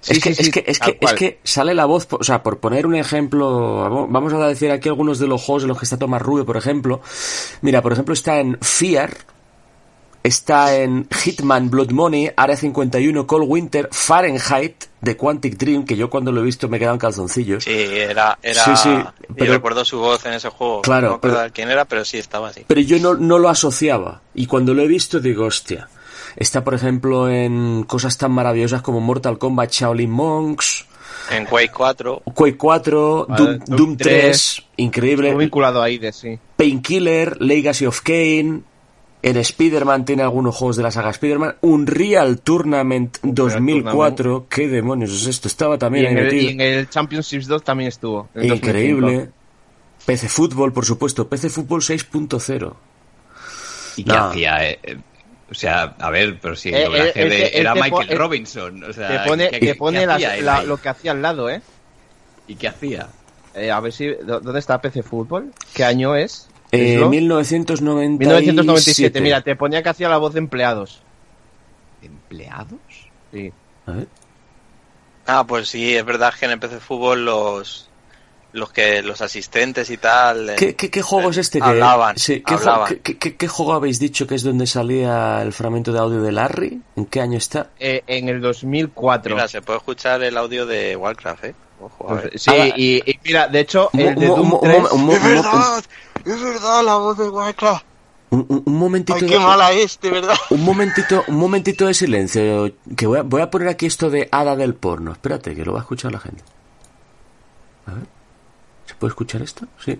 Sí, 0.00 0.12
es, 0.12 0.22
que, 0.22 0.34
sí, 0.34 0.42
es, 0.42 0.50
que, 0.50 0.64
es, 0.66 0.78
que, 0.78 0.98
es 1.00 1.12
que 1.14 1.40
sale 1.42 1.74
la 1.74 1.84
voz, 1.84 2.06
o 2.12 2.22
sea, 2.22 2.42
por 2.42 2.58
poner 2.60 2.86
un 2.86 2.94
ejemplo, 2.94 4.06
vamos 4.08 4.32
a 4.32 4.46
decir 4.46 4.70
aquí 4.70 4.88
algunos 4.88 5.18
de 5.18 5.26
los 5.26 5.42
juegos 5.42 5.64
en 5.64 5.68
los 5.70 5.78
que 5.78 5.86
está 5.86 5.96
Tomás 5.98 6.22
Rubio, 6.22 6.46
por 6.46 6.56
ejemplo. 6.56 7.00
Mira, 7.62 7.82
por 7.82 7.92
ejemplo, 7.92 8.14
está 8.14 8.38
en 8.38 8.58
Fear, 8.60 9.16
está 10.28 10.76
en 10.76 11.06
Hitman 11.10 11.70
Blood 11.70 11.90
Money, 11.90 12.30
Area 12.36 12.56
51, 12.56 13.26
Cold 13.26 13.46
Winter, 13.48 13.88
Fahrenheit 13.90 14.84
de 15.00 15.16
Quantic 15.16 15.56
Dream, 15.56 15.84
que 15.84 15.96
yo 15.96 16.08
cuando 16.10 16.32
lo 16.32 16.40
he 16.40 16.44
visto 16.44 16.68
me 16.68 16.76
he 16.76 16.80
quedado 16.80 16.94
en 16.94 17.00
calzoncillos. 17.00 17.64
Sí, 17.64 17.72
era, 17.72 18.38
era 18.42 18.64
Sí, 18.64 18.70
sí, 18.76 18.90
pero- 19.36 19.52
recuerdo 19.54 19.84
su 19.84 19.98
voz 19.98 20.24
en 20.26 20.34
ese 20.34 20.48
juego. 20.48 20.82
Claro, 20.82 21.08
no 21.08 21.14
me 21.14 21.20
pero- 21.20 21.52
quién 21.52 21.70
era, 21.70 21.84
pero 21.84 22.04
sí 22.04 22.18
estaba 22.18 22.48
así. 22.48 22.64
Pero 22.66 22.80
yo 22.80 22.98
no, 22.98 23.14
no 23.14 23.38
lo 23.38 23.48
asociaba. 23.48 24.22
Y 24.34 24.46
cuando 24.46 24.74
lo 24.74 24.82
he 24.82 24.86
visto 24.86 25.20
digo, 25.20 25.44
hostia. 25.46 25.88
Está, 26.36 26.62
por 26.62 26.74
ejemplo, 26.74 27.28
en 27.28 27.82
cosas 27.84 28.16
tan 28.18 28.30
maravillosas 28.32 28.82
como 28.82 29.00
Mortal 29.00 29.38
Kombat 29.38 29.72
Shaolin 29.72 30.10
Monks, 30.10 30.84
En 31.30 31.44
Quake 31.46 31.70
4, 31.72 32.22
Quake 32.34 32.56
4, 32.56 33.26
Vale, 33.28 33.44
Doom, 33.44 33.58
Doom 33.66 33.76
Doom 33.76 33.96
3, 33.98 34.10
3, 34.22 34.62
increíble. 34.78 35.32
Muy 35.34 35.44
vinculado 35.44 35.82
a 35.82 35.86
Aides, 35.86 36.16
sí. 36.16 36.38
Painkiller, 36.56 37.40
Legacy 37.40 37.86
of 37.86 38.00
Kane, 38.02 38.60
en 39.22 39.36
Spider-Man 39.36 40.04
tiene 40.04 40.22
algunos 40.22 40.54
juegos 40.56 40.76
de 40.76 40.82
la 40.84 40.90
saga 40.90 41.10
Spider-Man, 41.10 41.56
Unreal 41.62 42.40
Tournament 42.40 43.18
2004, 43.22 44.46
¿qué 44.48 44.68
demonios 44.68 45.10
es 45.12 45.26
esto? 45.26 45.48
Estaba 45.48 45.74
Y 45.74 45.78
también 45.78 46.06
ahí 46.06 46.12
en, 46.12 46.18
el, 46.18 46.34
y 46.34 46.48
en 46.48 46.60
el 46.60 46.88
Championships 46.88 47.46
2 47.48 47.62
también 47.64 47.88
estuvo. 47.88 48.28
el 48.34 48.48
2005. 48.48 48.66
Increíble. 48.66 49.30
PC 50.06 50.28
Fútbol, 50.28 50.72
por 50.72 50.84
supuesto, 50.86 51.28
PC 51.28 51.50
Fútbol 51.50 51.82
6.0 51.82 52.74
¿Y 53.96 54.04
qué 54.04 54.12
No. 54.12 54.24
hacía? 54.28 54.68
eh? 54.70 54.78
Eh, 54.82 54.96
O 55.50 55.54
sea, 55.54 55.94
a 55.98 56.10
ver, 56.10 56.38
pero 56.42 56.54
si 56.54 56.68
el 56.68 56.74
Eh, 56.74 56.84
doblaje 56.84 57.12
eh, 57.22 57.28
de- 57.28 57.58
era 57.58 57.74
Michael 57.74 58.10
él- 58.10 58.18
Robinson. 58.18 58.84
O 58.84 58.92
sea, 58.92 59.08
Te 59.22 59.28
pone, 59.28 59.44
¿qué- 59.50 59.58
te 59.60 59.66
qué 59.68 59.74
pone 59.76 60.06
las- 60.06 60.16
hacía 60.16 60.36
la- 60.42 60.62
lo 60.62 60.76
que 60.76 60.88
hacía 60.90 61.12
al 61.12 61.22
lado, 61.22 61.48
¿eh? 61.48 61.62
¿Y 62.46 62.54
qué 62.56 62.68
hacía? 62.68 63.08
Eh, 63.54 63.70
A 63.70 63.80
ver 63.80 63.92
si. 63.94 64.08
¿dó- 64.08 64.40
¿Dónde 64.40 64.58
está 64.60 64.78
PC 64.78 65.02
Fútbol? 65.02 65.50
¿Qué 65.72 65.84
año 65.84 66.14
es? 66.14 66.47
Eh, 66.72 66.94
¿Eslo? 66.94 67.08
1997. 67.08 68.18
1997. 68.18 69.20
Mira, 69.20 69.40
te 69.42 69.56
ponía 69.56 69.82
que 69.82 69.88
hacía 69.88 70.08
la 70.08 70.18
voz 70.18 70.34
de 70.34 70.38
empleados. 70.40 71.02
¿Empleados? 72.02 72.78
Sí. 73.32 73.52
A 73.86 73.92
ver. 73.92 74.08
Ah, 75.26 75.44
pues 75.46 75.68
sí, 75.68 75.94
es 75.94 76.04
verdad 76.04 76.32
que 76.38 76.46
en 76.46 76.52
el 76.52 76.58
PC 76.58 76.80
Fútbol 76.80 77.24
los 77.24 77.84
los 78.52 78.72
que 78.72 79.02
los 79.02 79.20
asistentes 79.20 79.90
y 79.90 79.98
tal 79.98 80.54
¿Qué, 80.56 80.70
eh, 80.70 80.74
qué, 80.74 80.90
qué 80.90 81.02
juego 81.02 81.28
es 81.28 81.36
este? 81.36 81.58
Que, 81.60 81.66
hablaban, 81.66 82.16
sí, 82.16 82.40
¿qué, 82.40 82.54
ju- 82.54 82.58
hablaban. 82.60 82.96
qué- 83.02 83.18
qué- 83.18 83.36
qué 83.36 83.46
juego 83.46 83.74
habéis 83.74 83.98
dicho 83.98 84.26
que 84.26 84.34
es 84.36 84.42
donde 84.42 84.66
salía 84.66 85.42
el 85.42 85.52
fragmento 85.52 85.92
de 85.92 85.98
audio 85.98 86.22
de 86.22 86.32
Larry? 86.32 86.80
¿En 86.96 87.04
qué 87.06 87.20
año 87.20 87.36
está? 87.36 87.70
Eh, 87.78 88.02
en 88.06 88.30
el 88.30 88.40
2004. 88.40 89.34
Mira, 89.34 89.48
se 89.48 89.60
puede 89.60 89.78
escuchar 89.78 90.22
el 90.22 90.34
audio 90.38 90.64
de 90.64 90.96
Warcraft, 90.96 91.44
¿eh? 91.44 91.54
Ojo, 91.80 92.10
a 92.10 92.14
ver. 92.14 92.30
Pues, 92.30 92.42
sí, 92.42 92.50
Ah, 92.50 92.66
y, 92.76 92.96
y 93.10 93.20
mira, 93.24 93.48
de 93.48 93.60
hecho, 93.60 93.88
Un, 93.92 94.00
el 94.00 94.14
de 94.16 94.30
un- 94.30 94.36
Doom 94.36 94.52
un- 94.54 94.60
3, 94.60 94.78
un- 94.92 95.00
un- 95.02 95.08
un- 95.08 95.10
es 95.14 95.22
verdad, 95.24 95.84
es 96.24 96.42
verdad 96.42 96.84
la 96.84 96.94
voz 96.96 97.16
de 97.18 97.28
Warcraft. 97.28 97.84
un- 98.30 98.46
un- 98.48 98.62
un 98.66 98.74
momentito 98.78 99.14
Ay, 99.14 99.20
de- 99.22 99.26
qué 99.28 99.38
mala 99.38 99.72
es, 99.72 99.98
de 100.00 100.10
verdad. 100.10 100.34
Un 100.50 100.64
momentito, 100.64 101.24
un 101.28 101.36
momentito 101.36 101.86
de 101.86 101.94
silencio, 101.94 102.72
que 102.96 103.06
voy 103.06 103.18
a, 103.20 103.22
voy 103.22 103.40
a 103.42 103.50
poner 103.50 103.68
aquí 103.68 103.86
esto 103.86 104.10
de 104.10 104.28
hada 104.32 104.56
del 104.56 104.74
porno. 104.74 105.12
Espérate, 105.12 105.54
que 105.54 105.64
lo 105.64 105.72
va 105.72 105.78
a 105.78 105.82
escuchar 105.82 106.12
la 106.12 106.18
gente. 106.20 106.42
A 107.86 107.92
ver. 107.92 108.04
¿Se 108.86 108.94
puede 108.94 109.10
escuchar 109.12 109.40
esto? 109.42 109.66
Sí. 109.84 109.98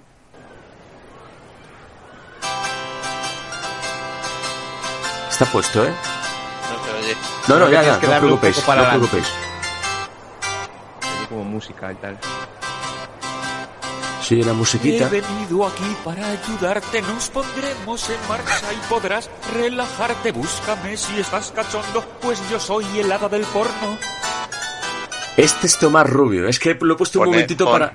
Está 5.31 5.45
puesto, 5.47 5.85
¿eh? 5.87 5.91
No 5.93 6.85
se 6.85 6.91
oye. 7.07 7.17
No, 7.47 7.59
no, 7.61 7.71
ya, 7.71 7.83
ya, 7.83 8.01
que 8.01 8.07
no 8.09 8.13
os 8.15 8.19
preocupéis, 8.19 8.57
no 8.57 8.63
os 8.63 8.69
adelante. 8.69 8.99
preocupéis. 9.09 9.48
Música 11.59 11.93
y 11.93 11.97
tal. 11.97 12.17
Sí, 14.23 14.43
la 14.43 14.51
He 14.53 14.55
musiquita. 14.55 15.09
venido 15.09 15.67
aquí 15.67 15.97
para 16.05 16.27
ayudarte, 16.29 17.01
nos 17.03 17.29
pondremos 17.31 18.11
en 18.11 18.29
marcha 18.29 18.73
y 18.73 18.89
podrás 18.89 19.31
relajarte. 19.55 20.33
Búscame 20.33 20.97
si 20.97 21.19
estás 21.19 21.51
cachondo, 21.51 22.05
pues 22.21 22.39
yo 22.51 22.61
soy 22.61 22.85
el 22.99 23.11
hada 23.11 23.29
del 23.29 23.43
porno. 23.43 23.99
Este 25.37 25.67
es 25.67 25.79
Tomás 25.79 26.09
Rubio. 26.09 26.47
Es 26.49 26.59
que 26.59 26.77
lo 26.81 26.95
he 26.95 26.97
puesto 26.97 27.21
un 27.21 27.25
Pone- 27.27 27.37
momentito 27.37 27.65
pon- 27.65 27.73
para, 27.73 27.95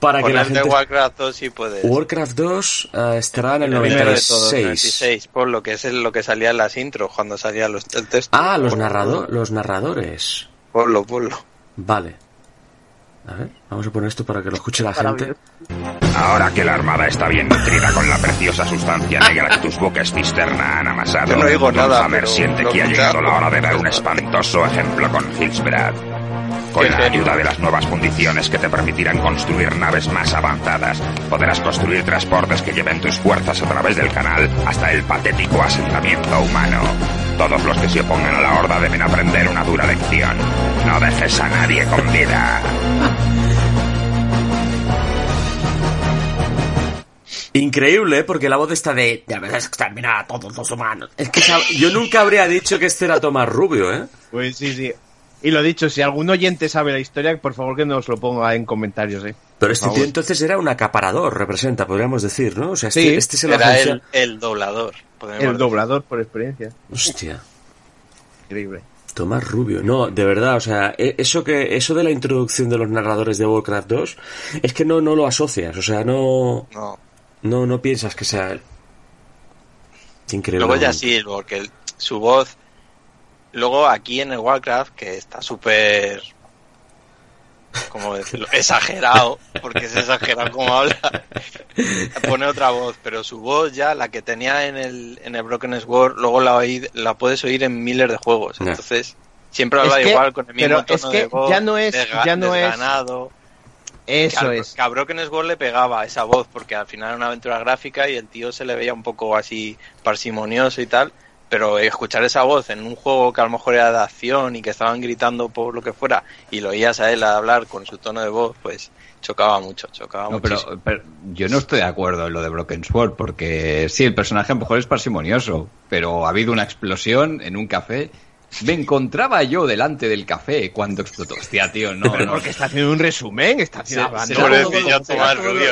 para 0.00 0.18
que 0.18 0.22
Con 0.24 0.34
la 0.34 0.42
el 0.42 0.48
de 0.48 0.54
gente... 0.54 0.68
Warcraft 0.70 1.18
2 1.18 1.36
sí 1.36 1.50
puedes. 1.50 1.84
Warcraft 1.84 2.32
2 2.32 2.88
eh, 2.94 3.16
estará 3.18 3.56
en 3.56 3.64
el 3.64 3.72
El 3.74 3.80
primero 3.80 4.10
de 4.10 4.20
todos, 4.26 4.52
96. 4.52 4.64
96, 4.64 5.26
por 5.28 5.48
lo 5.48 5.62
que 5.62 5.72
es 5.74 5.84
lo 5.84 6.12
que 6.12 6.22
salía 6.22 6.50
en 6.50 6.56
las 6.56 6.76
intros 6.78 7.10
cuando 7.14 7.36
salía 7.36 7.68
los, 7.68 7.84
el 7.94 8.06
texto. 8.08 8.34
Ah, 8.40 8.56
los, 8.58 8.74
narrado- 8.76 9.26
los 9.28 9.50
narradores. 9.50 10.48
Ponlo, 10.72 11.04
ponlo. 11.04 11.36
Vale. 11.76 12.16
A 13.26 13.34
ver, 13.34 13.48
vamos 13.70 13.86
a 13.86 13.90
poner 13.90 14.08
esto 14.08 14.24
para 14.24 14.42
que 14.42 14.50
lo 14.50 14.56
escuche 14.56 14.82
la 14.82 14.92
gente. 14.92 15.34
Ahora 16.14 16.50
que 16.52 16.62
la 16.62 16.74
armada 16.74 17.06
está 17.06 17.26
bien 17.28 17.48
nutrida 17.48 17.90
con 17.92 18.08
la 18.08 18.18
preciosa 18.18 18.66
sustancia 18.66 19.18
negra 19.20 19.48
que 19.48 19.58
tus 19.58 19.78
buques 19.78 20.12
cisterna 20.12 20.80
han 20.80 20.88
amasado, 20.88 21.28
Yo 21.28 21.36
no 21.36 21.46
digo 21.46 21.72
nada, 21.72 22.04
Hammer 22.04 22.26
siente 22.26 22.64
que 22.66 22.82
ha 22.82 22.86
llegado 22.86 23.22
la 23.22 23.36
hora 23.36 23.50
de 23.50 23.60
dar 23.62 23.76
un 23.76 23.86
espantoso 23.86 24.66
ejemplo 24.66 25.10
con 25.10 25.24
Hillsbrad. 25.40 25.94
Con 26.74 26.90
la 26.90 26.96
ayuda 26.98 27.36
de 27.36 27.44
las 27.44 27.60
nuevas 27.60 27.86
fundiciones 27.86 28.50
que 28.50 28.58
te 28.58 28.68
permitirán 28.68 29.18
construir 29.18 29.76
naves 29.76 30.08
más 30.08 30.34
avanzadas, 30.34 31.00
podrás 31.30 31.60
construir 31.60 32.02
transportes 32.02 32.62
que 32.62 32.72
lleven 32.72 33.00
tus 33.00 33.16
fuerzas 33.20 33.62
a 33.62 33.68
través 33.68 33.94
del 33.94 34.10
canal 34.10 34.50
hasta 34.66 34.92
el 34.92 35.04
patético 35.04 35.62
asentamiento 35.62 36.40
humano. 36.40 36.82
Todos 37.38 37.64
los 37.64 37.78
que 37.78 37.88
se 37.88 38.00
opongan 38.00 38.34
a 38.34 38.40
la 38.40 38.58
horda 38.58 38.80
deben 38.80 39.00
aprender 39.00 39.46
una 39.46 39.62
dura 39.62 39.86
lección. 39.86 40.36
No 40.84 40.98
dejes 40.98 41.40
a 41.40 41.48
nadie 41.48 41.86
con 41.86 42.12
vida. 42.12 42.60
Increíble, 47.52 48.18
¿eh? 48.18 48.24
porque 48.24 48.48
la 48.48 48.56
voz 48.56 48.72
está 48.72 48.92
de... 48.92 49.22
Ya 49.28 49.38
verás 49.38 49.66
exterminar 49.66 50.24
a 50.24 50.26
todos 50.26 50.56
los 50.56 50.68
humanos. 50.72 51.10
Es 51.16 51.28
que 51.30 51.40
yo 51.76 51.90
nunca 51.90 52.22
habría 52.22 52.48
dicho 52.48 52.80
que 52.80 52.86
este 52.86 53.04
era 53.04 53.20
Tomás 53.20 53.48
Rubio, 53.48 53.94
¿eh? 53.94 54.06
Pues 54.32 54.56
sí, 54.56 54.74
sí. 54.74 54.92
Y 55.44 55.50
lo 55.50 55.62
dicho, 55.62 55.88
si 55.90 56.00
algún 56.02 56.28
oyente 56.30 56.68
sabe 56.68 56.90
la 56.92 56.98
historia, 56.98 57.38
por 57.40 57.54
favor 57.54 57.76
que 57.76 57.84
nos 57.84 58.08
lo 58.08 58.16
ponga 58.16 58.54
en 58.54 58.64
comentarios, 58.64 59.24
¿eh? 59.24 59.34
Pero 59.58 59.72
este 59.72 59.88
tío 59.90 60.02
entonces 60.02 60.40
era 60.40 60.58
un 60.58 60.66
acaparador, 60.68 61.36
representa, 61.38 61.86
podríamos 61.86 62.22
decir, 62.22 62.56
¿no? 62.58 62.70
O 62.72 62.76
sea, 62.76 62.88
este, 62.88 63.02
Sí, 63.02 63.08
este 63.14 63.36
se 63.36 63.46
Era 63.52 63.78
el, 63.78 64.02
el 64.12 64.40
doblador. 64.40 64.94
El 65.22 65.28
decir. 65.38 65.56
doblador 65.58 66.02
por 66.02 66.20
experiencia. 66.20 66.70
Hostia. 66.90 67.40
Increíble. 68.46 68.80
Tomás 69.14 69.44
Rubio. 69.46 69.82
No, 69.82 70.08
de 70.08 70.24
verdad, 70.24 70.56
o 70.56 70.60
sea, 70.60 70.94
e- 70.98 71.14
eso 71.18 71.44
que 71.44 71.76
eso 71.76 71.94
de 71.94 72.04
la 72.04 72.10
introducción 72.10 72.68
de 72.68 72.78
los 72.78 72.88
narradores 72.88 73.38
de 73.38 73.46
Warcraft 73.46 73.88
2 73.88 74.16
es 74.62 74.72
que 74.72 74.84
no 74.84 75.00
no 75.00 75.14
lo 75.14 75.26
asocias, 75.26 75.76
o 75.76 75.82
sea, 75.82 76.02
no 76.04 76.66
No. 76.72 76.98
no 77.42 77.66
no 77.66 77.80
piensas 77.80 78.14
que 78.16 78.24
sea 78.24 78.50
él. 78.52 78.60
Increíble. 80.32 80.66
Luego 80.66 80.80
ya 80.80 80.92
sí, 80.92 81.20
porque 81.24 81.68
su 81.96 82.18
voz. 82.18 82.56
Luego 83.54 83.86
aquí 83.88 84.20
en 84.20 84.32
el 84.32 84.38
Warcraft, 84.38 84.94
que 84.94 85.16
está 85.16 85.40
súper. 85.40 86.22
¿Cómo 87.88 88.14
decirlo? 88.14 88.46
Exagerado, 88.52 89.38
porque 89.62 89.86
es 89.86 89.96
exagerado 89.96 90.50
como 90.52 90.72
habla. 90.74 90.96
Pone 92.28 92.46
otra 92.46 92.70
voz, 92.70 92.96
pero 93.02 93.24
su 93.24 93.40
voz 93.40 93.72
ya, 93.72 93.94
la 93.94 94.08
que 94.08 94.22
tenía 94.22 94.66
en 94.66 94.76
el, 94.76 95.20
en 95.24 95.34
el 95.36 95.42
Broken 95.42 95.80
Sword, 95.80 96.14
luego 96.18 96.40
la, 96.40 96.56
oí- 96.56 96.88
la 96.92 97.14
puedes 97.14 97.42
oír 97.44 97.62
en 97.64 97.82
miles 97.82 98.08
de 98.08 98.16
juegos. 98.16 98.60
Entonces, 98.60 99.16
siempre 99.50 99.80
habla 99.80 99.98
Es 99.98 100.04
que- 100.04 100.10
igual, 100.10 100.32
con 100.32 100.48
el 100.48 100.54
mismo 100.54 100.68
pero 100.68 100.84
tono 100.84 100.96
es 100.96 101.04
que 101.06 101.18
de 101.22 101.26
voz. 101.26 101.50
ya 101.50 101.60
no 101.60 101.78
es- 101.78 101.94
desga- 101.94 102.24
ya 102.24 102.36
no 102.36 102.54
es-. 102.54 102.74
Que 104.06 104.24
Eso 104.26 104.52
es. 104.52 104.74
que 104.74 104.82
a 104.82 104.88
Broken 104.88 105.18
Sword 105.26 105.46
le 105.46 105.56
pegaba 105.56 106.04
esa 106.04 106.24
voz, 106.24 106.46
porque 106.52 106.74
al 106.74 106.86
final 106.86 107.08
era 107.08 107.16
una 107.16 107.26
aventura 107.28 107.58
gráfica 107.58 108.08
y 108.08 108.16
el 108.16 108.28
tío 108.28 108.52
se 108.52 108.64
le 108.66 108.74
veía 108.74 108.92
un 108.92 109.02
poco 109.02 109.34
así 109.34 109.78
parsimonioso 110.02 110.80
y 110.82 110.86
tal. 110.86 111.12
Pero 111.48 111.78
escuchar 111.78 112.24
esa 112.24 112.42
voz 112.42 112.70
en 112.70 112.84
un 112.84 112.96
juego 112.96 113.32
que 113.32 113.40
a 113.40 113.44
lo 113.44 113.50
mejor 113.50 113.74
era 113.74 113.92
de 113.92 113.98
acción 113.98 114.56
y 114.56 114.62
que 114.62 114.70
estaban 114.70 115.00
gritando 115.00 115.48
por 115.48 115.74
lo 115.74 115.82
que 115.82 115.92
fuera 115.92 116.24
y 116.50 116.60
lo 116.60 116.70
oías 116.70 117.00
a 117.00 117.12
él 117.12 117.22
hablar 117.22 117.66
con 117.66 117.86
su 117.86 117.98
tono 117.98 118.22
de 118.22 118.28
voz, 118.28 118.56
pues 118.62 118.90
chocaba 119.20 119.60
mucho, 119.60 119.88
chocaba 119.92 120.30
No, 120.30 120.40
pero, 120.40 121.02
yo 121.32 121.48
no 121.48 121.58
estoy 121.58 121.78
de 121.78 121.84
acuerdo 121.84 122.26
en 122.26 122.32
lo 122.32 122.42
de 122.42 122.48
Broken 122.48 122.84
Sword, 122.84 123.14
porque 123.14 123.88
sí, 123.88 124.04
el 124.04 124.14
personaje 124.14 124.52
a 124.52 124.54
lo 124.54 124.60
mejor 124.60 124.78
es 124.78 124.86
parsimonioso, 124.86 125.68
pero 125.88 126.26
ha 126.26 126.30
habido 126.30 126.52
una 126.52 126.62
explosión 126.62 127.40
en 127.40 127.56
un 127.56 127.66
café. 127.66 128.10
Me 128.64 128.72
encontraba 128.72 129.42
yo 129.42 129.66
delante 129.66 130.08
del 130.08 130.26
café 130.26 130.70
cuando 130.70 131.02
explotó. 131.02 131.34
Hostia, 131.34 131.72
tío, 131.72 131.94
no. 131.94 132.12
Pero 132.12 132.26
no. 132.26 132.32
porque 132.32 132.50
está 132.50 132.66
haciendo 132.66 132.92
un 132.92 132.98
resumen, 132.98 133.60
está 133.60 133.80
haciendo... 133.80 134.10
Todo 134.10 135.34
Rubio. 135.34 135.70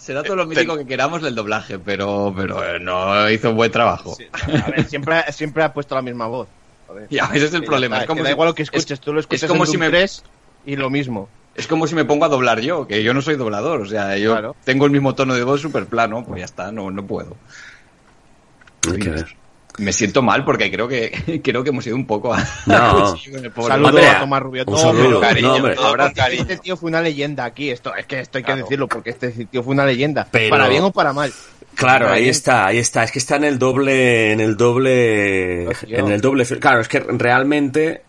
Será 0.00 0.22
todo 0.22 0.36
lo 0.36 0.46
mítico 0.46 0.76
que 0.78 0.86
queramos 0.86 1.20
del 1.22 1.34
doblaje, 1.34 1.78
pero, 1.78 2.32
pero 2.36 2.64
eh, 2.64 2.80
no 2.80 3.28
hizo 3.30 3.50
un 3.50 3.56
buen 3.56 3.70
trabajo. 3.70 4.14
Sí, 4.16 4.26
A 4.32 4.70
ver, 4.70 4.84
siempre, 4.86 5.22
siempre 5.32 5.62
ha 5.62 5.72
puesto 5.72 5.94
la 5.94 6.02
misma 6.02 6.26
voz. 6.26 6.48
A 6.88 6.92
veces 6.94 7.42
es 7.50 7.54
el 7.54 7.64
problema. 7.64 7.96
está, 7.96 8.04
Es 8.04 8.06
como 8.08 8.16
que 8.18 8.22
da 8.22 8.28
si- 8.28 8.32
igual 8.32 8.48
lo 8.48 8.54
que 8.54 8.62
es- 8.62 8.70
escuches, 8.72 8.98
tú 9.00 9.12
lo 9.12 9.20
escuchas 9.20 9.42
es 9.44 9.48
como 9.48 9.64
en 9.64 9.70
si 9.70 9.78
me- 9.78 9.88
3 9.90 10.22
y 10.66 10.76
lo 10.76 10.90
mismo. 10.90 11.28
Es 11.54 11.66
como 11.66 11.86
si 11.86 11.94
me 11.94 12.04
pongo 12.04 12.24
a 12.24 12.28
doblar 12.28 12.60
yo, 12.60 12.86
que 12.86 13.02
yo 13.02 13.12
no 13.12 13.20
soy 13.22 13.36
doblador. 13.36 13.82
O 13.82 13.86
sea, 13.86 14.16
yo 14.16 14.32
Claro. 14.32 14.56
tengo 14.64 14.86
el 14.86 14.90
mismo 14.92 15.14
tono 15.14 15.34
de 15.34 15.44
voz 15.44 15.60
súper 15.60 15.86
plano, 15.86 16.24
pues 16.24 16.38
ya 16.40 16.44
está, 16.46 16.72
no, 16.72 16.90
no 16.90 17.04
puedo. 17.06 17.36
Hay 18.90 18.98
que 18.98 19.10
ver. 19.10 19.36
Me 19.78 19.92
siento 19.92 20.20
mal 20.22 20.44
porque 20.44 20.70
creo 20.70 20.86
que 20.88 21.40
creo 21.44 21.62
que 21.62 21.70
hemos 21.70 21.86
ido 21.86 21.96
un 21.96 22.06
poco 22.06 22.34
a... 22.34 22.44
No. 22.66 23.16
Sí, 23.22 23.30
con 23.30 23.44
el 23.44 23.50
pobre 23.50 23.68
Saludo 23.68 23.88
hombre. 23.88 24.06
a 24.08 24.20
Tomás 24.20 24.42
Rubio. 24.42 24.64
un 24.66 24.72
No, 24.74 24.78
saludo. 24.78 25.02
pero- 25.04 25.20
Cariño, 25.20 25.48
No, 25.48 25.54
hombre. 25.56 25.74
todo 25.74 25.84
con 25.90 26.00
abrazo. 26.00 26.14
cariño. 26.16 26.42
Este 26.42 26.56
tío 26.58 26.76
fue 26.76 26.88
una 26.88 27.00
leyenda 27.00 27.44
aquí. 27.44 27.70
Esto 27.70 27.94
es 27.94 28.06
que 28.06 28.20
esto 28.20 28.38
hay 28.38 28.42
que 28.44 28.46
Claro. 28.52 28.62
decirlo 28.62 28.88
porque 28.88 29.10
este 29.10 29.30
tío 29.46 29.62
fue 29.62 29.72
una 29.72 29.86
leyenda. 29.86 30.26
Pero- 30.30 30.50
Para 30.50 30.68
bien 30.68 30.82
o 30.84 30.90
para 30.92 31.12
mal. 31.12 31.32
Claro, 31.76 32.10
ahí 32.10 32.28
está, 32.28 32.66
ahí 32.66 32.78
está. 32.78 33.04
Es 33.04 33.12
que 33.12 33.20
está 33.20 33.36
en 33.36 33.44
el 33.44 33.58
doble, 33.58 34.32
en 34.32 34.40
el 34.40 34.56
doble, 34.56 35.64
en 35.64 36.10
el 36.10 36.20
doble. 36.20 36.44
Claro, 36.58 36.80
es 36.80 36.88
que 36.88 36.98
realmente 37.00 38.02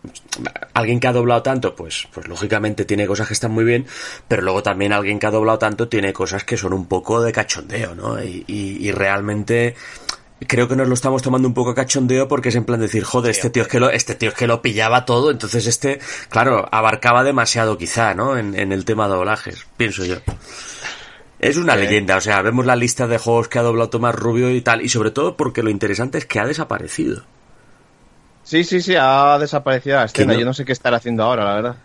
alguien 0.74 1.00
que 1.00 1.06
ha 1.06 1.12
doblado 1.12 1.42
tanto, 1.42 1.74
pues, 1.74 2.06
pues 2.12 2.28
lógicamente 2.28 2.84
tiene 2.84 3.06
cosas 3.06 3.28
que 3.28 3.32
están 3.34 3.52
muy 3.52 3.64
bien, 3.64 3.86
pero 4.28 4.42
luego 4.42 4.62
también 4.62 4.92
alguien 4.92 5.18
que 5.18 5.26
ha 5.26 5.30
doblado 5.30 5.58
tanto 5.58 5.88
tiene 5.88 6.12
cosas 6.12 6.44
que 6.44 6.56
son 6.58 6.72
un 6.74 6.86
poco 6.86 7.22
de 7.22 7.32
cachondeo, 7.32 7.94
¿no? 7.94 8.22
Y, 8.22 8.44
y, 8.46 8.88
y 8.88 8.92
realmente 8.92 9.74
creo 10.46 10.68
que 10.68 10.76
nos 10.76 10.88
lo 10.88 10.94
estamos 10.94 11.22
tomando 11.22 11.48
un 11.48 11.54
poco 11.54 11.70
a 11.70 11.74
cachondeo 11.74 12.28
porque 12.28 12.50
es 12.50 12.56
en 12.56 12.64
plan 12.64 12.80
decir, 12.80 13.04
joder, 13.04 13.30
este 13.30 13.50
tío 13.50 13.62
es 13.62 13.68
que 13.68 13.80
lo, 13.80 13.90
este 13.90 14.14
tío 14.14 14.30
es 14.30 14.34
que 14.34 14.46
lo 14.46 14.62
pillaba 14.62 15.04
todo, 15.04 15.30
entonces 15.30 15.66
este, 15.66 16.00
claro, 16.28 16.68
abarcaba 16.70 17.24
demasiado 17.24 17.78
quizá, 17.78 18.14
¿no? 18.14 18.36
En, 18.36 18.58
en 18.58 18.72
el 18.72 18.84
tema 18.84 19.08
de 19.08 19.14
doblajes, 19.14 19.66
pienso 19.76 20.04
yo. 20.04 20.16
Es 21.38 21.56
una 21.56 21.74
leyenda, 21.74 22.16
o 22.16 22.20
sea, 22.20 22.40
vemos 22.40 22.66
la 22.66 22.76
lista 22.76 23.08
de 23.08 23.18
juegos 23.18 23.48
que 23.48 23.58
ha 23.58 23.62
doblado 23.62 23.90
Tomás 23.90 24.14
Rubio 24.14 24.50
y 24.50 24.60
tal, 24.60 24.80
y 24.80 24.88
sobre 24.88 25.10
todo 25.10 25.36
porque 25.36 25.64
lo 25.64 25.70
interesante 25.70 26.18
es 26.18 26.24
que 26.24 26.38
ha 26.38 26.46
desaparecido. 26.46 27.24
Sí, 28.44 28.64
sí, 28.64 28.80
sí, 28.80 28.94
ha 28.98 29.38
desaparecido 29.38 29.96
la 29.96 30.04
escena. 30.04 30.34
no? 30.34 30.38
Yo 30.38 30.44
no 30.44 30.54
sé 30.54 30.64
qué 30.64 30.72
estará 30.72 30.98
haciendo 30.98 31.24
ahora, 31.24 31.44
la 31.44 31.54
verdad. 31.54 31.76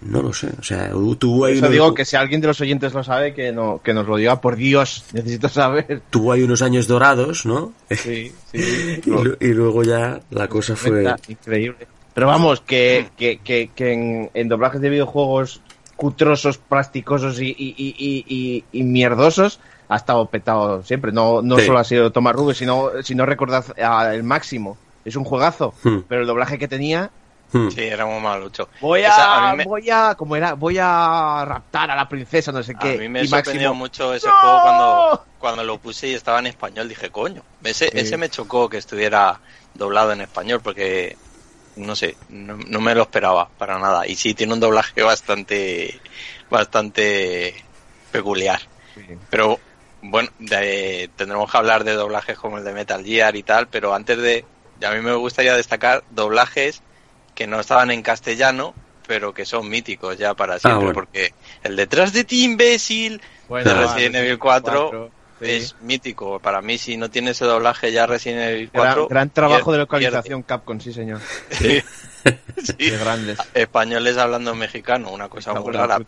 No 0.00 0.22
lo 0.22 0.32
sé, 0.32 0.48
o 0.58 0.62
sea, 0.62 0.90
tuvo 1.18 1.46
ahí, 1.46 1.54
Eso 1.54 1.62
unos, 1.62 1.72
digo 1.72 1.94
que 1.94 2.04
si 2.04 2.14
alguien 2.16 2.40
de 2.40 2.46
los 2.46 2.60
oyentes 2.60 2.94
lo 2.94 3.02
sabe, 3.02 3.34
que, 3.34 3.50
no, 3.52 3.80
que 3.82 3.92
nos 3.92 4.06
lo 4.06 4.16
diga. 4.16 4.40
Por 4.40 4.54
Dios, 4.56 5.04
necesito 5.12 5.48
saber. 5.48 6.02
tuvo 6.10 6.32
ahí 6.32 6.42
unos 6.42 6.62
años 6.62 6.86
dorados, 6.86 7.44
¿no? 7.46 7.72
Sí, 7.90 8.32
sí. 8.52 9.00
y, 9.06 9.10
lu- 9.10 9.36
y 9.40 9.48
luego 9.48 9.82
ya 9.82 10.20
la 10.30 10.48
cosa 10.48 10.76
fue... 10.76 11.04
Increíble. 11.28 11.86
Pero 12.14 12.26
vamos, 12.26 12.60
que, 12.60 13.08
que, 13.16 13.38
que, 13.38 13.70
que 13.74 13.92
en, 13.92 14.30
en 14.34 14.48
doblajes 14.48 14.80
de 14.80 14.90
videojuegos 14.90 15.60
cutrosos, 15.96 16.58
plasticosos 16.58 17.40
y, 17.40 17.54
y, 17.58 18.64
y, 18.72 18.82
mierdosos 18.84 19.58
ha 19.88 19.96
estado 19.96 20.26
petado 20.26 20.82
siempre. 20.82 21.10
No, 21.12 21.42
no 21.42 21.58
Sí. 21.58 21.66
solo 21.66 21.78
ha 21.78 21.84
sido 21.84 22.12
Tomás 22.12 22.34
Rubio, 22.36 22.54
sino, 22.54 22.90
si 23.02 23.14
no 23.14 23.26
recordad 23.26 23.64
a 23.82 24.14
el 24.14 24.22
máximo. 24.22 24.76
Es 25.04 25.16
un 25.16 25.24
juegazo, 25.24 25.74
Hmm. 25.82 25.98
pero 26.08 26.20
el 26.20 26.26
doblaje 26.26 26.58
que 26.58 26.68
tenía 26.68 27.10
Hmm. 27.50 27.70
Sí, 27.70 27.80
era 27.82 28.04
muy 28.04 28.20
malucho. 28.20 28.68
Voy 28.80 29.00
Esa, 29.00 29.50
a, 29.50 29.54
me- 29.56 29.64
voy 29.64 29.88
a, 29.90 30.14
¿cómo 30.16 30.36
era? 30.36 30.52
Voy 30.54 30.76
a 30.78 31.44
raptar 31.46 31.90
a 31.90 31.96
la 31.96 32.06
princesa, 32.08 32.52
no 32.52 32.62
sé 32.62 32.74
qué. 32.74 32.94
A 32.94 32.98
mí 32.98 33.08
me 33.08 33.22
y 33.22 33.28
sorprendió 33.28 33.70
Máximo, 33.70 33.74
mucho 33.74 34.12
ese 34.14 34.26
¡No! 34.28 34.34
juego 34.34 34.60
cuando, 34.62 35.26
cuando 35.38 35.64
lo 35.64 35.78
puse 35.78 36.08
y 36.08 36.14
estaba 36.14 36.40
en 36.40 36.46
español. 36.48 36.88
Dije, 36.88 37.10
coño, 37.10 37.42
ese, 37.64 37.86
Sí. 37.90 37.98
ese 37.98 38.16
me 38.18 38.28
chocó 38.28 38.68
que 38.68 38.76
estuviera 38.76 39.40
doblado 39.74 40.12
en 40.12 40.20
español 40.20 40.60
porque, 40.62 41.16
no 41.76 41.96
sé, 41.96 42.16
no, 42.28 42.56
no 42.56 42.80
me 42.80 42.94
lo 42.94 43.02
esperaba 43.02 43.48
para 43.56 43.78
nada. 43.78 44.06
Y 44.06 44.14
sí, 44.16 44.34
tiene 44.34 44.52
un 44.52 44.60
doblaje 44.60 45.02
bastante, 45.02 45.98
bastante 46.50 47.54
peculiar. 48.10 48.60
Pero 49.30 49.58
bueno, 50.02 50.28
de- 50.38 51.10
tendremos 51.16 51.50
que 51.50 51.56
hablar 51.56 51.84
de 51.84 51.94
doblajes 51.94 52.36
como 52.38 52.58
el 52.58 52.64
de 52.64 52.72
Metal 52.72 53.02
Gear 53.04 53.36
y 53.36 53.42
tal, 53.42 53.68
pero 53.68 53.94
antes 53.94 54.18
de, 54.18 54.44
a 54.84 54.90
mí 54.90 55.00
me 55.00 55.14
gustaría 55.14 55.56
destacar 55.56 56.04
doblajes 56.10 56.82
que 57.38 57.46
no 57.46 57.60
estaban 57.60 57.92
en 57.92 58.02
castellano, 58.02 58.74
pero 59.06 59.32
que 59.32 59.44
son 59.46 59.68
míticos 59.68 60.18
ya 60.18 60.34
para 60.34 60.58
siempre, 60.58 60.86
bueno. 60.86 60.94
porque 60.94 61.32
el 61.62 61.76
detrás 61.76 62.12
de 62.12 62.24
ti, 62.24 62.42
imbécil, 62.42 63.22
Bueno, 63.48 63.70
de 63.72 63.76
Resident 63.80 64.14
sí, 64.16 64.20
Evil 64.22 64.38
4 64.40 64.72
cuatro, 64.90 65.10
sí. 65.40 65.46
es 65.46 65.76
mítico. 65.80 66.40
Para 66.40 66.60
mí, 66.62 66.78
si 66.78 66.96
no 66.96 67.08
tiene 67.08 67.30
ese 67.30 67.44
doblaje 67.44 67.92
ya 67.92 68.06
Resident 68.08 68.42
Evil 68.42 68.70
Gran, 68.72 68.86
4... 68.86 69.08
gran 69.08 69.30
trabajo 69.30 69.70
de 69.70 69.78
pierde- 69.78 69.78
localización 69.78 70.42
Capcom, 70.42 70.80
sí 70.80 70.92
señor. 70.92 71.20
pierde. 71.60 71.84
Sí. 72.58 72.72
De 72.90 72.98
grandes. 72.98 73.38
Españoles 73.54 74.16
hablando 74.18 74.52
mexicano, 74.56 75.12
una 75.12 75.28
cosa 75.28 75.54
muy 75.54 75.72
rara. 75.72 76.00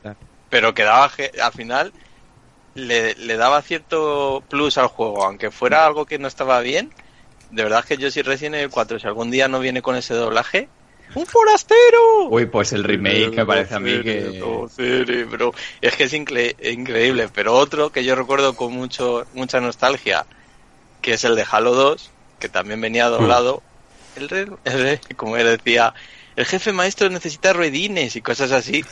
pero 0.51 0.75
que 0.75 0.83
daba 0.83 1.09
ge- 1.11 1.31
al 1.41 1.53
final 1.53 1.93
le, 2.75 3.15
le 3.15 3.37
daba 3.37 3.63
cierto 3.63 4.43
plus 4.51 4.77
al 4.79 4.89
juego, 4.89 5.25
aunque 5.25 5.53
fuera 5.53 5.87
algo 5.87 6.07
que 6.07 6.19
no 6.19 6.27
estaba 6.27 6.59
bien. 6.59 6.93
De 7.53 7.63
verdad 7.63 7.85
que 7.85 7.97
yo 7.97 8.11
si 8.11 8.23
Resident 8.23 8.57
Evil 8.57 8.71
4, 8.71 8.99
si 8.99 9.07
algún 9.07 9.31
día 9.31 9.47
no 9.47 9.61
viene 9.61 9.81
con 9.81 9.95
ese 9.95 10.13
doblaje, 10.15 10.69
¡un 11.15 11.27
forastero! 11.27 12.29
Uy, 12.31 12.47
pues 12.47 12.73
el 12.73 12.85
remake 12.85 13.31
me 13.37 13.47
parece 13.47 13.75
a 13.75 13.81
mí 13.81 14.01
que... 14.03 14.43
Cerebro. 14.75 15.53
Es 15.81 15.97
que 15.97 16.05
es 16.05 16.13
incre- 16.15 16.55
increíble, 16.73 17.29
pero 17.35 17.55
otro 17.55 17.91
que 17.91 18.05
yo 18.05 18.15
recuerdo 18.15 18.55
con 18.55 18.73
mucho 18.73 19.27
mucha 19.35 19.61
nostalgia, 19.61 20.27
que 21.03 21.15
es 21.15 21.25
el 21.25 21.37
de 21.37 21.45
Halo 21.51 21.75
2, 21.75 22.11
que 22.39 22.49
también 22.49 22.81
venía 22.81 23.09
doblado, 23.09 23.63
el, 24.17 24.29
re- 24.29 24.49
el 24.65 24.83
re- 24.83 25.01
como 25.17 25.37
él 25.37 25.47
decía, 25.47 25.95
el 26.37 26.47
jefe 26.47 26.73
maestro 26.73 27.11
necesita 27.11 27.53
ruedines 27.53 28.17
y 28.17 28.23
cosas 28.23 28.53
así. 28.53 28.85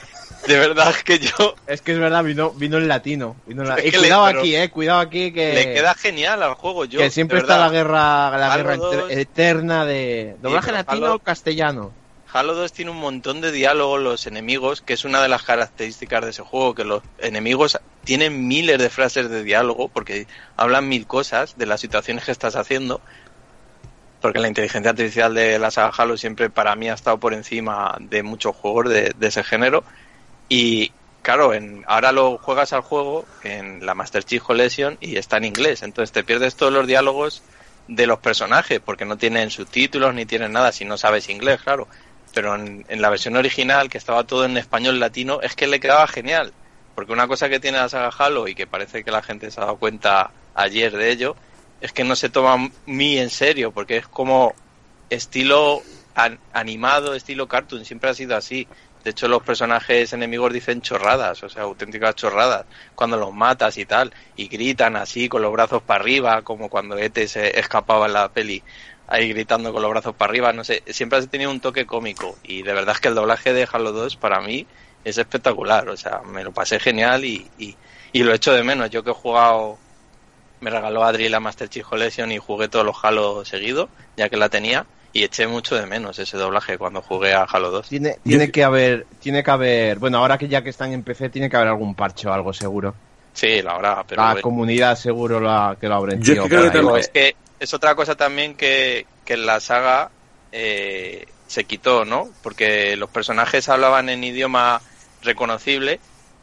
De 0.47 0.57
verdad 0.59 0.95
que 1.05 1.19
yo 1.19 1.55
Es 1.67 1.81
que 1.83 1.93
es 1.93 1.99
verdad, 1.99 2.23
vino, 2.23 2.51
vino 2.51 2.77
en 2.79 2.87
latino. 2.89 3.35
Vino 3.47 3.63
en 3.63 3.69
la- 3.71 3.75
Es 3.77 3.87
Y 3.87 3.91
le- 3.93 3.99
cuidado 3.99 4.25
aquí, 4.27 4.55
eh, 4.55 4.71
cuidado 4.71 5.01
aquí 5.01 5.33
que, 5.33 5.53
le 5.55 5.75
queda 5.75 5.95
genial 5.95 6.43
al 6.43 6.55
juego. 6.55 6.85
Yo, 6.85 7.01
que 7.01 7.11
siempre 7.11 7.39
está 7.39 7.59
la 7.59 7.71
guerra, 7.71 8.37
la 8.39 8.53
Halo 8.53 8.57
guerra 8.65 8.77
2. 8.77 8.95
enter- 9.11 9.19
eterna 9.19 9.85
de 9.85 10.37
doblaje 10.41 10.73
latino 10.73 11.07
Halo- 11.07 11.15
o 11.17 11.19
castellano. 11.19 11.93
Halo 12.31 12.55
2 12.55 12.73
tiene 12.73 12.91
un 12.91 12.99
montón 12.99 13.41
de 13.41 13.51
diálogos, 13.51 14.03
los 14.03 14.27
enemigos, 14.27 14.83
que 14.83 14.93
es 14.93 15.07
una 15.07 15.23
de 15.23 15.29
las 15.29 15.45
características 15.45 16.25
de 16.25 16.31
ese 16.31 16.43
juego, 16.43 16.75
que 16.75 16.85
los 16.85 17.03
enemigos 17.19 17.79
tienen 18.05 18.47
miles 18.47 18.79
de 18.79 18.91
frases 18.91 19.31
de 19.31 19.43
diálogo, 19.43 19.89
porque 19.89 20.27
hablan 20.55 20.89
mil 20.89 21.07
cosas 21.07 21.57
de 21.57 21.65
las 21.65 21.81
situaciones 21.81 22.27
que 22.27 22.33
estás 22.33 22.55
haciendo, 22.55 23.01
porque 24.21 24.41
la 24.41 24.49
inteligencia 24.49 24.91
artificial 24.91 25.33
de 25.33 25.59
la 25.59 25.71
saga 25.71 25.93
Halo 25.97 26.19
siempre 26.19 26.51
para 26.51 26.77
mí 26.77 26.91
ha 26.91 26.95
estado 26.95 27.19
por 27.19 27.33
encima 27.33 27.97
de 27.99 28.23
muchos 28.23 28.55
juegos 28.55 28.91
de, 28.91 29.15
de 29.17 29.27
ese 29.27 29.43
género, 29.43 29.83
y 30.51 30.93
claro, 31.23 31.55
en, 31.55 31.83
ahora 31.87 32.13
lo 32.13 32.37
juegas 32.37 32.75
al 32.75 32.83
juego 32.83 33.25
en 33.43 33.87
la 33.87 33.95
Master 33.95 34.23
Chief 34.23 34.43
Collection 34.43 34.99
y 35.01 35.17
está 35.17 35.39
en 35.39 35.47
inglés, 35.47 35.83
entonces 35.83 36.13
te 36.13 36.25
pierdes 36.25 36.57
todos 36.57 36.75
los 36.75 36.87
diálogos 36.87 37.43
de 37.87 38.07
los 38.07 38.19
personajes, 38.19 38.81
porque 38.81 39.07
no 39.07 39.17
tienen 39.17 39.49
subtítulos 39.49 40.13
ni 40.13 40.27
tienen 40.27 40.53
nada 40.53 40.73
si 40.73 40.85
no 40.85 40.99
sabes 40.99 41.31
inglés, 41.31 41.63
claro 41.63 41.89
pero 42.33 42.55
en, 42.55 42.85
en 42.89 43.03
la 43.03 43.11
versión 43.11 43.37
original, 43.37 43.89
que 43.89 43.99
estaba 43.99 44.25
todo 44.25 44.45
en 44.45 44.57
español 44.57 45.01
latino, 45.01 45.41
es 45.43 45.55
que 45.57 45.67
le 45.67 45.81
quedaba 45.81 46.07
genial. 46.09 46.55
Porque 46.95 47.13
una 47.13 47.29
cosa 47.29 47.49
que 47.49 47.61
tiene 47.61 47.79
la 47.79 47.89
saga 47.89 48.11
Halo 48.17 48.49
y 48.49 48.55
que 48.55 48.67
parece 48.67 49.05
que 49.05 49.11
la 49.11 49.23
gente 49.23 49.51
se 49.51 49.61
ha 49.61 49.65
dado 49.65 49.79
cuenta 49.79 50.35
ayer 50.55 50.93
de 50.97 51.11
ello, 51.11 51.37
es 51.81 51.93
que 51.93 52.05
no 52.05 52.17
se 52.17 52.29
toma 52.31 52.71
muy 52.87 53.19
en 53.19 53.31
serio, 53.31 53.73
porque 53.73 53.97
es 53.99 54.09
como 54.09 54.57
estilo 55.09 55.83
an- 56.15 56.41
animado, 56.53 57.15
estilo 57.15 57.49
cartoon, 57.49 57.85
siempre 57.85 58.11
ha 58.11 58.15
sido 58.15 58.37
así. 58.37 58.69
De 59.05 59.11
hecho, 59.11 59.29
los 59.29 59.43
personajes 59.43 60.13
enemigos 60.13 60.53
dicen 60.53 60.83
chorradas, 60.83 61.43
o 61.45 61.49
sea, 61.49 61.63
auténticas 61.63 62.17
chorradas, 62.17 62.67
cuando 62.95 63.17
los 63.17 63.33
matas 63.33 63.79
y 63.79 63.87
tal, 63.87 64.13
y 64.35 64.49
gritan 64.49 64.97
así 64.97 65.29
con 65.29 65.43
los 65.43 65.53
brazos 65.53 65.83
para 65.83 66.01
arriba, 66.03 66.43
como 66.43 66.69
cuando 66.69 66.99
Ete 66.99 67.29
se 67.29 67.59
escapaba 67.59 68.07
en 68.07 68.13
la 68.15 68.33
peli, 68.33 68.65
ahí 69.09 69.29
gritando 69.33 69.73
con 69.73 69.83
los 69.83 69.91
brazos 69.91 70.15
para 70.15 70.31
arriba, 70.31 70.53
no 70.53 70.65
sé, 70.65 70.83
siempre 70.87 71.19
ha 71.19 71.27
tenido 71.27 71.51
un 71.51 71.61
toque 71.61 71.87
cómico, 71.87 72.37
y 72.43 72.63
de 72.63 72.73
verdad 72.75 72.95
es 72.95 73.01
que 73.01 73.09
el 73.09 73.15
doblaje 73.15 73.53
de 73.53 73.67
Halo 73.71 73.93
2 73.93 74.17
para 74.17 74.41
mí 74.41 74.67
es 75.05 75.17
espectacular, 75.19 75.89
o 75.89 75.97
sea, 75.97 76.21
me 76.25 76.45
lo 76.45 76.53
pasé 76.53 76.79
genial 76.79 77.25
y, 77.25 77.49
y, 77.59 77.75
y 78.13 78.23
lo 78.23 78.35
echo 78.35 78.53
de 78.53 78.63
menos. 78.63 78.91
Yo 78.91 79.03
que 79.03 79.11
he 79.11 79.15
jugado, 79.15 79.79
me 80.61 80.71
regaló 80.71 81.05
Adri 81.05 81.29
la 81.29 81.41
Master 81.41 81.69
Chief 81.69 81.87
Collection 81.87 82.31
y 82.33 82.39
jugué 82.39 82.69
todos 82.69 82.85
los 82.85 82.97
Halo 83.03 83.45
seguidos, 83.45 83.89
ya 84.17 84.29
que 84.29 84.37
la 84.37 84.49
tenía, 84.51 84.85
y 85.13 85.23
eché 85.23 85.47
mucho 85.47 85.75
de 85.77 85.87
menos 85.87 86.19
ese 86.19 86.37
doblaje 86.37 86.77
cuando 86.77 87.01
jugué 87.01 87.33
a 87.33 87.45
Halo 87.45 87.71
2. 87.71 87.89
Tiene, 87.89 88.19
tiene 88.23 88.51
que 88.51 88.63
haber, 88.63 89.07
tiene 89.21 89.43
que 89.43 89.51
haber, 89.51 89.99
bueno, 89.99 90.19
ahora 90.19 90.37
que 90.37 90.49
ya 90.49 90.63
que 90.63 90.69
están 90.71 90.93
en 90.93 91.03
PC, 91.03 91.31
tiene 91.31 91.49
que 91.49 91.57
haber 91.57 91.69
algún 91.69 91.95
parche 91.95 92.29
o 92.29 92.33
algo 92.35 92.53
seguro. 92.53 92.95
Sí, 93.33 93.63
la 93.63 93.77
verdad, 93.77 94.05
pero 94.07 94.21
la 94.21 94.29
bueno. 94.33 94.43
comunidad 94.43 94.97
seguro 94.97 95.41
la, 95.41 95.77
que 95.81 95.87
lo 95.89 95.95
habrá 95.95 96.15
Yo 96.17 96.35
es 96.35 96.41
que 96.41 96.49
creo 96.49 96.63
que 96.65 96.71
Digo, 96.79 96.89
también- 96.91 96.97
es 97.01 97.09
que 97.09 97.37
es 97.61 97.75
otra 97.75 97.95
cosa 97.95 98.17
también 98.17 98.55
que, 98.55 99.07
que 99.25 99.35
en 99.35 99.47
la 99.47 99.61
saga 99.61 100.11
eh, 100.53 101.27
se 101.47 101.65
quitó, 101.65 102.05
¿no? 102.05 102.29
Porque 102.43 102.97
los 102.97 103.11
personajes 103.11 103.69
hablaban 103.69 104.09
en 104.09 104.23
idioma 104.25 104.81
reconocible, 105.23 106.01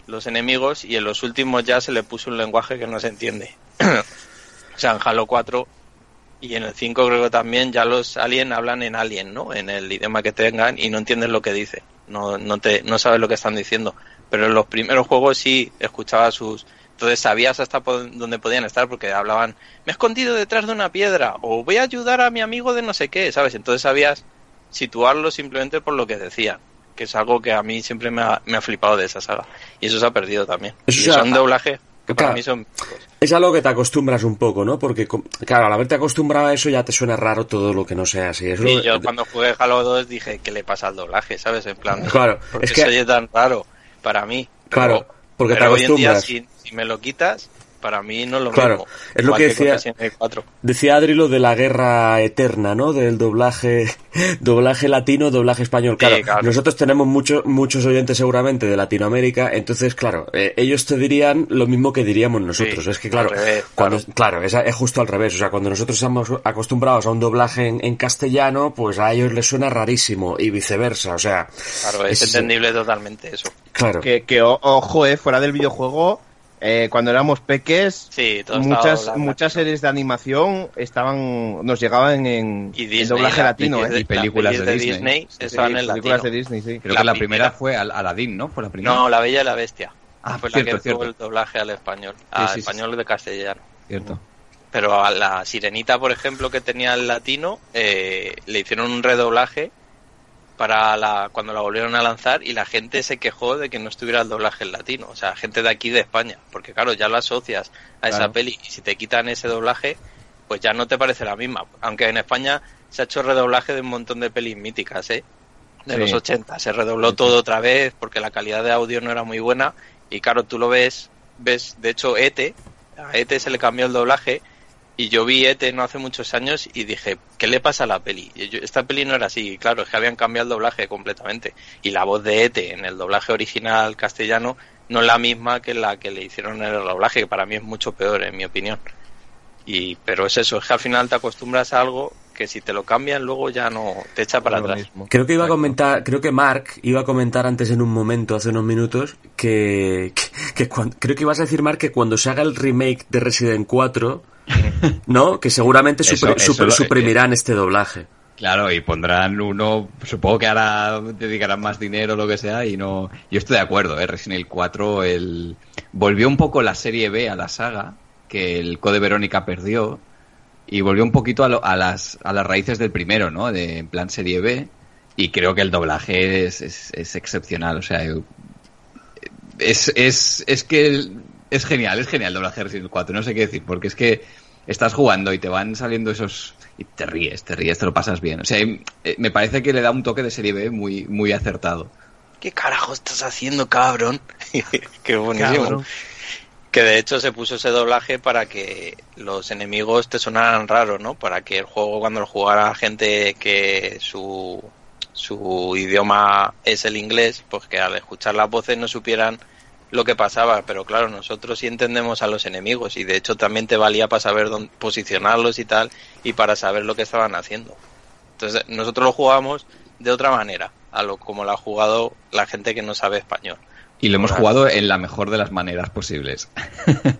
los 0.07 0.27
enemigos, 0.27 0.83
y 0.83 0.95
en 0.95 1.03
los 1.03 1.23
últimos 1.23 1.63
ya 1.63 1.81
se 1.81 1.91
le 1.91 2.03
puso 2.03 2.29
un 2.29 2.37
lenguaje 2.37 2.77
que 2.77 2.87
no 2.87 2.99
se 2.99 3.07
entiende. 3.07 3.55
o 3.79 4.79
sea, 4.79 4.91
en 4.91 4.99
Halo 5.03 5.25
4 5.25 5.67
y 6.41 6.55
en 6.55 6.63
el 6.63 6.73
5 6.73 7.07
creo 7.07 7.23
que 7.23 7.29
también 7.29 7.71
ya 7.71 7.85
los 7.85 8.17
alien 8.17 8.53
hablan 8.53 8.83
en 8.83 8.95
alien, 8.95 9.33
¿no? 9.33 9.53
En 9.53 9.69
el 9.69 9.91
idioma 9.91 10.21
que 10.21 10.31
tengan 10.31 10.77
y 10.77 10.89
no 10.89 10.97
entienden 10.97 11.31
lo 11.31 11.41
que 11.41 11.53
dice. 11.53 11.81
No, 12.07 12.37
no, 12.37 12.57
te, 12.59 12.83
no 12.83 12.99
sabes 12.99 13.19
lo 13.19 13.27
que 13.27 13.33
están 13.33 13.55
diciendo. 13.55 13.95
Pero 14.29 14.45
en 14.45 14.53
los 14.53 14.65
primeros 14.65 15.07
juegos 15.07 15.37
sí 15.37 15.71
escuchaba 15.79 16.31
sus... 16.31 16.65
Entonces 16.95 17.19
sabías 17.19 17.59
hasta 17.59 17.81
dónde 17.81 18.39
podían 18.39 18.63
estar 18.63 18.87
porque 18.87 19.11
hablaban, 19.11 19.51
me 19.85 19.91
he 19.91 19.91
escondido 19.91 20.33
detrás 20.33 20.65
de 20.65 20.71
una 20.71 20.91
piedra 20.93 21.35
o 21.41 21.63
voy 21.63 21.75
a 21.77 21.83
ayudar 21.83 22.21
a 22.21 22.29
mi 22.29 22.39
amigo 22.41 22.73
de 22.73 22.81
no 22.81 22.93
sé 22.93 23.09
qué, 23.09 23.31
¿sabes? 23.33 23.53
Entonces 23.53 23.81
sabías 23.81 24.23
situarlo 24.69 25.29
simplemente 25.31 25.81
por 25.81 25.93
lo 25.93 26.07
que 26.07 26.17
decían, 26.17 26.57
que 26.95 27.03
es 27.03 27.15
algo 27.15 27.41
que 27.41 27.51
a 27.51 27.61
mí 27.63 27.81
siempre 27.81 28.11
me 28.11 28.21
ha, 28.21 28.41
me 28.45 28.57
ha 28.57 28.61
flipado 28.61 28.95
de 28.97 29.05
esa 29.05 29.19
saga. 29.21 29.45
Y 29.81 29.87
eso 29.87 29.99
se 29.99 30.05
ha 30.05 30.11
perdido 30.11 30.45
también. 30.45 30.73
Eso 30.87 30.99
y 31.01 31.03
se 31.03 31.11
ha- 31.11 31.15
son 31.15 31.31
doblajes 31.33 31.79
que 32.07 32.13
para 32.15 32.31
mí 32.33 32.43
son... 32.43 32.65
Es 33.19 33.33
algo 33.33 33.51
que 33.51 33.61
te 33.61 33.67
acostumbras 33.69 34.23
un 34.23 34.37
poco, 34.37 34.63
¿no? 34.63 34.77
Porque, 34.77 35.07
claro, 35.45 35.65
al 35.65 35.73
haberte 35.73 35.95
acostumbrado 35.95 36.47
a 36.47 36.53
eso 36.53 36.69
ya 36.69 36.85
te 36.85 36.91
suena 36.91 37.15
raro 37.17 37.45
todo 37.47 37.73
lo 37.73 37.85
que 37.85 37.95
no 37.95 38.05
sea 38.05 38.29
así. 38.29 38.47
Es 38.49 38.59
lo- 38.59 38.69
Y 38.69 38.83
yo 38.83 39.01
cuando 39.01 39.25
jugué 39.25 39.53
Halo 39.57 39.83
2 39.83 40.07
dije, 40.07 40.39
¿qué 40.43 40.51
le 40.51 40.63
pasa 40.63 40.87
al 40.87 40.95
doblaje? 40.95 41.37
¿Sabes? 41.39 41.65
En 41.65 41.75
plan, 41.75 42.05
Claro, 42.05 42.39
porque 42.51 42.65
es 42.67 42.71
que- 42.73 42.81
se 42.81 42.87
oye 42.87 43.05
tan 43.05 43.27
raro 43.33 43.65
para 44.03 44.25
mí. 44.25 44.47
Pero- 44.69 44.69
Claro, 44.69 45.07
porque 45.35 45.55
te 45.55 45.67
hoy 45.67 45.83
en 45.83 45.95
día, 45.95 46.11
acostumbras. 46.11 46.23
Si, 46.65 46.75
me 46.75 46.85
lo 46.85 46.99
quitas, 46.99 47.49
para 47.81 48.01
mí 48.01 48.25
no 48.25 48.37
es 48.37 48.43
lo 48.45 48.51
Claro, 48.51 48.77
mismo. 48.77 48.85
es 49.13 49.25
lo 49.25 49.33
que 49.35 49.43
decía- 49.49 49.73
Resident 49.73 49.99
Evil 50.01 50.13
4. 50.17 50.43
Decía 50.63 50.95
Adri 50.95 51.13
lo 51.13 51.27
de 51.27 51.37
la 51.37 51.53
guerra 51.53 52.19
eterna, 52.21 52.73
¿no? 52.73 52.93
Del 52.93 53.19
doblaje, 53.19 53.85
doblaje 54.39 54.87
latino, 54.87 55.29
doblaje 55.29 55.61
español. 55.61 55.95
Claro, 55.97 56.15
Sí, 56.15 56.23
claro. 56.23 56.41
nosotros 56.41 56.75
tenemos 56.77 57.05
muchos 57.05 57.45
muchos 57.45 57.85
oyentes 57.85 58.17
seguramente 58.17 58.65
de 58.65 58.75
Latinoamérica, 58.75 59.51
entonces, 59.53 59.93
claro, 59.93 60.25
eh, 60.33 60.53
ellos 60.57 60.85
te 60.87 60.97
dirían 60.97 61.45
lo 61.49 61.67
mismo 61.67 61.93
que 61.93 62.03
diríamos 62.03 62.41
nosotros. 62.41 62.85
Sí, 62.85 62.89
es 62.89 62.97
que, 62.97 63.09
claro, 63.11 63.29
revés, 63.29 63.63
cuando, 63.75 63.97
claro. 63.99 64.39
claro, 64.39 64.41
es, 64.43 64.53
es 64.55 64.73
justo 64.75 65.01
al 65.01 65.07
revés. 65.07 65.35
O 65.35 65.37
sea, 65.37 65.51
cuando 65.51 65.69
nosotros 65.69 65.95
estamos 65.95 66.31
acostumbrados 66.43 67.05
a 67.05 67.11
un 67.11 67.19
doblaje 67.19 67.67
en, 67.67 67.85
en 67.85 67.97
castellano, 67.97 68.73
pues 68.75 68.97
a 68.97 69.13
ellos 69.13 69.31
les 69.31 69.45
suena 69.45 69.69
rarísimo 69.69 70.37
y 70.39 70.49
viceversa. 70.49 71.13
O 71.13 71.19
sea, 71.19 71.47
Claro, 71.81 72.07
es, 72.07 72.19
entendible 72.23 72.71
totalmente 72.71 73.29
eso. 73.35 73.47
Claro. 73.73 74.01
Que, 74.01 74.23
que 74.23 74.41
o- 74.41 74.57
ojo, 74.63 75.05
eh, 75.05 75.17
fuera 75.17 75.39
del 75.39 75.51
videojuego, 75.51 76.19
eh, 76.65 76.89
cuando 76.89 77.11
éramos 77.11 77.39
peques, 77.41 78.07
Sí, 78.09 78.41
todo 78.45 78.59
estaba 78.59 78.75
muchas, 78.77 79.17
muchas 79.17 79.53
series 79.53 79.81
de 79.81 79.87
animación 79.87 80.69
estaban 80.75 81.65
nos 81.65 81.79
llegaban 81.79 82.25
en, 82.25 82.71
Y 82.75 83.01
en 83.01 83.07
doblaje 83.07 83.37
la- 83.41 83.49
latino, 83.49 83.81
y- 83.81 83.93
¿eh? 83.95 83.99
y 83.99 84.03
películas 84.03 84.57
las 84.57 84.65
de 84.65 84.73
Disney. 84.77 85.27
Sí, 85.29 85.37
estaban 85.45 85.71
en 85.77 85.87
películas 85.87 86.17
latino. 86.17 86.23
de 86.23 86.31
Disney, 86.37 86.61
sí. 86.61 86.79
Creo 86.79 86.93
La 86.95 87.01
que 87.01 87.05
la 87.05 87.11
primera. 87.13 87.17
primera 87.45 87.51
fue 87.51 87.75
Al- 87.75 87.91
Aladdin, 87.91 88.35
¿no? 88.35 88.47
Fue 88.49 88.63
la 88.63 88.69
primera. 88.69 88.93
No, 88.95 89.09
La 89.09 89.19
Bella 89.19 89.41
y 89.41 89.43
la 89.45 89.55
Bestia. 89.55 89.91
Ah, 90.23 90.39
Fue 90.39 90.49
cierto, 90.49 90.71
la 90.71 90.77
que 90.77 90.81
cierto. 90.81 90.99
tuvo 90.99 91.07
el 91.09 91.15
doblaje 91.17 91.59
al 91.59 91.69
español, 91.69 92.15
al 92.31 92.47
sí, 92.47 92.53
sí. 92.55 92.59
español 92.61 92.97
de 92.97 93.05
castellano. 93.05 93.61
Cierto. 93.87 94.19
Pero 94.71 95.05
a 95.05 95.11
la 95.11 95.45
sirenita, 95.45 95.99
por 95.99 96.11
ejemplo, 96.11 96.49
que 96.49 96.61
tenía 96.61 96.95
el 96.95 97.07
latino, 97.07 97.59
eh, 97.75 98.33
le 98.47 98.59
hicieron 98.59 98.91
un 98.91 99.03
redoblaje 99.03 99.71
para 100.55 100.95
la, 100.97 101.29
cuando 101.31 101.53
la 101.53 101.61
volvieron 101.61 101.95
a 101.95 102.01
lanzar 102.03 102.43
y 102.43 102.53
la 102.53 102.65
gente 102.65 103.03
se 103.03 103.19
quejó 103.19 103.57
de 103.57 103.69
que 103.69 103.79
no 103.79 103.89
estuviera 103.89 104.21
el 104.21 104.29
doblaje 104.29 104.63
en 104.63 104.71
latino. 104.71 105.07
O 105.09 105.15
sea, 105.15 105.35
gente 105.35 105.61
de 105.63 105.69
aquí 105.69 105.89
de 105.89 106.01
España. 106.01 106.41
Porque 106.49 106.73
claro, 106.73 106.93
ya 106.93 107.07
lo 107.09 107.17
asocias 107.17 107.71
a 108.01 108.09
esa 108.09 108.17
Claro. 108.17 108.33
peli 108.33 108.57
y 108.61 108.71
si 108.71 108.81
te 108.81 108.95
quitan 108.97 109.29
ese 109.29 109.47
doblaje, 109.47 110.01
pues 110.47 110.61
ya 110.61 110.73
no 110.73 110.87
te 110.87 110.97
parece 110.97 111.25
la 111.25 111.35
misma. 111.35 111.67
Aunque 111.81 112.07
en 112.09 112.17
España 112.17 112.61
se 112.89 113.01
ha 113.01 113.05
hecho 113.05 113.21
redoblaje 113.23 113.73
de 113.73 113.81
un 113.81 113.87
montón 113.87 114.19
de 114.19 114.31
pelis 114.31 114.55
míticas, 114.57 115.09
¿eh? 115.09 115.25
De 115.85 115.93
Sí. 115.93 115.99
los 115.99 116.13
80. 116.13 116.57
Se 116.59 116.71
redobló 116.73 117.15
todo 117.15 117.37
otra 117.39 117.59
vez 117.59 117.93
porque 117.97 118.19
la 118.19 118.31
calidad 118.31 118.63
de 118.63 118.71
audio 118.71 119.01
no 119.01 119.11
era 119.11 119.23
muy 119.23 119.39
buena. 119.39 119.75
Y 120.09 120.21
claro, 120.21 120.45
tú 120.45 120.57
lo 120.59 120.69
ves, 120.69 121.11
ves, 121.37 121.75
de 121.77 121.89
hecho, 121.91 122.17
ET, 122.17 122.57
a 122.97 123.17
ET 123.17 123.39
se 123.39 123.49
le 123.49 123.59
cambió 123.59 123.85
el 123.85 123.93
doblaje 123.93 124.41
y 124.97 125.09
yo 125.09 125.25
vi 125.25 125.45
ET 125.45 125.61
no 125.73 125.83
hace 125.83 125.97
muchos 125.97 126.33
años 126.33 126.69
y 126.73 126.85
dije, 126.85 127.17
¿qué 127.37 127.47
le 127.47 127.59
pasa 127.59 127.83
a 127.83 127.87
la 127.87 127.99
peli? 127.99 128.31
Y 128.35 128.49
yo- 128.49 128.59
esta 128.61 128.83
peli 128.83 129.03
no 129.05 129.15
era 129.15 129.25
así, 129.27 129.51
y 129.53 129.57
claro, 129.57 129.83
es 129.83 129.89
que 129.89 129.97
habían 129.97 130.15
cambiado 130.15 130.45
el 130.45 130.49
doblaje 130.49 130.87
completamente. 130.87 131.53
Y 131.81 131.91
la 131.91 132.03
voz 132.05 132.23
de 132.23 132.45
ET 132.45 132.57
en 132.71 132.85
el 132.85 132.97
doblaje 132.97 133.33
original 133.33 133.95
castellano 133.97 134.55
no 134.87 135.01
es 135.01 135.05
la 135.07 135.17
misma 135.17 135.61
que 135.61 135.73
la 135.73 135.97
que 135.97 136.11
le 136.11 136.23
hicieron 136.23 136.57
en 136.63 136.73
el 136.73 136.83
doblaje, 136.83 137.21
que 137.21 137.27
para 137.27 137.45
mí 137.45 137.55
es 137.55 137.63
mucho 137.63 137.91
peor, 137.91 138.23
en 138.23 138.37
mi 138.37 138.45
opinión. 138.45 138.79
Y, 139.65 139.95
pero 140.05 140.27
es 140.27 140.37
eso, 140.37 140.57
es 140.59 140.65
que 140.65 140.73
al 140.73 140.79
final 140.79 141.09
te 141.09 141.15
acostumbras 141.15 141.73
a 141.73 141.81
algo 141.81 142.13
que 142.35 142.47
si 142.47 142.61
te 142.61 142.71
lo 142.73 142.83
cambian 142.83 143.23
luego 143.23 143.49
ya 143.49 143.69
no 143.69 143.95
te 144.13 144.21
echa 144.21 144.41
para 144.41 144.57
atrás. 144.59 144.77
mismo. 144.77 145.07
Creo 145.09 145.25
que 145.25 145.33
iba 145.33 145.45
a 145.45 145.47
comentar, 145.47 146.03
creo 146.03 146.21
que 146.21 146.31
Mark 146.31 146.65
iba 146.83 147.01
a 147.01 147.03
comentar 147.03 147.47
antes 147.47 147.71
en 147.71 147.81
un 147.81 147.89
momento, 147.89 148.35
hace 148.35 148.49
unos 148.49 148.63
minutos, 148.63 149.15
que, 149.35 150.11
que, 150.13 150.23
que 150.55 150.69
cuan- 150.69 150.91
creo 150.99 151.15
que 151.15 151.23
ibas 151.23 151.39
a 151.39 151.43
decir 151.43 151.61
Mark 151.63 151.79
que 151.79 151.91
cuando 151.91 152.17
se 152.17 152.29
haga 152.29 152.43
el 152.43 152.55
remake 152.55 153.05
de 153.09 153.19
Resident 153.21 153.65
4, 153.65 154.21
¿no? 155.07 155.39
Que 155.39 155.49
seguramente 155.49 156.03
Eso- 156.03 156.15
supri- 156.15 156.35
eso 156.37 156.53
supri- 156.53 156.65
lo- 156.65 156.71
suprimirán 156.71 157.33
este 157.33 157.53
doblaje. 157.53 158.07
Claro, 158.37 158.69
y 158.69 158.81
pondrán 158.81 159.39
uno, 159.39 159.87
supongo 160.03 160.37
que 160.39 160.47
ahora 160.47 160.99
dedicarán 160.99 161.61
más 161.61 161.79
dinero 161.79 162.13
o 162.13 162.17
lo 162.17 162.27
que 162.27 162.37
sea 162.37 162.65
y 162.65 162.75
no... 162.75 163.09
Yo 163.31 163.37
estoy 163.39 163.55
de 163.55 163.61
acuerdo, 163.61 163.97
¿eh? 163.97 164.07
Resident 164.07 164.33
Evil 164.41 164.47
4 164.47 165.03
el... 165.03 165.55
volvió 165.93 166.27
un 166.27 166.35
poco 166.35 166.61
la 166.61 166.75
serie 166.75 167.09
B 167.09 167.29
a 167.29 167.35
la 167.37 167.47
saga, 167.47 167.93
que 168.27 168.59
el 168.59 168.79
Code 168.79 168.99
Verónica 168.99 169.45
perdió, 169.45 169.99
y 170.67 170.81
volvió 170.81 171.05
un 171.05 171.13
poquito 171.13 171.45
a, 171.45 171.47
lo- 171.49 171.63
a 171.63 171.77
las, 171.77 172.17
a 172.25 172.33
las 172.33 172.45
raíces 172.45 172.77
del 172.77 172.91
primero, 172.91 173.31
¿no? 173.31 173.53
De, 173.53 173.77
en 173.77 173.87
plan 173.87 174.09
serie 174.09 174.41
B, 174.41 174.67
y 175.15 175.29
creo 175.29 175.55
que 175.55 175.61
el 175.61 175.71
doblaje 175.71 176.43
es, 176.45 176.59
es, 176.61 176.91
es 176.93 177.15
excepcional, 177.15 177.77
o 177.77 177.81
sea, 177.81 178.03
es, 179.59 179.93
es, 179.95 180.43
es 180.45 180.63
que 180.65 180.87
el- 180.87 181.21
es 181.49 181.65
genial, 181.65 181.99
es 181.99 182.07
genial 182.07 182.29
el 182.29 182.33
doblaje 182.35 182.57
de 182.57 182.63
Resident 182.63 182.83
Evil 182.83 182.91
4, 182.91 183.15
no 183.15 183.23
sé 183.23 183.33
qué 183.33 183.41
decir, 183.41 183.63
porque 183.65 183.87
es 183.87 183.95
que 183.95 184.23
estás 184.67 184.93
jugando 184.93 185.33
y 185.33 185.39
te 185.39 185.49
van 185.49 185.75
saliendo 185.75 186.11
esos 186.11 186.55
y 186.77 186.83
te 186.85 187.05
ríes, 187.05 187.43
te 187.43 187.55
ríes, 187.55 187.77
te 187.77 187.85
lo 187.85 187.93
pasas 187.93 188.21
bien. 188.21 188.41
O 188.41 188.45
sea, 188.45 188.59
eh, 188.59 189.15
me 189.17 189.31
parece 189.31 189.61
que 189.61 189.73
le 189.73 189.81
da 189.81 189.91
un 189.91 190.03
toque 190.03 190.23
de 190.23 190.31
serie 190.31 190.53
B 190.53 190.71
muy 190.71 191.05
muy 191.05 191.31
acertado. 191.31 191.89
¿Qué 192.39 192.51
carajo 192.51 192.93
estás 192.93 193.23
haciendo, 193.23 193.67
cabrón? 193.67 194.19
Qué 195.03 195.15
buenísimo. 195.15 195.63
Cabrón. 195.63 195.85
Que 196.71 196.83
de 196.83 196.97
hecho 196.97 197.21
se 197.21 197.31
puso 197.31 197.55
ese 197.55 197.69
doblaje 197.69 198.19
para 198.19 198.47
que 198.47 198.97
los 199.15 199.49
enemigos 199.49 200.09
te 200.09 200.19
sonaran 200.19 200.67
raros, 200.67 200.99
¿no? 200.99 201.15
Para 201.15 201.41
que 201.41 201.59
el 201.59 201.63
juego, 201.63 202.01
cuando 202.01 202.19
lo 202.19 202.25
jugara 202.25 202.75
gente 202.75 203.33
que 203.39 203.97
su, 204.01 204.61
su 205.13 205.73
idioma 205.77 206.53
es 206.65 206.83
el 206.83 206.97
inglés, 206.97 207.45
pues 207.49 207.67
que 207.67 207.79
al 207.79 207.95
escuchar 207.95 208.35
las 208.35 208.49
voces 208.49 208.77
no 208.77 208.89
supieran 208.89 209.39
lo 209.91 210.03
que 210.03 210.15
pasaba. 210.15 210.63
Pero 210.65 210.85
claro, 210.85 211.09
nosotros 211.09 211.59
sí 211.59 211.67
entendemos 211.67 212.21
a 212.21 212.27
los 212.27 212.45
enemigos 212.45 212.97
y 212.97 213.03
de 213.03 213.15
hecho 213.15 213.35
también 213.35 213.67
te 213.67 213.77
valía 213.77 214.07
para 214.07 214.19
saber 214.19 214.49
dónde 214.49 214.69
posicionarlos 214.79 215.59
y 215.59 215.65
tal 215.65 215.89
y 216.23 216.33
para 216.33 216.55
saber 216.55 216.85
lo 216.85 216.95
que 216.95 217.03
estaban 217.03 217.35
haciendo. 217.35 217.75
Entonces 218.33 218.63
nosotros 218.67 219.05
lo 219.05 219.11
jugamos 219.13 219.65
de 219.99 220.11
otra 220.11 220.29
manera, 220.31 220.71
a 220.91 221.03
lo 221.03 221.17
como 221.17 221.45
lo 221.45 221.51
ha 221.51 221.57
jugado 221.57 222.13
la 222.31 222.45
gente 222.45 222.75
que 222.75 222.81
no 222.81 222.93
sabe 222.95 223.17
español. 223.19 223.57
Y 224.01 224.09
lo 224.09 224.17
hemos 224.17 224.31
Claro. 224.31 224.41
jugado 224.41 224.67
en 224.69 224.87
la 224.89 224.97
mejor 224.97 225.29
de 225.29 225.37
las 225.37 225.51
maneras 225.51 225.89
posibles. 225.89 226.49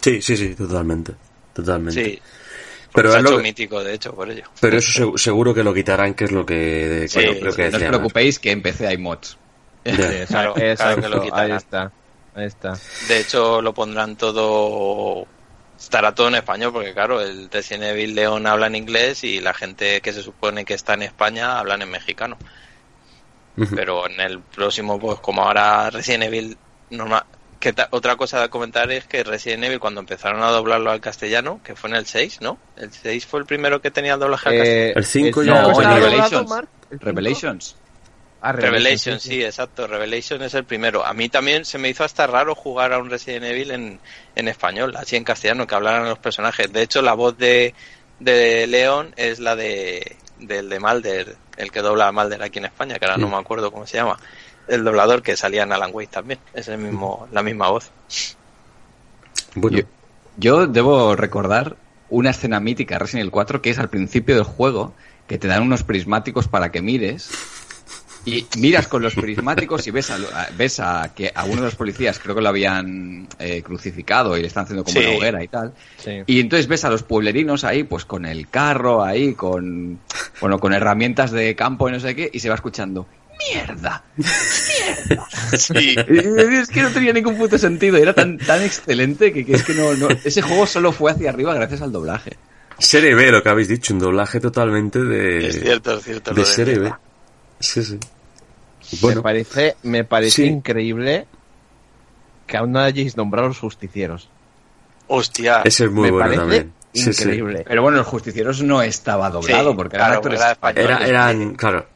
Sí, 0.00 0.20
sí, 0.20 0.36
sí, 0.36 0.54
totalmente. 0.54 1.14
Totalmente. 1.54 2.04
Sí, 2.04 2.18
Pero 2.92 3.16
es 3.16 3.22
lo 3.22 3.36
que- 3.38 3.42
mítico, 3.42 3.82
de 3.82 3.94
hecho, 3.94 4.14
por 4.14 4.30
ello. 4.30 4.44
Pero 4.60 4.76
eso 4.76 5.02
segu- 5.06 5.16
seguro 5.18 5.54
que 5.54 5.64
lo 5.64 5.72
quitarán, 5.72 6.12
que 6.14 6.24
es 6.24 6.30
lo 6.32 6.44
que, 6.44 7.06
Sí, 7.08 7.20
bueno, 7.24 7.46
lo 7.46 7.52
que 7.54 7.62
no 7.62 7.68
os 7.68 7.72
Mark. 7.82 7.88
preocupéis 7.88 8.38
que 8.38 8.50
en 8.50 8.60
PC 8.62 8.86
hay 8.86 8.98
mods. 8.98 9.38
Ya. 10.20 10.26
Claro, 10.26 10.54
Exacto, 10.56 11.00
claro 11.00 11.02
que 11.02 11.08
lo 11.08 11.22
quitarán. 11.22 11.50
ahí 11.50 11.56
está, 11.56 11.92
ahí 12.34 12.46
está. 12.46 12.72
De 13.08 13.18
hecho, 13.20 13.60
lo 13.62 13.74
pondrán 13.74 14.16
todo. 14.16 15.26
Estará 15.78 16.14
todo 16.14 16.28
en 16.28 16.36
español, 16.36 16.72
porque 16.72 16.94
claro, 16.94 17.20
el 17.20 17.50
Resident 17.50 17.84
Evil 17.84 18.14
León 18.14 18.46
habla 18.46 18.68
en 18.68 18.76
inglés 18.76 19.24
y 19.24 19.40
la 19.40 19.52
gente 19.52 20.00
que 20.00 20.12
se 20.12 20.22
supone 20.22 20.64
que 20.64 20.74
está 20.74 20.94
en 20.94 21.02
España 21.02 21.58
hablan 21.58 21.82
en 21.82 21.90
mexicano. 21.90 22.38
Pero 23.74 24.08
en 24.08 24.20
el 24.20 24.40
próximo, 24.40 24.98
pues 24.98 25.20
como 25.20 25.42
ahora 25.42 25.90
Resident 25.90 26.24
Evil 26.24 26.56
normal. 26.90 27.24
Que 27.60 27.72
ta- 27.72 27.88
otra 27.92 28.16
cosa 28.16 28.42
a 28.42 28.48
comentar 28.48 28.90
es 28.90 29.06
que 29.06 29.22
Resident 29.24 29.64
Evil, 29.64 29.78
cuando 29.80 30.00
empezaron 30.00 30.42
a 30.42 30.50
doblarlo 30.50 30.90
al 30.90 31.00
castellano, 31.00 31.60
que 31.64 31.74
fue 31.76 31.88
en 31.90 31.96
el 31.96 32.04
6, 32.06 32.40
¿no? 32.42 32.58
El 32.76 32.92
6 32.92 33.24
fue 33.26 33.40
el 33.40 33.46
primero 33.46 33.80
que 33.80 33.90
tenía 33.90 34.14
el 34.14 34.20
doblaje 34.20 34.48
al 34.50 34.54
castellano. 34.56 34.90
Eh, 34.90 34.92
El 34.96 35.04
cinco 35.04 35.40
el 35.40 35.46
ya 35.46 35.54
cinco 35.54 35.68
No, 35.68 35.74
doblado, 35.74 35.94
Revelations. 35.96 36.50
Revelations. 37.00 37.76
Ah, 38.46 38.52
Revelation, 38.52 39.18
sí, 39.20 39.42
exacto. 39.42 39.86
Revelation 39.86 40.42
es 40.42 40.52
el 40.52 40.64
primero. 40.64 41.02
A 41.06 41.14
mí 41.14 41.30
también 41.30 41.64
se 41.64 41.78
me 41.78 41.88
hizo 41.88 42.04
hasta 42.04 42.26
raro 42.26 42.54
jugar 42.54 42.92
a 42.92 42.98
un 42.98 43.08
Resident 43.08 43.46
Evil 43.46 43.70
en, 43.70 44.00
en 44.36 44.48
español, 44.48 44.94
así 44.96 45.16
en 45.16 45.24
castellano, 45.24 45.66
que 45.66 45.74
hablaran 45.74 46.06
los 46.06 46.18
personajes. 46.18 46.70
De 46.70 46.82
hecho, 46.82 47.00
la 47.00 47.14
voz 47.14 47.38
de, 47.38 47.72
de 48.20 48.66
León 48.66 49.14
es 49.16 49.40
la 49.40 49.56
de 49.56 50.16
del 50.38 50.68
de 50.68 50.78
Malder, 50.78 51.36
el 51.56 51.70
que 51.70 51.80
dobla 51.80 52.08
a 52.08 52.12
Malder 52.12 52.42
aquí 52.42 52.58
en 52.58 52.66
España, 52.66 52.98
que 52.98 53.06
ahora 53.06 53.16
no 53.16 53.28
me 53.28 53.36
acuerdo 53.36 53.72
cómo 53.72 53.86
se 53.86 53.96
llama. 53.96 54.18
El 54.68 54.84
doblador 54.84 55.22
que 55.22 55.38
salía 55.38 55.62
en 55.62 55.72
Alan 55.72 55.90
Wake 55.94 56.10
también. 56.10 56.38
Es 56.52 56.68
el 56.68 56.76
mismo, 56.76 57.26
la 57.32 57.42
misma 57.42 57.70
voz. 57.70 57.90
Bueno, 59.54 59.78
Yo, 59.78 59.84
yo 60.36 60.66
debo 60.66 61.16
recordar 61.16 61.76
una 62.10 62.28
escena 62.28 62.60
mítica 62.60 62.96
de 62.96 62.98
Resident 62.98 63.22
Evil 63.22 63.32
4 63.32 63.62
que 63.62 63.70
es 63.70 63.78
al 63.78 63.88
principio 63.88 64.34
del 64.34 64.44
juego, 64.44 64.92
que 65.26 65.38
te 65.38 65.48
dan 65.48 65.62
unos 65.62 65.82
prismáticos 65.82 66.46
para 66.46 66.70
que 66.70 66.82
mires. 66.82 67.30
Y 68.26 68.46
miras 68.58 68.88
con 68.88 69.02
los 69.02 69.14
prismáticos 69.14 69.86
y 69.86 69.90
ves 69.90 70.10
a, 70.10 70.18
ves 70.56 70.80
a 70.80 71.12
que 71.14 71.30
a 71.34 71.44
uno 71.44 71.56
de 71.56 71.62
los 71.62 71.74
policías 71.76 72.18
creo 72.18 72.34
que 72.34 72.40
lo 72.40 72.48
habían 72.48 73.28
eh, 73.38 73.62
crucificado 73.62 74.36
y 74.36 74.40
le 74.40 74.46
están 74.48 74.64
haciendo 74.64 74.82
como 74.84 74.98
Sí. 74.98 75.06
una 75.06 75.16
hoguera 75.18 75.44
y 75.44 75.48
tal. 75.48 75.72
Sí. 75.98 76.22
Y 76.26 76.40
entonces 76.40 76.66
ves 76.66 76.84
a 76.84 76.90
los 76.90 77.02
pueblerinos 77.02 77.64
ahí, 77.64 77.82
pues 77.84 78.04
con 78.04 78.24
el 78.24 78.48
carro 78.48 79.04
ahí, 79.04 79.34
con 79.34 80.00
bueno, 80.40 80.58
con 80.58 80.72
herramientas 80.72 81.32
de 81.32 81.54
campo 81.54 81.88
y 81.88 81.92
no 81.92 82.00
sé 82.00 82.14
qué, 82.16 82.30
y 82.32 82.40
se 82.40 82.48
va 82.48 82.54
escuchando 82.54 83.06
¡Mierda! 83.52 84.04
Sí. 85.56 85.96
Y 86.08 86.18
Es 86.54 86.68
que 86.68 86.82
no 86.82 86.90
tenía 86.90 87.12
ningún 87.12 87.36
puto 87.36 87.58
sentido, 87.58 87.96
era 87.96 88.12
tan, 88.14 88.38
tan 88.38 88.62
excelente 88.62 89.32
que, 89.32 89.44
que 89.44 89.54
es 89.54 89.62
que 89.64 89.74
no, 89.74 89.92
no- 89.94 90.08
ese 90.24 90.40
juego 90.42 90.66
solo 90.66 90.92
fue 90.92 91.10
hacia 91.12 91.30
arriba 91.30 91.52
gracias 91.54 91.82
al 91.82 91.92
doblaje. 91.92 92.36
serie 92.78 93.14
B, 93.14 93.30
lo 93.32 93.42
que 93.42 93.48
habéis 93.48 93.68
dicho, 93.68 93.92
un 93.92 94.00
doblaje 94.00 94.40
totalmente 94.40 95.00
de, 95.02 95.48
Es 95.48 95.60
cierto, 95.60 95.98
es 95.98 96.04
cierto. 96.04 96.30
lo 96.30 96.36
de 96.36 96.42
de 96.42 96.46
serie 96.46 96.74
B. 96.74 96.80
mierda. 96.80 97.00
Sí, 97.60 97.98
Me 99.02 99.20
parece, 99.22 99.76
me 99.82 100.04
parece 100.04 100.42
Sí. 100.42 100.44
increíble 100.46 101.26
que 102.46 102.56
aún 102.56 102.72
no 102.72 102.80
hayáis 102.80 103.16
nombrado 103.16 103.48
los 103.48 103.58
justicieros. 103.58 104.28
Hostia. 105.06 105.62
ese 105.64 105.84
es 105.84 105.90
muy 105.90 106.04
me 106.10 106.10
bueno 106.12 106.34
también. 106.34 106.72
Sí, 106.92 107.12
sí. 107.12 107.22
increíble. 107.24 107.64
Pero 107.66 107.82
bueno, 107.82 107.98
los 107.98 108.06
justicieros 108.06 108.62
no 108.62 108.80
estaba 108.82 109.28
doblado 109.30 109.70
Sí, 109.70 109.76
porque 109.76 109.96
claro, 109.96 110.12
eran 110.12 110.16
actores 110.18 110.40
era 110.40 110.52
español. 110.52 110.84
Era, 110.84 111.06
eran, 111.06 111.54
claro, 111.54 111.86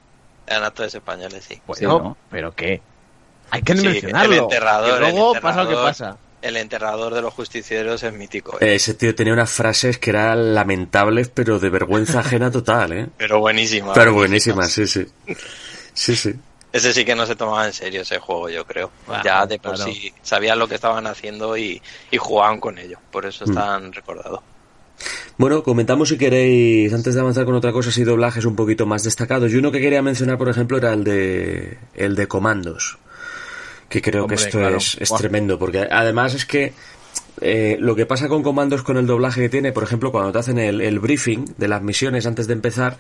Eran 0.47 0.65
actores 0.65 0.95
españoles, 0.95 1.45
sí. 1.49 1.61
Bueno, 1.67 1.79
Sí, 1.79 1.85
¿no? 1.87 2.17
pero 2.31 2.53
qué. 2.55 2.81
Hay 3.51 3.63
que 3.63 3.77
Sí, 3.77 3.87
mencionarlo. 3.87 4.33
el 4.35 4.39
enterrador, 4.41 4.95
que 4.95 5.01
luego 5.01 5.35
el 5.35 5.41
pasa 5.41 5.63
lo 5.65 5.69
que 5.71 5.75
pasa. 5.77 6.17
El 6.41 6.57
enterrador 6.57 7.15
de 7.15 7.23
los 7.23 7.35
justicieros 7.35 8.03
es 8.03 8.13
mítico. 8.13 8.59
¿eh? 8.61 8.75
Ese 8.75 8.95
tío 8.95 9.15
tenía 9.15 9.33
unas 9.33 9.51
frases 9.51 9.99
que 9.99 10.11
eran 10.11 10.55
lamentables, 10.55 11.29
pero 11.29 11.59
de 11.59 11.69
vergüenza 11.69 12.21
ajena 12.21 12.51
total, 12.51 12.93
¿eh? 12.93 13.07
Pero 13.17 13.41
buenísima. 13.41 13.93
Pero 13.93 14.13
buenísimas, 14.15 14.71
sí, 14.71 14.87
sí. 14.87 15.07
Sí, 15.95 16.15
sí. 16.17 16.35
Ese 16.73 16.93
sí 16.93 17.05
que 17.05 17.15
no 17.15 17.25
se 17.25 17.35
tomaba 17.35 17.67
en 17.67 17.73
serio 17.73 18.03
ese 18.03 18.19
juego, 18.19 18.51
yo 18.51 18.65
creo. 18.67 18.91
Bueno, 19.07 19.23
ya 19.25 19.47
de 19.47 19.59
por 19.59 19.75
claro. 19.75 19.91
sí 19.91 20.13
sabían 20.23 20.59
lo 20.59 20.69
que 20.69 20.75
estaban 20.75 21.07
haciendo 21.07 21.57
y, 21.57 21.81
y 22.11 22.17
jugaban 22.19 22.61
con 22.61 22.79
ello. 22.79 22.99
Por 23.11 23.25
eso 23.27 23.47
Mm. 23.47 23.49
están 23.51 23.93
recordados. 23.93 24.41
Bueno, 25.39 25.63
comentamos 25.63 26.09
si 26.09 26.19
queréis, 26.19 26.93
antes 26.93 27.15
de 27.15 27.21
avanzar 27.21 27.45
con 27.45 27.55
otra 27.55 27.73
cosa, 27.73 27.91
si 27.93 28.03
doblajes 28.05 28.45
un 28.45 28.57
poquito 28.57 28.85
más 28.85 29.05
destacados. 29.05 29.53
Y 29.53 29.57
uno 29.57 29.71
que 29.71 29.81
quería 29.81 30.03
mencionar, 30.03 30.37
por 30.37 30.49
ejemplo, 30.49 30.77
era 30.77 30.93
el 30.93 31.05
de, 31.05 31.79
el 31.95 32.17
de 32.17 32.27
Comandos. 32.27 32.99
Que 33.89 34.03
creo 34.03 34.25
Hombre, 34.25 34.37
que 34.37 34.43
esto 34.45 34.59
claro. 34.59 34.77
es, 34.77 34.97
es 35.01 35.11
tremendo, 35.15 35.59
porque 35.59 35.87
además 35.91 36.35
es 36.35 36.45
que 36.45 36.75
eh, 37.41 37.77
lo 37.79 37.95
que 37.95 38.05
pasa 38.05 38.27
con 38.29 38.43
Comandos 38.43 38.83
con 38.83 38.97
el 38.97 39.07
doblaje 39.07 39.43
que 39.43 39.49
tiene, 39.49 39.71
por 39.73 39.85
ejemplo, 39.85 40.11
cuando 40.11 40.33
te 40.33 40.39
hacen 40.39 40.59
el, 40.59 40.81
el 40.81 40.99
briefing 40.99 41.45
de 41.57 41.69
las 41.69 41.83
misiones 41.83 42.27
antes 42.27 42.47
de 42.49 42.53
empezar, 42.55 42.99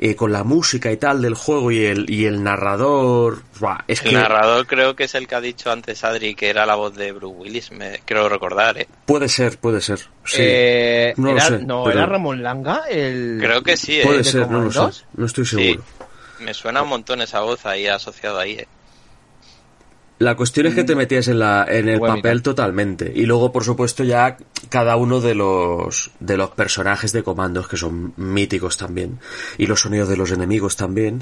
eh, 0.00 0.16
con 0.16 0.32
la 0.32 0.42
música 0.44 0.90
y 0.90 0.96
tal 0.96 1.22
del 1.22 1.34
juego 1.34 1.70
y 1.70 1.84
el, 1.84 2.10
y 2.10 2.24
el 2.26 2.42
narrador, 2.42 3.42
buah, 3.60 3.78
es 3.86 4.02
El 4.02 4.10
que 4.10 4.16
narrador 4.16 4.66
creo 4.66 4.96
que 4.96 5.04
es 5.04 5.14
el 5.14 5.28
que 5.28 5.34
ha 5.36 5.40
dicho 5.40 5.70
antes 5.70 6.02
Adri, 6.04 6.34
que 6.34 6.48
era 6.50 6.66
la 6.66 6.74
voz 6.74 6.94
de 6.96 7.12
Bruce 7.12 7.36
Willis, 7.38 7.70
me 7.72 8.00
creo 8.04 8.28
recordar, 8.28 8.78
¿eh? 8.78 8.88
puede 9.06 9.28
ser, 9.28 9.58
puede 9.58 9.80
ser. 9.80 9.98
Sí, 10.24 10.38
Eh, 10.40 11.14
No 11.16 11.26
lo 11.28 11.32
era, 11.36 11.44
sé, 11.46 11.58
no, 11.64 11.84
pero- 11.84 11.98
era 11.98 12.06
Ramón 12.06 12.42
Langa 12.42 12.82
el... 12.90 13.38
Creo 13.40 13.62
que 13.62 13.76
sí, 13.76 14.00
¿eh? 14.00 14.04
puede 14.04 14.18
de 14.18 14.24
ser, 14.24 14.50
no 14.50 14.60
lo 14.60 14.70
sé. 14.72 15.04
No 15.14 15.26
estoy 15.26 15.44
Sí. 15.44 15.56
seguro. 15.56 15.84
Me 16.40 16.54
suena 16.54 16.82
un 16.82 16.88
montón 16.88 17.20
esa 17.20 17.40
voz 17.40 17.64
ahí 17.66 17.86
asociada 17.88 18.42
ahí, 18.42 18.52
¿eh? 18.52 18.68
La 20.18 20.34
cuestión 20.34 20.66
es 20.66 20.74
que 20.74 20.84
te 20.84 20.96
metías 20.96 21.28
en 21.28 21.38
la 21.38 21.64
en 21.68 21.88
el 21.88 22.00
papel 22.00 22.42
totalmente 22.42 23.12
y 23.14 23.24
luego 23.24 23.52
por 23.52 23.62
supuesto 23.62 24.02
ya 24.02 24.36
cada 24.68 24.96
uno 24.96 25.20
de 25.20 25.36
los 25.36 26.10
de 26.18 26.36
los 26.36 26.50
personajes 26.50 27.12
de 27.12 27.22
comandos 27.22 27.68
que 27.68 27.76
son 27.76 28.14
míticos 28.16 28.76
también 28.76 29.20
y 29.58 29.66
los 29.66 29.80
sonidos 29.80 30.08
de 30.08 30.16
los 30.16 30.32
enemigos 30.32 30.76
también. 30.76 31.20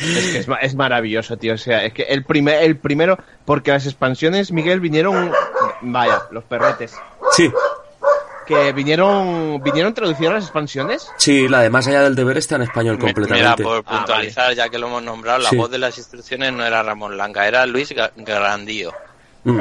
Es 0.00 0.32
que 0.32 0.38
es, 0.38 0.46
es 0.62 0.74
maravilloso, 0.74 1.36
tío. 1.36 1.54
O 1.54 1.58
sea, 1.58 1.84
es 1.84 1.92
que 1.92 2.04
el, 2.04 2.24
primer, 2.24 2.62
el 2.62 2.78
primero, 2.78 3.18
porque 3.44 3.70
las 3.70 3.84
expansiones, 3.84 4.50
Miguel, 4.50 4.80
vinieron. 4.80 5.30
Vaya, 5.82 6.22
los 6.30 6.44
perretes. 6.44 6.94
Sí, 7.32 7.50
Que 8.50 8.72
vinieron. 8.72 9.62
¿Vinieron 9.62 9.94
traducidas 9.94 10.32
las 10.34 10.42
expansiones? 10.44 11.08
sí, 11.18 11.48
la 11.48 11.60
de 11.60 11.70
más 11.70 11.86
allá 11.86 12.02
del 12.02 12.14
deber 12.16 12.36
está 12.38 12.56
en 12.56 12.62
español 12.62 12.96
Me- 12.98 13.04
Mira, 13.04 13.14
completamente. 13.14 13.62
por 13.62 13.84
Ah, 13.86 13.96
puntualizar, 13.98 14.54
ya 14.54 14.68
que 14.68 14.78
lo 14.78 14.88
hemos 14.88 15.02
nombrado, 15.02 15.38
la 15.38 15.50
Sí. 15.50 15.56
voz 15.56 15.70
de 15.70 15.78
las 15.78 15.96
instrucciones 15.98 16.52
no 16.52 16.64
era 16.66 16.82
Ramón 16.82 17.16
Langa, 17.16 17.46
era 17.46 17.64
Luis 17.66 17.90
Ga- 17.94 18.10
Grandío. 18.16 18.92
Mm. 19.44 19.60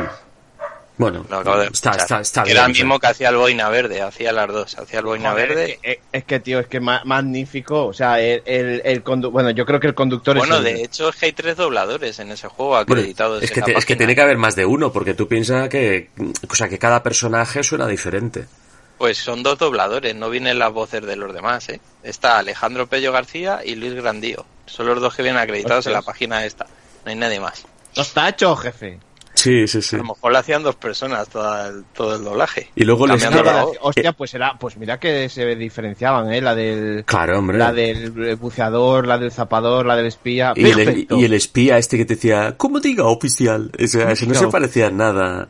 Bueno, 0.98 1.26
Lo 1.30 1.38
acabo 1.38 1.60
de 1.60 1.68
está, 1.68 1.92
está, 1.92 2.20
está 2.20 2.44
Que 2.44 2.52
era 2.52 2.66
bien, 2.66 2.72
el 2.76 2.78
mismo 2.84 3.00
que 3.00 3.08
hacía 3.08 3.30
el 3.30 3.38
Boina 3.38 3.70
Verde, 3.70 4.02
hacía 4.02 4.34
las 4.34 4.50
dos, 4.50 4.78
hacía 4.78 5.00
el 5.00 5.06
Boina 5.06 5.32
Joder, 5.32 5.48
Verde. 5.48 5.72
Es 5.72 5.80
que, 5.80 6.02
es 6.12 6.24
que, 6.26 6.40
tío, 6.42 6.60
es 6.60 6.68
que 6.68 6.82
ma- 6.82 7.02
magnífico. 7.06 7.86
O 7.86 7.94
sea, 7.94 8.20
el, 8.20 8.42
el, 8.46 8.82
el 8.84 9.00
Bueno, 9.32 9.52
yo 9.52 9.66
creo 9.66 9.80
que 9.80 9.88
el 9.88 9.94
conductor 9.96 10.38
Bueno, 10.38 10.56
es. 10.56 10.60
el- 10.60 10.66
de 10.76 10.84
hecho 10.84 11.08
es 11.08 11.16
que 11.16 11.28
hay 11.28 11.32
tres 11.32 11.56
dobladores 11.56 12.20
en 12.20 12.32
ese 12.32 12.50
juego 12.50 12.72
Bueno, 12.72 12.82
acreditados. 12.82 13.42
es, 13.42 13.50
que 13.52 13.62
te- 13.62 13.78
es 13.78 13.86
que 13.86 13.96
tiene 13.96 14.14
que 14.14 14.22
haber 14.22 14.36
más 14.38 14.58
de 14.58 14.66
uno, 14.66 14.92
porque 14.92 15.14
tú 15.14 15.26
piensas 15.26 15.70
que, 15.70 16.10
o 16.50 16.56
sea, 16.56 16.68
que 16.68 16.78
cada 16.78 17.02
personaje 17.02 17.64
suena 17.64 17.88
diferente. 17.88 18.48
Pues 19.00 19.18
son 19.18 19.42
dos 19.42 19.58
dobladores, 19.58 20.14
no 20.14 20.30
vienen 20.30 20.60
las 20.60 20.72
voces 20.74 21.02
de 21.04 21.16
los 21.16 21.34
demás, 21.34 21.68
¿eh? 21.70 21.80
Está 22.04 22.38
Alejandro 22.38 22.86
Pello 22.88 23.12
García 23.12 23.62
y 23.66 23.74
Luis 23.76 23.96
Grandío. 23.96 24.46
Son 24.68 24.86
los 24.86 25.00
dos 25.02 25.16
que 25.16 25.24
vienen 25.24 25.42
acreditados 25.42 25.88
en 25.88 25.94
la 25.94 26.02
página 26.04 26.46
esta. 26.46 26.66
No 27.06 27.10
hay 27.10 27.16
nadie 27.16 27.40
más. 27.40 27.66
No 27.96 28.02
está 28.04 28.30
hecho, 28.30 28.56
jefe. 28.58 29.00
Sí, 29.36 29.68
sí, 29.70 29.82
sí. 29.82 29.96
A 29.96 30.00
lo 30.00 30.04
mejor 30.16 30.34
lo 30.34 30.38
hacían 30.38 30.64
dos 30.64 30.76
personas 30.76 31.30
toda 31.30 31.70
el- 31.70 31.86
todo 31.94 32.18
el 32.18 32.26
doblaje. 32.26 32.72
Y 32.76 32.84
luego 32.84 33.08
les 33.08 33.24
voz. 33.32 33.78
hostia, 33.80 34.12
pues 34.12 34.34
era. 34.34 34.58
Pues 34.60 34.76
mira 34.76 35.00
que 35.00 35.30
se 35.30 35.56
diferenciaban, 35.56 36.34
¿eh? 36.34 36.42
La 36.42 36.54
del. 36.54 37.06
Claro, 37.06 37.40
hombre. 37.40 37.58
La 37.58 37.72
del 37.72 38.36
buceador, 38.36 39.08
la 39.08 39.18
del 39.18 39.32
zapador, 39.32 39.86
la 39.86 39.96
del 39.96 40.08
espía. 40.08 40.52
Y 40.58 40.66
el, 40.70 40.76
Perfecto. 40.76 41.18
y 41.18 41.24
el 41.24 41.34
espía 41.34 41.78
este 41.78 41.96
que 41.98 42.04
te 42.04 42.16
decía, 42.16 42.56
¿cómo 42.58 42.82
diga 42.82 43.06
oficial? 43.06 43.72
O 43.82 43.88
sea, 43.88 44.12
eso 44.12 44.26
no 44.26 44.34
se 44.34 44.48
parecía 44.50 44.92
nada. 44.92 45.48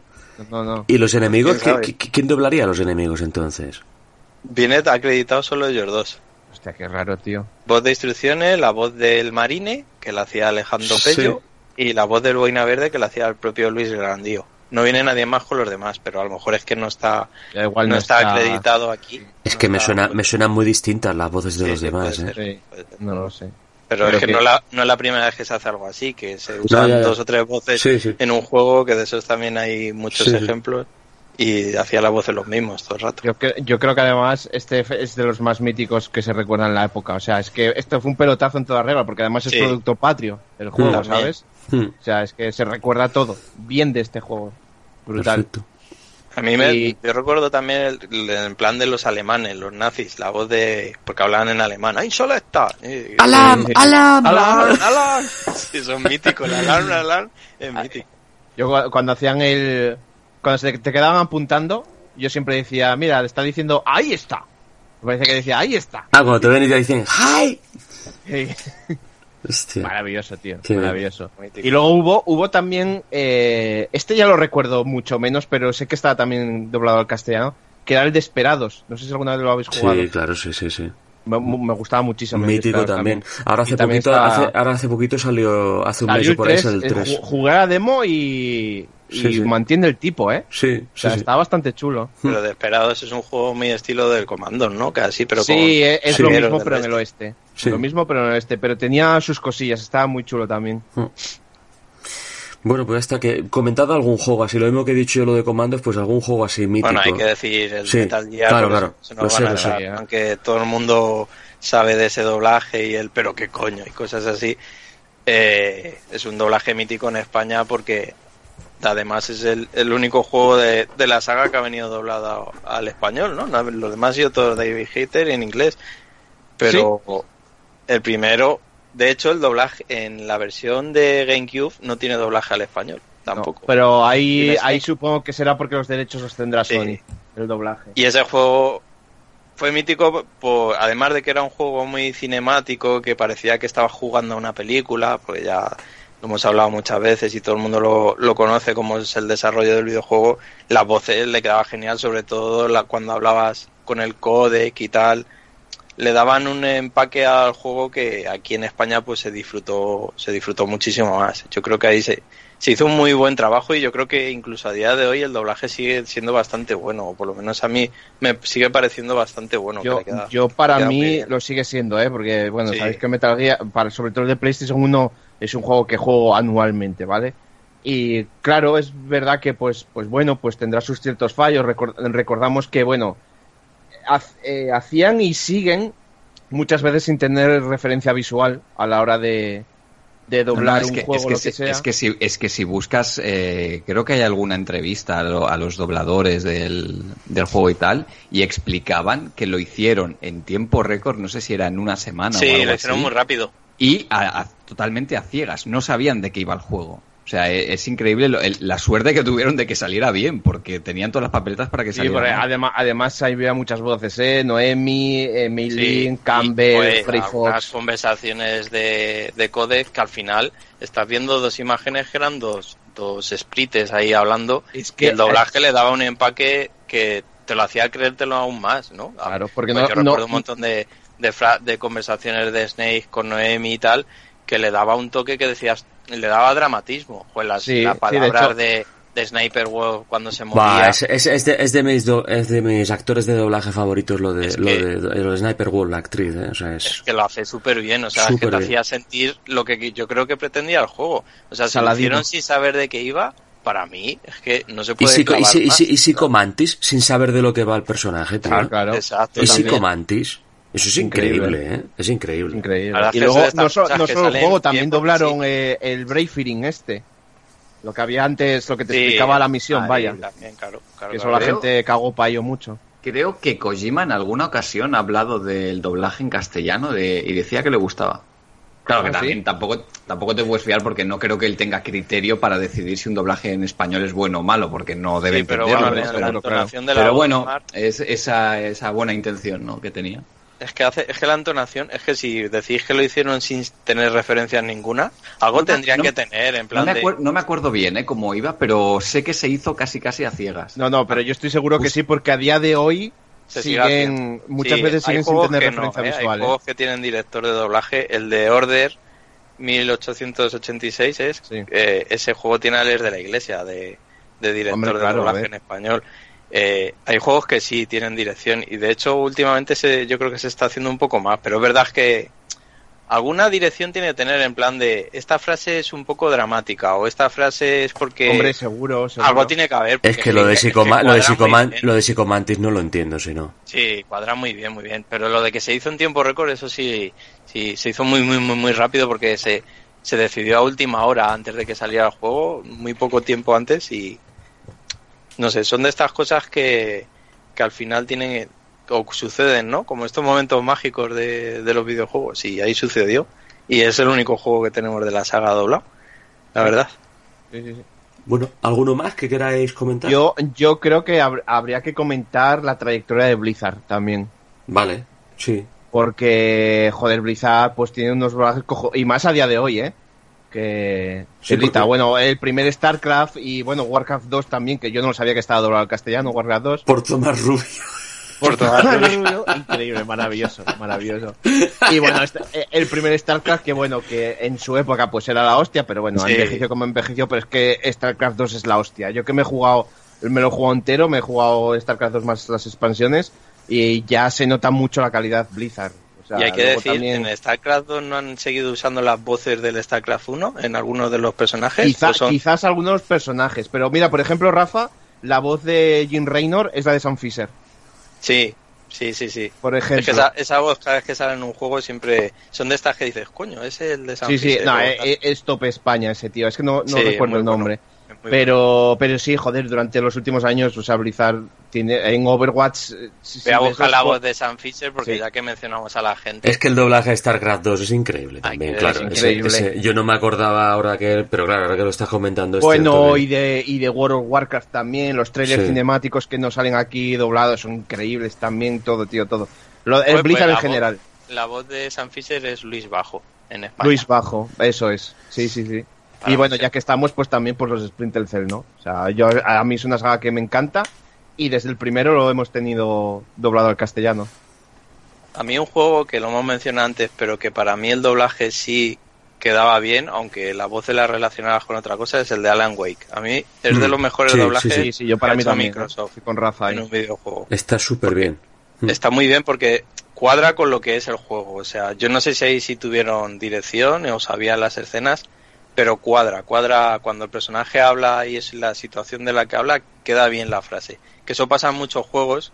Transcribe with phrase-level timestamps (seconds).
[0.50, 0.86] No, no.
[0.88, 1.58] ¿Y los enemigos?
[1.62, 1.86] ¿Quién sabe?
[1.88, 3.82] ¿Qui- qui- ¿Quién doblaría a los enemigos entonces?
[4.44, 6.20] Viene acreditado solo ellos dos.
[6.52, 7.46] Hostia, qué raro, tío.
[7.66, 11.16] Voz de instrucciones, la voz del marine, que la hacía Alejandro Sí.
[11.16, 11.42] Pello,
[11.78, 14.46] y la voz del boina verde, que la hacía el propio Luis Grandío.
[14.72, 17.28] No viene nadie más con los demás, pero a lo mejor es que no está,
[17.56, 19.22] igual no, está, acreditado aquí.
[19.44, 21.86] Es No que me suena, me suenan muy distintas las voces de Sí, los sí,
[21.86, 22.34] demás, puede ¿eh?
[22.34, 22.60] ser, Sí.
[22.70, 23.02] puede ser.
[23.02, 23.50] No lo sé.
[23.90, 25.68] Pero, Pero es que, que- No, la, no es la primera vez que se hace
[25.68, 27.02] algo así, que se usan ya, ya.
[27.02, 28.16] dos o tres voces Sí, sí.
[28.20, 30.44] en un juego, que de esos también hay muchos Sí, sí.
[30.44, 30.86] ejemplos,
[31.38, 33.24] y hacía la voz de los mismos todo el rato.
[33.24, 36.70] Yo, cre- yo creo que además este es de los más míticos que se recuerdan
[36.70, 37.14] en la época.
[37.16, 39.60] O sea, es que esto fue un pelotazo en toda regla, porque además es Sí.
[39.60, 41.06] producto patrio el juego, Mm.
[41.06, 41.46] ¿sabes?
[41.72, 44.52] Hmm, O sea, es que se recuerda todo bien de este juego.
[45.06, 45.46] Brutal.
[45.46, 45.66] perfecto.
[46.40, 50.30] A mí me, Y- yo recuerdo también el, plan de los alemanes, los nazis, la
[50.30, 50.96] voz de...
[51.04, 51.98] porque hablaban en alemán.
[51.98, 52.74] ¡Ay, solo está!
[52.82, 53.66] Eh, ¡Alam!
[53.68, 53.74] Sí.
[53.76, 54.26] ¡Alam!
[54.26, 54.78] ¡Alarm!
[54.82, 55.26] ¡Alarm!
[55.56, 57.30] Sí, son míticos, el alarm, alarm,
[57.60, 58.08] es mítico.
[58.58, 59.98] Yo cu- cuando hacían el...
[60.42, 61.86] Cuando se te quedaban apuntando,
[62.16, 64.46] yo siempre decía, mira, le está diciendo, ahí está.
[65.02, 66.08] Me parece que decía, ahí está.
[66.12, 67.60] Ah, cuando te ven y te dicen, ¡Hi!
[69.48, 69.84] Hostia.
[69.84, 70.58] Maravilloso, tío.
[70.70, 71.32] Maravilloso.
[71.56, 75.96] Y luego hubo, hubo también, eh, este ya lo recuerdo mucho menos, pero sé que
[75.96, 78.84] estaba también doblado al castellano, que era el Desperados.
[78.90, 80.02] No sé si alguna vez lo habéis jugado.
[80.02, 80.92] Sí, claro, sí, sí, sí.
[81.26, 82.46] Me, me gustaba muchísimo.
[82.46, 83.24] Mítico también.
[83.46, 86.54] Ahora hace también poquito, está- hace, ahora hace poquito salió, hace un mes por ahí
[86.56, 87.10] 3, salió el eh, 3.
[87.10, 89.42] ju- Jugué a demo y, y Sí, sí.
[89.42, 90.46] mantiene el tipo, ¿eh?
[90.50, 91.20] Sí, O sea, sí.
[91.20, 92.10] está bastante chulo.
[92.24, 94.92] Pero Desperados es un juego muy estilo del Comando, ¿no?
[94.92, 96.24] Casi, pero sí, con eh, es Sí.
[96.24, 97.36] lo mismo, pero en el oeste.
[97.60, 97.70] Sí.
[97.70, 98.57] Lo mismo, pero en el oeste.
[98.57, 100.82] Pero tenía sus cosillas, estaba muy chulo también.
[102.64, 105.34] Bueno, pues hasta que comentad algún juego así, lo mismo que he dicho yo lo
[105.34, 106.88] de comandos, pues algún juego así mítico.
[106.88, 108.95] Bueno, hay que decir el Sí, Metal Gear, claro, porque claro.
[109.01, 109.84] se nos Lo van sé, a lo sé.
[109.84, 111.30] dejar, aunque todo el mundo
[111.60, 114.57] sabe de ese doblaje y el pero qué coño y cosas así.
[115.26, 118.14] eh, es un doblaje mítico en España porque
[118.82, 122.88] además es el, el único juego de, de la saga que ha venido doblado al
[122.89, 123.47] español, ¿no?
[123.47, 125.78] No, Los demás sido todos David Hater en inglés.
[126.57, 127.01] Pero
[127.90, 128.62] el primero,
[128.94, 133.62] de hecho, el doblaje en la versión de GameCube no tiene doblaje al español, tampoco.
[133.62, 136.76] No, pero ahí, ahí supongo que será porque los derechos los tendrá Sí.
[136.76, 137.00] Sony,
[137.36, 137.90] el doblaje.
[137.96, 138.84] Y ese juego
[139.56, 143.90] fue mítico, por, además de que era un juego muy cinemático, que parecía que estaba
[143.90, 145.76] jugando a una película, pues ya
[146.22, 149.28] lo hemos hablado muchas veces y todo el mundo lo, lo conoce como es el
[149.28, 150.38] desarrollo del videojuego,
[150.68, 155.26] las voces le quedaba genial, sobre todo la, cuando hablabas con el codec y tal,
[156.00, 160.66] le daban un empaque al juego que aquí en España pues se disfrutó se disfrutó
[160.66, 161.45] muchísimo más.
[161.52, 162.24] Yo creo que ahí se,
[162.58, 165.22] se hizo un muy buen trabajo y yo creo que incluso a día de hoy
[165.22, 167.89] el doblaje sigue siendo bastante bueno, o por lo menos a mí
[168.22, 169.84] me sigue pareciendo bastante bueno.
[169.84, 171.30] Yo, que le queda- yo para mí bien.
[171.30, 172.10] lo sigue siendo, ¿eh?
[172.10, 172.80] Porque, bueno, Sí.
[172.80, 175.97] sabéis que Metal Gear, para, sobre todo el de PlayStation 1, es un juego que
[175.97, 177.34] juego anualmente, ¿vale?
[177.84, 181.66] Y claro, es verdad que, pues, pues bueno, pues tendrá sus ciertos fallos.
[181.66, 183.18] Recor- recordamos que, bueno,
[184.74, 185.95] hacían y siguen
[186.49, 189.68] muchas veces sin tener referencia visual a la hora de,
[190.28, 191.60] de no, doblar es un que, juego es o que lo si, sea.
[191.64, 195.47] es que si, es que si buscas, eh, creo que hay alguna entrevista a, lo-
[195.47, 200.82] a los dobladores del, del juego y tal, y explicaban que lo hicieron en tiempo
[200.84, 203.12] récord, no sé si era en una semana o Sí, algo lo hicieron así, muy
[203.12, 203.53] rápido.
[203.78, 207.09] y a- a- totalmente a ciegas, no sabían de qué iba el juego.
[207.30, 210.41] O sea, e- es, increíble lo- el- la suerte que tuvieron de que saliera bien,
[210.41, 212.39] porque tenían todas las papeletas para que Sí, saliera porque bien.
[212.41, 214.43] además, además había muchas voces, ¿eh?
[214.43, 217.71] Noemi, Emily, Sí, Campbell, pues, algunas Fox.
[217.71, 223.32] conversaciones de, de codec que al final estás viendo dos imágenes que eran dos, dos
[223.38, 227.91] sprites ahí hablando Es y el doblaje le daba un empaque que te lo hacía
[227.91, 229.11] creértelo aún más, ¿no?
[229.11, 230.88] Claro, porque Pues no- yo no- recuerdo un montón de,
[231.19, 234.07] de, fra- de conversaciones de Snake con Noemi y tal
[234.50, 237.28] que le daba un toque que decías, le daba dramatismo.
[237.36, 240.64] Pues las, Sí, las sí, de palabras hecho- de, de Sniper Wolf cuando se movía.
[240.64, 243.72] Bah, es, es, es de, es, de mis do- es de mis actores de doblaje
[243.72, 246.47] favoritos lo de, Es lo, que- de, lo de Sniper Wolf, la actriz, ¿eh?
[246.52, 247.02] O sea, Es es...
[247.04, 248.64] que lo hace súper bien, o sea, es que te bien.
[248.64, 251.24] hacía sentir lo que yo creo que pretendía el juego.
[251.52, 254.84] O sea, si lo hicieron sin saber de qué iba, para mí es que no
[254.84, 255.76] se puede y, y, más.
[255.78, 258.50] si- y Psicomantis, sin saber de lo que va el personaje, tío.
[258.50, 258.95] Claro, claro.
[258.95, 259.68] Exacto, y también.
[259.70, 260.39] Psicomantis.
[260.72, 261.47] Eso es Increíble.
[261.47, 261.84] increíble, ¿eh?
[261.97, 262.57] Es increíble.
[263.13, 265.45] Y luego, no, so- solo el juego, también doblaron sí.
[265.45, 266.30] eh, el Brave
[266.67, 267.03] este.
[267.82, 270.15] Lo que había antes, lo que te Sí, explicaba la misión, ahí vaya.
[270.20, 271.39] también, claro, claro, Que eso claro.
[271.39, 272.78] la gente cagó payo mucho.
[273.01, 277.63] Creo que Kojima en alguna ocasión ha hablado del doblaje en castellano de, y decía
[277.63, 278.22] que le gustaba.
[278.84, 279.43] Claro que ¿Ah, también sí?
[279.43, 283.07] tampoco, tampoco te puedes fiar porque no creo que él tenga criterio para decidir si
[283.07, 286.41] un doblaje en español es bueno o malo, porque no debe Sí, pero entenderlo.
[286.41, 289.80] bueno, Pero- bueno, es esa, esa buena intención ¿no?
[289.80, 290.22] que tenía.
[290.60, 293.64] Es que hace, es que la entonación, es que si decís que lo hicieron sin
[293.84, 297.03] tener referencias ninguna, algo No tendrían no- que tener, en No plan me, de...
[297.20, 298.05] no me acuerdo bien ¿eh?
[298.05, 300.78] cómo iba, pero sé que se hizo casi casi a ciegas.
[300.78, 303.14] No, no, pero yo estoy seguro que sí, porque a día de hoy
[303.47, 306.05] se sigue siguen, muchas Sí, veces siguen sin tener que no, referencia ¿eh?
[306.05, 306.39] Hay visual.
[306.39, 306.43] ¿eh?
[306.43, 308.97] juegos que tienen director de doblaje, el de Order
[309.57, 311.64] 1886 es, Sí.
[311.72, 313.97] eh, ese juego tiene a Les de la Iglesia de,
[314.39, 316.03] de director Hombre, de claro, doblaje en español.
[316.52, 320.39] Eh, hay juegos que sí tienen dirección y de hecho últimamente se, yo creo que
[320.39, 322.30] se está haciendo un poco más, pero es verdad que
[323.08, 327.08] alguna dirección tiene que tener en plan de esta frase es un poco dramática o
[327.08, 329.28] esta frase es porque Hombre, seguro, seguro.
[329.30, 330.00] algo tiene que haber.
[330.04, 331.80] Es que lo de, es que psicoma- lo, de psicoman- bien.
[331.84, 333.54] lo de Psicomantis no lo entiendo, si no.
[333.66, 335.06] Sí, cuadra muy bien, muy bien.
[335.10, 337.12] Pero lo de que se hizo en tiempo récord, eso sí,
[337.45, 339.64] sí, se hizo muy, muy, muy, muy rápido porque se,
[340.04, 343.91] se decidió a última hora antes de que saliera el juego, muy poco tiempo antes
[343.91, 344.20] y
[345.40, 347.08] no sé, son de estas cosas que,
[347.56, 348.48] que al final tienen
[348.90, 349.84] o suceden, ¿no?
[349.86, 353.26] Como estos momentos mágicos de, de los videojuegos y ahí sucedió
[353.68, 355.84] y es el único juego que tenemos de la saga doblado,
[356.54, 356.90] la verdad.
[357.52, 357.82] Sí, sí, sí.
[358.26, 360.12] Bueno, ¿alguno más que queráis comentar?
[360.12, 364.28] Yo, yo creo que hab- habría que comentar la trayectoria de Blizzard también.
[364.68, 365.06] Vale,
[365.38, 365.66] sí.
[365.92, 368.36] Porque, joder, Blizzard pues tiene unos
[368.66, 368.92] cojo...
[368.94, 369.94] Y más a día de hoy, ¿eh?
[370.52, 371.26] Que...
[371.41, 375.34] Sí, porque- Bueno, el primer StarCraft y, bueno, Warcraft 2 también, que yo no sabía
[375.34, 376.84] que estaba doblado al castellano, Warcraft 2.
[376.84, 377.64] Por Tomás Rubio.
[378.39, 378.54] Por
[379.58, 381.36] Increíble, maravilloso, maravilloso.
[381.91, 385.43] Y bueno, este- eh, el primer StarCraft que bueno, que en su época pues era
[385.43, 386.32] la hostia, pero bueno, Sí.
[386.32, 389.12] envejeció como envejeció, pero es que StarCraft 2 es la hostia.
[389.12, 389.88] Yo que me he jugado,
[390.22, 393.34] me lo he jugado entero, me he jugado StarCraft 2 más las expansiones
[393.68, 395.91] y ya se nota mucho la calidad Blizzard.
[396.30, 399.61] Sea, y hay que decir, también- en StarCraft 2 no han seguido usando las voces
[399.61, 401.86] del StarCraft 1 en algunos de los personajes.
[401.88, 406.25] Quizá- ¿O son- quizás algunos personajes, pero mira, por ejemplo, Rafa, la voz de Jim
[406.27, 407.49] Raynor es la de Sam Fisher,
[408.19, 408.53] Sí,
[408.89, 409.51] sí, sí, sí.
[409.59, 410.05] por Es ejemplo.
[410.05, 412.95] que esa, esa voz cada vez que sale en un juego siempre son de estas
[412.95, 415.43] que dices, coño, ese es el de San Sí, sí, Fisher", no, eh, eh, es
[415.43, 417.75] top España ese tío, es que no, no Sí, recuerdo el nombre.
[417.75, 417.80] Es
[418.24, 422.91] Pero, pero sí, joder, durante los últimos años, o sea, Blizzard tiene en Overwatch.
[422.91, 425.20] eh, si- si Voy a ves buscar los la voz de Sam Fisher porque Sí.
[425.20, 426.49] ya que mencionamos a la gente.
[426.49, 429.07] Es que el doblaje de StarCraft 2 es increíble también, claro.
[429.07, 429.47] es increíble.
[429.47, 432.57] ese- yo no me acordaba ahora que, pero claro, ahora que lo estás comentando.
[432.57, 435.68] es Bueno, y de, y de World of Warcraft también, los trailers Sí.
[435.70, 439.47] cinemáticos que nos salen aquí doblados son increíbles también, todo, tío, todo.
[439.86, 440.95] Lo, el Pues, Blizzard pues, en general.
[440.95, 443.88] voz- La voz de Sam Fisher es Luis Bajo en España.
[443.88, 445.16] Luis Bajo, eso es.
[445.30, 445.86] Sí, sí, sí.
[446.28, 448.65] Y bueno, ya que estamos, pues también por los Splinter Cell, ¿no?
[448.80, 450.84] O sea, yo, a mí es una saga que me encanta
[451.38, 454.28] y desde el primero lo hemos tenido doblado al castellano.
[455.36, 458.51] a mí un juego que lo hemos mencionado antes, pero que para mí el doblaje
[458.51, 458.97] sí
[459.39, 462.74] quedaba bien, aunque la voz de la relacionadas con otra cosa, es el de Alan
[462.76, 463.07] Wake.
[463.13, 463.91] A mí es de Mm.
[463.91, 465.70] los mejores Sí, doblajes sí, Sí, sí, yo para que ha mí hecho también.
[465.72, 466.76] Microsoft Estoy con Rafa ahí.
[466.76, 467.47] en un videojuego.
[467.49, 468.38] Está súper bien.
[468.82, 468.89] Mm.
[468.89, 471.53] Está muy bien porque cuadra con lo que es el juego.
[471.53, 475.24] O sea, yo no sé si ahí si tuvieron dirección o sabían las escenas,
[475.80, 479.82] pero cuadra, cuadra cuando el personaje habla y es la situación de la que habla,
[480.03, 480.99] queda bien la frase.
[481.23, 482.51] Que eso pasa en muchos juegos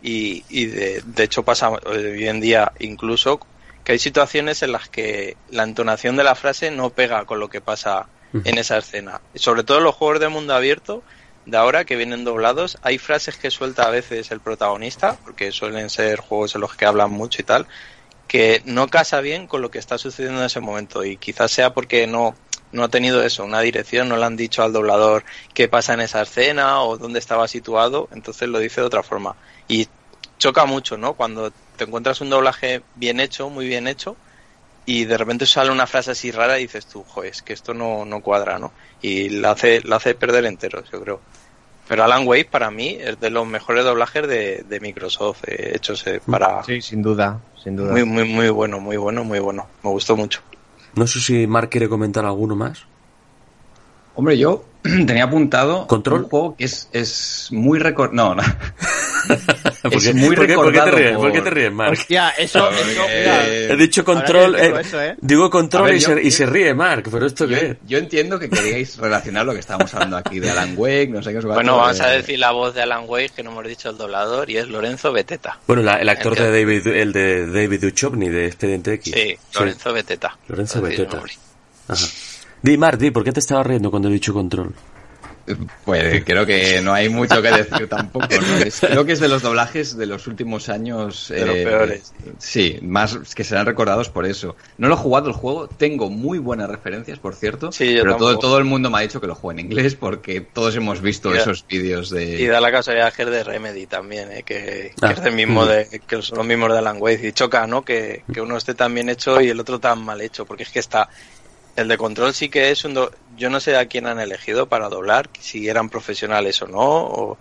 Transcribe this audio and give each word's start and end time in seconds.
y, 0.00 0.44
y 0.48 0.66
de, 0.66 1.02
de 1.04 1.24
hecho 1.24 1.42
pasa 1.42 1.70
hoy 1.70 2.28
en 2.28 2.40
día 2.40 2.70
incluso 2.78 3.40
que 3.82 3.90
hay 3.90 3.98
situaciones 3.98 4.62
en 4.62 4.70
las 4.70 4.88
que 4.88 5.36
la 5.50 5.64
entonación 5.64 6.14
de 6.14 6.22
la 6.22 6.36
frase 6.36 6.70
no 6.70 6.90
pega 6.90 7.24
con 7.24 7.40
lo 7.40 7.48
que 7.48 7.60
pasa 7.60 8.06
en 8.44 8.58
esa 8.58 8.78
escena. 8.78 9.22
Sobre 9.34 9.64
todo 9.64 9.78
en 9.78 9.84
los 9.84 9.96
juegos 9.96 10.20
de 10.20 10.28
mundo 10.28 10.54
abierto 10.54 11.02
de 11.46 11.56
ahora 11.56 11.84
que 11.84 11.96
vienen 11.96 12.22
doblados, 12.22 12.78
hay 12.82 12.98
frases 12.98 13.38
que 13.38 13.50
suelta 13.50 13.88
a 13.88 13.90
veces 13.90 14.30
el 14.30 14.38
protagonista, 14.38 15.16
porque 15.24 15.50
suelen 15.50 15.90
ser 15.90 16.20
juegos 16.20 16.54
en 16.54 16.60
los 16.60 16.76
que 16.76 16.86
hablan 16.86 17.10
mucho 17.10 17.42
y 17.42 17.44
tal, 17.44 17.66
que 18.28 18.62
no 18.66 18.86
casa 18.86 19.20
bien 19.20 19.48
con 19.48 19.62
lo 19.62 19.72
que 19.72 19.80
está 19.80 19.98
sucediendo 19.98 20.38
en 20.38 20.46
ese 20.46 20.60
momento 20.60 21.02
y 21.02 21.16
quizás 21.16 21.50
sea 21.50 21.74
porque 21.74 22.06
no 22.06 22.36
no 22.72 22.84
ha 22.84 22.88
tenido 22.88 23.22
eso, 23.22 23.44
una 23.44 23.60
dirección, 23.60 24.08
no 24.08 24.16
le 24.16 24.24
han 24.24 24.36
dicho 24.36 24.62
al 24.62 24.72
doblador 24.72 25.24
qué 25.54 25.68
pasa 25.68 25.94
en 25.94 26.00
esa 26.00 26.22
escena 26.22 26.82
o 26.82 26.96
dónde 26.98 27.18
estaba 27.18 27.48
situado, 27.48 28.08
entonces 28.12 28.48
lo 28.48 28.58
dice 28.58 28.80
de 28.80 28.86
otra 28.86 29.02
forma. 29.02 29.36
Y 29.68 29.88
choca 30.38 30.64
mucho, 30.64 30.96
¿no? 30.96 31.14
Cuando 31.14 31.52
te 31.76 31.84
encuentras 31.84 32.20
un 32.20 32.30
doblaje 32.30 32.82
bien 32.94 33.20
hecho, 33.20 33.50
muy 33.50 33.66
bien 33.66 33.88
hecho, 33.88 34.16
y 34.86 35.04
de 35.04 35.18
repente 35.18 35.46
sale 35.46 35.70
una 35.70 35.86
frase 35.86 36.12
así 36.12 36.30
rara 36.30 36.58
y 36.58 36.62
dices 36.62 36.86
tú, 36.86 37.04
joder, 37.04 37.30
es 37.30 37.42
que 37.42 37.52
esto 37.52 37.74
no, 37.74 38.04
no 38.04 38.20
cuadra, 38.22 38.58
¿no? 38.58 38.72
Y 39.02 39.28
la 39.28 39.50
hace, 39.50 39.82
la 39.82 39.96
hace 39.96 40.14
perder 40.14 40.46
enteros, 40.46 40.90
yo 40.90 41.00
creo. 41.00 41.20
Pero 41.88 42.04
Alan 42.04 42.26
Wake 42.26 42.50
para 42.50 42.70
mí 42.70 42.98
es 43.00 43.18
de 43.18 43.30
los 43.30 43.46
mejores 43.46 43.84
doblajes 43.84 44.26
de, 44.28 44.64
de 44.68 44.80
Microsoft 44.80 45.44
eh, 45.46 45.72
hechos 45.74 46.06
eh, 46.06 46.20
para... 46.30 46.62
Sí, 46.64 46.82
sin 46.82 47.02
duda, 47.02 47.40
sin 47.62 47.76
duda. 47.76 47.92
Muy, 47.92 48.04
muy, 48.04 48.24
muy 48.24 48.48
bueno, 48.50 48.78
muy 48.78 48.96
bueno, 48.98 49.24
muy 49.24 49.38
bueno. 49.38 49.66
Me 49.82 49.90
gustó 49.90 50.16
mucho. 50.16 50.40
No 50.94 51.06
sé 51.06 51.20
si 51.20 51.46
Mark 51.46 51.70
quiere 51.70 51.88
comentar 51.88 52.24
alguno 52.24 52.56
más. 52.56 52.84
Hombre, 54.14 54.36
yo 54.36 54.64
tenía 54.82 55.24
apuntado 55.24 55.86
¿Control? 55.86 56.24
un 56.24 56.28
juego 56.28 56.56
que 56.56 56.64
es, 56.64 56.88
es 56.92 57.48
muy 57.52 57.78
recor... 57.78 58.12
No, 58.12 58.34
no. 58.34 58.42
¿Por 59.82 59.94
Es 59.94 60.04
qué- 60.04 60.14
muy 60.14 60.34
por 60.36 60.46
qué- 60.46 60.54
por 60.54 60.66
qué 60.72 60.78
te 60.78 60.84
recordado 60.84 60.96
ríes? 60.96 61.12
por- 61.12 61.20
¿Por 61.22 61.32
qué 61.32 61.40
te 61.42 61.50
ríes, 61.50 61.72
Mark? 61.72 61.92
Hostia, 61.92 62.28
eso, 62.30 62.70
eso, 62.70 63.00
Eh, 63.08 63.68
He 63.70 63.76
dicho 63.76 64.04
control, 64.04 64.52
decirlo 64.52 64.78
eh, 64.78 64.80
eso, 64.80 65.02
¿eh? 65.02 65.16
digo 65.20 65.50
control 65.50 65.82
A 65.82 65.86
ver, 65.86 65.94
y, 65.96 65.98
yo- 66.00 66.14
se, 66.14 66.22
y 66.22 66.30
se 66.30 66.46
ríe 66.46 66.74
Mark, 66.74 67.04
pero 67.10 67.26
esto 67.26 67.46
yo, 67.46 67.58
qué 67.58 67.66
es? 67.66 67.76
yo 67.86 67.98
entiendo 67.98 68.38
que 68.38 68.50
queríais 68.50 68.96
relacionar 68.96 69.46
lo 69.46 69.52
que 69.54 69.60
estábamos 69.60 69.92
hablando 69.94 70.16
aquí 70.16 70.40
de 70.40 70.50
Alan 70.50 70.74
Wake, 70.76 71.08
no 71.08 71.22
sé 71.22 71.30
qué 71.32 71.38
os 71.38 71.44
Bueno, 71.44 71.76
vamos 71.76 72.00
a 72.00 72.08
decir 72.08 72.38
la 72.38 72.50
voz 72.50 72.74
de 72.74 72.82
Alan 72.82 73.04
Wake, 73.06 73.30
que 73.36 73.42
no 73.42 73.50
hemos 73.52 73.66
dicho 73.68 73.90
el 73.90 73.96
doblador, 73.98 74.50
y 74.50 74.56
es 74.56 74.68
Lorenzo 74.68 75.12
Beteta. 75.12 75.58
Bueno, 75.66 75.82
la- 75.82 75.96
el 75.96 76.08
actor 76.08 76.34
de. 76.36 76.50
David, 76.50 76.86
el 76.88 77.12
de 77.12 77.46
David 77.46 77.80
Duchovny 77.82 78.28
de 78.28 78.46
Expediente 78.46 78.94
X. 78.94 79.14
Sí, 79.14 79.36
Lorenzo 79.54 79.92
Beteta. 79.92 80.36
Lorenzo 80.48 80.80
Beteta. 80.82 81.22
Ajá. 81.88 82.06
Di, 82.60 82.76
Mark, 82.76 82.98
di, 82.98 83.10
¿por 83.12 83.22
qué 83.22 83.32
te 83.32 83.40
estabas 83.40 83.66
riendo 83.66 83.90
cuando 83.90 84.08
he 84.08 84.12
dicho 84.12 84.32
control? 84.34 84.74
Pues 85.84 86.24
creo 86.24 86.44
que 86.46 86.80
no 86.82 86.92
hay 86.92 87.08
mucho 87.08 87.40
que 87.42 87.50
decir 87.50 87.88
tampoco. 87.88 88.26
¿no? 88.28 88.56
Es- 88.58 88.80
creo 88.80 89.04
que 89.04 89.12
es 89.12 89.20
de 89.20 89.28
los 89.28 89.42
doblajes 89.42 89.96
de 89.96 90.06
los 90.06 90.26
últimos 90.26 90.68
años. 90.68 91.28
De 91.28 91.44
los 91.46 91.54
peores. 91.56 92.12
Sí, 92.38 92.78
más 92.82 93.16
que 93.34 93.44
serán 93.44 93.66
recordados 93.66 94.08
por 94.08 94.26
eso. 94.26 94.56
No 94.76 94.88
lo 94.88 94.94
he 94.94 94.96
jugado 94.98 95.28
el 95.28 95.34
juego, 95.34 95.68
tengo 95.68 96.10
muy 96.10 96.38
buenas 96.38 96.68
referencias, 96.68 97.18
por 97.18 97.34
cierto. 97.34 97.72
Sí, 97.72 97.94
yo 97.94 98.02
pero 98.02 98.16
todo, 98.38 98.58
el 98.58 98.64
mundo 98.64 98.90
me 98.90 98.98
ha 98.98 99.00
dicho 99.02 99.20
que 99.20 99.26
lo 99.26 99.34
juegue 99.34 99.60
en 99.60 99.66
inglés 99.66 99.94
porque 99.94 100.40
todos 100.40 100.74
hemos 100.76 101.00
visto 101.00 101.34
esos 101.34 101.64
vídeos 101.66 102.10
de. 102.10 102.40
Y 102.40 102.46
da 102.46 102.60
la 102.60 102.70
casualidad 102.72 103.12
que 103.12 103.22
es 103.22 103.30
de 103.30 103.44
Remedy 103.44 103.86
también, 103.86 104.30
¿eh? 104.32 104.42
que, 104.42 104.92
que 104.98 105.06
Ah. 105.06 105.12
es 105.12 105.22
del 105.22 105.34
mismo 105.34 105.64
de, 105.66 106.00
que 106.06 106.22
son 106.22 106.38
los 106.38 106.46
mismos 106.46 106.72
de 106.72 106.78
Alan 106.78 106.96
Wake. 107.00 107.28
Y 107.28 107.32
choca, 107.32 107.66
¿no? 107.66 107.82
Que, 107.84 108.24
que 108.32 108.40
uno 108.40 108.56
esté 108.56 108.74
tan 108.74 108.94
bien 108.94 109.08
hecho 109.08 109.40
y 109.40 109.48
el 109.48 109.60
otro 109.60 109.78
tan 109.78 110.02
mal 110.04 110.20
hecho, 110.20 110.44
porque 110.44 110.62
es 110.64 110.70
que 110.70 110.78
está... 110.80 111.08
El 111.78 111.86
de 111.86 111.96
Control 111.96 112.34
sí 112.34 112.48
que 112.48 112.70
es 112.72 112.84
un... 112.84 112.94
do- 112.94 113.10
Yo 113.36 113.50
no 113.50 113.60
sé 113.60 113.76
a 113.76 113.86
quién 113.86 114.06
han 114.08 114.18
elegido 114.18 114.68
para 114.68 114.88
doblar, 114.88 115.30
si 115.40 115.68
eran 115.68 115.88
profesionales 115.90 116.60
o 116.62 116.66
no, 116.66 116.80
o- 116.82 117.38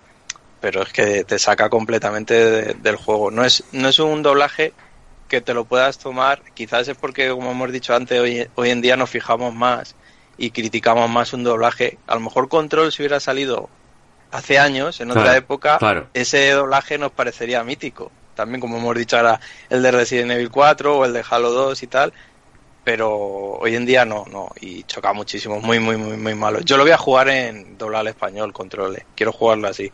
pero 0.60 0.84
es 0.84 0.94
que 0.94 1.24
te 1.24 1.40
saca 1.40 1.70
completamente 1.70 2.34
de- 2.36 2.74
del 2.76 2.98
juego. 2.98 3.32
No 3.32 3.44
es, 3.44 3.64
no 3.72 3.90
es 3.90 3.98
un 4.00 4.22
doblaje 4.22 4.74
que 5.28 5.42
te 5.42 5.56
lo 5.56 5.66
puedas 5.66 5.98
tomar, 5.98 6.44
quizás 6.54 6.88
es 6.88 6.96
porque, 6.98 7.30
como 7.30 7.52
hemos 7.52 7.72
dicho 7.72 7.96
antes, 7.96 8.20
hoy, 8.20 8.48
hoy 8.56 8.70
en 8.70 8.82
día 8.82 8.96
nos 8.96 9.10
fijamos 9.10 9.56
más 9.56 9.96
y 10.38 10.52
criticamos 10.52 11.10
más 11.10 11.34
un 11.34 11.44
doblaje. 11.44 11.98
A 12.08 12.14
lo 12.14 12.22
mejor 12.22 12.48
Control 12.48 12.92
si 12.92 13.02
hubiera 13.02 13.20
salido 13.20 13.70
hace 14.32 14.60
años, 14.60 15.00
en 15.02 15.10
otra 15.10 15.24
Claro, 15.24 15.38
época, 15.40 15.78
claro. 15.80 16.08
ese 16.14 16.52
doblaje 16.52 16.98
nos 17.00 17.12
parecería 17.12 17.64
mítico. 17.64 18.12
También, 18.36 18.62
como 18.62 18.78
hemos 18.78 18.96
dicho 18.96 19.18
ahora, 19.18 19.40
el 19.70 19.82
de 19.82 19.90
Resident 19.92 20.30
Evil 20.32 20.52
4 20.52 20.96
o 21.00 21.06
el 21.06 21.14
de 21.14 21.24
Halo 21.28 21.50
2 21.52 21.82
y 21.82 21.88
tal. 21.88 22.14
Pero 22.88 23.10
hoy 23.60 23.76
en 23.76 23.86
día 23.86 24.06
no, 24.06 24.24
no. 24.32 24.50
Y 24.62 24.84
choca 24.84 25.12
muchísimo. 25.12 25.60
Muy, 25.60 25.78
muy, 25.78 25.98
muy, 25.98 26.16
muy 26.16 26.36
malo. 26.36 26.62
Yo 26.62 26.78
lo 26.78 26.84
voy 26.84 26.94
a 26.94 26.98
jugar 26.98 27.28
en 27.28 27.78
doble 27.78 27.98
al 27.98 28.08
español, 28.08 28.54
controle. 28.54 29.06
Quiero 29.14 29.34
jugarlo 29.34 29.68
así. 29.68 29.92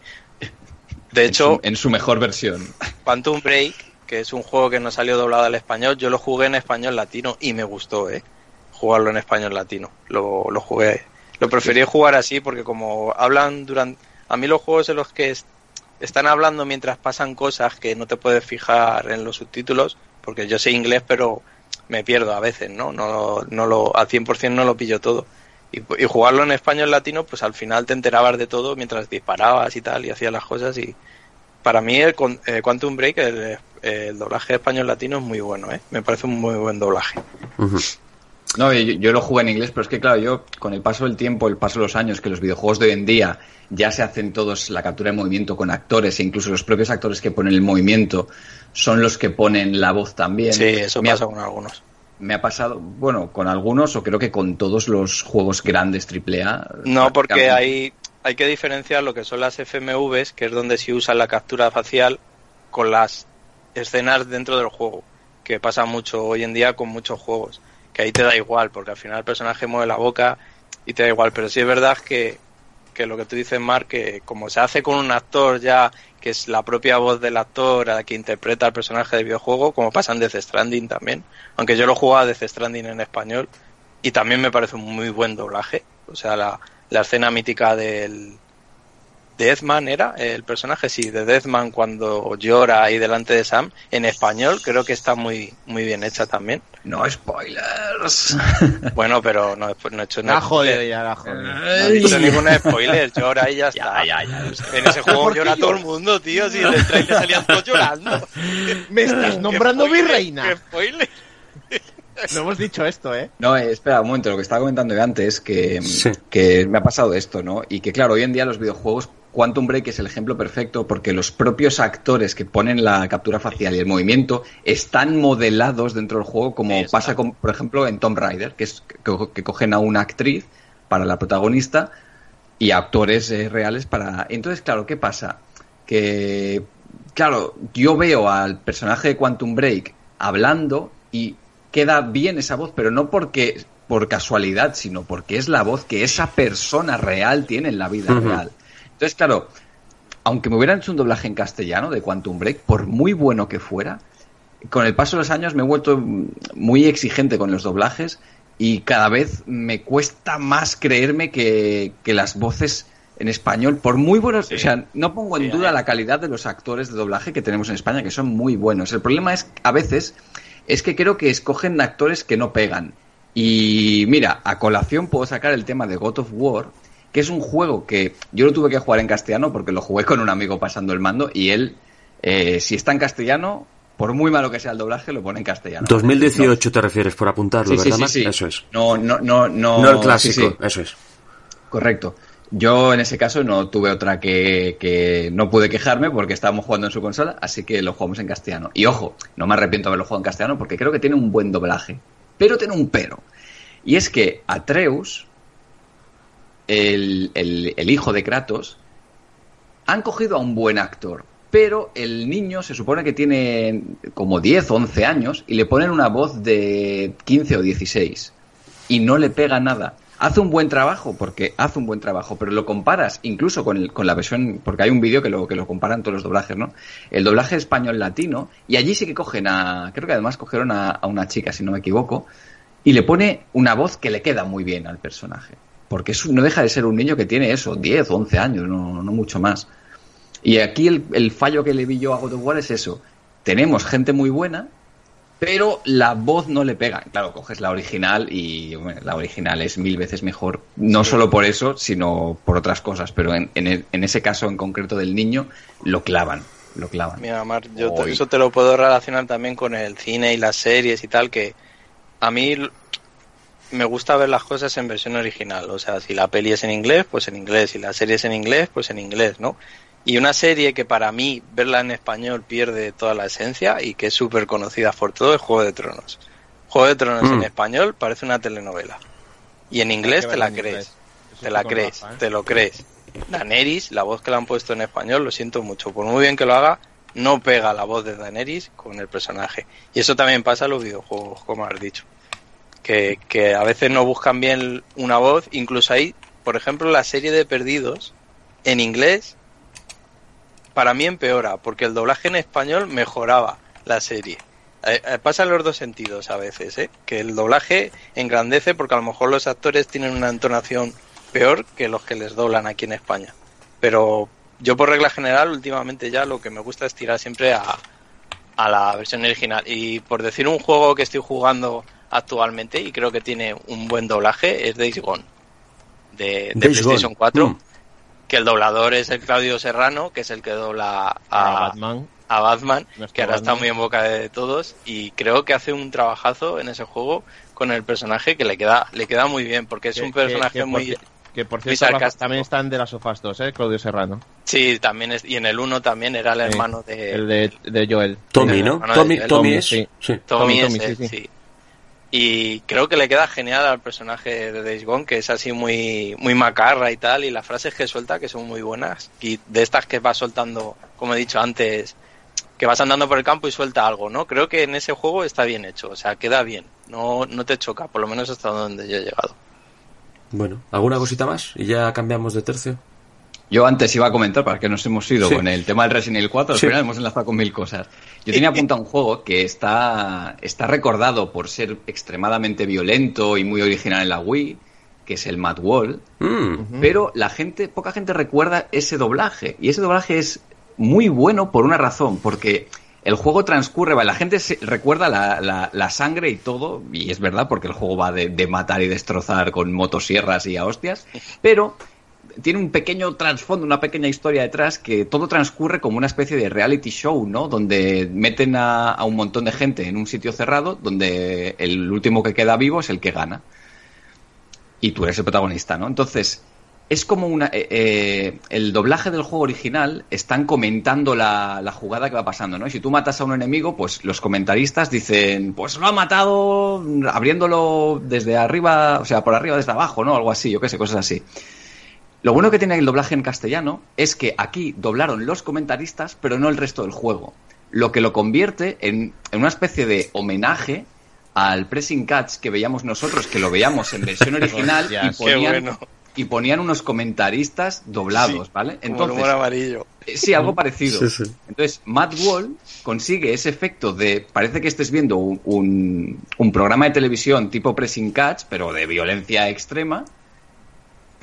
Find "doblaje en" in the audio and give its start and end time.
150.98-151.34, 301.94-302.36, 432.86-433.22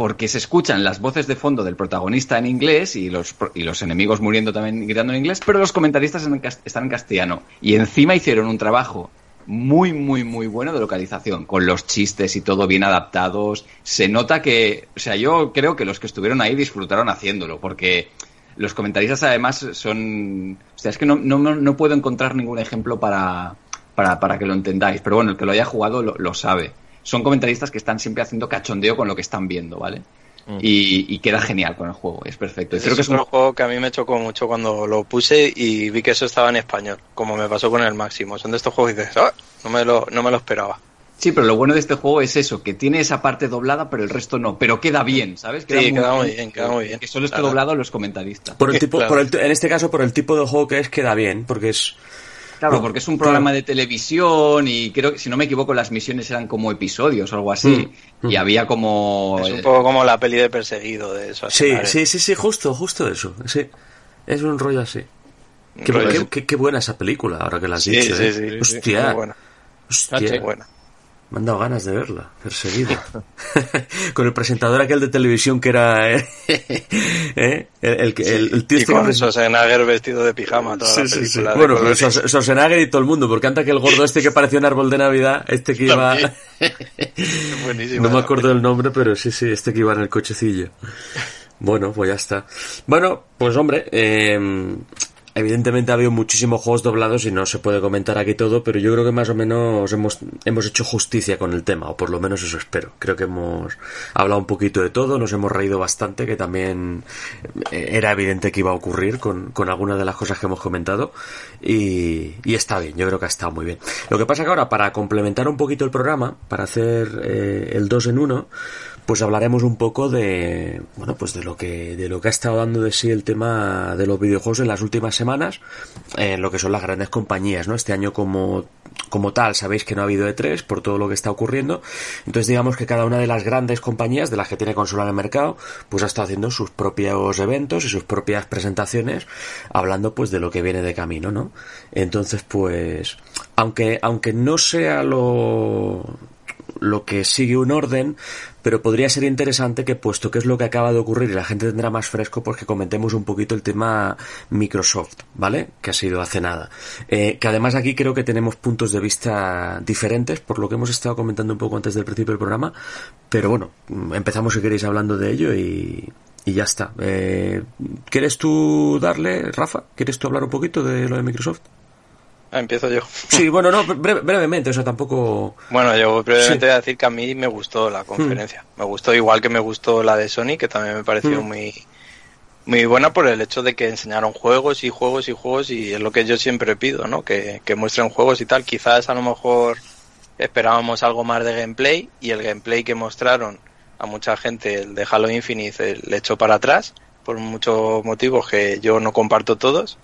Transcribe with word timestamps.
porque 0.01 0.29
se 0.29 0.39
escuchan 0.39 0.83
las 0.83 0.99
voces 0.99 1.27
de 1.27 1.37
fondo 1.37 1.63
del 1.63 1.77
protagonista 1.77 2.39
en 2.39 2.47
inglés 2.47 2.97
y 2.97 3.11
los, 3.11 3.35
y 3.53 3.65
los 3.65 3.83
enemigos 3.83 4.23
muriendo 4.23 4.51
también 4.51 4.87
gritando 4.87 5.13
en 5.13 5.19
inglés, 5.19 5.43
pero 5.45 5.59
los 5.59 5.73
comentaristas 5.73 6.25
en 6.25 6.41
están 6.65 6.85
en 6.85 6.89
castellano. 6.89 7.43
Y 7.61 7.75
encima 7.75 8.15
hicieron 8.15 8.47
un 8.47 8.57
trabajo 8.57 9.11
muy, 9.45 9.93
muy, 9.93 10.25
muy 10.25 10.47
bueno 10.47 10.73
de 10.73 10.81
localización, 10.81 11.45
con 11.45 11.67
los 11.67 11.87
chistes 11.87 12.35
y 12.35 12.41
todo 12.41 12.67
bien 12.67 12.83
adaptados. 12.83 13.67
Se 13.83 14.09
nota 14.09 14.41
que, 14.41 14.89
o 14.97 14.99
sea, 14.99 15.17
yo 15.17 15.53
creo 15.53 15.77
que 15.77 15.85
los 15.85 16.01
que 16.01 16.07
estuvieron 16.07 16.41
ahí 16.41 16.55
disfrutaron 16.55 17.11
haciéndolo, 17.11 17.61
porque 17.61 18.09
los 18.57 18.73
comentaristas 18.73 19.23
además 19.25 19.67
son... 19.73 20.57
O 20.77 20.79
sea, 20.79 20.93
es 20.93 20.97
que 20.97 21.05
no, 21.05 21.17
no, 21.17 21.37
no 21.37 21.77
puedo 21.77 21.95
encontrar 21.95 22.35
ningún 22.35 22.59
ejemplo 22.59 22.99
para, 22.99 23.55
para, 23.95 24.19
para 24.19 24.39
que 24.39 24.47
lo 24.47 24.55
entendáis, 24.55 25.03
pero 25.03 25.17
bueno, 25.17 25.33
el 25.33 25.37
que 25.37 25.45
lo 25.45 25.53
haya 25.53 25.67
jugado 25.67 26.03
lo, 26.03 26.15
lo 26.17 26.33
sabe. 26.33 26.73
Son 27.11 27.25
comentaristas 27.25 27.73
que 27.73 27.79
están 27.79 27.99
siempre 27.99 28.23
haciendo 28.23 28.49
cachondeo 28.49 28.97
con 28.97 29.09
lo 29.09 29.17
que 29.17 29.23
están 29.23 29.49
viendo, 29.49 29.79
¿vale? 29.81 30.01
Y, 30.61 31.07
y 31.13 31.19
queda 31.19 31.41
genial 31.41 31.77
con 31.77 31.89
el 31.89 31.93
juego, 31.93 32.23
es 32.25 32.37
perfecto. 32.37 32.77
Creo 32.81 32.95
que 32.95 33.01
es 33.03 33.09
un 33.09 33.19
juego 33.19 33.53
que 33.53 33.65
a 33.65 33.69
mí 33.69 33.79
me 33.81 33.91
chocó 33.91 34.17
mucho 34.19 34.47
cuando 34.47 34.87
lo 34.87 35.03
puse 35.03 35.53
y 35.55 35.91
vi 35.91 36.03
que 36.03 36.13
eso 36.13 36.27
estaba 36.27 36.51
en 36.51 36.57
español, 36.57 36.99
como 37.15 37.37
me 37.37 37.49
pasó 37.49 37.69
con 37.69 37.83
el 37.83 37.95
Máximo. 37.95 38.39
Son 38.39 38.53
de 38.53 38.57
estos 38.59 38.73
juegos 38.73 38.95
que 38.95 39.01
dices, 39.01 39.17
"Ah, 39.17 39.33
no, 39.65 39.71
me 39.71 39.85
lo, 39.85 40.07
no 40.13 40.23
me 40.23 40.31
lo 40.31 40.37
esperaba. 40.37 40.79
Sí, 41.19 41.33
pero 41.33 41.47
lo 41.47 41.55
bueno 41.57 41.75
de 41.75 41.81
este 41.81 41.95
juego 41.97 42.21
es 42.23 42.35
eso, 42.37 42.63
que 42.63 42.75
tiene 42.75 42.99
esa 43.01 43.21
parte 43.21 43.47
doblada, 43.49 43.91
pero 43.91 44.03
el 44.03 44.09
resto 44.09 44.39
no. 44.39 44.57
Pero 44.59 44.81
queda 44.81 45.03
bien, 45.03 45.37
¿sabes? 45.37 45.65
Sí, 45.69 45.93
queda 45.93 46.15
muy 46.15 46.31
bien, 46.31 46.51
queda 46.53 46.69
muy 46.69 46.85
bien. 46.87 46.99
Que 46.99 47.07
solo 47.07 47.29
Claro. 47.29 47.49
doblado 47.49 47.75
los 47.75 47.91
comentaristas. 47.91 48.55
Por 48.57 48.71
el 48.73 48.79
tipo, 48.81 48.97
Claro. 48.99 49.09
por 49.11 49.19
el, 49.21 49.35
en 49.45 49.51
este 49.51 49.69
caso, 49.69 49.91
por 49.91 50.01
el 50.03 50.13
tipo 50.15 50.35
de 50.39 50.47
juego 50.47 50.67
que 50.67 50.79
es, 50.79 50.89
queda 50.89 51.15
bien, 51.15 51.45
porque 51.45 51.69
es. 51.71 51.95
Claro, 52.61 52.81
porque 52.83 52.99
es 53.01 53.09
un 53.09 53.19
programa 53.19 53.53
de 53.53 53.63
televisión 53.63 54.69
y 54.69 54.91
creo 54.93 55.13
que, 55.15 55.19
si 55.19 55.29
no 55.31 55.37
me 55.37 55.47
equivoco, 55.47 55.75
las 55.75 55.91
misiones 55.91 56.31
eran 56.31 56.47
como 56.47 56.71
episodios 56.71 57.33
o 57.33 57.37
algo 57.37 57.51
así. 57.51 57.91
Mm. 58.23 58.31
Y 58.31 58.37
había 58.37 58.67
como... 58.67 59.41
Es 59.43 59.51
un 59.53 59.63
poco 59.63 59.83
como 59.83 60.05
la 60.05 60.21
peli 60.21 60.37
de 60.37 60.51
perseguido 60.51 61.13
de 61.15 61.31
eso. 61.31 61.49
Sí, 61.51 61.73
sí, 61.85 62.05
sí, 62.07 62.19
sí, 62.19 62.35
justo, 62.35 62.73
justo 62.75 63.09
eso. 63.09 63.35
Sí. 63.47 63.67
Es 64.27 64.43
un 64.43 64.59
rollo 64.59 64.81
así. 64.83 65.01
Qué, 65.85 65.93
qué- 65.93 66.27
qué- 66.31 66.47
qué 66.47 66.57
buena 66.57 66.79
esa 66.81 66.99
película, 66.99 67.39
ahora 67.39 67.59
que 67.59 67.67
la 67.67 67.77
has 67.77 67.83
Sí, 67.83 67.93
dicho. 67.93 68.15
sí, 68.15 68.25
¿eh? 68.25 68.33
sí, 68.33 68.51
sí, 68.51 68.59
Hostia, 68.77 69.05
muy 69.07 69.15
buena. 69.15 69.37
hostia. 69.89 70.21
Muy 70.21 70.39
buena. 70.41 70.69
Me 71.31 71.39
han 71.39 71.45
dado 71.45 71.59
ganas 71.61 71.85
de 71.85 71.93
verla, 71.93 72.29
perseguida. 72.43 73.05
con 74.15 74.27
el 74.27 74.33
presentador 74.33 74.81
aquel 74.81 74.99
de 74.99 75.07
televisión 75.09 75.61
que 75.61 75.69
era. 75.69 76.13
¿eh? 76.13 76.29
¿Eh? 77.37 77.69
El, 77.81 78.01
el, 78.01 78.15
que- 78.15 78.23
el, 78.37 78.53
el 78.53 78.67
tío 78.67 78.79
y 78.79 78.81
este 78.81 78.93
con 78.93 79.13
Schwarzenegger 79.15 79.85
vestido 79.87 80.25
de 80.25 80.35
pijama 80.35 80.77
toda 80.77 80.91
Sí, 80.93 81.01
la 81.03 81.07
sí, 81.09 81.15
sí. 81.27 81.39
película. 81.39 81.55
Bueno, 81.55 81.77
pero 81.81 81.95
Schwarzenegger 81.95 82.81
y 82.81 82.91
todo 82.91 83.01
el 83.03 83.07
mundo, 83.07 83.29
porque 83.29 83.47
anda 83.47 83.63
que 83.65 83.71
el 83.71 83.79
gordo 83.79 84.03
este 84.05 84.23
que 84.23 84.33
parecía 84.33 84.59
un 84.59 84.65
árbol 84.65 84.91
de 84.91 84.99
Navidad, 84.99 85.45
este 85.47 85.75
que 85.77 85.85
iba. 85.85 86.17
Buenísima 87.65 88.09
no 88.09 88.15
me 88.15 88.21
acuerdo 88.21 88.49
del 88.49 88.61
nombre, 88.61 88.91
pero 88.91 89.15
sí, 89.15 89.31
sí, 89.31 89.51
este 89.51 89.73
que 89.73 89.79
iba 89.81 89.93
en 89.93 90.01
el 90.01 90.09
cochecillo. 90.09 90.71
Bueno, 91.61 91.93
pues 91.93 92.09
ya 92.09 92.15
está. 92.17 92.47
Bueno, 92.87 93.25
pues 93.39 93.55
hombre, 93.57 93.87
eh, 93.93 94.39
evidentemente 95.35 95.93
ha 95.93 95.95
habido 95.95 96.11
muchísimos 96.11 96.61
juegos 96.61 96.83
doblados 96.83 97.25
y 97.25 97.31
no 97.31 97.47
se 97.47 97.59
puede 97.59 97.81
comentar 97.81 98.19
aquí 98.19 98.35
todo, 98.35 98.63
pero 98.63 98.79
yo 98.79 98.93
creo 98.93 99.05
que 99.05 99.13
más 99.13 99.29
o 99.29 99.35
menos 99.35 99.93
hemos, 99.93 100.19
hemos 100.45 100.67
hecho 100.67 100.85
justicia 100.85 101.39
con 101.39 101.53
el 101.53 101.65
tema, 101.65 101.89
o 101.89 101.97
por 101.97 102.11
lo 102.11 102.21
menos 102.21 102.43
eso 102.43 102.59
espero. 102.59 102.93
Creo 102.99 103.17
que 103.17 103.25
hemos 103.25 103.77
hablado 104.15 104.39
un 104.39 104.47
poquito 104.47 104.83
de 104.83 104.91
todo, 104.91 105.19
nos 105.19 105.33
hemos 105.33 105.53
reído 105.53 105.79
bastante, 105.79 106.27
que 106.27 106.37
también 106.37 107.05
eh, 107.71 107.89
era 107.93 108.13
evidente 108.13 108.53
que 108.53 108.61
iba 108.61 108.71
a 108.71 108.75
ocurrir 108.75 109.19
con, 109.19 109.51
con 109.53 109.69
algunas 109.69 109.99
de 109.99 110.05
las 110.05 110.17
cosas 110.17 110.39
que 110.39 110.47
hemos 110.47 110.61
comentado, 110.61 111.13
y, 111.63 112.35
está 112.45 112.79
bien, 112.79 112.97
yo 112.97 113.07
creo 113.07 113.19
que 113.19 113.27
ha 113.27 113.29
estado 113.29 113.53
muy 113.53 113.65
bien. 113.65 113.79
Lo 114.09 114.19
que 114.19 114.27
pasa 114.27 114.45
que 114.45 114.51
ahora, 114.51 114.69
para 114.69 114.93
complementar 114.93 115.49
un 115.49 115.57
poquito 115.57 115.85
el 115.85 115.91
programa, 115.91 116.37
para 116.49 116.65
hacer 116.65 117.21
eh, 117.23 117.73
el 117.75 117.89
2 117.89 118.07
en 118.07 118.19
1, 118.19 118.49
pues 119.11 119.23
hablaremos 119.23 119.65
un 119.65 119.75
poco 119.75 120.09
de 120.09 120.83
bueno 120.95 121.17
pues 121.17 121.35
de 121.35 121.43
lo 121.43 121.57
que 121.57 121.97
de 121.97 122.09
lo 122.09 122.21
que 122.21 122.29
ha 122.29 122.31
estado 122.31 122.59
dando 122.59 122.81
de 122.81 122.93
sí 122.93 123.11
el 123.11 123.25
tema 123.25 123.97
de 123.97 124.07
los 124.07 124.21
videojuegos 124.21 124.61
en 124.61 124.69
las 124.69 124.83
últimas 124.83 125.17
semanas 125.17 125.61
en 126.17 126.41
lo 126.41 126.53
que 126.53 126.61
son 126.61 126.71
las 126.71 126.83
grandes 126.83 127.09
compañías 127.09 127.67
no 127.67 127.75
este 127.75 127.93
año 127.93 128.13
como 128.13 128.67
como 129.09 129.33
tal 129.33 129.57
sabéis 129.57 129.85
que 129.85 129.97
no 129.97 130.03
ha 130.03 130.05
habido 130.05 130.29
E3 130.29 130.65
por 130.65 130.81
todo 130.81 130.97
lo 130.97 131.09
que 131.09 131.15
está 131.15 131.31
ocurriendo. 131.31 131.83
Entonces 132.27 132.47
digamos 132.47 132.77
que 132.77 132.87
cada 132.87 133.05
una 133.05 133.19
de 133.19 133.27
las 133.27 133.43
grandes 133.43 133.81
compañías 133.81 134.31
de 134.31 134.37
las 134.37 134.47
que 134.47 134.57
tiene 134.57 134.75
consola 134.75 135.03
en 135.03 135.09
el 135.09 135.15
mercado 135.15 135.57
pues 135.89 136.05
ha 136.05 136.07
estado 136.07 136.27
haciendo 136.27 136.53
sus 136.53 136.71
propios 136.71 137.39
eventos 137.41 137.85
y 137.85 137.89
sus 137.89 138.05
propias 138.05 138.47
presentaciones 138.47 139.27
hablando 139.73 140.15
pues 140.15 140.31
de 140.31 140.39
lo 140.39 140.53
que 140.53 140.63
viene 140.63 140.83
de 140.83 140.95
camino 140.95 141.33
no 141.33 141.51
entonces 141.91 142.45
pues 142.47 143.17
aunque 143.57 143.99
aunque 144.03 144.33
no 144.33 144.59
sea 144.59 145.03
lo 145.03 146.05
lo 146.79 147.05
que 147.05 147.25
sigue 147.25 147.57
un 147.57 147.71
orden, 147.73 148.17
pero 148.63 148.83
podría 148.83 149.09
ser 149.09 149.25
interesante 149.25 149.85
que 149.85 149.97
puesto 149.97 150.31
que 150.31 150.39
es 150.39 150.45
lo 150.45 150.59
que 150.59 150.65
acaba 150.65 150.93
de 150.93 150.99
ocurrir 150.99 151.31
y 151.31 151.35
la 151.35 151.45
gente 151.45 151.67
tendrá 151.67 151.91
más 151.91 152.09
fresco, 152.09 152.43
pues 152.43 152.57
que 152.57 152.67
comentemos 152.67 153.15
un 153.15 153.25
poquito 153.25 153.55
el 153.55 153.63
tema 153.63 154.17
Microsoft, 154.51 155.15
¿vale? 155.35 155.71
Que 155.81 155.91
ha 155.91 155.95
sido 155.95 156.21
hace 156.21 156.41
nada. 156.41 156.71
Eh, 157.09 157.39
que 157.39 157.49
además 157.49 157.75
aquí 157.75 157.95
creo 157.95 158.15
que 158.15 158.25
tenemos 158.25 158.57
puntos 158.57 158.93
de 158.93 159.01
vista 159.01 159.81
diferentes, 159.85 160.41
por 160.41 160.59
lo 160.59 160.69
que 160.69 160.75
hemos 160.75 160.91
estado 160.91 161.17
comentando 161.17 161.53
un 161.53 161.59
poco 161.59 161.77
antes 161.77 161.95
del 161.95 162.05
principio 162.05 162.33
del 162.33 162.39
programa, 162.39 162.73
pero 163.29 163.51
bueno, 163.51 163.71
empezamos 164.13 164.55
si 164.55 164.61
queréis 164.61 164.85
hablando 164.85 165.17
de 165.17 165.31
ello 165.31 165.55
y, 165.55 166.09
y 166.45 166.53
ya 166.53 166.65
está. 166.65 166.93
Eh, 166.99 167.63
¿Quieres 168.09 168.39
tú 168.39 168.99
darle, 169.01 169.51
Rafa? 169.53 169.85
¿Quieres 169.95 170.19
tú 170.19 170.27
hablar 170.27 170.45
un 170.45 170.51
poquito 170.51 170.83
de 170.83 171.09
lo 171.09 171.17
de 171.17 171.23
Microsoft? 171.23 171.61
Ah, 172.53 172.59
empiezo 172.59 172.89
yo. 172.89 173.01
Sí, 173.29 173.49
bueno, 173.49 173.71
no, 173.71 173.85
breve- 173.85 174.21
brevemente, 174.23 174.71
o 174.71 174.73
sea, 174.73 174.83
tampoco... 174.85 175.55
Bueno, 175.71 175.97
yo 175.97 176.23
brevemente 176.25 176.55
Sí. 176.55 176.67
voy 176.67 176.71
a 176.71 176.77
decir 176.77 176.97
que 176.97 177.07
a 177.07 177.11
mí 177.11 177.35
me 177.35 177.47
gustó 177.47 177.91
la 177.91 178.05
conferencia. 178.05 178.65
Me 178.77 178.85
gustó 178.85 179.15
igual 179.15 179.41
que 179.41 179.49
me 179.49 179.61
gustó 179.61 180.03
la 180.03 180.17
de 180.17 180.29
Sony, 180.29 180.57
que 180.59 180.67
también 180.69 180.97
me 180.97 181.05
pareció 181.05 181.41
Mm. 181.43 181.47
muy 181.47 181.75
muy 182.67 182.85
buena 182.85 183.13
por 183.13 183.27
el 183.27 183.41
hecho 183.41 183.63
de 183.63 183.75
que 183.75 183.89
enseñaron 183.89 184.33
juegos 184.33 184.85
y 184.85 184.91
juegos 184.91 185.29
y 185.29 185.33
juegos 185.33 185.71
y 185.71 185.95
es 185.95 186.01
lo 186.01 186.13
que 186.13 186.25
yo 186.27 186.37
siempre 186.37 186.77
pido, 186.77 187.07
¿no? 187.09 187.23
Que, 187.23 187.63
que 187.65 187.75
muestren 187.75 188.11
juegos 188.11 188.41
y 188.43 188.47
tal. 188.47 188.65
Quizás 188.65 189.09
a 189.09 189.15
lo 189.15 189.23
mejor 189.23 189.79
esperábamos 190.39 191.03
algo 191.03 191.25
más 191.25 191.45
de 191.45 191.55
gameplay 191.55 192.09
y 192.21 192.31
el 192.31 192.43
gameplay 192.43 192.85
que 192.85 192.95
mostraron 192.95 193.59
a 193.99 194.07
mucha 194.07 194.37
gente, 194.37 194.83
el 194.83 194.95
de 194.95 195.07
Halo 195.11 195.31
Infinite, 195.31 195.97
le 196.05 196.17
echó 196.19 196.37
para 196.37 196.57
atrás 196.57 196.95
por 197.25 197.39
muchos 197.39 198.05
motivos 198.05 198.49
que 198.49 198.79
yo 198.81 199.01
no 199.01 199.13
comparto 199.13 199.57
todos. 199.57 199.99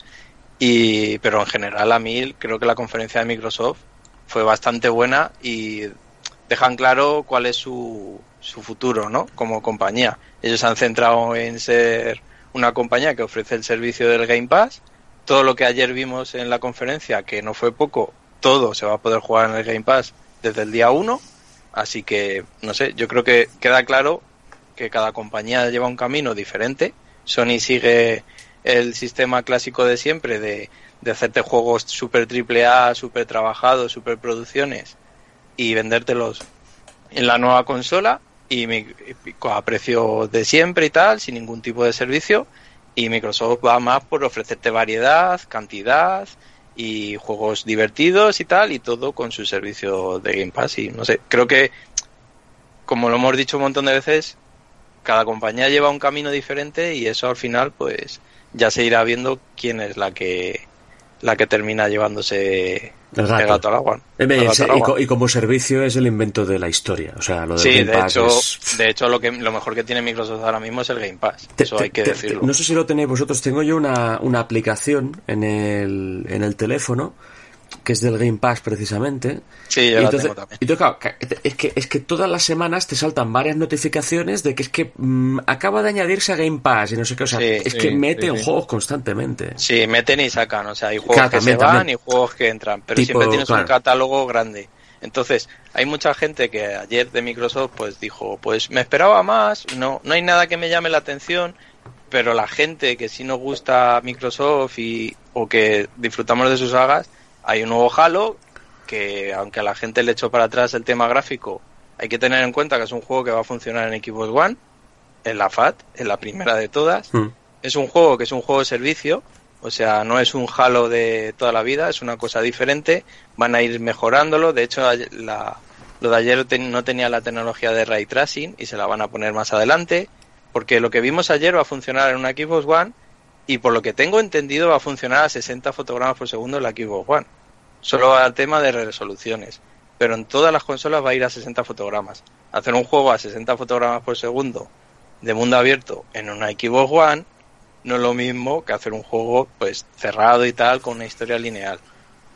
Y, 0.58 1.18
pero 1.18 1.40
en 1.40 1.46
general 1.46 1.92
a 1.92 1.98
mí 1.98 2.34
creo 2.38 2.58
que 2.58 2.66
la 2.66 2.74
conferencia 2.74 3.20
de 3.20 3.26
Microsoft 3.26 3.78
fue 4.26 4.42
bastante 4.42 4.88
buena 4.88 5.32
y 5.42 5.82
dejan 6.48 6.76
claro 6.76 7.24
cuál 7.26 7.46
es 7.46 7.56
su, 7.56 8.20
su 8.40 8.62
futuro, 8.62 9.08
¿no? 9.08 9.26
Como 9.34 9.62
compañía. 9.62 10.18
Ellos 10.42 10.60
se 10.60 10.66
han 10.66 10.76
centrado 10.76 11.34
en 11.34 11.60
ser 11.60 12.22
una 12.52 12.72
compañía 12.72 13.14
que 13.14 13.22
ofrece 13.22 13.54
el 13.54 13.64
servicio 13.64 14.08
del 14.08 14.26
Game 14.26 14.48
Pass. 14.48 14.82
Todo 15.24 15.42
lo 15.42 15.56
que 15.56 15.64
ayer 15.64 15.92
vimos 15.92 16.34
en 16.34 16.48
la 16.48 16.58
conferencia, 16.58 17.22
que 17.22 17.42
no 17.42 17.52
fue 17.52 17.72
poco, 17.72 18.14
todo 18.40 18.74
se 18.74 18.86
va 18.86 18.94
a 18.94 18.98
poder 18.98 19.20
jugar 19.20 19.50
en 19.50 19.56
el 19.56 19.64
Game 19.64 19.82
Pass 19.82 20.14
desde 20.42 20.62
el 20.62 20.72
día 20.72 20.90
1. 20.90 21.20
Así 21.72 22.02
que, 22.02 22.44
no 22.62 22.72
sé, 22.72 22.94
yo 22.94 23.08
creo 23.08 23.24
que 23.24 23.48
queda 23.60 23.84
claro 23.84 24.22
que 24.76 24.88
cada 24.88 25.12
compañía 25.12 25.68
lleva 25.70 25.86
un 25.86 25.96
camino 25.96 26.34
diferente. 26.34 26.94
Sony 27.24 27.58
sigue 27.58 28.22
el 28.66 28.94
sistema 28.94 29.42
clásico 29.44 29.84
de 29.84 29.96
siempre 29.96 30.40
de, 30.40 30.70
hacerte 31.10 31.40
juegos 31.42 31.84
super 31.86 32.26
triple 32.26 32.66
A, 32.66 32.94
super 32.94 33.26
trabajados, 33.26 33.92
super 33.92 34.18
producciones 34.18 34.98
y 35.56 35.74
vendértelos 35.74 36.48
en 37.10 37.26
la 37.26 37.38
nueva 37.38 37.64
consola 37.64 38.22
y, 38.48 38.66
mi- 38.66 38.86
a 39.42 39.64
precio 39.64 40.28
de 40.28 40.44
siempre 40.44 40.86
y 40.86 40.90
tal, 40.90 41.20
sin 41.20 41.34
ningún 41.36 41.62
tipo 41.62 41.84
de 41.84 41.92
servicio. 41.92 42.48
Y 42.94 43.08
Microsoft 43.10 43.60
va 43.64 43.78
más 43.80 44.04
por 44.06 44.24
ofrecerte 44.24 44.70
variedad, 44.70 45.40
cantidad 45.48 46.28
y 46.74 47.16
juegos 47.16 47.64
divertidos 47.64 48.40
y 48.40 48.44
tal, 48.46 48.72
y 48.72 48.80
todo 48.80 49.14
con 49.14 49.32
su 49.32 49.46
servicio 49.46 50.20
de 50.20 50.32
Game 50.40 50.52
Pass. 50.52 50.78
Y 50.78 50.88
no 50.90 51.04
sé, 51.04 51.24
creo 51.28 51.46
que, 51.46 51.72
como 52.84 53.08
lo 53.10 53.16
hemos 53.16 53.36
dicho 53.36 53.56
un 53.56 53.64
montón 53.64 53.86
de 53.86 53.92
veces, 53.94 54.38
cada 55.02 55.24
compañía 55.26 55.68
lleva 55.70 55.90
un 55.90 55.98
camino 56.00 56.30
diferente 56.32 56.94
y 56.96 57.06
eso 57.08 57.28
al 57.28 57.36
final 57.36 57.74
pues 57.74 58.22
ya 58.56 58.70
se 58.70 58.84
irá 58.84 59.04
viendo 59.04 59.38
quién 59.56 59.80
es 59.80 59.96
la 59.96 60.12
que 60.12 60.60
la 61.22 61.34
que 61.36 61.46
termina 61.46 61.88
llevándose 61.88 62.92
El 63.16 63.26
gato. 63.26 63.38
el 63.42 63.48
gato 63.48 63.68
al 63.68 63.74
agua. 63.74 63.96
Eh, 64.18 64.24
El 64.24 64.28
gato 64.40 64.52
ese- 64.52 64.62
al 64.64 64.68
y, 64.68 64.72
agua. 64.72 64.86
co- 64.86 64.98
y 64.98 65.06
como 65.06 65.28
servicio 65.28 65.82
es 65.82 65.96
el 65.96 66.06
invento 66.06 66.44
de 66.44 66.58
la 66.58 66.68
historia. 66.68 67.14
O 67.16 67.22
sea, 67.22 67.46
lo 67.46 67.54
del 67.54 67.62
Sí, 67.62 67.70
Game 67.78 67.84
de 67.84 67.92
Pass 67.92 68.12
hecho, 68.16 68.26
es- 68.26 68.60
de 68.76 68.90
hecho 68.90 69.08
lo 69.08 69.18
que 69.18 69.32
lo 69.32 69.50
mejor 69.52 69.74
que 69.74 69.82
tiene 69.84 70.02
Microsoft 70.02 70.42
ahora 70.44 70.60
mismo 70.60 70.82
es 70.82 70.90
el 70.90 70.98
Game 71.00 71.16
Pass. 71.18 71.48
Te- 71.56 71.64
Eso 71.64 71.76
te- 71.76 71.84
hay 71.84 71.90
que 71.90 72.02
te- 72.02 72.10
decirlo. 72.10 72.40
no 72.42 72.52
sé 72.52 72.64
si 72.64 72.74
lo 72.74 72.84
tenéis 72.84 73.08
vosotros. 73.08 73.40
Tengo 73.40 73.62
yo 73.62 73.76
una, 73.76 74.18
una 74.20 74.40
aplicación 74.40 75.20
en 75.26 75.42
el, 75.42 76.26
en 76.28 76.42
el 76.42 76.54
teléfono 76.56 77.14
que 77.86 77.92
es 77.92 78.00
del 78.00 78.18
Game 78.18 78.38
Pass 78.38 78.60
precisamente. 78.62 79.40
Sí, 79.68 79.82
yo 79.82 79.86
y 79.86 79.90
la 79.92 80.00
entonces, 80.00 80.22
tengo 80.22 80.34
también. 80.34 80.58
y 80.60 80.64
entonces, 80.64 80.76
claro, 80.98 80.98
es 81.44 81.54
que, 81.54 81.72
es 81.76 81.86
que 81.86 82.00
todas 82.00 82.28
las 82.28 82.42
semanas 82.42 82.88
te 82.88 82.96
saltan 82.96 83.32
varias 83.32 83.56
notificaciones 83.56 84.42
de 84.42 84.56
que 84.56 84.64
es 84.64 84.68
que 84.68 84.92
mm, 84.96 85.38
acaba 85.46 85.82
de 85.84 85.90
añadirse 85.90 86.32
a 86.32 86.36
Game 86.36 86.58
Pass 86.58 86.90
y 86.92 86.96
no 86.96 87.04
sé 87.04 87.14
qué. 87.14 87.22
O 87.22 87.26
sea, 87.28 87.38
Sí, 87.38 87.44
es 87.64 87.72
sí, 87.72 87.78
que 87.78 87.90
meten 87.92 88.32
sí, 88.32 88.38
sí. 88.38 88.44
juegos 88.44 88.66
constantemente. 88.66 89.52
Sí, 89.56 89.86
meten 89.86 90.18
y 90.18 90.28
sacan, 90.30 90.66
o 90.66 90.74
sea, 90.74 90.88
hay 90.88 90.98
juegos 90.98 91.14
Claro, 91.14 91.30
que 91.30 91.36
también, 91.36 91.58
se 91.60 91.64
van 91.64 91.76
también. 91.76 91.98
y 91.98 92.02
juegos 92.04 92.34
que 92.34 92.48
entran, 92.48 92.82
pero 92.84 92.96
Tipo, 92.96 93.06
siempre 93.06 93.28
tienes 93.28 93.46
claro. 93.46 93.62
un 93.62 93.68
catálogo 93.68 94.26
grande. 94.26 94.68
Entonces, 95.00 95.48
hay 95.72 95.86
mucha 95.86 96.12
gente 96.14 96.48
que 96.50 96.66
ayer 96.74 97.12
de 97.12 97.22
Microsoft 97.22 97.70
pues 97.76 98.00
dijo, 98.00 98.38
pues 98.42 98.68
me 98.70 98.80
esperaba 98.80 99.22
más, 99.22 99.64
no 99.76 100.00
no 100.02 100.14
hay 100.14 100.22
nada 100.22 100.48
que 100.48 100.56
me 100.56 100.68
llame 100.68 100.88
la 100.90 100.98
atención, 100.98 101.54
pero 102.08 102.34
la 102.34 102.48
gente 102.48 102.96
que 102.96 103.08
sí 103.08 103.22
nos 103.22 103.38
gusta 103.38 104.00
Microsoft 104.02 104.78
y 104.78 105.14
o 105.34 105.46
que 105.48 105.88
disfrutamos 105.96 106.50
de 106.50 106.56
sus 106.56 106.70
sagas, 106.72 107.08
hay 107.46 107.62
un 107.62 107.70
nuevo 107.70 107.90
Halo 107.96 108.36
que 108.86 109.32
aunque 109.34 109.60
a 109.60 109.62
la 109.62 109.74
gente 109.74 110.02
le 110.02 110.12
echó 110.12 110.30
para 110.30 110.44
atrás 110.44 110.74
el 110.74 110.84
tema 110.84 111.08
gráfico, 111.08 111.60
hay 111.98 112.08
que 112.08 112.18
tener 112.18 112.44
en 112.44 112.52
cuenta 112.52 112.76
que 112.76 112.84
es 112.84 112.92
un 112.92 113.00
juego 113.00 113.24
que 113.24 113.30
va 113.30 113.40
a 113.40 113.44
funcionar 113.44 113.92
en 113.92 114.02
Xbox 114.02 114.28
One, 114.30 114.56
en 115.24 115.38
la 115.38 115.48
FAT, 115.50 115.76
en 115.96 116.08
la 116.08 116.18
primera 116.18 116.54
de 116.54 116.68
todas. 116.68 117.12
Mm. 117.14 117.28
Es 117.62 117.74
un 117.76 117.88
juego 117.88 118.16
que 118.18 118.24
es 118.24 118.32
un 118.32 118.42
juego 118.42 118.60
de 118.60 118.64
servicio, 118.66 119.22
o 119.62 119.70
sea, 119.70 120.04
no 120.04 120.20
es 120.20 120.34
un 120.34 120.46
Halo 120.56 120.88
de 120.88 121.34
toda 121.36 121.50
la 121.52 121.62
vida, 121.62 121.88
es 121.88 122.02
una 122.02 122.16
cosa 122.16 122.40
diferente. 122.42 123.04
Van 123.36 123.54
a 123.54 123.62
ir 123.62 123.80
mejorándolo. 123.80 124.52
De 124.52 124.62
hecho, 124.62 124.82
la- 125.12 125.56
lo 126.00 126.10
de 126.10 126.16
ayer 126.16 126.46
no 126.60 126.84
tenía 126.84 127.08
la 127.08 127.22
tecnología 127.22 127.72
de 127.72 127.84
ray 127.86 128.06
tracing 128.06 128.54
y 128.58 128.66
se 128.66 128.76
la 128.76 128.86
van 128.86 129.00
a 129.00 129.08
poner 129.08 129.32
más 129.32 129.52
adelante. 129.52 130.08
Porque 130.52 130.78
lo 130.80 130.90
que 130.90 131.00
vimos 131.00 131.30
ayer 131.30 131.56
va 131.56 131.62
a 131.62 131.64
funcionar 131.64 132.10
en 132.10 132.16
una 132.18 132.30
Xbox 132.30 132.66
One 132.66 132.92
y 133.48 133.58
por 133.58 133.72
lo 133.72 133.82
que 133.82 133.92
tengo 133.92 134.20
entendido 134.20 134.68
va 134.68 134.76
a 134.76 134.80
funcionar 134.80 135.24
a 135.24 135.28
60 135.28 135.72
fotogramas 135.72 136.16
por 136.16 136.28
segundo 136.28 136.58
en 136.58 136.62
la 136.62 136.70
Xbox 136.70 137.08
One. 137.08 137.26
Solo 137.86 138.16
al 138.16 138.34
tema 138.34 138.60
de 138.60 138.72
resoluciones. 138.72 139.60
Pero 139.96 140.16
en 140.16 140.24
todas 140.24 140.52
las 140.52 140.64
consolas 140.64 141.04
va 141.04 141.10
a 141.10 141.14
ir 141.14 141.22
a 141.22 141.30
60 141.30 141.62
fotogramas. 141.62 142.24
Hacer 142.50 142.74
un 142.74 142.82
juego 142.82 143.12
a 143.12 143.18
60 143.18 143.56
fotogramas 143.56 144.02
por 144.02 144.16
segundo 144.16 144.68
de 145.22 145.34
mundo 145.34 145.56
abierto 145.56 146.04
en 146.12 146.28
una 146.28 146.48
Xbox 146.48 146.90
One 146.90 147.24
no 147.84 147.94
es 147.94 148.00
lo 148.00 148.12
mismo 148.12 148.64
que 148.64 148.72
hacer 148.72 148.92
un 148.92 149.04
juego 149.04 149.46
pues 149.60 149.86
cerrado 149.94 150.44
y 150.44 150.52
tal 150.52 150.80
con 150.80 150.96
una 150.96 151.06
historia 151.06 151.38
lineal 151.38 151.78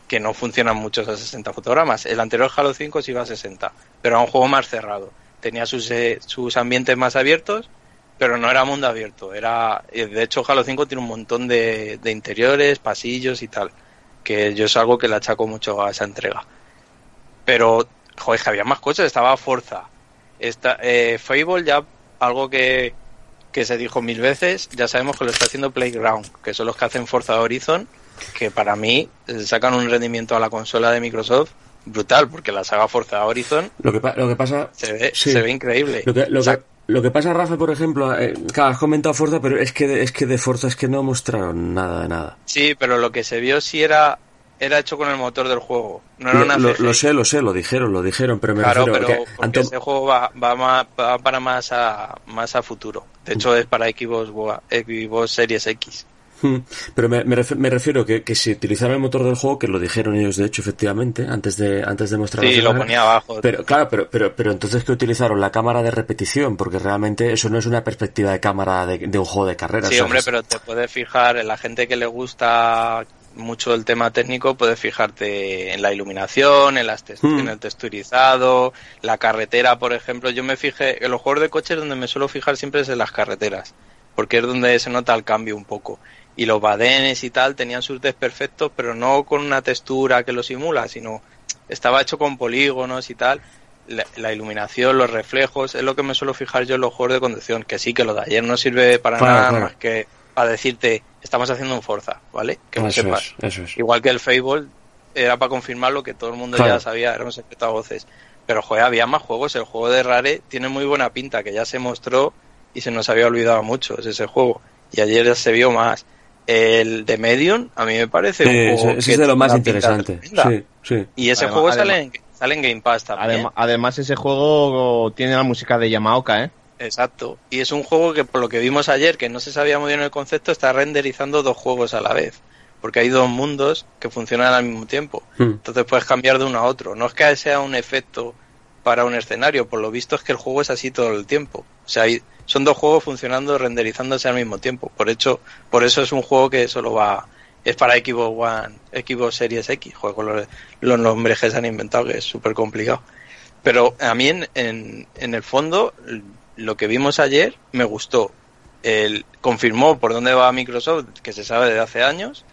que 0.06 0.20
no 0.20 0.34
funcionan 0.34 0.76
muchos 0.76 1.08
a 1.08 1.16
60 1.16 1.52
fotogramas. 1.52 2.06
El 2.06 2.20
anterior 2.20 2.48
Halo 2.54 2.72
5 2.72 3.02
sí 3.02 3.10
iba 3.10 3.22
a 3.22 3.26
60, 3.26 3.72
pero 4.00 4.14
era 4.14 4.24
un 4.24 4.30
juego 4.30 4.46
más 4.46 4.68
cerrado. 4.68 5.10
Tenía 5.40 5.66
sus, 5.66 5.90
eh, 5.90 6.20
sus 6.24 6.56
ambientes 6.58 6.96
más 6.96 7.16
abiertos, 7.16 7.68
pero 8.18 8.38
no 8.38 8.48
era 8.48 8.64
mundo 8.64 8.86
abierto. 8.86 9.34
Era, 9.34 9.82
eh, 9.90 10.06
de 10.06 10.22
hecho, 10.22 10.44
Halo 10.46 10.62
5 10.62 10.86
tiene 10.86 11.02
un 11.02 11.08
montón 11.08 11.48
de, 11.48 11.98
de 12.00 12.12
interiores, 12.12 12.78
pasillos 12.78 13.42
y 13.42 13.48
tal, 13.48 13.72
que 14.24 14.54
yo 14.54 14.66
es 14.66 14.76
algo 14.76 14.98
que 14.98 15.08
le 15.08 15.16
achaco 15.16 15.46
mucho 15.46 15.82
a 15.82 15.90
esa 15.90 16.04
entrega. 16.04 16.44
Pero, 17.44 17.86
joder, 18.18 18.40
que 18.40 18.48
había 18.50 18.64
más 18.64 18.80
cosas, 18.80 19.06
estaba 19.06 19.36
Forza. 19.36 19.84
Esta, 20.38 20.78
eh, 20.82 21.18
Fable 21.18 21.64
ya, 21.64 21.82
algo 22.18 22.48
que, 22.48 22.94
que 23.52 23.64
se 23.64 23.76
dijo 23.76 24.00
mil 24.02 24.20
veces, 24.20 24.68
ya 24.70 24.88
sabemos 24.88 25.18
que 25.18 25.24
lo 25.24 25.30
está 25.30 25.46
haciendo 25.46 25.70
Playground, 25.70 26.26
que 26.42 26.54
son 26.54 26.66
los 26.66 26.76
que 26.76 26.84
hacen 26.84 27.06
Forza 27.06 27.40
Horizon, 27.40 27.88
que 28.38 28.50
para 28.50 28.76
mí 28.76 29.08
eh, 29.26 29.40
sacan 29.40 29.74
un 29.74 29.88
rendimiento 29.90 30.36
a 30.36 30.40
la 30.40 30.50
consola 30.50 30.90
de 30.90 31.00
Microsoft 31.00 31.50
brutal, 31.86 32.28
porque 32.28 32.52
la 32.52 32.62
saga 32.62 32.86
Forza 32.88 33.24
Horizon 33.24 33.70
Lo 33.82 33.90
que, 33.92 34.00
lo 34.16 34.28
que 34.28 34.36
pasa. 34.36 34.68
se 34.72 34.92
ve, 34.92 35.12
Sí. 35.14 35.32
se 35.32 35.40
ve 35.42 35.50
increíble. 35.50 36.02
Lo 36.04 36.12
que, 36.14 36.26
lo, 36.26 36.40
O 36.40 36.42
sea, 36.42 36.58
que, 36.58 36.62
lo 36.90 37.02
que 37.02 37.10
pasa, 37.10 37.32
Rafa, 37.32 37.56
por 37.56 37.70
ejemplo, 37.70 38.16
eh, 38.18 38.34
claro, 38.52 38.70
has 38.72 38.78
comentado 38.78 39.14
Forza, 39.14 39.40
pero 39.40 39.58
es 39.58 39.72
que, 39.72 39.86
de, 39.88 40.02
es 40.02 40.12
que 40.12 40.26
de 40.26 40.38
Forza 40.38 40.68
es 40.68 40.76
que 40.76 40.88
no 40.88 41.02
mostraron 41.02 41.74
nada 41.74 42.02
de 42.02 42.08
nada. 42.08 42.38
Sí, 42.44 42.74
pero 42.78 42.98
lo 42.98 43.10
que 43.12 43.24
se 43.24 43.40
vio 43.40 43.60
sí 43.60 43.82
era, 43.82 44.18
era 44.58 44.78
hecho 44.78 44.96
con 44.98 45.08
el 45.08 45.16
motor 45.16 45.48
del 45.48 45.58
juego, 45.58 46.02
no 46.18 46.30
era 46.30 46.38
Lo, 46.40 46.44
una 46.44 46.58
lo- 46.58 46.72
CGI. 46.74 46.82
lo 46.82 46.94
sé, 46.94 47.12
lo 47.12 47.24
sé, 47.24 47.42
lo 47.42 47.52
dijeron, 47.52 47.92
lo 47.92 48.02
dijeron, 48.02 48.38
pero 48.40 48.54
me 48.54 48.62
Claro, 48.62 48.84
refiero 48.86 49.06
pero 49.06 49.24
que 49.42 49.48
tom- 49.52 49.62
ese 49.62 49.78
juego 49.78 50.04
va, 50.06 50.30
va, 50.42 50.54
más- 50.54 50.86
va 50.98 51.18
para 51.18 51.40
más 51.40 51.72
a, 51.72 52.14
más 52.26 52.54
a 52.56 52.62
futuro. 52.62 53.06
De 53.24 53.34
hecho, 53.34 53.56
es 53.56 53.66
para 53.66 53.86
Xbox, 53.86 54.30
Xbox 54.70 55.30
Series 55.30 55.66
X. 55.66 56.06
Hmm, 56.42 56.58
Pero 56.94 57.08
me, 57.08 57.24
me 57.24 57.36
refi- 57.36 57.56
me 57.56 57.68
refiero 57.70 58.04
que, 58.06 58.22
que 58.22 58.34
si 58.34 58.52
utilizaran 58.52 58.94
el 58.94 59.00
motor 59.00 59.22
del 59.24 59.34
juego, 59.34 59.58
que 59.58 59.68
lo 59.68 59.78
dijeron 59.78 60.16
ellos 60.16 60.36
de 60.36 60.46
hecho 60.46 60.62
efectivamente, 60.62 61.26
antes 61.28 61.56
de, 61.56 61.82
antes 61.82 62.10
de 62.10 62.16
mostrar 62.18 62.46
Sí, 62.46 62.60
lo 62.60 62.76
ponía 62.76 63.02
abajo. 63.02 63.40
Pero 63.42 63.64
claro, 63.64 63.88
pero, 63.88 64.08
pero, 64.10 64.34
pero 64.34 64.50
entonces 64.52 64.82
que 64.84 64.92
utilizaron 64.92 65.40
la 65.40 65.50
cámara 65.52 65.82
de 65.82 65.90
repetición, 65.90 66.56
porque 66.56 66.78
realmente 66.78 67.32
eso 67.32 67.48
no 67.50 67.58
es 67.58 67.66
una 67.66 67.84
perspectiva 67.84 68.32
de 68.32 68.40
cámara 68.40 68.86
de, 68.86 68.98
de 68.98 69.18
un 69.18 69.24
juego 69.24 69.46
de 69.48 69.56
carreras. 69.56 69.90
Sí, 69.90 70.00
hombre, 70.00 70.20
pero 70.24 70.42
te 70.42 70.58
puedes 70.58 70.90
fijar, 70.90 71.36
en 71.36 71.46
la 71.48 71.56
gente 71.58 71.86
que 71.88 71.96
le 71.96 72.06
gusta 72.06 73.04
mucho 73.36 73.74
el 73.74 73.84
tema 73.84 74.10
técnico, 74.10 74.56
puedes 74.56 74.78
fijarte 74.80 75.72
en 75.72 75.82
la 75.82 75.92
iluminación, 75.92 76.78
en, 76.78 76.86
las 76.86 77.04
tex- 77.06 77.18
Hmm. 77.22 77.38
en 77.40 77.48
el 77.48 77.58
texturizado, 78.04 78.72
la 79.02 79.18
carretera, 79.18 79.78
por 79.78 79.92
ejemplo. 79.92 80.30
Yo 80.30 80.42
me 80.42 80.56
fijé, 80.56 81.04
en 81.04 81.10
los 81.10 81.20
juegos 81.20 81.42
de 81.42 81.48
coches 81.48 81.76
donde 81.76 81.94
me 81.96 82.08
suelo 82.08 82.28
fijar 82.28 82.56
siempre 82.56 82.80
es 82.80 82.88
en 82.88 82.98
las 82.98 83.12
carreteras, 83.12 83.74
porque 84.14 84.38
es 84.38 84.42
donde 84.42 84.78
se 84.78 84.90
nota 84.90 85.14
el 85.14 85.24
cambio 85.24 85.56
un 85.56 85.64
poco. 85.64 85.98
Y 86.40 86.46
los 86.46 86.58
badenes 86.58 87.22
y 87.22 87.28
tal 87.28 87.54
tenían 87.54 87.82
sus 87.82 88.00
desperfectos, 88.00 88.72
pero 88.74 88.94
no 88.94 89.24
con 89.24 89.42
una 89.42 89.60
textura 89.60 90.22
que 90.24 90.32
lo 90.32 90.42
simula, 90.42 90.88
sino 90.88 91.20
estaba 91.68 92.00
hecho 92.00 92.16
con 92.16 92.38
polígonos 92.38 93.10
y 93.10 93.14
tal. 93.14 93.42
La, 93.88 94.06
la 94.16 94.32
iluminación, 94.32 94.96
los 94.96 95.10
reflejos, 95.10 95.74
es 95.74 95.82
lo 95.82 95.94
que 95.94 96.02
me 96.02 96.14
suelo 96.14 96.32
fijar 96.32 96.64
yo 96.64 96.76
en 96.76 96.80
los 96.80 96.94
juegos 96.94 97.12
de 97.14 97.20
conducción, 97.20 97.62
que 97.64 97.78
sí, 97.78 97.92
que 97.92 98.04
lo 98.04 98.14
de 98.14 98.22
ayer 98.22 98.42
no 98.42 98.56
sirve 98.56 98.98
para 98.98 99.18
Claro, 99.18 99.34
nada 99.34 99.48
claro. 99.50 99.64
más 99.66 99.74
que 99.76 100.06
para 100.32 100.50
decirte, 100.50 101.02
estamos 101.20 101.50
haciendo 101.50 101.74
un 101.74 101.82
Forza, 101.82 102.20
¿vale? 102.32 102.58
Que 102.70 102.78
eso 102.80 102.90
sepas. 103.02 103.34
es, 103.38 103.44
eso 103.44 103.62
es. 103.64 103.76
Igual 103.76 104.00
que 104.00 104.08
el 104.08 104.18
Fable 104.20 104.64
era 105.14 105.36
para 105.36 105.50
confirmar 105.50 105.92
lo 105.92 106.02
que 106.02 106.14
todo 106.14 106.30
el 106.30 106.36
mundo 106.36 106.56
Claro. 106.56 106.74
ya 106.74 106.80
sabía, 106.80 107.14
éramos 107.14 107.34
secreto 107.34 107.66
a 107.66 107.70
voces. 107.70 108.06
Pero 108.46 108.62
joder, 108.62 108.84
había 108.84 109.06
más 109.06 109.20
juegos. 109.20 109.54
El 109.56 109.64
juego 109.64 109.90
de 109.90 110.02
Rare 110.02 110.40
tiene 110.48 110.68
muy 110.68 110.86
buena 110.86 111.10
pinta, 111.12 111.42
que 111.42 111.52
ya 111.52 111.66
se 111.66 111.78
mostró 111.78 112.32
y 112.72 112.80
se 112.80 112.90
nos 112.90 113.10
había 113.10 113.26
olvidado 113.26 113.62
mucho, 113.62 113.98
es 113.98 114.06
ese 114.06 114.24
juego. 114.26 114.62
Y 114.92 115.02
ayer 115.02 115.26
ya 115.26 115.34
se 115.34 115.52
vio 115.52 115.70
más. 115.70 116.06
El 116.46 117.04
de 117.06 117.16
Medium, 117.18 117.68
a 117.76 117.84
mí 117.84 117.94
me 117.96 118.08
parece 118.08 118.44
un 118.44 118.50
juego 118.76 118.90
ese- 118.90 118.98
ese 118.98 119.06
que 119.10 119.12
es 119.12 119.18
de 119.18 119.26
lo 119.26 119.36
más 119.36 119.54
interesante. 119.54 120.18
Sí, 120.22 120.64
sí. 120.82 121.06
Y 121.16 121.30
ese 121.30 121.44
Además- 121.44 121.52
juego 121.52 121.68
además- 121.68 121.76
sale 121.88 121.98
en, 122.02 122.12
sale 122.36 122.54
en 122.56 122.62
Game 122.62 122.80
Pass 122.82 123.04
también. 123.04 123.44
Adem- 123.44 123.52
además, 123.54 123.98
ese 123.98 124.16
juego 124.16 125.12
tiene 125.14 125.34
la 125.36 125.42
música 125.42 125.78
de 125.78 125.90
Yamaoka, 125.90 126.44
¿eh? 126.44 126.50
Exacto. 126.78 127.38
Y 127.50 127.60
es 127.60 127.72
un 127.72 127.82
juego 127.82 128.14
que, 128.14 128.24
por 128.24 128.40
lo 128.40 128.48
que 128.48 128.58
vimos 128.58 128.88
ayer, 128.88 129.16
que 129.18 129.28
no 129.28 129.38
se 129.38 129.52
sabía 129.52 129.78
muy 129.78 129.88
bien 129.88 130.00
el 130.00 130.10
concepto, 130.10 130.50
está 130.50 130.72
renderizando 130.72 131.42
dos 131.42 131.56
juegos 131.56 131.94
a 131.94 132.00
la 132.00 132.12
vez. 132.14 132.40
Porque 132.80 133.00
hay 133.00 133.10
dos 133.10 133.28
mundos 133.28 133.84
que 133.98 134.08
funcionan 134.08 134.54
al 134.54 134.64
mismo 134.64 134.86
tiempo. 134.86 135.22
Hmm. 135.36 135.42
Entonces 135.42 135.84
puedes 135.84 136.06
cambiar 136.06 136.38
de 136.38 136.46
uno 136.46 136.58
a 136.58 136.62
otro. 136.64 136.94
No 136.94 137.04
es 137.06 137.12
que 137.12 137.36
sea 137.36 137.60
un 137.60 137.74
efecto 137.74 138.34
para 138.82 139.04
un 139.04 139.14
escenario, 139.14 139.68
por 139.68 139.80
lo 139.80 139.90
visto 139.90 140.16
es 140.16 140.22
que 140.22 140.32
el 140.32 140.38
juego 140.38 140.62
es 140.62 140.70
así 140.70 140.90
todo 140.90 141.12
el 141.14 141.26
tiempo. 141.26 141.66
O 141.84 141.88
sea, 141.88 142.04
hay- 142.04 142.22
son 142.50 142.64
dos 142.64 142.76
juegos 142.76 143.04
funcionando, 143.04 143.58
renderizándose 143.58 144.28
al 144.28 144.34
mismo 144.34 144.58
tiempo. 144.58 144.90
Por 144.96 145.08
hecho, 145.08 145.38
por 145.70 145.84
eso 145.84 146.02
es 146.02 146.10
un 146.10 146.20
juego 146.20 146.50
que 146.50 146.66
solo 146.66 146.92
va, 146.92 147.28
es 147.64 147.76
para 147.76 147.94
Xbox 147.94 148.34
One, 148.36 148.74
Xbox 148.92 149.36
Series 149.36 149.68
X, 149.68 149.94
juego 149.94 150.24
los, 150.24 150.48
los 150.80 150.98
nombres 150.98 151.38
que 151.38 151.48
se 151.48 151.56
han 151.56 151.64
inventado, 151.64 152.06
que 152.06 152.18
es 152.18 152.24
súper 152.24 152.54
complicado. 152.54 153.02
Pero 153.62 153.94
a 154.00 154.16
mí 154.16 154.26
en, 154.26 154.48
en, 154.54 155.06
en 155.14 155.34
el 155.34 155.44
fondo, 155.44 155.94
lo 156.56 156.76
que 156.76 156.88
vimos 156.88 157.20
ayer 157.20 157.54
me 157.70 157.84
gustó. 157.84 158.32
El, 158.82 159.24
confirmó 159.40 160.00
por 160.00 160.12
dónde 160.12 160.34
va 160.34 160.50
Microsoft, 160.50 161.20
que 161.22 161.32
se 161.32 161.44
sabe 161.44 161.66
desde 161.66 161.78
hace 161.78 162.02
años, 162.02 162.44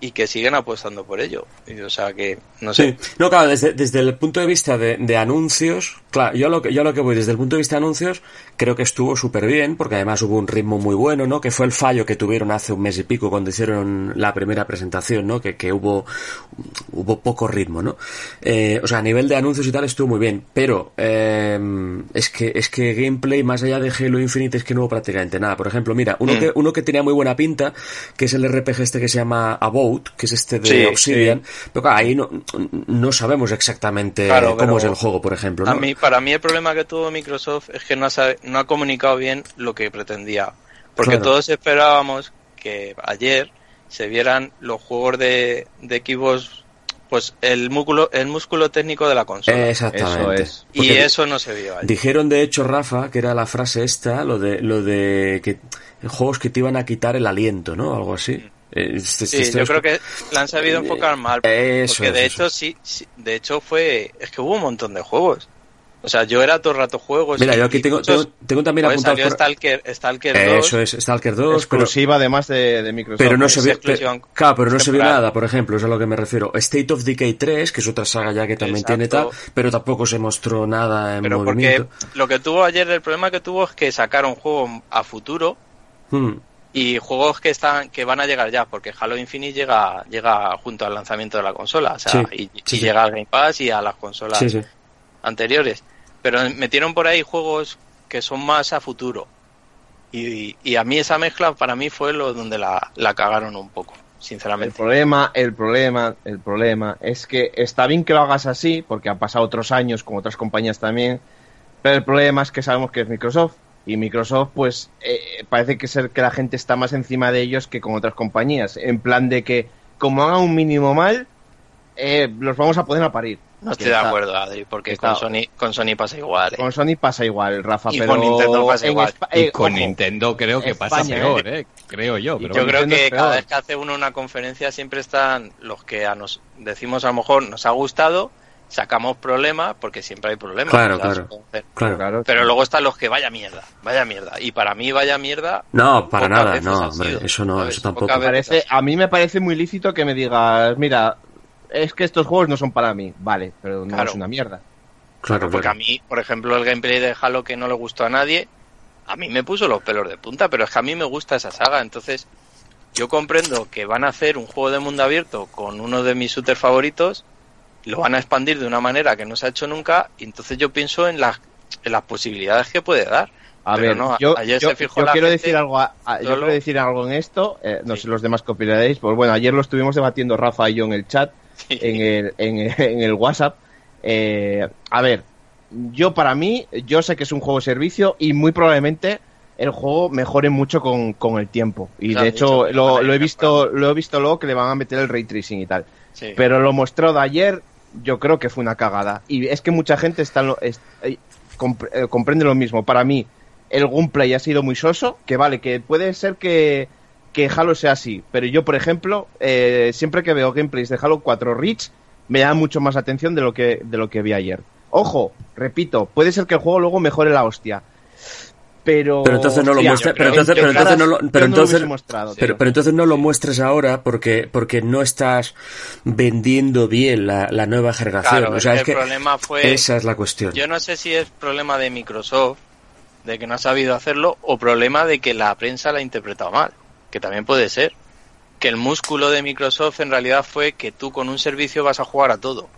y 0.00 0.12
que 0.12 0.26
siguen 0.26 0.54
apostando 0.54 1.04
por 1.04 1.20
ello. 1.20 1.46
Y, 1.66 1.80
o 1.80 1.90
sea 1.90 2.12
que, 2.14 2.38
no 2.60 2.72
sé. 2.74 2.96
Sí, 2.98 3.10
no, 3.18 3.28
claro, 3.28 3.48
desde, 3.48 3.72
desde 3.74 4.00
el 4.00 4.14
punto 4.14 4.40
de 4.40 4.46
vista 4.46 4.78
de, 4.78 4.96
de 4.98 5.16
anuncios, 5.16 5.96
claro, 6.10 6.36
yo 6.36 6.46
a 6.46 6.50
lo 6.50 6.62
que, 6.62 6.72
yo 6.72 6.80
a 6.80 6.84
lo 6.84 6.94
que 6.94 7.00
voy 7.00 7.14
desde 7.14 7.32
el 7.32 7.38
punto 7.38 7.56
de 7.56 7.60
vista 7.60 7.76
de 7.76 7.78
anuncios, 7.78 8.22
creo 8.56 8.74
que 8.74 8.82
estuvo 8.82 9.16
súper 9.16 9.46
bien, 9.46 9.76
porque 9.76 9.96
además 9.96 10.22
hubo 10.22 10.38
un 10.38 10.48
ritmo 10.48 10.78
muy 10.78 10.94
bueno, 10.94 11.26
¿no? 11.26 11.40
Que 11.40 11.50
fue 11.50 11.66
el 11.66 11.72
fallo 11.72 12.06
que 12.06 12.16
tuvieron 12.16 12.50
hace 12.50 12.72
un 12.72 12.80
mes 12.80 12.98
y 12.98 13.02
pico 13.02 13.30
cuando 13.30 13.50
hicieron 13.50 14.12
la 14.16 14.32
primera 14.34 14.66
presentación, 14.66 15.26
¿no? 15.26 15.40
Que, 15.40 15.56
que 15.56 15.72
hubo, 15.72 16.06
hubo 16.92 17.20
poco 17.20 17.46
ritmo, 17.46 17.82
¿no? 17.82 17.96
Eh, 18.42 18.80
o 18.82 18.86
sea, 18.86 18.98
a 18.98 19.02
nivel 19.02 19.28
de 19.28 19.36
anuncios 19.36 19.66
y 19.66 19.72
tal 19.72 19.84
estuvo 19.84 20.08
muy 20.08 20.18
bien, 20.18 20.44
pero 20.52 20.92
eh, 20.96 21.58
es 22.14 22.30
que 22.30 22.52
es 22.54 22.68
que 22.68 22.94
gameplay 22.94 23.42
más 23.42 23.62
allá 23.62 23.78
de 23.78 23.90
Halo 23.90 24.18
Infinite 24.18 24.56
es 24.58 24.64
que 24.64 24.74
no 24.74 24.80
hubo 24.82 24.88
prácticamente 24.88 25.38
nada. 25.38 25.56
Por 25.56 25.66
ejemplo, 25.66 25.94
mira, 25.94 26.16
uno 26.20 26.30
Mm. 26.34 26.38
que 26.38 26.52
uno 26.54 26.72
que 26.72 26.82
tenía 26.82 27.02
muy 27.02 27.12
buena 27.12 27.34
pinta, 27.36 27.72
que 28.16 28.26
es 28.26 28.34
el 28.34 28.48
RPG 28.48 28.80
este 28.82 29.00
que 29.00 29.08
se 29.08 29.18
llama 29.18 29.54
Above, 29.54 29.89
Code, 29.90 30.10
que 30.16 30.26
es 30.26 30.32
este 30.32 30.58
de 30.58 30.68
Sí, 30.68 30.84
Obsidian, 30.84 31.42
pero 31.72 31.82
claro, 31.82 31.96
ahí 31.98 32.14
no, 32.14 32.28
no 32.86 33.12
sabemos 33.12 33.52
exactamente 33.52 34.26
Claro, 34.26 34.56
cómo 34.56 34.78
es 34.78 34.84
el 34.84 34.94
juego, 34.94 35.20
por 35.20 35.32
ejemplo. 35.32 35.68
A 35.68 35.74
¿no? 35.74 35.80
mí, 35.80 35.94
para 35.94 36.20
mí 36.20 36.32
el 36.32 36.40
problema 36.40 36.74
que 36.74 36.84
tuvo 36.84 37.10
Microsoft 37.10 37.70
es 37.72 37.84
que 37.84 37.96
no 37.96 38.06
ha, 38.06 38.10
no 38.44 38.58
ha 38.58 38.66
comunicado 38.66 39.16
bien 39.16 39.44
lo 39.56 39.74
que 39.74 39.90
pretendía. 39.90 40.52
Porque 40.94 41.12
Claro. 41.12 41.24
todos 41.24 41.48
esperábamos 41.48 42.32
que 42.56 42.94
ayer 43.04 43.50
se 43.88 44.06
vieran 44.08 44.52
los 44.60 44.80
juegos 44.80 45.18
de, 45.18 45.66
de 45.80 45.96
equipos, 45.96 46.64
pues 47.08 47.34
el 47.40 47.70
músculo, 47.70 48.08
el 48.12 48.26
músculo 48.28 48.70
técnico 48.70 49.08
de 49.08 49.14
la 49.14 49.24
consola. 49.24 49.68
Exactamente. 49.68 50.20
Eso 50.20 50.42
es. 50.42 50.66
y 50.72 50.78
Porque 50.78 51.04
eso 51.04 51.26
no 51.26 51.38
se 51.38 51.54
vio 51.54 51.74
ayer. 51.76 51.86
Dijeron 51.86 52.28
de 52.28 52.42
hecho, 52.42 52.62
Rafa, 52.64 53.10
que 53.10 53.18
era 53.18 53.34
la 53.34 53.46
frase 53.46 53.82
esta, 53.82 54.24
lo 54.24 54.38
de, 54.38 54.60
lo 54.60 54.82
de 54.82 55.40
que 55.42 55.58
juegos 56.06 56.38
que 56.38 56.50
te 56.50 56.60
iban 56.60 56.76
a 56.76 56.84
quitar 56.84 57.16
el 57.16 57.26
aliento, 57.26 57.74
¿no? 57.74 57.94
Algo 57.94 58.14
así. 58.14 58.48
Eh, 58.72 59.00
Sí, 59.00 59.50
yo 59.52 59.64
creo 59.64 59.82
que 59.82 60.00
la 60.32 60.42
han 60.42 60.48
sabido 60.48 60.78
enfocar 60.78 61.16
mal. 61.16 61.40
Eso 61.42 61.94
porque 61.98 62.08
es, 62.08 62.14
de 62.14 62.26
eso 62.26 62.42
hecho, 62.44 62.50
sí, 62.50 62.76
sí, 62.82 63.06
de 63.16 63.34
hecho 63.34 63.60
fue, 63.60 64.12
es 64.20 64.30
que 64.30 64.40
hubo 64.40 64.54
un 64.54 64.62
montón 64.62 64.94
de 64.94 65.02
juegos. 65.02 65.48
O 66.02 66.08
sea, 66.08 66.24
yo 66.24 66.42
era 66.42 66.62
todo 66.62 66.72
el 66.72 66.78
rato 66.78 66.98
juegos. 66.98 67.38
Mira, 67.40 67.54
yo 67.56 67.64
aquí 67.66 67.80
tengo, 67.80 67.96
muchos- 67.98 68.24
tengo, 68.24 68.36
tengo 68.46 68.62
también 68.62 68.86
pues, 68.86 68.94
apuntado. 68.94 69.16
salió 69.18 69.30
Stalker, 69.34 69.82
Stalker 69.94 70.46
2. 70.56 70.66
Eso 70.66 70.80
es, 70.80 70.90
Stalker 70.98 71.34
2, 71.34 71.44
pero, 71.44 71.56
Exclusiva 71.58 72.14
además 72.16 72.46
de, 72.46 72.82
de 72.82 72.92
Microsoft. 72.94 73.18
pero 73.18 73.36
no 73.36 73.50
se 73.50 73.60
vio. 73.60 73.72
exclusiva 73.74 74.12
pero- 74.14 74.28
claro, 74.32 74.54
pero 74.56 74.70
no 74.70 74.78
se 74.80 74.92
vio 74.92 75.02
nada, 75.02 75.30
por 75.30 75.44
ejemplo, 75.44 75.76
es 75.76 75.84
a 75.84 75.88
lo 75.88 75.98
que 75.98 76.06
me 76.06 76.16
refiero. 76.16 76.52
State 76.54 76.90
of 76.90 77.04
Decay 77.04 77.34
3, 77.34 77.70
que 77.70 77.80
es 77.82 77.88
otra 77.88 78.06
saga 78.06 78.32
ya 78.32 78.46
que 78.46 78.56
también 78.56 78.82
tiene 78.82 79.08
tal, 79.08 79.26
Exacto. 79.26 79.50
pero 79.52 79.70
tampoco 79.70 80.06
se 80.06 80.18
mostró 80.18 80.66
nada 80.66 81.16
en 81.18 81.22
Pero 81.22 81.36
porque 81.44 81.50
movimiento. 81.52 81.88
lo 82.14 82.26
que 82.26 82.38
tuvo 82.38 82.64
ayer, 82.64 82.88
el 82.88 83.02
problema 83.02 83.30
que 83.30 83.40
tuvo 83.40 83.64
es 83.64 83.72
que 83.72 83.92
sacaron 83.92 84.36
juegos 84.36 84.70
a 84.90 85.04
futuro 85.04 85.58
Hmm. 86.10 86.32
Y 86.72 86.98
juegos 86.98 87.40
que 87.40 87.50
están 87.50 87.90
que 87.90 88.04
van 88.04 88.20
a 88.20 88.26
llegar 88.26 88.50
ya, 88.50 88.64
porque 88.64 88.92
Halo 88.98 89.16
Infinite 89.16 89.52
llega 89.52 90.04
llega 90.08 90.56
junto 90.58 90.86
al 90.86 90.94
lanzamiento 90.94 91.36
de 91.36 91.42
la 91.42 91.52
consola, 91.52 91.94
o 91.94 91.98
sea, 91.98 92.12
Sí, 92.12 92.18
y, 92.32 92.44
sí, 92.44 92.50
y 92.54 92.62
sí. 92.64 92.78
llega 92.80 93.02
al 93.02 93.10
Game 93.10 93.26
Pass 93.28 93.60
y 93.60 93.70
a 93.70 93.82
las 93.82 93.96
consolas 93.96 94.38
Sí, 94.38 94.48
sí. 94.50 94.60
anteriores. 95.22 95.82
Pero 96.22 96.38
metieron 96.56 96.94
por 96.94 97.06
ahí 97.06 97.22
juegos 97.22 97.78
que 98.08 98.22
son 98.22 98.44
más 98.44 98.72
a 98.72 98.80
futuro. 98.80 99.26
Y, 100.12 100.56
y 100.64 100.76
a 100.76 100.84
mí 100.84 100.98
esa 100.98 101.18
mezcla 101.18 101.52
para 101.54 101.76
mí 101.76 101.88
fue 101.88 102.12
lo 102.12 102.34
donde 102.34 102.58
la, 102.58 102.90
la 102.96 103.14
cagaron 103.14 103.54
un 103.54 103.68
poco, 103.68 103.94
El 103.94 104.22
sinceramente. 104.24 104.76
problema, 104.76 105.30
el 105.34 105.54
problema, 105.54 106.16
el 106.24 106.40
problema 106.40 106.96
es 107.00 107.26
que 107.28 107.52
está 107.54 107.86
bien 107.86 108.04
que 108.04 108.12
lo 108.12 108.20
hagas 108.22 108.46
así, 108.46 108.82
porque 108.82 109.08
han 109.08 109.18
pasado 109.18 109.44
otros 109.44 109.70
años 109.70 110.02
con 110.02 110.16
otras 110.16 110.36
compañías 110.36 110.80
también, 110.80 111.20
pero 111.80 111.94
el 111.96 112.04
problema 112.04 112.42
es 112.42 112.50
que 112.50 112.60
sabemos 112.62 112.90
que 112.90 113.02
es 113.02 113.08
Microsoft. 113.08 113.54
Y 113.90 113.96
Microsoft, 113.96 114.50
pues, 114.54 114.90
eh, 115.00 115.44
parece 115.48 115.76
que 115.78 115.88
ser 115.88 116.10
que 116.10 116.22
la 116.22 116.30
gente 116.30 116.56
está 116.56 116.76
más 116.76 116.92
encima 116.92 117.32
de 117.32 117.40
ellos 117.40 117.66
que 117.66 117.80
con 117.80 117.94
otras 117.94 118.14
compañías. 118.14 118.76
En 118.76 119.00
plan 119.00 119.28
de 119.28 119.42
que, 119.42 119.68
como 119.98 120.22
hagan 120.22 120.40
un 120.40 120.54
mínimo 120.54 120.94
mal, 120.94 121.26
eh, 121.96 122.32
los 122.38 122.56
vamos 122.56 122.78
a 122.78 122.84
poner 122.84 123.02
a 123.02 123.10
parir. 123.12 123.38
No 123.62 123.72
estoy 123.72 123.88
de 123.88 123.92
está- 123.92 124.08
acuerdo, 124.08 124.34
Adri, 124.36 124.64
porque 124.64 124.96
con 124.96 125.16
Sony, 125.16 125.42
con 125.56 125.74
Sony 125.74 125.94
pasa 125.96 126.16
igual. 126.16 126.54
¿eh? 126.54 126.56
Con 126.56 126.72
Sony 126.72 126.96
pasa 126.98 127.26
igual, 127.26 127.62
Rafa, 127.62 127.90
Y 127.92 127.98
pero 127.98 128.12
con 128.12 128.20
Nintendo 128.20 128.66
pasa 128.66 128.86
igual. 128.86 129.12
Y 129.32 129.38
eh, 129.40 129.52
con 129.52 129.72
ojo, 129.72 129.78
Nintendo 129.80 130.36
creo 130.36 130.62
que 130.62 130.74
pasa 130.74 131.04
peor, 131.04 131.46
¿eh? 131.46 131.66
Creo 131.86 132.16
yo. 132.16 132.38
Pero 132.38 132.54
Yo 132.54 132.66
creo 132.66 132.86
Nintendo 132.86 132.96
que 133.04 133.10
cada 133.10 133.34
vez 133.36 133.44
que 133.44 133.54
hace 133.54 133.76
uno 133.76 133.94
una 133.94 134.12
conferencia 134.12 134.72
siempre 134.72 135.00
están 135.00 135.52
los 135.60 135.84
que 135.84 136.06
a 136.06 136.14
nos 136.14 136.40
decimos 136.58 137.04
a 137.04 137.08
lo 137.08 137.14
mejor 137.14 137.48
nos 137.50 137.66
ha 137.66 137.70
gustado, 137.70 138.30
sacamos 138.70 139.16
problemas, 139.18 139.74
porque 139.78 140.00
siempre 140.02 140.30
hay 140.30 140.36
problemas. 140.36 140.70
Claro, 140.72 140.98
claro. 140.98 141.28
Claro. 141.74 141.96
claro, 141.98 142.22
Pero 142.24 142.44
luego 142.44 142.62
están 142.62 142.84
los 142.84 142.96
que 142.96 143.08
vaya 143.08 143.28
mierda, 143.28 143.62
vaya 143.82 144.04
mierda. 144.04 144.40
Y 144.40 144.52
para 144.52 144.74
mí 144.74 144.92
vaya 144.92 145.18
mierda... 145.18 145.64
No, 145.72 146.08
para 146.08 146.28
nada, 146.28 146.60
no, 146.60 146.88
hombre, 146.88 147.08
sido, 147.08 147.20
eso 147.20 147.44
no, 147.44 147.58
¿sabes? 147.58 147.74
eso 147.74 147.82
tampoco. 147.82 148.06
Parece, 148.06 148.64
a 148.68 148.80
mí 148.80 148.96
me 148.96 149.08
parece 149.08 149.40
muy 149.40 149.56
lícito 149.56 149.92
que 149.92 150.04
me 150.04 150.14
digas, 150.14 150.78
mira, 150.78 151.16
es 151.68 151.92
que 151.92 152.04
estos 152.04 152.26
juegos 152.26 152.48
no 152.48 152.56
son 152.56 152.72
para 152.72 152.94
mí. 152.94 153.12
Vale, 153.18 153.52
pero 153.60 153.84
no 153.84 153.94
Claro. 153.94 154.10
es 154.10 154.14
una 154.16 154.28
mierda. 154.28 154.60
Claro, 155.20 155.50
Porque 155.50 155.68
a 155.68 155.74
mí, 155.74 156.00
por 156.08 156.18
ejemplo, 156.18 156.56
el 156.56 156.64
gameplay 156.64 156.98
de 156.98 157.14
Halo 157.20 157.44
que 157.44 157.56
no 157.56 157.68
le 157.68 157.74
gustó 157.74 158.04
a 158.04 158.08
nadie, 158.08 158.48
a 159.06 159.16
mí 159.16 159.28
me 159.28 159.44
puso 159.44 159.68
los 159.68 159.82
pelos 159.82 160.08
de 160.08 160.16
punta, 160.16 160.48
pero 160.48 160.64
es 160.64 160.70
que 160.70 160.78
a 160.78 160.82
mí 160.82 160.94
me 160.94 161.04
gusta 161.04 161.36
esa 161.36 161.50
saga. 161.50 161.80
Entonces, 161.82 162.26
yo 162.94 163.08
comprendo 163.08 163.68
que 163.70 163.84
van 163.84 164.04
a 164.04 164.08
hacer 164.08 164.38
un 164.38 164.46
juego 164.46 164.70
de 164.70 164.78
mundo 164.78 165.02
abierto 165.02 165.46
con 165.46 165.80
uno 165.80 166.02
de 166.02 166.14
mis 166.14 166.32
shooters 166.32 166.58
favoritos, 166.58 167.24
lo 167.84 168.00
van 168.00 168.14
a 168.14 168.18
expandir 168.18 168.58
de 168.58 168.66
una 168.66 168.80
manera 168.80 169.16
que 169.16 169.24
no 169.26 169.36
se 169.36 169.46
ha 169.46 169.48
hecho 169.50 169.66
nunca, 169.66 170.10
y 170.18 170.24
entonces 170.24 170.58
yo 170.58 170.70
pienso 170.72 171.08
en 171.08 171.20
las, 171.20 171.40
en 171.84 171.92
las 171.92 172.02
posibilidades 172.02 172.68
que 172.70 172.82
puede 172.82 173.04
dar. 173.04 173.30
A 173.64 173.76
Pero 173.76 173.88
ver, 173.88 173.96
no, 173.96 174.18
yo, 174.18 174.36
ayer 174.38 174.58
yo- 174.60 174.70
se 174.70 174.76
fijó 174.76 175.00
yo 175.00 175.06
la 175.06 175.12
quiero 175.12 175.26
gente 175.28 175.42
decir 175.42 175.56
algo, 175.56 175.78
a- 175.78 175.94
a- 176.04 176.20
yo 176.22 176.28
quiero 176.28 176.46
decir 176.46 176.78
algo 176.78 177.06
en 177.06 177.12
esto, 177.12 177.58
eh, 177.62 177.80
no 177.84 177.94
Sí. 177.96 178.02
sé 178.02 178.08
los 178.08 178.22
demás 178.22 178.42
que 178.42 178.52
opinaréis, 178.52 178.98
pues 178.98 179.14
bueno, 179.16 179.32
ayer 179.32 179.52
lo 179.52 179.60
estuvimos 179.60 179.94
debatiendo 179.94 180.36
Rafa 180.36 180.68
y 180.70 180.74
yo 180.74 180.84
en 180.86 180.92
el 180.94 181.06
chat, 181.06 181.30
Sí. 181.68 181.78
en 181.80 182.00
el, 182.00 182.34
en, 182.38 182.58
en 182.78 183.02
el 183.02 183.12
WhatsApp. 183.12 183.56
Eh, 184.02 184.66
a 184.90 185.02
ver, 185.02 185.22
yo 185.92 186.14
para 186.14 186.34
mí, 186.34 186.66
yo 186.86 187.02
sé 187.02 187.16
que 187.16 187.24
es 187.24 187.32
un 187.32 187.40
juego 187.40 187.58
de 187.60 187.64
servicio 187.64 188.16
y 188.18 188.32
muy 188.32 188.52
probablemente 188.52 189.20
el 189.60 189.70
juego 189.70 190.08
mejore 190.08 190.48
mucho 190.48 190.80
con, 190.80 191.12
con 191.12 191.38
el 191.38 191.46
tiempo. 191.46 191.90
Y 191.98 192.14
de 192.22 192.28
hecho, 192.28 192.64
dicho 192.64 192.72
lo, 192.72 193.12
he 193.12 193.18
visto, 193.18 193.66
lo 193.66 193.90
he 193.90 193.94
visto 193.94 194.18
luego 194.18 194.38
que 194.38 194.46
le 194.46 194.54
van 194.54 194.70
a 194.70 194.74
meter 194.74 194.98
el 194.98 195.08
ray 195.08 195.24
tracing 195.24 195.60
y 195.60 195.66
tal. 195.66 195.84
Sí. 196.14 196.32
Pero 196.34 196.60
lo 196.60 196.72
mostrado 196.72 197.12
de 197.12 197.20
ayer, 197.20 197.62
yo 198.02 198.18
creo 198.18 198.38
que 198.38 198.48
fue 198.48 198.62
una 198.62 198.74
cagada. 198.76 199.20
Y 199.28 199.46
es 199.48 199.60
que 199.60 199.70
mucha 199.70 199.96
gente 199.98 200.22
está 200.22 200.56
es- 200.62 200.80
eh, 201.02 201.18
compre- 201.58 201.90
eh, 201.92 202.06
comprende 202.08 202.44
lo 202.46 202.54
mismo. 202.54 202.84
Para 202.84 203.04
mí, 203.04 203.26
el 203.68 203.86
gameplay 203.86 204.32
ha 204.32 204.38
sido 204.38 204.62
muy 204.62 204.76
soso, 204.76 205.18
que 205.26 205.36
vale, 205.36 205.60
que 205.60 205.78
puede 205.78 206.14
ser 206.14 206.36
que, 206.36 206.88
que 207.34 207.50
Halo 207.54 207.74
sea 207.74 207.92
así. 207.92 208.24
Pero 208.32 208.46
yo, 208.46 208.64
por 208.64 208.76
ejemplo, 208.76 209.28
eh, 209.40 209.90
siempre 209.92 210.22
que 210.22 210.32
veo 210.32 210.52
gameplays 210.52 210.88
de 210.88 210.98
Halo 211.00 211.20
4 211.20 211.54
Reach, 211.54 211.90
me 212.28 212.40
da 212.40 212.54
mucho 212.54 212.80
más 212.80 212.96
atención 212.96 213.34
de 213.34 213.42
lo 213.42 213.52
que, 213.52 213.80
de 213.84 213.98
lo 213.98 214.08
que 214.08 214.22
vi 214.22 214.32
ayer. 214.32 214.60
Ojo, 214.88 215.32
repito, 215.54 216.06
puede 216.06 216.32
ser 216.32 216.46
que 216.46 216.54
el 216.54 216.60
juego 216.60 216.80
luego 216.80 216.98
mejore 216.98 217.30
la 217.30 217.44
hostia. 217.44 217.82
Pero, 218.82 219.22
Pero 219.24 219.36
entonces 219.36 219.62
no 219.62 219.74
lo 219.74 219.82
yo 219.82 219.92
pero 220.16 220.28
entonces- 220.30 220.54
pero 220.54 220.70
entonces 220.70 220.98
no 220.98 221.06
lo- 221.06 221.18
pero 221.30 221.44
entonces- 221.46 221.82
Pero, 222.38 222.56
pero 222.56 222.68
entonces 222.68 222.94
no 222.94 223.04
lo 223.04 223.18
muestres 223.18 223.60
ahora 223.60 224.02
porque, 224.02 224.48
porque 224.50 224.80
no 224.80 225.02
estás 225.02 225.54
vendiendo 226.04 226.88
bien 226.88 227.26
la, 227.26 227.48
la 227.50 227.66
nueva 227.66 227.92
generación. 227.92 228.40
Claro, 228.40 228.56
o 228.56 228.60
sea, 228.60 228.74
es 228.74 228.80
es 228.80 228.86
que 228.86 228.92
que 228.92 228.98
el 228.98 229.04
problema 229.04 229.36
fue... 229.38 229.72
esa 229.74 229.96
es 229.96 230.04
la 230.04 230.14
cuestión. 230.14 230.52
Yo 230.54 230.66
no 230.66 230.80
sé 230.80 230.96
si 230.96 231.12
es 231.14 231.28
problema 231.28 231.76
de 231.76 231.90
Microsoft, 231.90 232.58
de 233.24 233.38
que 233.38 233.46
no 233.46 233.54
ha 233.54 233.58
sabido 233.58 233.94
hacerlo, 233.94 234.38
o 234.40 234.56
problema 234.56 235.04
de 235.04 235.18
que 235.18 235.34
la 235.34 235.54
prensa 235.56 235.92
la 235.92 235.98
ha 235.98 236.02
interpretado 236.02 236.50
mal, 236.50 236.72
que 237.10 237.20
también 237.20 237.44
puede 237.44 237.68
ser. 237.68 237.92
Que 238.58 238.68
el 238.68 238.76
músculo 238.76 239.30
de 239.30 239.42
Microsoft 239.42 240.00
en 240.00 240.10
realidad 240.10 240.42
fue 240.44 240.72
que 240.72 240.90
tú 240.90 241.12
con 241.12 241.28
un 241.28 241.38
servicio 241.38 241.84
vas 241.84 242.00
a 242.00 242.04
jugar 242.04 242.30
a 242.30 242.38
todo. 242.38 242.68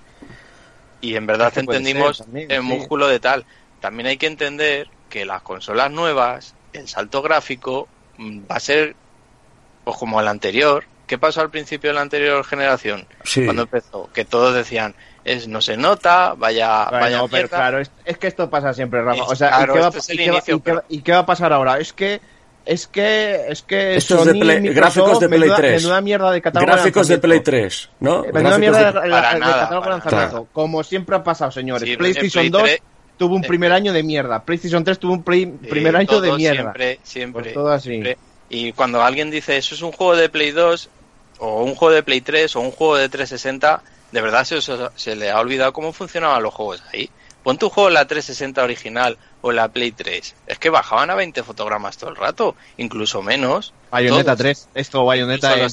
Y 1.00 1.14
en 1.16 1.26
verdad 1.26 1.52
entendimos 1.56 2.16
ser 2.18 2.26
también, 2.26 2.50
el 2.50 2.60
sí. 2.62 2.66
músculo 2.66 3.06
de 3.08 3.20
tal. 3.20 3.44
También 3.80 4.06
hay 4.08 4.16
que 4.16 4.26
entender 4.26 4.88
que 5.12 5.26
las 5.26 5.42
consolas 5.42 5.90
nuevas, 5.90 6.54
el 6.72 6.88
salto 6.88 7.20
gráfico, 7.20 7.86
mm, 8.16 8.40
va 8.50 8.56
a 8.56 8.60
ser 8.60 8.96
pues 9.84 9.96
como 9.98 10.18
el 10.20 10.26
anterior. 10.28 10.84
¿Qué 11.06 11.18
pasó 11.18 11.42
al 11.42 11.50
principio 11.50 11.90
de 11.90 11.94
la 11.94 12.00
anterior 12.00 12.42
generación? 12.46 13.06
Sí. 13.24 13.44
Cuando 13.44 13.62
empezó, 13.64 14.08
que 14.14 14.24
todos 14.24 14.54
decían, 14.54 14.94
es 15.24 15.46
no 15.48 15.60
se 15.60 15.76
nota, 15.76 16.32
vaya, 16.34 16.86
Bueno, 16.88 17.00
vaya 17.00 17.22
pero 17.30 17.48
claro, 17.50 17.78
es, 17.80 17.90
es 18.06 18.16
que 18.16 18.28
esto 18.28 18.48
pasa 18.48 18.72
siempre, 18.72 19.02
Rafa. 19.02 19.24
O 19.24 19.36
sea, 19.36 19.48
claro, 19.50 19.74
¿y, 19.74 19.76
qué 19.76 19.82
va, 19.82 19.88
y 19.90 20.16
qué 20.16 20.24
inicio, 20.24 20.56
y 20.56 20.60
qué 20.62 20.72
va- 20.72 20.84
y 20.88 21.02
qué 21.02 21.12
va 21.12 21.18
a 21.18 21.26
pasar 21.26 21.52
ahora? 21.52 21.78
Es 21.78 21.92
que 21.92 22.20
es 22.64 22.86
que 22.86 23.44
es 23.48 23.60
que 23.62 23.96
Esto 23.96 24.20
es 24.20 24.24
de 24.24 24.32
Sony, 24.32 24.40
Play- 24.40 24.60
Microsoft, 24.60 24.76
gráficos 24.96 25.20
de 25.20 25.28
Play 25.28 25.40
menuda, 25.40 25.56
3. 25.56 25.82
menuda 25.82 26.00
mierda 26.00 26.30
de 26.30 26.40
catálogo 26.42 26.72
Gráficos 26.72 27.08
de 27.08 27.18
Play 27.18 27.38
lanzamiento. 27.40 27.68
3, 27.68 27.90
¿no? 28.00 28.10
Menuda 28.22 28.32
Gráficos 28.40 28.58
mierda 28.60 28.78
de- 28.78 28.84
de, 29.00 29.08
la- 29.08 29.16
Para 29.20 29.34
de 29.34 29.40
nada, 29.40 29.52
catálogo 29.54 29.82
para 29.82 29.94
lanzamiento. 29.96 30.34
nada. 30.36 30.46
Como 30.52 30.82
siempre 30.84 31.16
ha 31.16 31.24
pasado, 31.24 31.50
señores. 31.50 31.88
Sí, 31.88 31.96
PlayStation 31.96 32.46
en 32.46 32.52
2 32.52 32.62
Play 32.62 32.76
3, 32.78 32.88
tuvo 33.26 33.36
un 33.36 33.42
primer 33.42 33.72
año 33.72 33.92
de 33.92 34.02
mierda. 34.02 34.42
PlayStation 34.42 34.82
3 34.82 34.98
tuvo 34.98 35.12
un 35.12 35.22
play- 35.22 35.46
primer 35.46 35.94
año 35.96 36.20
de 36.20 36.32
mierda. 36.32 36.62
Siempre, 36.62 37.00
siempre. 37.02 37.42
Pues 37.44 37.54
todo 37.54 37.70
así. 37.70 37.88
siempre. 37.90 38.18
Y 38.48 38.72
cuando 38.72 39.02
alguien 39.02 39.30
dice 39.30 39.56
eso 39.56 39.74
es 39.74 39.82
un 39.82 39.92
juego 39.92 40.16
de 40.16 40.28
Play 40.28 40.50
2 40.50 40.88
o 41.38 41.62
un 41.62 41.74
juego 41.74 41.94
de 41.94 42.02
Play 42.02 42.20
3 42.20 42.56
o 42.56 42.60
un 42.60 42.70
juego 42.72 42.96
de 42.96 43.08
360, 43.08 43.82
de 44.10 44.20
verdad 44.20 44.44
se, 44.44 44.58
se 44.60 45.16
le 45.16 45.30
ha 45.30 45.38
olvidado 45.40 45.72
cómo 45.72 45.92
funcionaban 45.92 46.42
los 46.42 46.52
juegos 46.52 46.82
ahí. 46.92 47.08
Pon 47.42 47.58
tu 47.58 47.70
juego 47.70 47.88
en 47.88 47.94
la 47.94 48.06
360 48.06 48.62
original 48.62 49.16
o 49.40 49.50
en 49.50 49.56
la 49.56 49.68
Play 49.68 49.92
3. 49.92 50.34
Es 50.46 50.58
que 50.58 50.70
bajaban 50.70 51.10
a 51.10 51.14
20 51.14 51.42
fotogramas 51.42 51.96
todo 51.96 52.10
el 52.10 52.16
rato, 52.16 52.54
incluso 52.76 53.22
menos. 53.22 53.72
Bayonetta 53.90 54.24
Todos. 54.36 54.38
3. 54.38 54.68
Esto, 54.74 55.04
Bayonetta 55.04 55.48
Incluso 55.48 55.60
en 55.60 55.66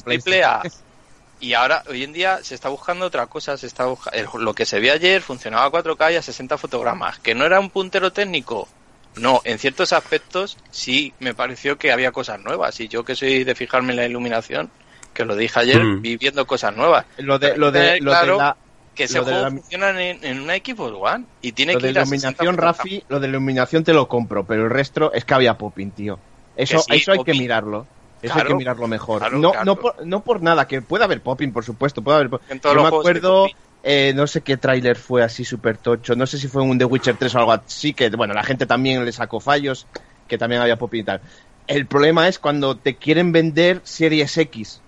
Y 1.40 1.54
ahora, 1.54 1.82
hoy 1.88 2.04
en 2.04 2.12
día, 2.12 2.40
se 2.42 2.54
está 2.54 2.68
buscando 2.68 3.06
otra 3.06 3.26
cosa. 3.26 3.56
Se 3.56 3.66
está 3.66 3.86
busca- 3.86 4.10
el- 4.10 4.26
lo 4.38 4.54
que 4.54 4.66
se 4.66 4.78
vio 4.78 4.92
ayer 4.92 5.22
funcionaba 5.22 5.64
a 5.64 5.70
4K 5.70 6.12
y 6.12 6.16
a 6.16 6.22
60 6.22 6.58
fotogramas. 6.58 7.18
¿Que 7.18 7.34
no 7.34 7.44
era 7.46 7.58
un 7.60 7.70
puntero 7.70 8.12
técnico? 8.12 8.68
No, 9.16 9.40
en 9.44 9.58
ciertos 9.58 9.92
aspectos 9.92 10.56
sí 10.70 11.12
me 11.18 11.34
pareció 11.34 11.78
que 11.78 11.92
había 11.92 12.12
cosas 12.12 12.40
nuevas. 12.40 12.78
Y 12.80 12.88
yo 12.88 13.04
que 13.04 13.16
soy 13.16 13.44
de 13.44 13.54
fijarme 13.54 13.90
en 13.92 13.96
la 13.96 14.06
iluminación, 14.06 14.70
que 15.14 15.24
lo 15.24 15.34
dije 15.34 15.58
ayer, 15.60 15.82
Mm. 15.82 16.02
vi 16.02 16.16
viendo 16.16 16.46
cosas 16.46 16.76
nuevas. 16.76 17.06
Lo 17.18 17.38
de, 17.38 17.56
lo 17.56 17.72
de, 17.72 18.00
lo 18.00 18.12
de 18.12 18.26
la, 18.36 18.56
Que 18.94 19.04
ese 19.04 19.18
lo 19.18 19.24
de 19.24 19.30
juego 19.32 19.44
la- 19.46 19.50
funciona 19.50 19.90
en, 20.02 20.22
en 20.24 20.40
una 20.40 20.54
Xbox 20.56 20.92
One. 21.00 21.24
Y 21.40 21.52
tiene 21.52 21.72
lo 21.72 21.78
que 21.80 21.86
de 21.86 21.90
ir 21.92 21.98
a 22.00 22.04
60 22.06 22.44
iluminación. 22.44 22.56
Rafi, 22.58 23.04
lo 23.08 23.18
de 23.18 23.28
iluminación 23.28 23.82
te 23.82 23.92
lo 23.94 24.06
compro, 24.08 24.44
pero 24.44 24.64
el 24.64 24.70
resto 24.70 25.12
es 25.14 25.24
que 25.24 25.34
había 25.34 25.56
popping, 25.56 25.90
tío. 25.92 26.18
Eso, 26.54 26.80
sí, 26.80 26.96
eso 26.96 27.12
hay 27.12 27.24
que 27.24 27.32
mirarlo. 27.32 27.86
Eso 28.22 28.34
Claro, 28.34 28.40
hay 28.40 28.46
que 28.48 28.54
mirarlo 28.54 28.86
mejor. 28.88 29.20
claro, 29.20 29.40
no, 29.40 29.50
claro. 29.52 29.64
no, 29.66 29.76
por, 29.76 30.06
no 30.06 30.24
por 30.24 30.42
nada, 30.42 30.66
que 30.66 30.82
puede 30.82 31.04
haber 31.04 31.22
popping, 31.22 31.52
por 31.52 31.64
supuesto, 31.64 32.02
puede 32.04 32.18
haber 32.18 32.30
En 32.48 32.60
todos 32.60 32.74
Yo 32.74 32.82
los 32.82 32.90
me 32.90 32.96
acuerdo, 32.96 33.46
eh, 33.82 34.12
no 34.14 34.26
sé 34.26 34.42
qué 34.42 34.56
tráiler 34.56 34.96
fue 34.96 35.22
así 35.22 35.44
súper 35.44 35.78
tocho, 35.78 36.14
no 36.16 36.26
sé 36.26 36.38
si 36.38 36.48
fue 36.48 36.62
un 36.62 36.78
The 36.78 36.84
Witcher 36.84 37.16
3 37.16 37.34
o 37.34 37.38
algo 37.38 37.52
así, 37.52 37.94
que 37.94 38.10
bueno, 38.10 38.34
la 38.34 38.42
gente 38.42 38.66
también 38.66 39.04
le 39.04 39.12
sacó 39.12 39.40
fallos, 39.40 39.88
que 40.26 40.38
también 40.38 40.60
había 40.62 40.76
popping 40.78 41.00
y 41.00 41.04
tal. 41.04 41.22
El 41.66 41.86
problema 41.86 42.28
es 42.28 42.38
cuando 42.38 42.78
te 42.78 42.98
quieren 42.98 43.32
vender 43.32 43.80
Series 43.84 44.36
X. 44.36 44.82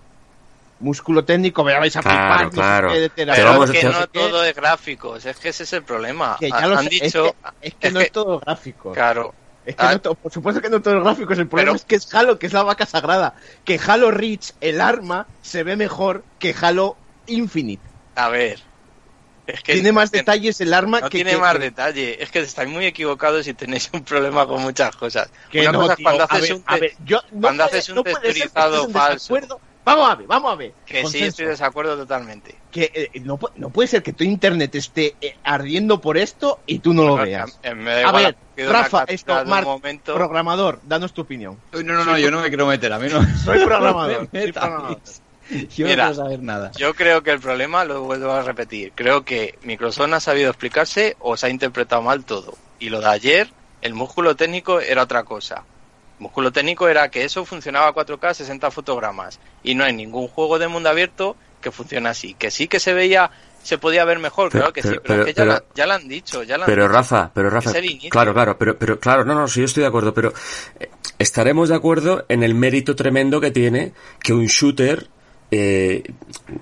Músculo 0.79 1.23
técnico, 1.23 1.63
me 1.63 1.73
vais 1.77 1.95
a 1.95 2.01
Claro, 2.01 2.49
flipar, 2.49 2.53
no 2.53 2.61
sé 2.61 2.67
claro. 2.67 2.89
qué, 2.89 3.25
Pero 3.25 3.45
vamos- 3.45 3.69
es 3.69 3.79
que 3.79 3.83
no 3.85 4.07
todo 4.07 4.43
es 4.43 4.55
gráficos, 4.55 5.25
es 5.25 5.37
que 5.39 5.49
ese 5.49 5.63
es 5.63 5.73
el 5.73 5.83
problema. 5.85 6.37
Que 6.39 6.49
ya 6.49 6.57
Han 6.57 6.69
lo 6.69 6.77
han 6.77 6.85
sé, 6.85 6.89
dicho, 6.89 7.25
es 7.25 7.31
que, 7.61 7.67
es 7.67 7.75
que 7.75 7.87
es 7.87 7.93
no 7.93 7.99
que- 7.99 8.05
es 8.05 8.11
todo 8.11 8.39
gráfico. 8.39 8.91
claro, 8.91 9.33
Es 9.65 9.75
que 9.75 9.83
Ah. 9.85 9.99
no 10.03 10.13
por 10.15 10.31
supuesto 10.31 10.61
que 10.61 10.69
no 10.69 10.81
todo 10.81 10.97
es 10.97 11.03
gráficos, 11.03 11.37
el 11.39 11.47
problema 11.47 11.71
Pero- 11.71 11.75
es 11.77 11.85
que 11.85 11.95
es 11.95 12.13
Halo, 12.13 12.37
que 12.39 12.47
es 12.47 12.53
la 12.53 12.63
vaca 12.63 12.85
sagrada. 12.85 13.35
Que 13.63 13.79
Halo 13.85 14.11
Reach, 14.11 14.51
el 14.61 14.81
arma, 14.81 15.25
se 15.41 15.63
ve 15.63 15.75
mejor 15.75 16.23
que 16.39 16.53
Halo 16.59 16.97
Infinite. 17.27 17.83
a 18.15 18.29
ver. 18.29 18.59
Es 19.45 19.61
que 19.61 19.73
tiene 19.73 19.91
más 19.91 20.09
detalles 20.11 20.61
el 20.61 20.73
arma 20.73 21.01
No 21.01 21.09
que. 21.09 21.17
tiene 21.17 21.31
que- 21.31 21.37
más 21.37 21.59
detalle. 21.59 22.23
Es 22.23 22.31
que 22.31 22.39
estáis 22.39 22.69
muy 22.69 22.85
equivocados 22.85 23.45
y 23.47 23.53
tenéis 23.53 23.89
un 23.91 24.01
problema 24.03 24.47
con 24.47 24.61
muchas 24.61 24.95
cosas. 24.95 25.29
que 25.51 25.61
Una 25.61 25.71
no, 25.73 25.79
cosa 25.81 25.93
es 25.93 25.99
cuando 26.03 26.23
haces 26.23 26.41
ver, 26.41 26.53
un 26.53 26.63
ver, 26.79 26.93
yo, 27.03 27.21
no 27.33 27.41
cuando 27.41 27.63
puede- 27.65 27.77
haces 27.79 27.89
un 27.89 28.03
texturizado 28.03 28.89
falso. 28.89 29.37
Vamos 29.85 30.09
a 30.09 30.15
ver, 30.15 30.27
vamos 30.27 30.51
a 30.51 30.55
ver. 30.55 30.73
que 30.85 30.97
sí 30.97 31.01
Consenso. 31.03 31.25
estoy 31.27 31.45
de 31.45 31.51
desacuerdo 31.51 31.97
totalmente. 31.97 32.55
Que 32.71 32.91
eh, 32.93 33.19
no, 33.21 33.37
pu- 33.37 33.51
no 33.55 33.69
puede 33.69 33.87
ser 33.87 34.01
que 34.01 34.13
tu 34.13 34.23
internet 34.23 34.73
esté 34.75 35.15
eh, 35.19 35.35
ardiendo 35.43 35.99
por 35.99 36.17
esto 36.17 36.59
y 36.65 36.79
tú 36.79 36.93
no 36.93 37.03
lo 37.03 37.11
Bueno, 37.17 37.25
veas. 37.25 37.59
eh, 37.63 37.75
me 37.75 37.91
da 38.01 38.09
A 38.09 38.11
ver, 38.13 38.37
Rafa, 38.55 39.03
esto, 39.07 39.43
Marc, 39.45 39.65
momento. 39.65 40.13
Programador, 40.15 40.79
danos 40.83 41.13
tu 41.13 41.21
opinión. 41.21 41.59
Uy, 41.73 41.83
No, 41.83 41.93
no, 41.93 42.05
no, 42.05 42.17
yo 42.17 42.31
no 42.31 42.41
me 42.41 42.47
quiero 42.47 42.65
meter, 42.65 42.93
a 42.93 42.99
mí 42.99 43.07
no. 43.09 43.21
Soy 43.21 43.33
soy 43.43 43.65
programador. 43.65 44.29
Yo 44.31 45.85
Mira, 45.85 46.05
no 46.07 46.11
quiero 46.11 46.13
saber 46.13 46.41
nada. 46.41 46.71
Yo 46.77 46.93
creo 46.93 47.21
que 47.21 47.31
el 47.31 47.39
problema, 47.41 47.83
lo 47.83 48.03
vuelvo 48.03 48.31
a 48.31 48.41
repetir, 48.43 48.93
creo 48.95 49.25
que 49.25 49.59
Microsoft 49.63 50.07
no 50.07 50.15
ha 50.15 50.19
sabido 50.21 50.49
explicarse 50.49 51.17
o 51.19 51.35
se 51.35 51.47
ha 51.47 51.49
interpretado 51.49 52.01
mal 52.01 52.23
todo. 52.23 52.53
Y 52.79 52.89
lo 52.89 53.01
de 53.01 53.07
ayer, 53.07 53.53
el 53.81 53.93
músculo 53.93 54.35
técnico 54.37 54.79
era 54.79 55.03
otra 55.03 55.23
cosa. 55.23 55.65
Músculo 56.23 56.53
técnico 56.53 56.87
era 56.87 57.09
que 57.11 57.25
eso 57.25 57.43
funcionaba 57.43 57.87
a 57.89 57.93
4K 57.93 58.33
60 58.33 58.71
fotogramas. 58.71 59.39
Y 59.61 59.75
no 59.75 59.83
hay 59.83 59.91
ningún 59.93 60.29
juego 60.29 60.57
de 60.57 60.69
mundo 60.69 60.87
abierto 60.87 61.35
que 61.59 61.69
funcione 61.69 62.07
así. 62.07 62.33
Que 62.33 62.49
sí 62.49 62.69
que 62.69 62.79
se 62.79 62.93
veía, 62.93 63.29
se 63.61 63.77
podía 63.77 64.05
ver 64.05 64.19
mejor, 64.19 64.49
Pero- 64.49 64.61
claro 64.61 64.73
que 64.73 64.81
sí, 64.83 64.87
pero- 64.89 65.01
pero, 65.03 65.19
es 65.21 65.25
que 65.27 65.33
ya, 65.33 65.45
la- 65.45 65.63
ya 65.75 65.85
lo 65.85 65.93
han 65.93 66.07
dicho, 66.07 66.43
ya 66.43 66.57
lo 66.57 66.63
han 66.63 66.67
Pero 66.67 66.83
dicho. 66.83 66.93
Rafa, 66.93 67.31
pero 67.33 67.49
Rafa, 67.49 67.71
claro, 68.09 68.33
claro, 68.33 68.57
pero, 68.57 68.77
pero 68.79 68.99
claro, 69.01 69.25
no, 69.25 69.35
no, 69.35 69.47
sí, 69.49 69.59
yo 69.59 69.65
estoy 69.65 69.81
de 69.81 69.87
acuerdo, 69.87 70.13
pero 70.13 70.31
eh, 70.79 70.89
estaremos 71.19 71.67
de 71.69 71.75
acuerdo 71.75 72.25
en 72.29 72.41
el 72.43 72.55
mérito 72.55 72.95
tremendo 72.95 73.41
que 73.41 73.51
tiene 73.51 73.91
que 74.21 74.31
un 74.33 74.45
shooter 74.45 75.07
eh, 75.51 76.03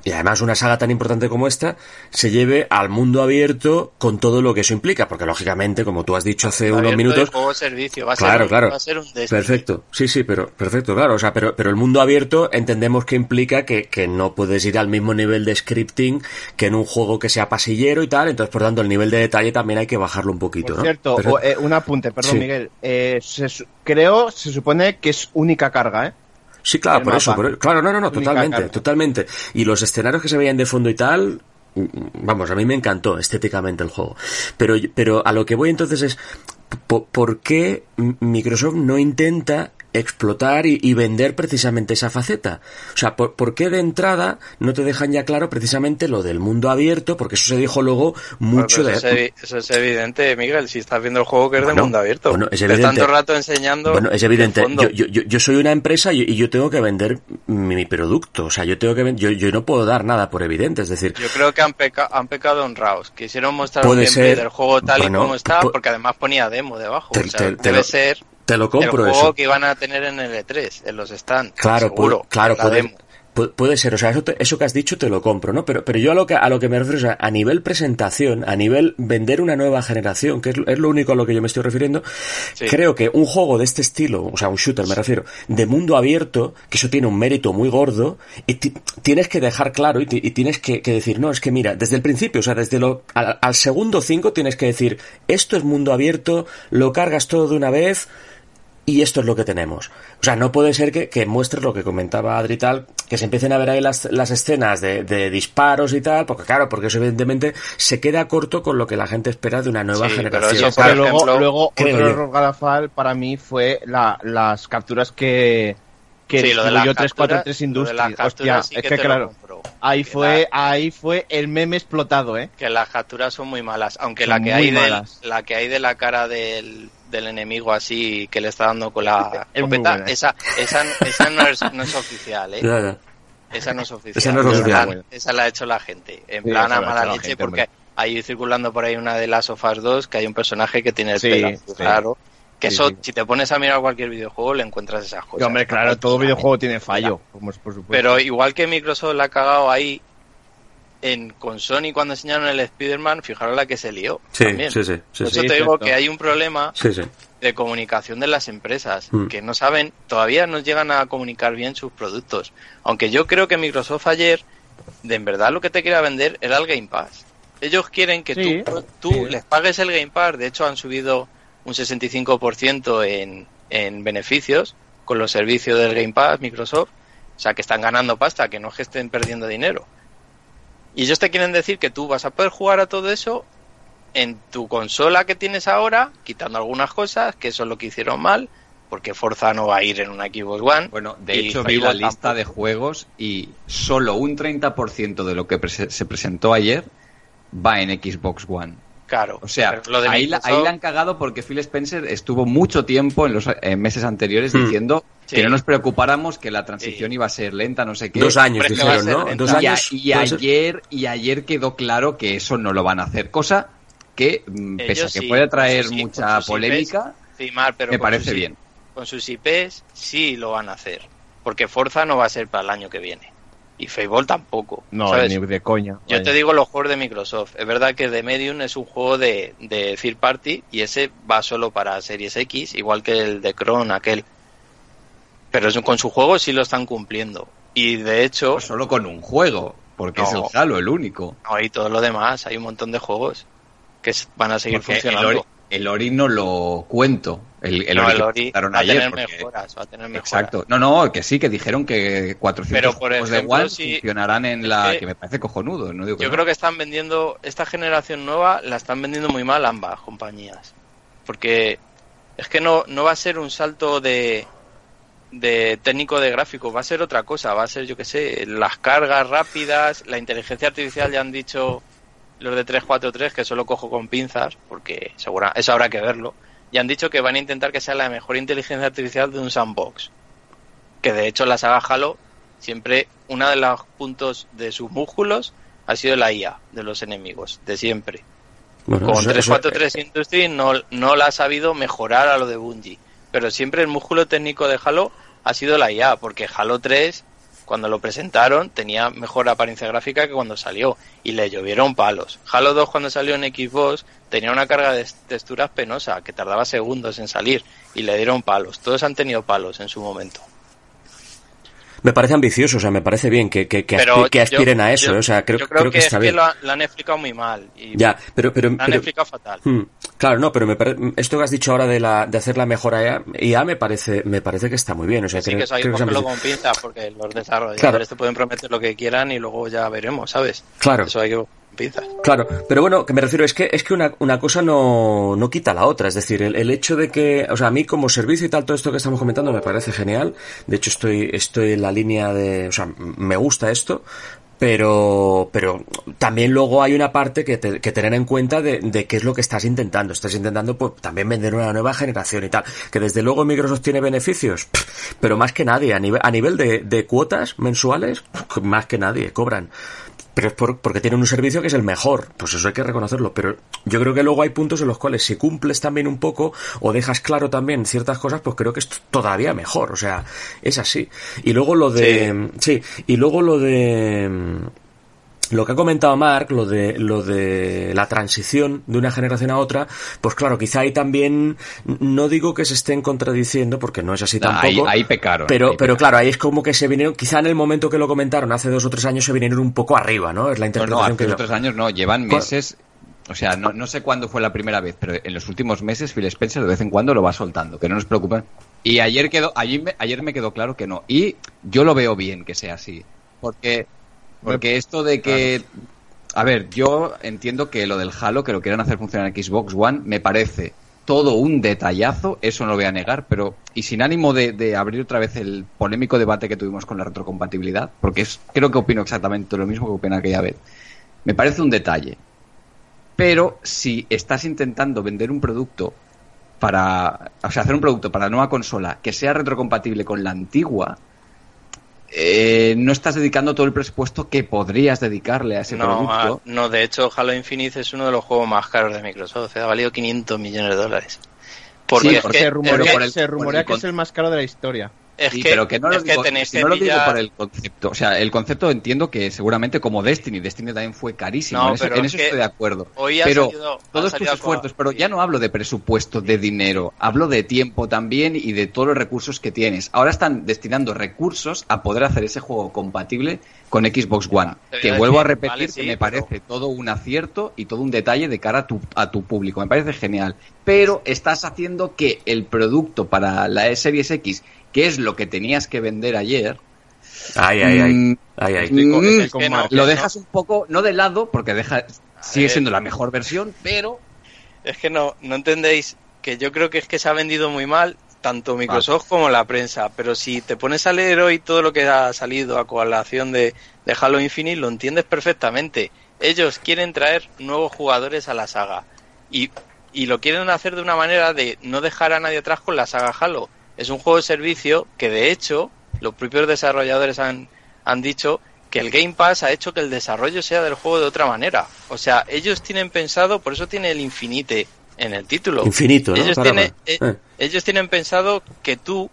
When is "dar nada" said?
59.86-60.30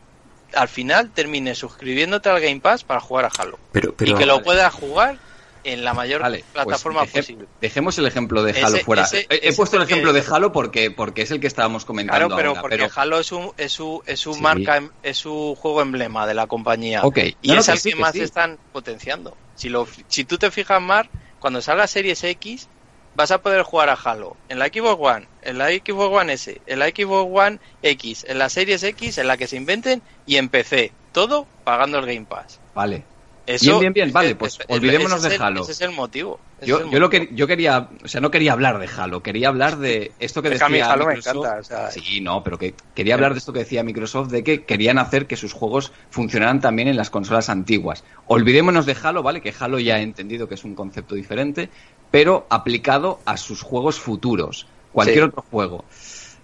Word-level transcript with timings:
al 0.55 0.69
final 0.69 1.11
termines 1.11 1.59
suscribiéndote 1.59 2.29
al 2.29 2.41
Game 2.41 2.61
Pass 2.61 2.85
para 2.85 3.01
jugar 3.01 3.27
a 3.27 3.31
Halo. 3.37 3.59
Pero, 3.73 3.95
pero, 3.95 4.13
y 4.13 4.15
que 4.15 4.27
lo 4.27 4.43
puedas 4.43 4.73
jugar 4.73 5.19
en 5.65 5.85
la 5.85 5.95
mayor 5.95 6.21
Vale, 6.23 6.39
pues 6.39 6.53
plataforma 6.65 7.03
deje- 7.03 7.21
posible. 7.21 7.47
Dejemos 7.61 7.99
el 7.99 8.07
ejemplo 8.07 8.43
de 8.43 8.53
Halo 8.63 8.77
Ese- 8.77 8.85
fuera. 8.85 9.03
ese- 9.05 9.27
he, 9.31 9.53
puesto 9.55 9.77
el 9.77 9.83
ejemplo 9.83 10.13
de 10.13 10.23
Halo 10.31 10.53
porque, 10.53 10.91
porque 10.91 11.23
es 11.23 11.31
el 11.31 11.41
que 11.41 11.47
estábamos 11.47 11.85
comentando 11.85 12.27
Claro, 12.27 12.37
pero 12.37 12.49
ahora, 12.51 12.61
porque 12.63 12.77
pero- 12.79 12.91
Halo 12.95 13.19
es 13.21 13.33
un, 13.33 13.53
es 13.57 13.73
su, 13.73 14.03
es 14.07 14.21
su 14.21 14.35
Sí. 14.35 14.41
marca, 14.41 14.83
es 15.03 15.17
su 15.19 15.57
juego 15.61 15.83
emblema 15.83 16.27
de 16.27 16.35
la 16.35 16.47
compañía. 16.47 17.03
Y 17.43 17.49
No, 17.49 17.55
no, 17.55 17.61
es 17.61 17.67
que 17.67 17.73
el 17.73 17.79
sí, 17.79 17.91
que 17.91 17.97
que 17.97 18.01
más 18.03 18.13
sí. 18.13 18.21
están 18.21 18.59
potenciando. 18.73 19.37
Si, 19.55 19.69
lo, 19.69 19.87
si 20.09 20.25
tú 20.25 20.39
te 20.39 20.51
fijas 20.51 20.81
más, 20.81 21.07
cuando 21.41 21.61
salga 21.63 21.87
Series 21.87 22.23
X, 22.25 22.69
vas 23.15 23.31
a 23.33 23.39
poder 23.43 23.63
jugar 23.63 23.89
a 23.89 23.95
Halo 23.95 24.37
en 24.49 24.59
la 24.61 24.67
Xbox 24.67 24.97
One, 25.01 25.27
en 25.43 25.59
la 25.59 25.69
Xbox 25.71 26.15
One 26.21 26.33
S, 26.33 26.61
en 26.67 26.79
la 26.79 26.87
Xbox 26.89 27.29
One 27.33 27.59
X, 27.83 28.25
en 28.29 28.39
la 28.39 28.49
Series 28.49 28.83
X, 28.85 29.19
en 29.19 29.27
la 29.27 29.37
que 29.37 29.47
se 29.49 29.57
inventen 29.57 30.03
y 30.27 30.37
en 30.37 30.49
PC. 30.49 30.93
Todo 31.11 31.47
pagando 31.65 31.99
el 31.99 32.07
Game 32.07 32.27
Pass. 32.27 32.61
Vale. 32.75 33.03
Eso, 33.49 33.65
Bien, 33.79 33.81
bien, 33.81 33.93
bien, 33.95 34.13
vale, 34.13 34.35
pues 34.35 34.59
olvidémonos 34.69 35.19
ese 35.21 35.29
es 35.29 35.31
de 35.31 35.37
el- 35.37 35.43
Halo. 35.43 35.63
Ese 35.63 35.73
es 35.73 35.81
el 35.81 35.93
motivo. 35.93 36.39
Yo, 36.67 36.81
el 36.81 36.91
yo 36.91 37.01
lo 37.01 37.09
que 37.09 37.31
yo 37.33 37.47
quería, 37.47 37.89
o 38.05 38.07
sea, 38.09 38.21
no 38.21 38.31
quería 38.31 38.53
hablar 38.53 38.79
de 38.79 38.87
Halo, 38.95 39.23
quería 39.23 39.49
hablar 39.49 39.79
de 39.79 40.13
esto 40.19 40.43
que 40.43 40.49
Es 40.49 40.59
que 40.59 40.65
a 40.65 40.69
mí 40.69 40.75
decía 40.75 40.93
Halo 40.93 41.07
me 41.07 41.15
encanta, 41.15 41.57
o 41.59 41.65
sea, 41.65 41.91
Sí, 41.91 42.21
no, 42.21 42.43
pero 42.45 42.59
que 42.59 42.75
quería 42.95 43.15
hablar 43.15 43.33
de 43.33 43.39
esto 43.39 43.53
que 43.55 43.61
decía 43.61 43.83
Microsoft 43.83 44.29
de 44.31 44.45
que 44.45 44.65
querían 44.67 44.99
hacer 44.99 45.27
que 45.27 45.37
sus 45.37 45.55
juegos 45.55 45.93
funcionaran 46.11 46.61
también 46.61 46.89
en 46.89 46.97
las 46.97 47.09
consolas 47.09 47.49
antiguas. 47.49 48.05
Olvidémonos 48.27 48.85
de 48.85 48.97
Halo, 49.03 49.23
¿vale? 49.23 49.41
Que 49.41 49.55
Halo 49.59 49.79
ya 49.79 49.99
he 49.99 50.03
entendido 50.03 50.47
que 50.47 50.55
es 50.57 50.65
un 50.65 50.75
concepto 50.75 51.15
diferente, 51.15 51.71
pero 52.11 52.47
aplicado 52.51 53.21
a 53.25 53.39
sus 53.39 53.63
juegos 53.63 53.99
futuros, 53.99 54.67
cualquier 54.93 55.25
Sí. 55.25 55.29
otro 55.31 55.43
juego. 55.51 55.87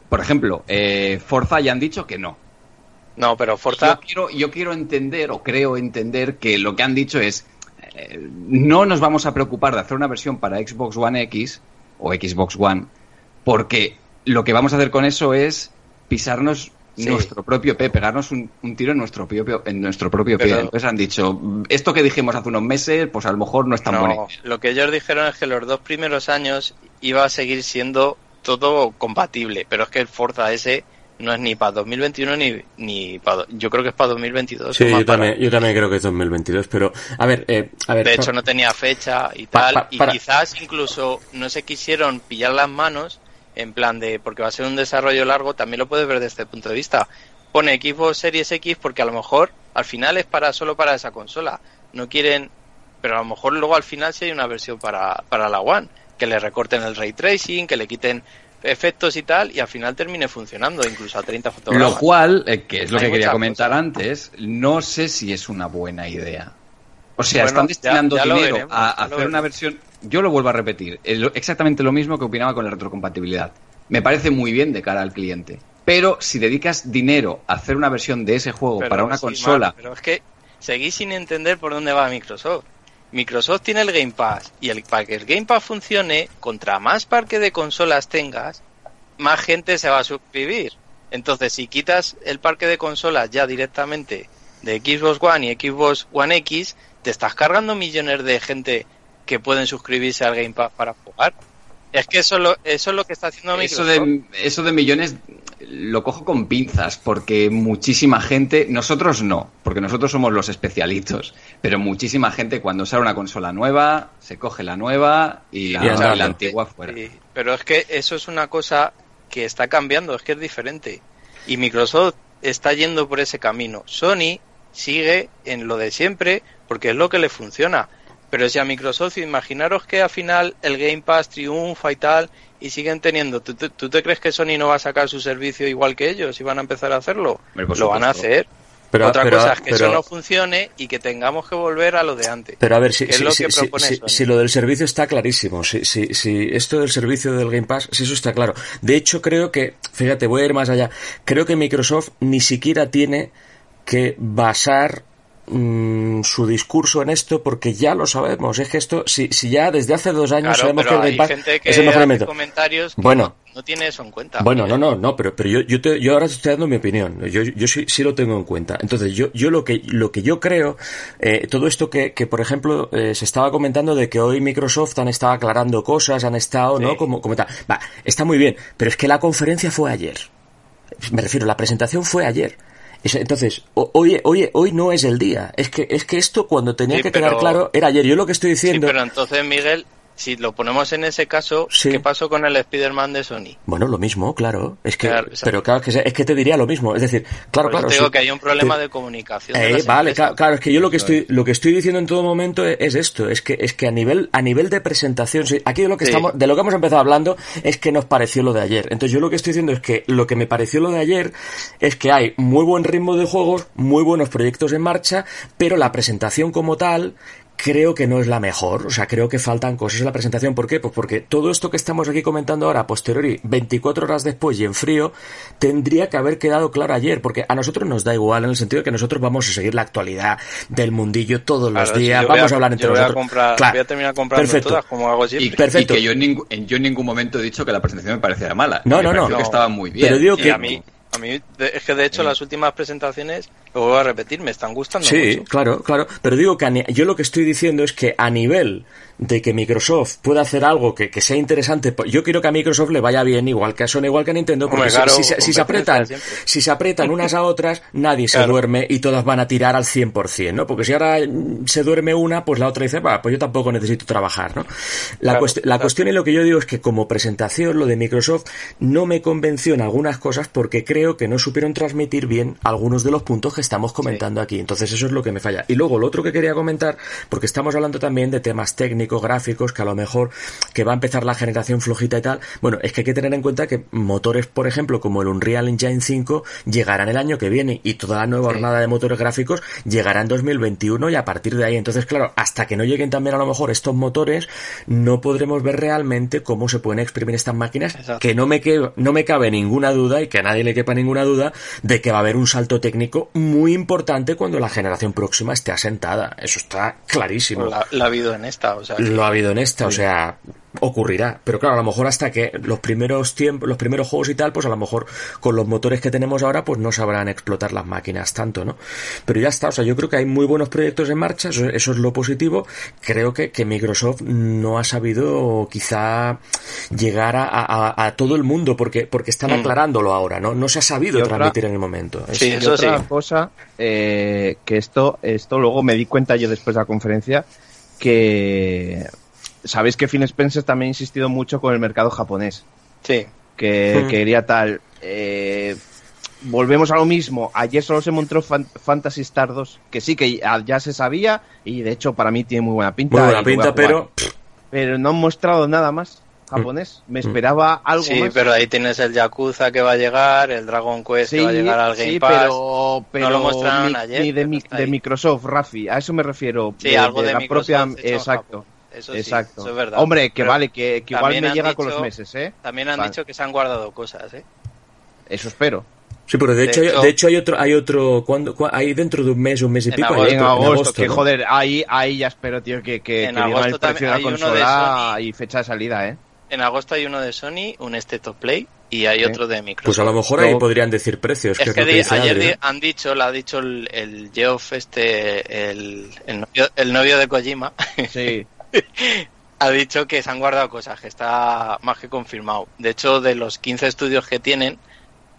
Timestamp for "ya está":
319.40-319.68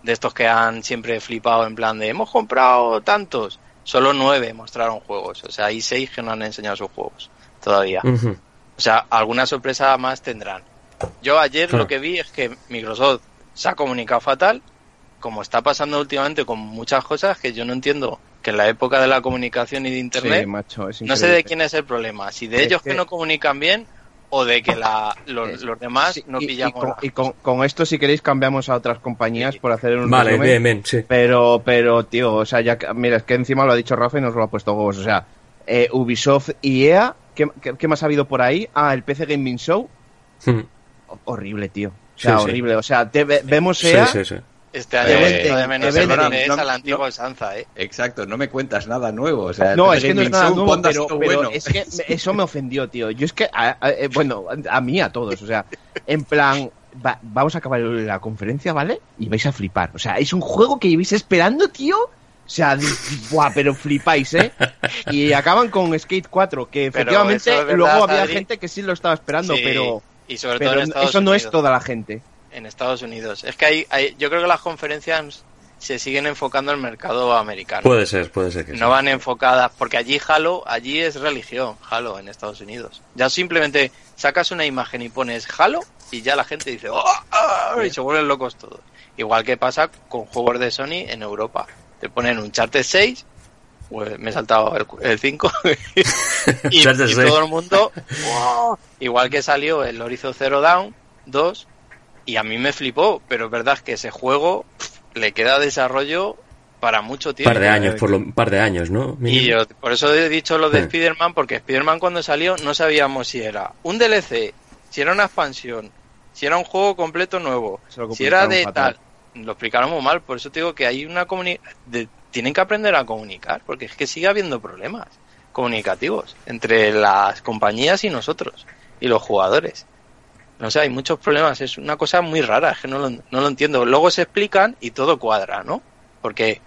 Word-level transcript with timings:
de 0.03 0.11
estos 0.11 0.33
que 0.33 0.47
han 0.47 0.83
siempre 0.83 1.19
flipado 1.21 1.65
en 1.65 1.75
plan 1.75 1.97
de 1.99 2.09
hemos 2.09 2.29
comprado 2.31 3.01
tantos, 3.01 3.59
solo 3.83 4.13
9 4.13 4.53
mostraron 4.53 4.99
juegos. 5.01 5.43
O 5.43 5.51
sea, 5.51 5.67
hay 5.67 5.81
6 5.81 6.09
que 6.09 6.21
no 6.21 6.31
han 6.31 6.41
enseñado 6.41 6.75
sus 6.75 6.89
juegos 6.91 7.29
todavía. 7.63 8.01
O 8.03 8.81
sea, 8.81 9.05
alguna 9.09 9.45
sorpresa 9.45 9.95
más 9.97 10.21
tendrán. 10.21 10.63
Yo 11.21 11.39
ayer 11.39 11.69
Claro. 11.69 11.83
lo 11.83 11.87
que 11.87 11.99
vi 11.99 12.19
es 12.19 12.31
que 12.31 12.55
Microsoft 12.69 13.21
se 13.53 13.69
ha 13.69 13.75
comunicado 13.75 14.21
fatal, 14.21 14.61
como 15.19 15.41
está 15.41 15.61
pasando 15.61 15.99
últimamente 15.99 16.45
con 16.45 16.59
muchas 16.59 17.03
cosas 17.03 17.37
que 17.39 17.53
yo 17.53 17.65
no 17.65 17.73
entiendo 17.73 18.19
que 18.41 18.51
en 18.51 18.57
la 18.57 18.67
época 18.69 19.01
de 19.01 19.07
la 19.07 19.21
comunicación 19.21 19.85
y 19.87 19.91
de 19.91 19.97
internet 19.99 20.41
Sí, 20.41 20.45
macho, 20.45 20.89
es 20.89 21.01
no 21.01 21.15
sé 21.15 21.27
de 21.27 21.43
quién 21.43 21.61
es 21.61 21.73
el 21.73 21.83
problema, 21.83 22.31
si 22.31 22.47
de 22.47 22.57
Es 22.57 22.63
ellos 22.67 22.81
que... 22.83 22.91
que- 22.91 22.95
no 22.95 23.07
comunican 23.07 23.59
bien 23.59 23.87
o 24.29 24.43
de 24.45 24.61
que 24.61 24.75
la, 24.75 25.15
los, 25.27 25.49
Es- 25.49 25.61
los 25.63 25.79
demás 25.79 26.13
Sí, 26.15 26.23
no 26.27 26.39
y- 26.41 26.43
y, 26.43 26.47
pillamos. 26.47 26.79
con, 26.79 26.93
y 27.01 27.09
con- 27.09 27.31
con 27.41 27.63
esto, 27.63 27.85
si 27.85 27.97
queréis, 27.97 28.21
cambiamos 28.21 28.69
a 28.69 28.75
otras 28.75 28.99
compañías 28.99 29.53
Sí. 29.55 29.59
por 29.59 29.71
hacer 29.71 29.97
un 29.97 30.09
Vale, 30.11 30.31
resumen. 30.31 30.47
bien, 30.49 30.63
bien, 30.63 30.81
sí. 30.85 31.03
Pero, 31.07 31.61
pero, 31.65 32.05
tío, 32.05 32.35
o 32.35 32.45
sea, 32.45 32.61
ya 32.61 32.77
que- 32.77 32.93
mira, 32.93 33.17
es 33.17 33.23
que 33.23 33.33
encima 33.35 33.65
lo 33.65 33.71
ha 33.71 33.75
dicho 33.75 33.95
Rafa 33.95 34.19
y 34.19 34.21
nos 34.21 34.35
lo 34.35 34.43
ha 34.43 34.47
puesto 34.49 34.73
huevos. 34.73 34.97
O 34.97 35.03
sea, 35.03 35.25
eh, 35.65 35.87
Ubisoft 35.91 36.49
y 36.61 36.85
EA, 36.87 37.15
¿qué, 37.33 37.47
qué, 37.61 37.75
qué 37.77 37.87
más 37.87 38.03
ha 38.03 38.07
habido 38.07 38.27
por 38.27 38.41
ahí? 38.43 38.67
Ah, 38.75 38.93
el 38.93 39.03
PC 39.03 39.25
Gaming 39.25 39.57
Show. 39.57 39.89
Mm. 40.45 40.59
Ho- 41.07 41.19
Horrible, 41.25 41.69
tío. 41.69 41.89
O 41.89 42.19
sea, 42.19 42.37
Sí, 42.37 42.37
sí. 42.37 42.43
horrible. 42.49 42.75
O 42.75 42.83
sea, 42.83 43.09
te- 43.09 43.23
ve- 43.23 43.41
vemos 43.43 43.77
Sí, 43.77 43.87
EA. 43.89 44.07
sí, 44.07 44.23
sí. 44.25 44.35
Este 44.73 44.97
año 44.97 45.13
lo 45.13 45.55
de 45.57 45.67
menos 45.69 45.95
eventen, 45.95 46.33
es 46.33 46.47
no- 46.49 46.53
a 46.55 46.57
la 46.57 46.63
no- 46.63 46.69
antigua 46.71 47.07
usanza, 47.07 47.57
¿eh? 47.57 47.65
Exacto, 47.75 48.25
no 48.25 48.35
me 48.37 48.49
cuentas 48.49 48.87
nada 48.87 49.09
nuevo. 49.13 49.43
O 49.43 49.53
sea, 49.53 49.73
No, 49.75 49.93
es 49.93 50.03
que 50.03 50.13
no 50.13 50.21
es 50.21 50.29
nada 50.29 50.49
nuevo, 50.49 50.81
pero, 50.81 51.07
pero 51.07 51.17
bueno. 51.17 51.49
es 51.53 51.63
que 51.65 51.85
me- 51.97 52.13
eso 52.13 52.33
me 52.33 52.43
ofendió, 52.43 52.89
tío. 52.89 53.09
Yo 53.11 53.25
es 53.25 53.31
que, 53.31 53.45
a- 53.53 53.77
a- 53.79 53.89
eh, 53.91 54.09
bueno, 54.13 54.45
a 54.69 54.81
mí, 54.81 54.99
a 54.99 55.09
todos, 55.13 55.41
o 55.41 55.47
sea, 55.47 55.65
en 56.05 56.25
plan, 56.25 56.69
va- 57.05 57.19
vamos 57.21 57.55
a 57.55 57.59
acabar 57.59 57.79
la 57.79 58.19
conferencia, 58.19 58.73
¿vale? 58.73 58.99
Y 59.17 59.29
vais 59.29 59.45
a 59.45 59.53
flipar. 59.53 59.91
O 59.93 59.99
sea, 59.99 60.17
es 60.17 60.33
un 60.33 60.41
juego 60.41 60.77
que 60.77 60.89
llevéis 60.89 61.13
esperando, 61.13 61.69
tío. 61.69 61.95
O 61.97 62.49
sea, 62.49 62.77
buah, 63.31 63.51
pero 63.55 63.73
flipáis, 63.73 64.33
¿eh? 64.33 64.51
Y 65.09 65.31
acaban 65.31 65.69
con 65.69 65.97
Skate 65.97 66.27
4, 66.29 66.69
que 66.69 66.87
efectivamente 66.87 67.37
eso 67.49 67.61
es 67.61 67.65
verdad, 67.65 67.77
luego 67.77 68.03
había 68.03 68.23
Adri. 68.23 68.33
gente 68.33 68.57
que 68.57 68.67
sí 68.67 68.81
lo 68.81 68.91
estaba 68.93 69.13
esperando, 69.15 69.55
Sí, 69.55 69.61
pero, 69.63 70.03
y 70.27 70.37
sobre 70.37 70.59
pero 70.59 70.71
todo 70.71 70.81
en 70.81 70.87
Estados 70.87 71.09
eso 71.09 71.21
no 71.21 71.33
es 71.33 71.43
Unidos. 71.43 71.51
toda 71.51 71.71
la 71.71 71.79
gente. 71.81 72.21
En 72.51 72.65
Estados 72.65 73.01
Unidos. 73.01 73.43
Es 73.43 73.55
que 73.55 73.65
hay, 73.65 73.87
hay, 73.89 74.15
yo 74.17 74.29
creo 74.29 74.41
que 74.41 74.47
las 74.47 74.61
conferencias 74.61 75.43
se 75.77 75.99
siguen 75.99 76.25
enfocando 76.25 76.71
al 76.71 76.77
mercado 76.77 77.35
americano. 77.35 77.83
Puede 77.83 78.05
ser, 78.05 78.31
puede 78.31 78.51
ser 78.51 78.65
que 78.65 78.73
no 78.73 78.89
van 78.89 79.07
enfocadas, 79.07 79.71
porque 79.77 79.97
allí 79.97 80.19
Halo, 80.25 80.63
allí 80.65 80.99
es 80.99 81.15
religión, 81.19 81.75
Halo 81.89 82.17
en 82.17 82.27
Estados 82.27 82.61
Unidos. 82.61 83.01
Ya 83.13 83.29
simplemente 83.29 83.91
sacas 84.15 84.51
una 84.51 84.65
imagen 84.65 85.01
y 85.01 85.09
pones 85.09 85.47
Halo 85.59 85.81
y 86.11 86.21
ya 86.21 86.35
la 86.35 86.43
gente 86.43 86.71
dice, 86.71 86.89
¡Oh! 86.89 87.03
ah", 87.31 87.75
y 87.85 87.89
se 87.89 88.01
vuelven 88.01 88.27
locos 88.27 88.55
todos. 88.55 88.79
Igual 89.17 89.43
que 89.43 89.57
pasa 89.57 89.89
con 90.09 90.25
juegos 90.25 90.59
de 90.59 90.71
Sony 90.71 91.05
en 91.07 91.21
Europa. 91.21 91.67
Te 91.99 92.09
ponen 92.09 92.39
un 92.39 92.51
Charter 92.51 92.83
6, 92.83 93.25
pues 93.89 94.17
me 94.19 94.29
he 94.29 94.33
saltado 94.33 94.75
el, 94.77 94.85
el 95.01 95.19
5, 95.19 95.51
y, 96.71 96.79
y 96.79 96.81
6. 96.81 97.15
todo 97.15 97.39
el 97.43 97.47
mundo, 97.49 97.91
"Wow". 98.25 98.77
igual 98.99 99.29
que 99.29 99.41
salió 99.41 99.83
el 99.83 100.01
Horizon 100.01 100.33
Zero 100.33 100.61
Dawn 100.61 100.93
2, 101.25 101.67
y 102.25 102.37
a 102.37 102.43
mí 102.43 102.57
me 102.57 102.73
flipó, 102.73 103.21
pero 103.27 103.45
es 103.45 103.51
verdad 103.51 103.77
que 103.79 103.93
ese 103.93 104.09
juego 104.11 104.65
pff, 104.77 104.89
le 105.15 105.31
queda 105.31 105.59
desarrollo 105.59 106.35
para 106.79 107.01
mucho 107.01 107.33
tiempo. 107.33 107.51
par 107.51 107.59
de 107.61 107.69
años, 107.69 107.95
por 107.95 108.09
lo, 108.09 108.17
un 108.17 108.33
par 108.33 108.51
de 108.51 108.59
años, 108.59 108.89
¿no? 108.91 109.17
Y 109.23 109.45
yo, 109.45 109.65
por 109.79 109.91
eso 109.91 110.13
he 110.13 110.29
dicho 110.29 110.57
lo 110.57 110.69
de 110.69 110.79
Sí. 110.79 110.85
Spider-Man, 110.85 111.33
porque 111.33 111.55
Spider-Man 111.55 111.99
cuando 111.99 112.21
salió 112.21 112.55
no 112.57 112.73
sabíamos 112.73 113.27
si 113.27 113.41
era 113.41 113.71
un 113.83 113.97
DLC, 113.97 114.53
si 114.89 115.01
era 115.01 115.13
una 115.13 115.23
expansión, 115.25 115.89
si 116.33 116.45
era 116.45 116.57
un 116.57 116.63
juego 116.63 116.95
completo 116.95 117.39
nuevo, 117.39 117.79
si 118.15 118.25
era 118.25 118.41
de 118.47 118.65
tal. 118.73 118.99
Lo 119.35 119.51
explicaron 119.53 119.89
muy 119.89 120.01
mal, 120.01 120.21
por 120.21 120.37
eso 120.37 120.49
te 120.51 120.59
digo 120.59 120.73
que 120.75 120.85
hay 120.87 121.05
una 121.05 121.25
comunicación. 121.25 122.09
Tienen 122.35 122.51
que 122.51 122.59
aprender 122.59 122.93
a 122.95 123.05
comunicar, 123.05 123.61
porque 123.65 123.85
es 123.85 123.95
que 123.95 124.05
sigue 124.05 124.27
habiendo 124.27 124.59
problemas 124.59 125.07
comunicativos 125.53 126.35
entre 126.45 126.91
las 126.91 127.41
compañías 127.41 128.03
y 128.03 128.09
nosotros, 128.09 128.67
y 128.99 129.07
los 129.07 129.21
jugadores. 129.21 129.85
No 130.59 130.69
sé, 130.69 130.81
hay 130.81 130.89
muchos 130.89 131.17
problemas, 131.17 131.61
es 131.61 131.77
una 131.77 131.95
cosa 131.95 132.19
muy 132.19 132.41
rara, 132.41 132.71
es 132.71 132.79
que 132.79 132.89
no 132.89 132.99
lo, 132.99 133.09
no 133.09 133.21
lo 133.31 133.47
entiendo. 133.47 133.85
Luego 133.85 134.11
se 134.11 134.23
explican 134.23 134.75
y 134.81 134.91
todo 134.91 135.17
cuadra, 135.17 135.63
¿no? 135.63 135.81
Porque 136.21 136.59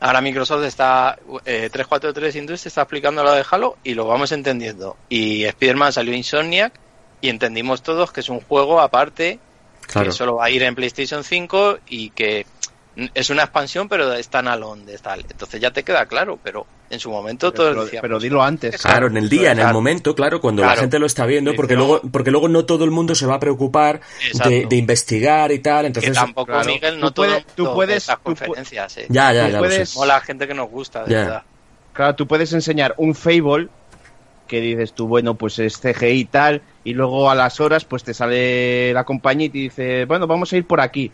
ahora 0.00 0.20
Microsoft 0.20 0.64
está, 0.64 1.16
eh, 1.44 1.70
343 1.70 2.34
Industries 2.34 2.66
está 2.66 2.80
explicando 2.82 3.22
lo 3.22 3.30
de 3.30 3.44
Halo 3.48 3.76
y 3.84 3.94
lo 3.94 4.08
vamos 4.08 4.32
entendiendo. 4.32 4.96
Y 5.08 5.44
Spider-Man 5.44 5.92
salió 5.92 6.12
Insomniac 6.12 6.72
y 7.20 7.28
entendimos 7.28 7.84
todos 7.84 8.10
que 8.10 8.18
es 8.18 8.28
un 8.28 8.40
juego 8.40 8.80
aparte 8.80 9.38
Claro. 9.86 10.08
que 10.08 10.12
solo 10.12 10.34
va 10.34 10.46
a 10.46 10.50
ir 10.50 10.64
en 10.64 10.74
PlayStation 10.74 11.22
5 11.22 11.78
y 11.86 12.10
que 12.10 12.44
es 13.14 13.30
una 13.30 13.42
expansión 13.42 13.88
pero 13.88 14.12
están 14.14 14.48
alone 14.48 14.84
de 14.84 14.98
tal. 14.98 15.24
Entonces 15.30 15.60
ya 15.60 15.70
te 15.70 15.82
queda 15.82 16.06
claro, 16.06 16.38
pero 16.42 16.66
en 16.88 16.98
su 17.00 17.10
momento 17.10 17.52
Pero, 17.52 17.84
decíamos, 17.84 18.02
pero 18.02 18.18
dilo 18.20 18.42
antes. 18.42 18.80
Claro, 18.80 19.08
en 19.08 19.16
el 19.16 19.28
día, 19.28 19.52
en 19.52 19.58
el 19.58 19.72
momento, 19.72 20.14
claro, 20.14 20.40
cuando 20.40 20.62
la 20.62 20.76
gente 20.76 20.98
lo 20.98 21.06
está 21.06 21.26
viendo, 21.26 21.54
porque 21.54 21.74
Pero- 21.74 21.86
luego, 21.86 22.00
porque 22.10 22.30
luego 22.30 22.48
no 22.48 22.64
todo 22.64 22.84
el 22.84 22.90
mundo 22.90 23.14
se 23.14 23.26
va 23.26 23.34
a 23.34 23.40
preocupar 23.40 24.00
de, 24.44 24.66
investigar 24.76 25.50
y 25.52 25.58
tal, 25.58 25.82
que 25.82 25.86
entonces 25.88 26.12
tampoco 26.14 26.52
claro. 26.52 26.66
Miguel 26.68 26.98
no 27.00 27.08
Tú 27.08 27.22
todo 27.22 27.26
puedes- 27.26 27.46
tú 27.54 27.74
puedes- 27.74 27.96
estas 27.98 28.16
tú 28.16 28.22
conferencias, 28.22 28.96
eh. 28.98 29.06
ya, 29.08 29.32
ya, 29.32 29.46
tú 29.46 29.48
ya 29.48 29.52
lo 29.54 29.58
puedes- 29.60 29.88
sé. 29.90 29.98
Mola 29.98 30.20
gente 30.20 30.46
que 30.48 30.54
nos 30.54 30.70
gusta, 30.70 31.04
de 31.04 31.12
Ya. 31.12 31.18
verdad. 31.20 31.42
Claro, 31.92 32.14
tú 32.14 32.26
puedes 32.26 32.52
enseñar 32.52 32.94
un 32.98 33.14
Fable 33.14 33.68
que 34.46 34.60
dices 34.60 34.92
tú, 34.92 35.08
bueno, 35.08 35.34
pues 35.34 35.58
es 35.58 35.76
CGI 35.80 36.20
y 36.20 36.24
tal, 36.26 36.62
y 36.84 36.94
luego 36.94 37.28
a 37.30 37.34
las 37.34 37.58
horas 37.60 37.84
pues 37.84 38.04
te 38.04 38.14
sale 38.14 38.92
la 38.92 39.02
compañía 39.04 39.46
y 39.46 39.50
te 39.50 39.58
dice, 39.58 40.04
bueno, 40.04 40.26
vamos 40.28 40.52
a 40.52 40.56
ir 40.56 40.66
por 40.66 40.80
aquí. 40.80 41.10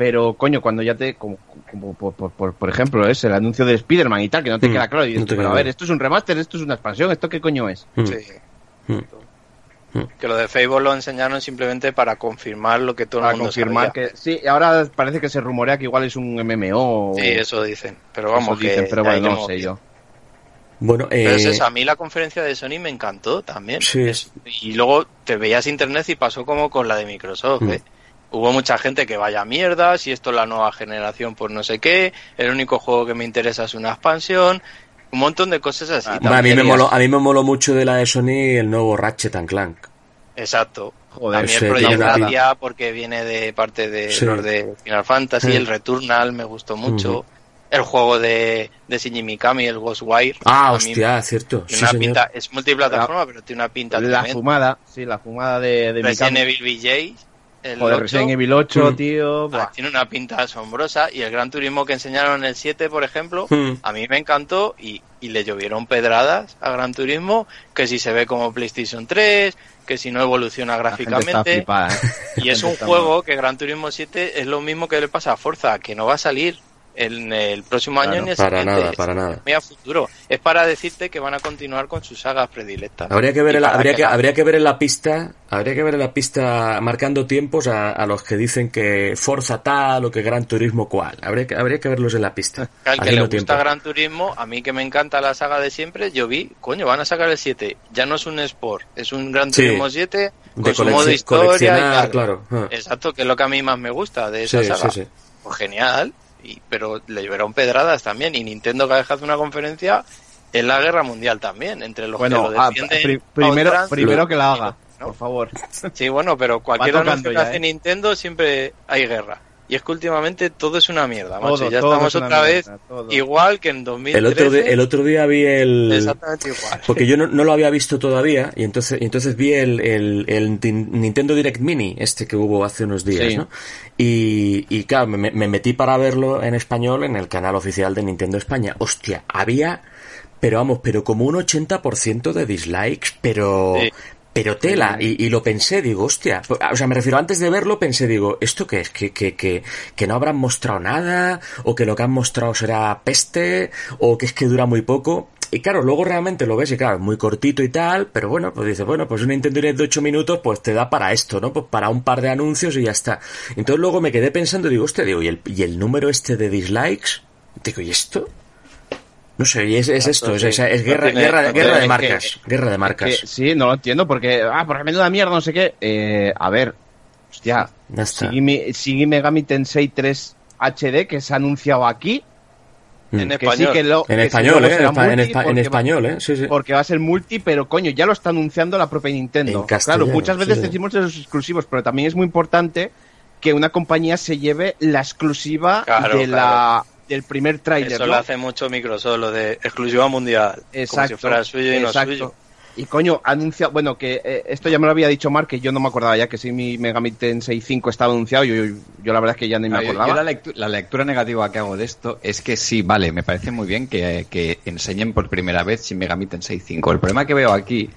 Pero, 0.00 0.32
coño, 0.32 0.62
cuando 0.62 0.82
ya 0.82 0.94
te, 0.94 1.14
como, 1.16 1.36
como 1.70 1.92
por, 1.92 2.14
por- 2.14 2.30
por- 2.30 2.54
por 2.54 2.70
ejemplo, 2.70 3.06
es 3.06 3.22
el 3.24 3.34
anuncio 3.34 3.66
de 3.66 3.74
Spider-Man 3.74 4.22
y 4.22 4.30
tal, 4.30 4.42
que 4.42 4.48
no 4.48 4.58
te 4.58 4.66
Mm, 4.68 4.72
queda 4.72 4.88
claro, 4.88 5.04
y 5.04 5.08
dices 5.08 5.20
no 5.20 5.26
pero 5.26 5.40
queda 5.42 5.50
a 5.50 5.54
ver, 5.54 5.68
esto 5.68 5.84
es 5.84 5.90
un 5.90 6.00
remaster, 6.00 6.38
esto 6.38 6.56
es 6.56 6.62
una 6.62 6.72
expansión, 6.72 7.10
¿esto 7.10 7.28
qué 7.28 7.38
coño 7.38 7.68
es? 7.68 7.86
Mm. 7.96 8.06
Sí. 8.06 8.14
Mm. 8.86 8.98
Que 10.18 10.26
lo 10.26 10.36
de 10.36 10.48
Fable 10.48 10.80
lo 10.80 10.94
enseñaron 10.94 11.38
simplemente 11.42 11.92
para 11.92 12.16
confirmar 12.16 12.80
lo 12.80 12.96
que 12.96 13.04
todo 13.04 13.20
Para 13.20 13.32
el 13.32 13.36
mundo 13.40 13.48
confirmar 13.52 13.88
sabía. 13.88 14.08
que, 14.08 14.16
sí, 14.16 14.40
ahora 14.46 14.86
parece 14.96 15.20
que 15.20 15.28
se 15.28 15.38
rumorea 15.42 15.76
que 15.76 15.84
igual 15.84 16.04
es 16.04 16.16
un 16.16 16.38
MMO. 16.40 17.10
o- 17.10 17.14
Sí, 17.16 17.26
eso 17.26 17.62
dicen. 17.62 17.98
Pero 18.14 18.28
eso 18.28 18.36
vamos, 18.36 18.58
dicen, 18.58 18.84
que 18.84 18.88
pero 18.90 19.04
ya 19.04 19.10
bueno, 19.10 19.30
no 19.34 19.46
sé 19.46 19.60
yo. 19.60 19.78
Bueno, 20.82 21.08
Pero 21.10 21.32
es 21.36 21.44
eh, 21.44 21.50
eso, 21.50 21.64
a 21.66 21.68
mí 21.70 21.84
la 21.84 21.94
conferencia 21.96 22.42
de 22.42 22.54
Sony 22.54 22.78
me 22.80 22.88
encantó 22.88 23.42
también. 23.42 23.82
Sí. 23.82 24.00
Es- 24.08 24.32
y 24.62 24.72
luego 24.72 25.04
te 25.24 25.36
veías 25.36 25.66
internet 25.66 26.08
y 26.08 26.14
pasó 26.16 26.46
como 26.46 26.70
con 26.70 26.88
la 26.88 26.96
de 26.96 27.04
Microsoft. 27.04 27.60
Mm. 27.64 27.70
Hubo 28.32 28.52
mucha 28.52 28.78
gente 28.78 29.06
que 29.06 29.16
vaya 29.16 29.44
mierda, 29.44 29.98
si 29.98 30.12
esto 30.12 30.30
es 30.30 30.36
la 30.36 30.46
nueva 30.46 30.70
generación, 30.72 31.34
pues 31.34 31.52
no 31.52 31.62
sé 31.64 31.78
qué. 31.80 32.12
El 32.38 32.50
único 32.50 32.78
juego 32.78 33.04
que 33.06 33.14
me 33.14 33.24
interesa 33.24 33.64
es 33.64 33.74
una 33.74 33.90
expansión. 33.90 34.62
Un 35.12 35.18
montón 35.18 35.50
de 35.50 35.58
cosas 35.58 35.90
así. 35.90 36.08
Ah, 36.24 36.38
a, 36.38 36.42
mí 36.42 36.54
me 36.54 36.62
moló, 36.62 36.92
a 36.92 36.96
mí 36.98 37.08
me 37.08 37.18
moló 37.18 37.42
mucho 37.42 37.74
de 37.74 37.84
la 37.84 37.96
de 37.96 38.06
Sony 38.06 38.58
el 38.58 38.70
nuevo 38.70 38.96
Ratchet 38.96 39.34
and 39.34 39.48
Clank. 39.48 39.76
Exacto. 40.36 40.94
Joder, 41.10 41.40
También 41.40 41.64
el 41.64 41.70
Project 41.70 41.98
Gracia, 41.98 42.54
porque 42.54 42.92
viene 42.92 43.24
de 43.24 43.52
parte 43.52 43.90
de 43.90 44.12
Sí. 44.12 44.24
los 44.24 44.42
de 44.44 44.74
Final 44.84 45.04
Fantasy, 45.04 45.48
Sí. 45.50 45.56
el 45.56 45.66
Returnal 45.66 46.32
me 46.32 46.44
gustó 46.44 46.76
mucho. 46.76 47.24
El 47.68 47.82
juego 47.82 48.18
de, 48.18 48.70
de 48.88 48.98
Shinji 48.98 49.22
Mikami, 49.22 49.66
el 49.66 49.78
Ghostwire. 49.78 50.36
Ah, 50.44 50.72
hostia, 50.72 51.20
cierto. 51.22 51.62
Tiene 51.62 51.78
Sí, 51.78 51.82
una 51.84 51.90
señor. 51.90 52.00
pinta, 52.04 52.30
es 52.32 52.52
multiplataforma, 52.52 53.26
pero 53.26 53.42
tiene 53.42 53.62
una 53.62 53.68
pinta 53.68 54.00
La 54.00 54.08
tremenda. 54.20 54.32
fumada, 54.32 54.78
sí, 54.92 55.04
la 55.04 55.18
fumada 55.18 55.60
de, 55.60 55.92
de 55.92 56.02
Resident 56.02 56.32
Mikami. 56.38 56.40
Evil 56.40 56.78
VJ, 56.78 57.14
el 57.62 57.78
Joder, 57.78 57.94
8, 57.96 58.02
Resident 58.02 58.30
Evil 58.30 58.52
8, 58.52 58.90
Mm. 58.92 58.96
tío. 58.96 59.44
ah, 59.44 59.46
buah. 59.48 59.70
tiene 59.72 59.90
una 59.90 60.08
pinta 60.08 60.36
asombrosa 60.36 61.08
y 61.12 61.22
el 61.22 61.30
Gran 61.30 61.50
Turismo 61.50 61.84
que 61.84 61.92
enseñaron 61.94 62.40
en 62.42 62.44
el 62.48 62.54
7, 62.56 62.88
por 62.88 63.04
ejemplo, 63.04 63.46
Mm. 63.50 63.72
a 63.82 63.92
mí 63.92 64.06
me 64.08 64.18
encantó 64.18 64.74
y, 64.78 65.02
y 65.20 65.28
le 65.28 65.44
llovieron 65.44 65.86
pedradas 65.86 66.56
a 66.60 66.70
Gran 66.70 66.94
Turismo, 66.94 67.46
que 67.74 67.86
si 67.86 67.98
se 67.98 68.12
ve 68.12 68.24
como 68.26 68.52
PlayStation 68.52 69.06
3, 69.06 69.56
que 69.86 69.98
si 69.98 70.10
no 70.10 70.22
evoluciona 70.22 70.76
gráficamente. 70.78 71.54
flipada, 71.56 71.92
¿eh? 71.94 71.98
Y 72.36 72.48
es 72.50 72.62
un 72.62 72.76
juego 72.76 73.22
que 73.22 73.36
Gran 73.36 73.58
Turismo 73.58 73.90
7 73.90 74.40
es 74.40 74.46
lo 74.46 74.60
mismo 74.60 74.88
que 74.88 75.00
le 75.00 75.08
pasa 75.08 75.32
a 75.32 75.36
Forza, 75.36 75.78
que 75.80 75.94
no 75.94 76.06
va 76.06 76.14
a 76.14 76.18
salir 76.18 76.58
en 76.94 77.32
el 77.32 77.62
próximo 77.62 78.00
año 78.00 78.10
Claro, 78.12 78.24
ni 78.24 78.30
el 78.32 78.36
para 78.36 78.50
siguiente. 78.58 78.72
nada, 78.80 78.90
Es 78.90 78.96
para 78.96 79.14
nada. 79.14 79.40
muy 79.44 79.52
a 79.52 79.60
futuro. 79.60 80.08
Es 80.28 80.38
para 80.38 80.66
decirte 80.66 81.08
que 81.08 81.20
van 81.20 81.34
a 81.34 81.40
continuar 81.40 81.86
con 81.88 82.02
sus 82.04 82.20
sagas 82.20 82.48
predilectas. 82.48 83.10
Habría 83.10 83.32
que 83.32 83.42
ver, 83.42 83.56
en 83.56 83.62
la, 83.62 83.70
habría 83.70 83.94
que, 83.94 84.02
la- 84.02 84.10
habría 84.12 84.34
que 84.34 84.42
ver 84.44 84.56
en 84.56 84.64
la 84.64 84.78
pista, 84.78 85.32
habría 85.48 85.74
que 85.74 85.82
ver 85.82 85.94
en 85.94 86.00
la 86.00 86.12
pista 86.12 86.78
marcando 86.82 87.26
tiempos 87.26 87.66
a, 87.68 87.90
a 87.92 88.06
los 88.06 88.22
que 88.22 88.36
dicen 88.36 88.70
que 88.70 89.14
Forza 89.16 89.62
tal 89.62 90.04
o 90.04 90.10
que 90.10 90.22
Gran 90.22 90.44
Turismo 90.46 90.88
cual. 90.88 91.16
Habría 91.22 91.46
que, 91.46 91.54
habría 91.54 91.80
que 91.80 91.88
verlos 91.88 92.14
en 92.14 92.22
la 92.22 92.34
pista. 92.34 92.68
Al 92.84 93.00
que 93.00 93.12
le 93.12 93.20
gusta 93.20 93.30
tiempo. 93.30 93.56
Gran 93.56 93.80
Turismo, 93.80 94.34
a 94.36 94.44
mí 94.46 94.60
que 94.62 94.72
me 94.72 94.82
encanta 94.82 95.20
la 95.20 95.32
saga 95.34 95.60
de 95.60 95.70
siempre, 95.70 96.10
yo 96.12 96.28
vi, 96.28 96.50
coño, 96.60 96.86
van 96.86 97.00
a 97.00 97.04
sacar 97.04 97.28
el 97.30 97.38
7. 97.38 97.76
Ya 97.92 98.04
no 98.06 98.16
es 98.16 98.26
un 98.26 98.38
Sport, 98.40 98.86
es 98.96 99.12
un 99.12 99.32
Gran 99.32 99.52
Sí. 99.52 99.62
Turismo 99.62 99.88
7 99.88 100.32
con 100.54 100.62
De 100.64 100.74
su 100.74 100.84
modo 100.84 101.10
historia 101.10 101.76
y 101.78 101.80
tal. 101.80 102.10
claro. 102.10 102.42
Ah. 102.50 102.66
Exacto, 102.70 103.12
que 103.12 103.22
es 103.22 103.28
lo 103.28 103.36
que 103.36 103.42
a 103.44 103.48
mí 103.48 103.62
más 103.62 103.78
me 103.78 103.90
gusta 103.90 104.30
de 104.30 104.44
esa 104.44 104.60
Sí, 104.62 104.66
saga. 104.68 104.90
sí. 104.90 105.06
Pues 105.42 105.56
genial, 105.56 106.12
y, 106.42 106.60
pero 106.68 107.00
le 107.06 107.22
llevaron 107.22 107.52
pedradas 107.54 108.02
también. 108.02 108.34
Y 108.34 108.44
Nintendo 108.44 108.86
cada 108.88 109.00
vez 109.00 109.06
que 109.08 109.14
hace 109.14 109.24
una 109.24 109.36
conferencia 109.36 110.04
es 110.52 110.64
la 110.64 110.80
guerra 110.80 111.02
mundial 111.02 111.38
también, 111.40 111.82
entre 111.82 112.08
los 112.08 112.18
Bueno, 112.18 112.48
que 112.48 112.54
lo 112.54 112.60
ah, 112.60 112.68
defienden. 112.70 113.02
pri- 113.02 113.20
primero, 113.34 113.72
primero 113.88 114.26
que 114.26 114.34
la 114.36 114.52
haga, 114.52 114.76
¿no? 114.98 115.06
por 115.06 115.14
favor. 115.14 115.50
Sí, 115.92 116.08
bueno, 116.08 116.36
pero 116.36 116.60
cualquier 116.60 116.96
anuncio 116.96 117.30
que 117.30 117.36
ya, 117.36 117.52
¿eh? 117.54 117.60
Nintendo 117.60 118.14
siempre 118.16 118.74
hay 118.88 119.06
guerra. 119.06 119.40
Y 119.70 119.76
es 119.76 119.82
que 119.82 119.92
últimamente 119.92 120.50
todo 120.50 120.78
es 120.78 120.88
una 120.88 121.06
mierda, 121.06 121.38
macho. 121.38 121.58
Todo, 121.58 121.70
ya 121.70 121.78
todo 121.78 121.92
estamos 121.92 122.14
otra 122.16 122.40
vez 122.42 122.68
todo. 122.88 123.06
igual 123.08 123.60
que 123.60 123.68
en 123.68 123.84
2013. 123.84 124.18
El 124.18 124.26
otro, 124.26 124.50
día, 124.50 124.62
el 124.62 124.80
otro 124.80 125.04
día 125.04 125.26
vi 125.26 125.46
el... 125.46 125.92
Exactamente 125.92 126.48
igual. 126.48 126.80
Porque 126.84 127.06
yo 127.06 127.16
no, 127.16 127.28
no 127.28 127.44
lo 127.44 127.52
había 127.52 127.70
visto 127.70 128.00
todavía 128.00 128.52
y 128.56 128.64
entonces, 128.64 129.00
y 129.00 129.04
entonces 129.04 129.36
vi 129.36 129.52
el, 129.52 129.78
el, 129.78 130.58
Nintendo 130.60 131.36
Direct 131.36 131.60
Mini, 131.60 131.94
este 132.00 132.26
que 132.26 132.34
hubo 132.34 132.64
hace 132.64 132.82
unos 132.82 133.04
días, 133.04 133.28
Sí. 133.30 133.36
¿no? 133.36 133.48
Y, 133.96 134.66
y 134.68 134.84
claro, 134.84 135.06
me, 135.06 135.30
me 135.30 135.46
metí 135.46 135.72
para 135.72 135.96
verlo 135.98 136.42
en 136.42 136.56
español 136.56 137.04
en 137.04 137.14
el 137.14 137.28
canal 137.28 137.54
oficial 137.54 137.94
de 137.94 138.02
Nintendo 138.02 138.38
España. 138.38 138.74
Hostia, 138.78 139.22
había, 139.28 139.82
pero 140.40 140.58
vamos, 140.58 140.80
pero 140.82 141.04
como 141.04 141.26
un 141.26 141.36
80% 141.36 142.32
de 142.32 142.44
dislikes, 142.44 143.10
pero... 143.20 143.76
Sí. 143.80 143.92
Pero 144.32 144.56
tela, 144.58 144.96
y, 145.00 145.24
y 145.24 145.28
lo 145.28 145.42
pensé, 145.42 145.82
digo, 145.82 146.04
hostia, 146.04 146.40
o 146.48 146.76
sea, 146.76 146.86
me 146.86 146.94
refiero, 146.94 147.18
antes 147.18 147.40
de 147.40 147.50
verlo 147.50 147.80
pensé, 147.80 148.06
digo, 148.06 148.38
¿esto 148.40 148.66
qué 148.66 148.80
es? 148.80 148.90
¿Que, 148.90 149.10
que, 149.10 149.34
que, 149.34 149.64
que 149.96 150.06
no 150.06 150.14
habrán 150.14 150.36
mostrado 150.36 150.78
nada? 150.78 151.40
¿O 151.64 151.74
que 151.74 151.84
lo 151.84 151.96
que 151.96 152.04
han 152.04 152.12
mostrado 152.12 152.54
será 152.54 153.02
peste? 153.02 153.72
¿O 153.98 154.16
que 154.16 154.26
es 154.26 154.32
que 154.32 154.46
dura 154.46 154.66
muy 154.66 154.82
poco? 154.82 155.30
Y 155.52 155.60
claro, 155.60 155.82
luego 155.82 156.04
realmente 156.04 156.46
lo 156.46 156.56
ves 156.56 156.70
y 156.70 156.76
claro, 156.76 157.00
muy 157.00 157.16
cortito 157.16 157.62
y 157.64 157.70
tal, 157.70 158.06
pero 158.06 158.28
bueno, 158.28 158.54
pues 158.54 158.68
dices, 158.68 158.86
bueno, 158.86 159.08
pues 159.08 159.22
un 159.22 159.28
Nintendo 159.28 159.60
de 159.60 159.82
8 159.82 160.00
minutos, 160.00 160.40
pues 160.44 160.62
te 160.62 160.72
da 160.72 160.88
para 160.88 161.12
esto, 161.12 161.40
¿no? 161.40 161.52
Pues 161.52 161.66
para 161.68 161.88
un 161.88 162.04
par 162.04 162.20
de 162.20 162.28
anuncios 162.28 162.76
y 162.76 162.84
ya 162.84 162.92
está. 162.92 163.18
Entonces 163.56 163.80
luego 163.80 164.00
me 164.00 164.12
quedé 164.12 164.30
pensando, 164.30 164.68
digo, 164.68 164.84
hostia, 164.84 165.04
digo, 165.04 165.22
¿y 165.22 165.26
el, 165.28 165.40
y 165.44 165.64
el 165.64 165.76
número 165.76 166.08
este 166.08 166.36
de 166.36 166.50
dislikes? 166.50 167.22
Digo, 167.64 167.80
¿y 167.80 167.90
esto? 167.90 168.28
No 169.40 169.46
sé, 169.46 169.66
y 169.66 169.76
es, 169.76 169.88
es 169.88 170.06
esto, 170.06 170.34
es, 170.34 170.42
es, 170.44 170.58
es 170.58 170.84
guerra, 170.84 171.06
No 171.06 171.12
tiene- 171.12 171.20
guerra, 171.22 171.42
no 171.48 171.52
guerra 171.54 171.64
tiene- 171.70 171.80
de 171.80 171.88
marcas, 171.88 172.40
guerra 172.46 172.66
de 172.66 172.72
Que, 172.72 172.78
marcas. 172.78 173.20
sí, 173.24 173.54
no 173.54 173.66
lo 173.68 173.72
entiendo 173.74 174.06
porque, 174.06 174.42
ah, 174.42 174.64
porque 174.66 174.84
me 174.84 174.92
da 174.92 175.08
mierda, 175.08 175.30
no 175.32 175.40
sé 175.40 175.52
qué. 175.54 175.74
Eh, 175.80 176.32
a 176.38 176.50
ver, 176.50 176.74
hostia, 177.30 177.70
Ya 177.88 178.02
está. 178.02 178.26
Shigimi, 178.26 178.72
Shigimi 178.72 179.06
Megami 179.06 179.42
Tensei 179.44 179.88
3 179.88 180.36
HD 180.58 181.06
que 181.06 181.20
se 181.22 181.32
ha 181.32 181.36
anunciado 181.36 181.86
aquí. 181.86 182.22
En 183.12 183.28
Que 183.30 183.34
español. 183.36 183.56
sí 183.56 183.72
que 183.72 183.82
lo, 183.82 184.04
En 184.08 184.16
que 184.18 184.24
español, 184.26 184.64
¿eh? 184.66 184.74
En, 184.74 184.82
en 184.84 184.94
multi 184.94 185.22
espa- 185.32 185.46
en 185.48 185.56
va- 185.56 185.60
español, 185.62 186.06
¿eh? 186.06 186.16
Sí, 186.20 186.36
sí. 186.36 186.46
Porque 186.46 186.74
va 186.74 186.80
a 186.80 186.84
ser 186.84 187.00
multi, 187.00 187.38
pero 187.40 187.68
coño, 187.68 187.90
ya 187.90 188.04
lo 188.06 188.12
está 188.12 188.28
anunciando 188.30 188.76
la 188.78 188.88
propia 188.90 189.10
Nintendo. 189.12 189.62
En 189.62 189.66
castellano, 189.66 190.04
claro, 190.04 190.14
muchas 190.14 190.36
veces 190.36 190.60
decimos 190.62 190.92
de 190.92 191.00
los 191.00 191.16
exclusivos, 191.16 191.64
pero 191.64 191.82
también 191.82 192.06
es 192.06 192.14
muy 192.14 192.24
importante 192.26 192.92
que 193.40 193.52
una 193.54 193.70
compañía 193.70 194.16
se 194.18 194.38
lleve 194.38 194.76
la 194.80 195.00
exclusiva 195.00 195.82
Claro, 195.86 196.18
de 196.18 196.26
la 196.26 196.84
del 197.10 197.24
primer 197.24 197.58
tráiler. 197.58 197.92
Eso 197.92 198.06
¿no? 198.06 198.12
lo 198.12 198.16
hace 198.16 198.36
mucho 198.38 198.70
Microsoft, 198.70 199.18
lo 199.18 199.30
de 199.30 199.52
exclusiva 199.54 200.08
mundial. 200.08 200.62
Exacto. 200.72 200.96
Como 200.96 201.08
si 201.08 201.14
fuera 201.16 201.44
suyo 201.44 201.74
y 201.74 201.80
no 201.80 201.88
exacto. 201.88 202.12
suyo. 202.12 202.34
Y 202.76 202.84
coño, 202.86 203.20
anuncia, 203.24 203.66
bueno, 203.66 203.98
que 203.98 204.20
eh, 204.24 204.44
esto 204.46 204.68
ya 204.68 204.78
me 204.78 204.86
lo 204.86 204.92
había 204.92 205.08
dicho 205.08 205.28
Mark, 205.28 205.48
que 205.48 205.58
yo 205.58 205.72
no 205.72 205.80
me 205.80 205.88
acordaba 205.88 206.16
ya 206.16 206.28
que 206.28 206.38
si 206.38 206.52
mi 206.52 206.78
Megami 206.78 207.10
Tensei 207.10 207.60
5 207.60 207.90
estaba 207.90 208.12
anunciado, 208.14 208.44
yo, 208.44 208.54
yo, 208.54 208.74
yo 209.02 209.12
la 209.12 209.18
verdad 209.18 209.34
es 209.34 209.40
que 209.40 209.48
ya 209.48 209.58
ni 209.58 209.68
me 209.68 209.82
yo- 209.84 209.90
acordaba. 209.90 210.08
yo 210.08 210.14
la, 210.14 210.30
lectu- 210.32 210.54
la 210.54 210.68
lectura 210.68 211.04
negativa 211.04 211.50
que 211.50 211.58
hago 211.58 211.76
de 211.76 211.84
esto 211.84 212.20
es 212.22 212.40
que 212.40 212.56
sí, 212.56 212.82
vale, 212.82 213.10
me 213.10 213.24
parece 213.24 213.50
muy 213.50 213.66
bien 213.66 213.88
que, 213.88 214.26
que 214.30 214.60
enseñen 214.64 215.12
por 215.12 215.28
primera 215.28 215.64
vez 215.64 215.84
Shin 215.84 215.98
Megami 215.98 216.26
Tensei 216.26 216.60
5. 216.60 216.92
El 216.92 217.00
problema 217.00 217.26
que 217.26 217.34
veo 217.34 217.52
aquí 217.52 217.90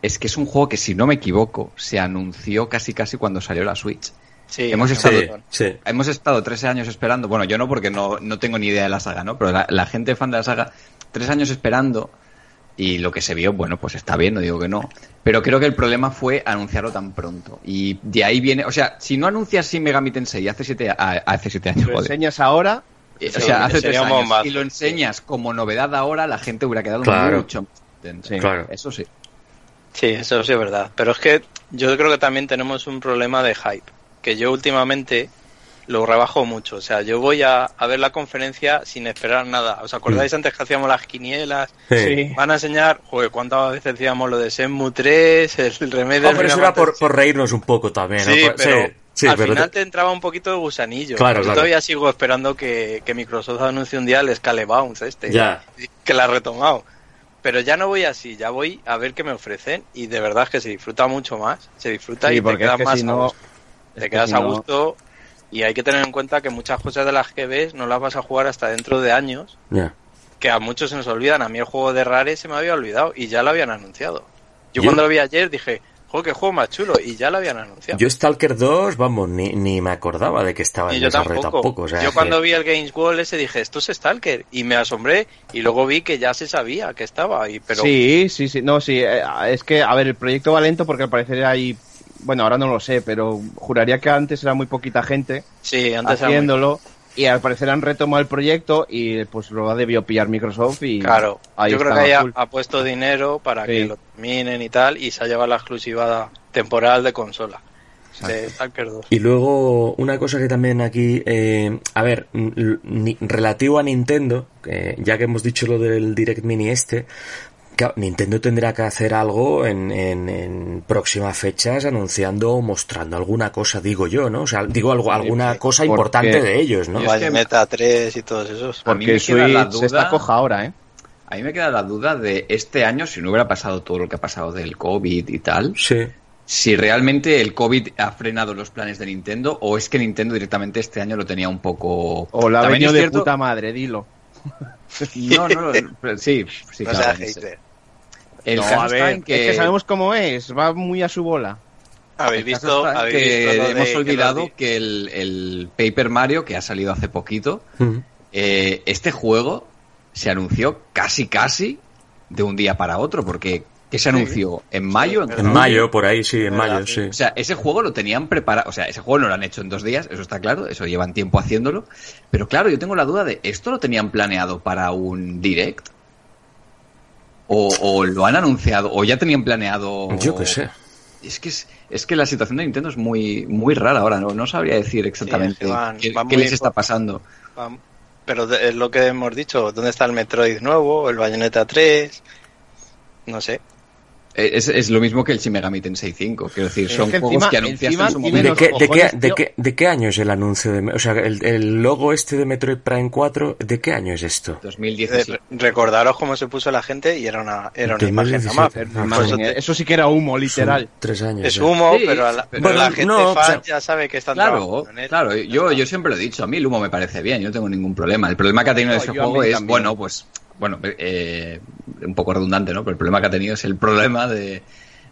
es 0.00 0.18
que 0.20 0.28
es 0.28 0.36
un 0.36 0.46
juego 0.46 0.68
que, 0.68 0.76
si 0.76 0.94
no 0.94 1.08
me 1.08 1.14
equivoco, 1.14 1.72
se 1.74 1.98
anunció 1.98 2.68
casi 2.68 2.94
casi 2.94 3.16
cuando 3.16 3.40
salió 3.40 3.64
la 3.64 3.74
Switch. 3.74 4.12
Sí, 4.54 4.70
Hemos 4.70 4.90
estado-. 4.90 5.40
Sí. 5.50 5.76
Hemos 5.84 6.06
estado 6.06 6.42
13 6.42 6.68
años 6.68 6.86
esperando, 6.88 7.26
bueno, 7.26 7.44
yo 7.44 7.58
no 7.58 7.66
porque 7.66 7.90
no, 7.90 8.18
no 8.20 8.38
tengo 8.38 8.56
ni 8.58 8.68
idea 8.68 8.84
de 8.84 8.88
la 8.88 9.00
saga, 9.00 9.24
¿no? 9.24 9.36
Pero 9.36 9.50
la, 9.50 9.66
la 9.68 9.84
gente 9.86 10.14
fan 10.14 10.30
de 10.30 10.36
la 10.36 10.42
saga, 10.44 10.72
tres 11.10 11.28
años 11.28 11.50
esperando 11.50 12.10
y 12.76 12.98
lo 12.98 13.10
que 13.10 13.20
se 13.20 13.34
vio, 13.34 13.52
bueno, 13.52 13.78
pues 13.78 13.94
está 13.96 14.16
bien, 14.16 14.34
no 14.34 14.40
digo 14.40 14.58
que 14.60 14.68
no. 14.68 14.88
Pero 15.24 15.42
creo 15.42 15.58
que 15.58 15.66
el 15.66 15.74
problema 15.74 16.10
fue 16.12 16.42
anunciarlo 16.46 16.92
tan 16.92 17.12
pronto. 17.12 17.58
Y 17.64 17.98
de 18.02 18.22
ahí 18.24 18.40
viene, 18.40 18.64
o 18.64 18.70
sea, 18.70 18.96
si 19.00 19.16
no 19.16 19.26
anuncias 19.26 19.70
Shin 19.72 19.82
Megami 19.82 20.10
Tensei 20.12 20.46
hace 20.46 20.62
siete, 20.64 20.88
a- 20.90 21.22
hace 21.26 21.50
siete 21.50 21.70
años, 21.70 21.86
Lo 21.88 21.94
joder. 21.94 22.12
enseñas 22.12 22.38
ahora, 22.40 22.82
Eh, 23.20 23.32
o 23.36 23.40
sea, 23.40 23.64
hace 23.64 23.80
tres 23.80 23.96
años 23.96 24.08
bombazo, 24.08 24.46
y 24.46 24.50
lo 24.50 24.60
sí. 24.60 24.64
enseñas 24.64 25.20
como 25.20 25.52
novedad 25.52 25.94
ahora, 25.96 26.26
la 26.28 26.38
gente 26.38 26.66
hubiera 26.66 26.82
quedado 26.84 27.02
Claro. 27.02 27.38
mucho. 27.38 27.66
Sí. 28.22 28.38
Claro. 28.38 28.66
Eso 28.70 28.90
sí. 28.92 29.04
Sí, 29.92 30.06
eso 30.08 30.42
sí 30.44 30.52
es 30.52 30.58
verdad. 30.58 30.90
Pero 30.94 31.12
es 31.12 31.18
que 31.18 31.42
yo 31.70 31.96
creo 31.96 32.10
que 32.10 32.18
también 32.18 32.46
tenemos 32.46 32.86
un 32.86 33.00
problema 33.00 33.42
de 33.42 33.54
hype. 33.54 33.82
Que 34.24 34.36
yo 34.36 34.50
últimamente 34.50 35.28
lo 35.86 36.06
rebajo 36.06 36.46
mucho. 36.46 36.76
O 36.76 36.80
sea, 36.80 37.02
yo 37.02 37.20
voy 37.20 37.42
a, 37.42 37.66
a 37.66 37.86
ver 37.86 38.00
la 38.00 38.10
conferencia 38.10 38.80
sin 38.86 39.06
esperar 39.06 39.46
nada. 39.46 39.80
¿Os 39.82 39.92
acordáis 39.92 40.32
Mm. 40.32 40.36
antes 40.36 40.54
que 40.54 40.62
hacíamos 40.62 40.88
las 40.88 41.06
quinielas? 41.06 41.70
Sí. 41.90 42.32
Van 42.34 42.50
a 42.50 42.54
enseñar, 42.54 43.00
joder, 43.04 43.30
¿cuántas 43.30 43.70
veces 43.72 43.92
decíamos 43.92 44.30
lo 44.30 44.38
de 44.38 44.48
Shenmue 44.48 44.92
3, 44.92 45.58
el 45.58 45.90
remedio 45.90 46.30
No, 46.30 46.36
pero 46.38 46.48
eso 46.48 46.56
era 46.58 46.72
por, 46.72 46.96
por 46.98 47.14
reírnos 47.14 47.52
un 47.52 47.60
poco 47.60 47.92
también, 47.92 48.26
¿no? 48.26 48.32
Sí, 48.34 48.44
Por- 48.46 48.54
pero 48.56 48.90
sí, 49.12 49.26
al 49.26 49.36
pero 49.36 49.52
final 49.52 49.70
te- 49.70 49.74
te 49.74 49.82
entraba 49.82 50.10
un 50.10 50.20
poquito 50.20 50.50
de 50.52 50.56
gusanillo. 50.56 51.16
Claro, 51.16 51.40
yo 51.40 51.44
claro. 51.44 51.56
todavía 51.56 51.82
sigo 51.82 52.08
esperando 52.08 52.56
que, 52.56 53.02
que 53.04 53.12
Microsoft 53.12 53.60
anuncie 53.60 53.98
un 53.98 54.06
día 54.06 54.20
el 54.20 54.34
Scale 54.34 54.64
Bounce 54.64 55.06
este. 55.06 55.30
Ya. 55.30 55.62
Que 56.02 56.14
la 56.14 56.24
ha 56.24 56.28
retomado. 56.28 56.82
Pero 57.42 57.60
ya 57.60 57.76
no 57.76 57.88
voy 57.88 58.04
así, 58.06 58.38
ya 58.38 58.48
voy 58.48 58.80
a 58.86 58.96
ver 58.96 59.12
qué 59.12 59.22
me 59.22 59.32
ofrecen 59.32 59.84
y 59.92 60.06
de 60.06 60.18
verdad 60.18 60.44
es 60.44 60.48
que 60.48 60.60
se 60.62 60.70
disfruta 60.70 61.06
mucho 61.08 61.36
más. 61.36 61.68
Se 61.76 61.90
disfruta 61.90 62.28
Sí, 62.28 62.36
y 62.36 62.36
te 62.38 62.42
porque 62.42 62.64
es 62.64 62.68
quedas 62.70 62.78
que 62.78 62.84
más 62.84 62.98
si 63.00 63.02
a 63.02 63.06
no- 63.06 63.34
Te 63.94 64.00
que 64.02 64.10
quedas 64.10 64.30
si 64.30 64.36
a 64.36 64.40
no- 64.40 64.48
gusto 64.48 64.96
y 65.50 65.62
hay 65.62 65.72
que 65.74 65.82
tener 65.82 66.04
en 66.04 66.12
cuenta 66.12 66.40
que 66.40 66.50
muchas 66.50 66.80
cosas 66.80 67.06
de 67.06 67.12
las 67.12 67.32
que 67.32 67.46
ves 67.46 67.74
no 67.74 67.86
las 67.86 68.00
vas 68.00 68.16
a 68.16 68.22
jugar 68.22 68.46
hasta 68.46 68.68
dentro 68.68 69.00
de 69.00 69.12
años, 69.12 69.56
ya. 69.70 69.94
que 70.40 70.50
a 70.50 70.58
muchos 70.58 70.90
se 70.90 70.96
nos 70.96 71.06
olvidan. 71.06 71.42
A 71.42 71.48
mí 71.48 71.58
el 71.58 71.64
juego 71.64 71.92
de 71.92 72.04
Rare 72.04 72.36
se 72.36 72.48
me 72.48 72.54
había 72.56 72.74
olvidado 72.74 73.12
y 73.16 73.28
ya 73.28 73.42
lo 73.42 73.50
habían 73.50 73.70
anunciado. 73.70 74.24
Yo, 74.74 74.82
Yo- 74.82 74.84
cuando 74.84 75.02
lo 75.04 75.08
vi 75.08 75.18
ayer 75.18 75.48
dije, 75.48 75.80
joder, 76.08 76.24
qué 76.26 76.32
juego 76.32 76.52
más 76.52 76.68
chulo 76.70 76.94
y 77.00 77.16
ya 77.16 77.30
lo 77.30 77.38
habían 77.38 77.56
anunciado. 77.56 77.98
Yo 77.98 78.10
Stalker 78.10 78.56
2, 78.56 78.96
vamos, 78.96 79.28
ni, 79.28 79.50
ni 79.54 79.80
me 79.80 79.90
acordaba 79.90 80.42
de 80.44 80.52
que 80.52 80.62
estaba 80.62 80.92
Y 80.92 80.96
en 80.96 81.02
yo 81.02 81.06
desarrollo 81.08 81.40
tampoco. 81.40 81.62
tampoco. 81.62 81.82
o 81.82 81.88
sea, 81.88 82.02
yo 82.02 82.10
que- 82.10 82.14
cuando 82.14 82.40
vi 82.40 82.52
el 82.52 82.64
Games 82.64 82.92
Wall 82.94 83.20
ese 83.20 83.36
dije, 83.36 83.60
esto 83.60 83.78
es 83.78 83.86
Stalker. 83.86 84.44
Y 84.50 84.64
me 84.64 84.74
asombré 84.76 85.28
y 85.52 85.62
luego 85.62 85.86
vi 85.86 86.02
que 86.02 86.18
ya 86.18 86.34
se 86.34 86.46
sabía 86.48 86.92
que 86.94 87.04
estaba. 87.04 87.48
Y, 87.48 87.60
pero 87.60 87.82
Sí, 87.82 88.26
sí, 88.28 88.48
sí. 88.48 88.60
No, 88.60 88.80
sí. 88.80 89.00
eh, 89.00 89.22
Es 89.48 89.62
que, 89.64 89.82
a 89.82 89.94
ver, 89.94 90.08
el 90.08 90.14
proyecto 90.16 90.52
va 90.52 90.60
lento 90.60 90.84
porque 90.84 91.04
al 91.04 91.10
parecer 91.10 91.44
hay. 91.44 91.76
Bueno, 92.24 92.42
ahora 92.42 92.58
no 92.58 92.66
lo 92.66 92.80
sé, 92.80 93.00
pero 93.02 93.40
juraría 93.54 93.98
que 94.00 94.10
antes 94.10 94.42
era 94.42 94.54
muy 94.54 94.66
poquita 94.66 95.02
gente 95.02 95.44
sí, 95.62 95.94
antes 95.94 96.18
era 96.18 96.28
muy- 96.28 96.36
haciéndolo. 96.36 96.80
Y 97.16 97.26
al 97.26 97.40
parecer 97.40 97.70
han 97.70 97.80
retomado 97.80 98.20
el 98.20 98.26
proyecto 98.26 98.88
y 98.90 99.24
pues 99.26 99.52
lo 99.52 99.70
ha 99.70 99.76
debido 99.76 100.02
pillar 100.02 100.28
Microsoft 100.28 100.82
y. 100.82 100.98
Claro, 100.98 101.38
ahí 101.56 101.70
yo 101.70 101.78
creo 101.78 101.94
que 101.94 102.00
a 102.12 102.20
ahí 102.20 102.32
ha, 102.34 102.46
puesto 102.46 102.82
dinero 102.82 103.38
para 103.38 103.66
Sí. 103.66 103.72
que 103.72 103.84
lo 103.84 103.96
terminen 103.96 104.60
y 104.60 104.68
tal. 104.68 104.96
Y 104.96 105.12
se 105.12 105.22
ha 105.22 105.28
llevado 105.28 105.46
la 105.46 105.54
exclusiva 105.54 106.30
temporal 106.50 107.04
de 107.04 107.12
consola. 107.12 107.60
De 108.26 108.48
Stalker 108.48 108.90
2. 108.90 109.06
Y 109.10 109.18
luego, 109.18 109.94
una 109.94 110.18
cosa 110.18 110.38
que 110.38 110.46
también 110.48 110.80
aquí, 110.80 111.20
eh, 111.26 111.78
a 111.94 112.02
ver, 112.02 112.28
relativo 113.20 113.78
a 113.78 113.82
Nintendo, 113.82 114.46
que 114.62 114.96
ya 114.98 115.18
que 115.18 115.24
hemos 115.24 115.42
dicho 115.42 115.66
lo 115.66 115.78
del 115.78 116.14
Direct 116.14 116.44
Mini 116.44 116.70
este, 116.70 117.06
Nintendo 117.96 118.40
tendrá 118.40 118.72
que 118.72 118.82
hacer 118.82 119.14
algo 119.14 119.66
en, 119.66 119.90
en, 119.90 120.28
en 120.28 120.82
próximas 120.86 121.36
fechas 121.36 121.84
anunciando 121.84 122.52
o 122.52 122.62
mostrando 122.62 123.16
alguna 123.16 123.50
cosa, 123.52 123.80
digo 123.80 124.06
yo, 124.06 124.30
¿no? 124.30 124.42
O 124.42 124.46
sea, 124.46 124.64
digo 124.66 124.92
algo, 124.92 125.12
alguna 125.12 125.56
cosa 125.58 125.82
porque- 125.82 125.90
importante 125.92 126.40
de 126.42 126.60
ellos, 126.60 126.88
¿no? 126.88 127.00
Que- 127.00 127.06
Bayonetta 127.06 127.66
3 127.66 128.16
y 128.16 128.22
todos 128.22 128.50
esos. 128.50 128.82
A 128.84 128.94
mí 128.94 129.06
Porque 129.06 129.12
me 129.12 129.20
queda 129.20 129.48
la 129.48 129.70
Switch 129.70 129.84
está 129.84 129.98
duda- 130.00 130.10
coja 130.10 130.34
ahora, 130.34 130.64
¿eh? 130.66 130.72
A 131.26 131.36
mí 131.36 131.42
me 131.42 131.52
queda 131.52 131.70
la 131.70 131.82
duda 131.82 132.14
de 132.16 132.46
este 132.48 132.84
año, 132.84 133.06
si 133.06 133.20
no 133.20 133.30
hubiera 133.30 133.48
pasado 133.48 133.82
todo 133.82 133.98
lo 133.98 134.08
que 134.08 134.16
ha 134.16 134.20
pasado 134.20 134.52
del 134.52 134.76
COVID 134.76 135.28
y 135.28 135.38
tal, 135.40 135.72
Sí. 135.76 136.06
si 136.44 136.76
realmente 136.76 137.40
el 137.40 137.54
COVID 137.54 137.88
ha 137.96 138.12
frenado 138.12 138.54
los 138.54 138.70
planes 138.70 138.98
de 138.98 139.06
Nintendo 139.06 139.58
o 139.62 139.76
es 139.78 139.88
que 139.88 139.98
Nintendo 139.98 140.34
directamente 140.34 140.80
este 140.80 141.00
año 141.00 141.16
lo 141.16 141.24
tenía 141.26 141.48
un 141.48 141.58
poco... 141.58 142.28
O 142.30 142.48
la 142.50 142.60
ha 142.60 142.68
venido 142.68 142.92
de 142.92 143.00
cierto- 143.00 143.20
puta 143.20 143.36
madre, 143.36 143.72
dilo. 143.72 144.06
No, 145.16 145.48
no, 145.48 145.72
no, 145.72 145.96
pero 146.00 146.18
sí, 146.18 146.44
sí, 146.72 146.84
no 146.84 146.90
claro. 146.90 147.18
hater. 147.18 147.58
El 148.44 148.56
no, 148.56 148.64
a 148.64 148.88
ver, 148.88 149.22
que, 149.22 149.34
es 149.34 149.50
que 149.50 149.56
sabemos 149.56 149.84
cómo 149.84 150.14
es, 150.14 150.56
va 150.56 150.74
muy 150.74 151.02
a 151.02 151.08
su 151.08 151.22
bola. 151.22 151.58
¿Habéis 152.16 152.44
visto? 152.44 152.84
¿habéis 152.84 153.16
que 153.16 153.46
visto 153.46 153.64
de 153.64 153.70
hemos 153.70 153.88
que 153.88 153.96
olvidado 153.96 154.50
que 154.56 154.76
el, 154.76 155.10
el 155.12 155.70
Paper 155.76 156.10
Mario, 156.10 156.44
que 156.44 156.56
ha 156.56 156.62
salido 156.62 156.92
hace 156.92 157.08
poquito, 157.08 157.62
eh, 158.32 158.82
este 158.86 159.10
juego 159.10 159.66
se 160.12 160.30
anunció 160.30 160.82
casi 160.92 161.26
casi 161.26 161.78
de 162.28 162.42
un 162.42 162.54
día 162.54 162.76
para 162.76 162.98
otro, 162.98 163.24
porque 163.24 163.64
¿qué 163.94 163.98
se 164.00 164.08
anunció? 164.08 164.62
¿En 164.72 164.84
mayo? 164.86 165.22
En 165.22 165.52
mayo, 165.52 165.88
por 165.88 166.04
ahí, 166.04 166.24
sí, 166.24 166.38
en 166.38 166.56
Verdad, 166.56 166.80
mayo, 166.80 166.86
sí. 166.86 167.02
O 167.02 167.12
sea, 167.12 167.32
ese 167.36 167.54
juego 167.54 167.80
lo 167.80 167.92
tenían 167.92 168.26
preparado, 168.26 168.68
o 168.68 168.72
sea, 168.72 168.86
ese 168.86 169.00
juego 169.00 169.20
no 169.20 169.28
lo 169.28 169.34
han 169.34 169.44
hecho 169.44 169.60
en 169.60 169.68
dos 169.68 169.84
días, 169.84 170.08
eso 170.10 170.20
está 170.20 170.40
claro, 170.40 170.66
eso 170.66 170.84
llevan 170.84 171.14
tiempo 171.14 171.38
haciéndolo, 171.38 171.84
pero 172.28 172.48
claro, 172.48 172.68
yo 172.70 172.78
tengo 172.78 172.96
la 172.96 173.04
duda 173.04 173.22
de, 173.22 173.38
¿esto 173.44 173.70
lo 173.70 173.78
tenían 173.78 174.10
planeado 174.10 174.60
para 174.60 174.90
un 174.90 175.40
direct? 175.40 175.90
¿O, 177.46 177.68
o 177.82 178.04
lo 178.04 178.26
han 178.26 178.34
anunciado? 178.34 178.90
¿O 178.92 179.04
ya 179.04 179.16
tenían 179.16 179.44
planeado...? 179.44 180.08
Yo 180.18 180.34
qué 180.34 180.46
sé. 180.46 180.68
Es 181.22 181.38
que, 181.38 181.50
es, 181.50 181.68
es 181.88 182.04
que 182.04 182.16
la 182.16 182.26
situación 182.26 182.56
de 182.56 182.64
Nintendo 182.64 182.88
es 182.88 182.96
muy, 182.96 183.46
muy 183.46 183.74
rara 183.74 184.00
ahora, 184.00 184.18
no, 184.18 184.34
no 184.34 184.46
sabría 184.46 184.74
decir 184.74 185.06
exactamente 185.06 185.64
Sí, 185.66 185.70
van- 185.70 185.98
qué, 185.98 186.12
van 186.12 186.28
qué 186.28 186.36
muy 186.36 186.44
les 186.44 186.52
está 186.52 186.72
pasando. 186.72 187.22
Pero 188.26 188.52
es 188.52 188.74
lo 188.74 188.90
que 188.90 189.06
hemos 189.06 189.34
dicho, 189.36 189.70
¿dónde 189.70 189.90
está 189.90 190.04
el 190.06 190.12
Metroid 190.12 190.60
nuevo? 190.60 191.08
¿El 191.08 191.16
Bayonetta 191.16 191.64
3? 191.64 192.22
No 193.26 193.40
sé. 193.40 193.60
Eh, 194.36 194.50
Es, 194.54 194.68
es 194.68 194.90
lo 194.90 195.00
mismo 195.00 195.22
que 195.22 195.32
el 195.32 195.38
Shin 195.38 195.52
Megami 195.52 195.80
Tensei 195.80 196.12
5, 196.12 196.50
quiero 196.52 196.68
decir, 196.68 196.86
Es 196.86 196.92
son 196.96 197.10
que 197.10 197.20
juegos 197.20 197.34
encima- 197.44 197.50
que 197.50 197.56
anunciaste 197.58 198.02
en 198.02 198.10
su 198.10 198.18
¿De 198.18 198.18
momento. 198.30 198.48
los 198.48 198.58
qué, 198.58 198.70
de, 198.78 198.88
qué, 198.88 199.10
de, 199.16 199.30
qué, 199.32 199.54
¿De 199.56 199.74
qué 199.76 199.86
año 199.86 200.08
es 200.08 200.18
el 200.18 200.30
anuncio 200.30 200.72
de... 200.72 200.92
O 200.92 200.98
sea, 200.98 201.12
el, 201.12 201.44
el 201.44 201.82
logo 201.82 202.12
este 202.12 202.36
de 202.36 202.44
Metroid 202.44 202.78
Prime 202.78 203.10
4, 203.10 203.56
¿de 203.60 203.80
qué 203.80 203.92
año 203.92 204.12
es 204.14 204.22
esto? 204.24 204.58
2017. 204.62 205.32
Eh, 205.34 205.38
recordaros 205.52 206.16
cómo 206.18 206.36
se 206.36 206.48
puso 206.48 206.70
la 206.72 206.82
gente 206.82 207.18
y 207.18 207.26
era 207.26 207.40
una, 207.42 207.70
era 207.74 207.94
una 207.96 208.08
imagen 208.08 208.42
2017. 208.42 208.86
nada 208.92 209.06
más. 209.06 209.20
Ah, 209.20 209.24
eso 209.24 209.36
eso 209.38 209.74
sí 209.74 209.84
que 209.84 209.94
era 209.94 210.08
humo, 210.08 210.36
literal. 210.36 210.82
Son 210.82 210.90
tres 210.98 211.22
años. 211.22 211.46
es 211.46 211.54
ya. 211.54 211.64
humo, 211.64 211.94
Sí, 211.98 212.04
pero, 212.06 212.26
a 212.26 212.32
la, 212.32 212.46
pero- 212.50 212.62
pero 212.62 212.74
la 212.74 212.80
Bueno, 212.90 212.96
gente 212.96 213.06
no, 213.06 213.34
fan 213.34 213.58
o 213.60 213.62
sea, 213.64 213.74
ya 213.76 213.80
sabe 213.80 214.08
que 214.08 214.18
están 214.18 214.34
Claro, 214.34 214.56
trabajando 214.58 214.90
en 214.90 214.98
él. 214.98 215.08
claro, 215.08 215.34
yo, 215.36 215.70
yo 215.72 215.86
siempre 215.86 216.10
lo 216.10 216.16
he 216.16 216.20
dicho, 216.20 216.42
a 216.42 216.46
mí 216.48 216.56
el 216.56 216.66
humo 216.66 216.80
me 216.80 216.90
parece 216.90 217.22
bien, 217.22 217.40
yo 217.40 217.48
no 217.48 217.52
tengo 217.52 217.68
ningún 217.68 217.94
problema. 217.94 218.28
El 218.28 218.36
problema 218.36 218.64
que 218.64 218.70
ha 218.70 218.74
tenido 218.74 218.96
No, 218.96 219.00
ese 219.02 219.12
juego 219.12 219.42
es, 219.44 219.52
también. 219.52 219.68
bueno, 219.68 219.96
pues, 219.96 220.26
bueno, 220.58 220.78
eh, 220.82 221.60
un 222.04 222.14
poco 222.14 222.34
redundante, 222.34 222.72
¿no? 222.72 222.84
Pero 222.84 222.92
el 222.92 222.98
problema 222.98 223.20
que 223.20 223.26
ha 223.26 223.30
tenido 223.30 223.54
es 223.54 223.64
el 223.64 223.76
problema 223.76 224.26
de, 224.26 224.62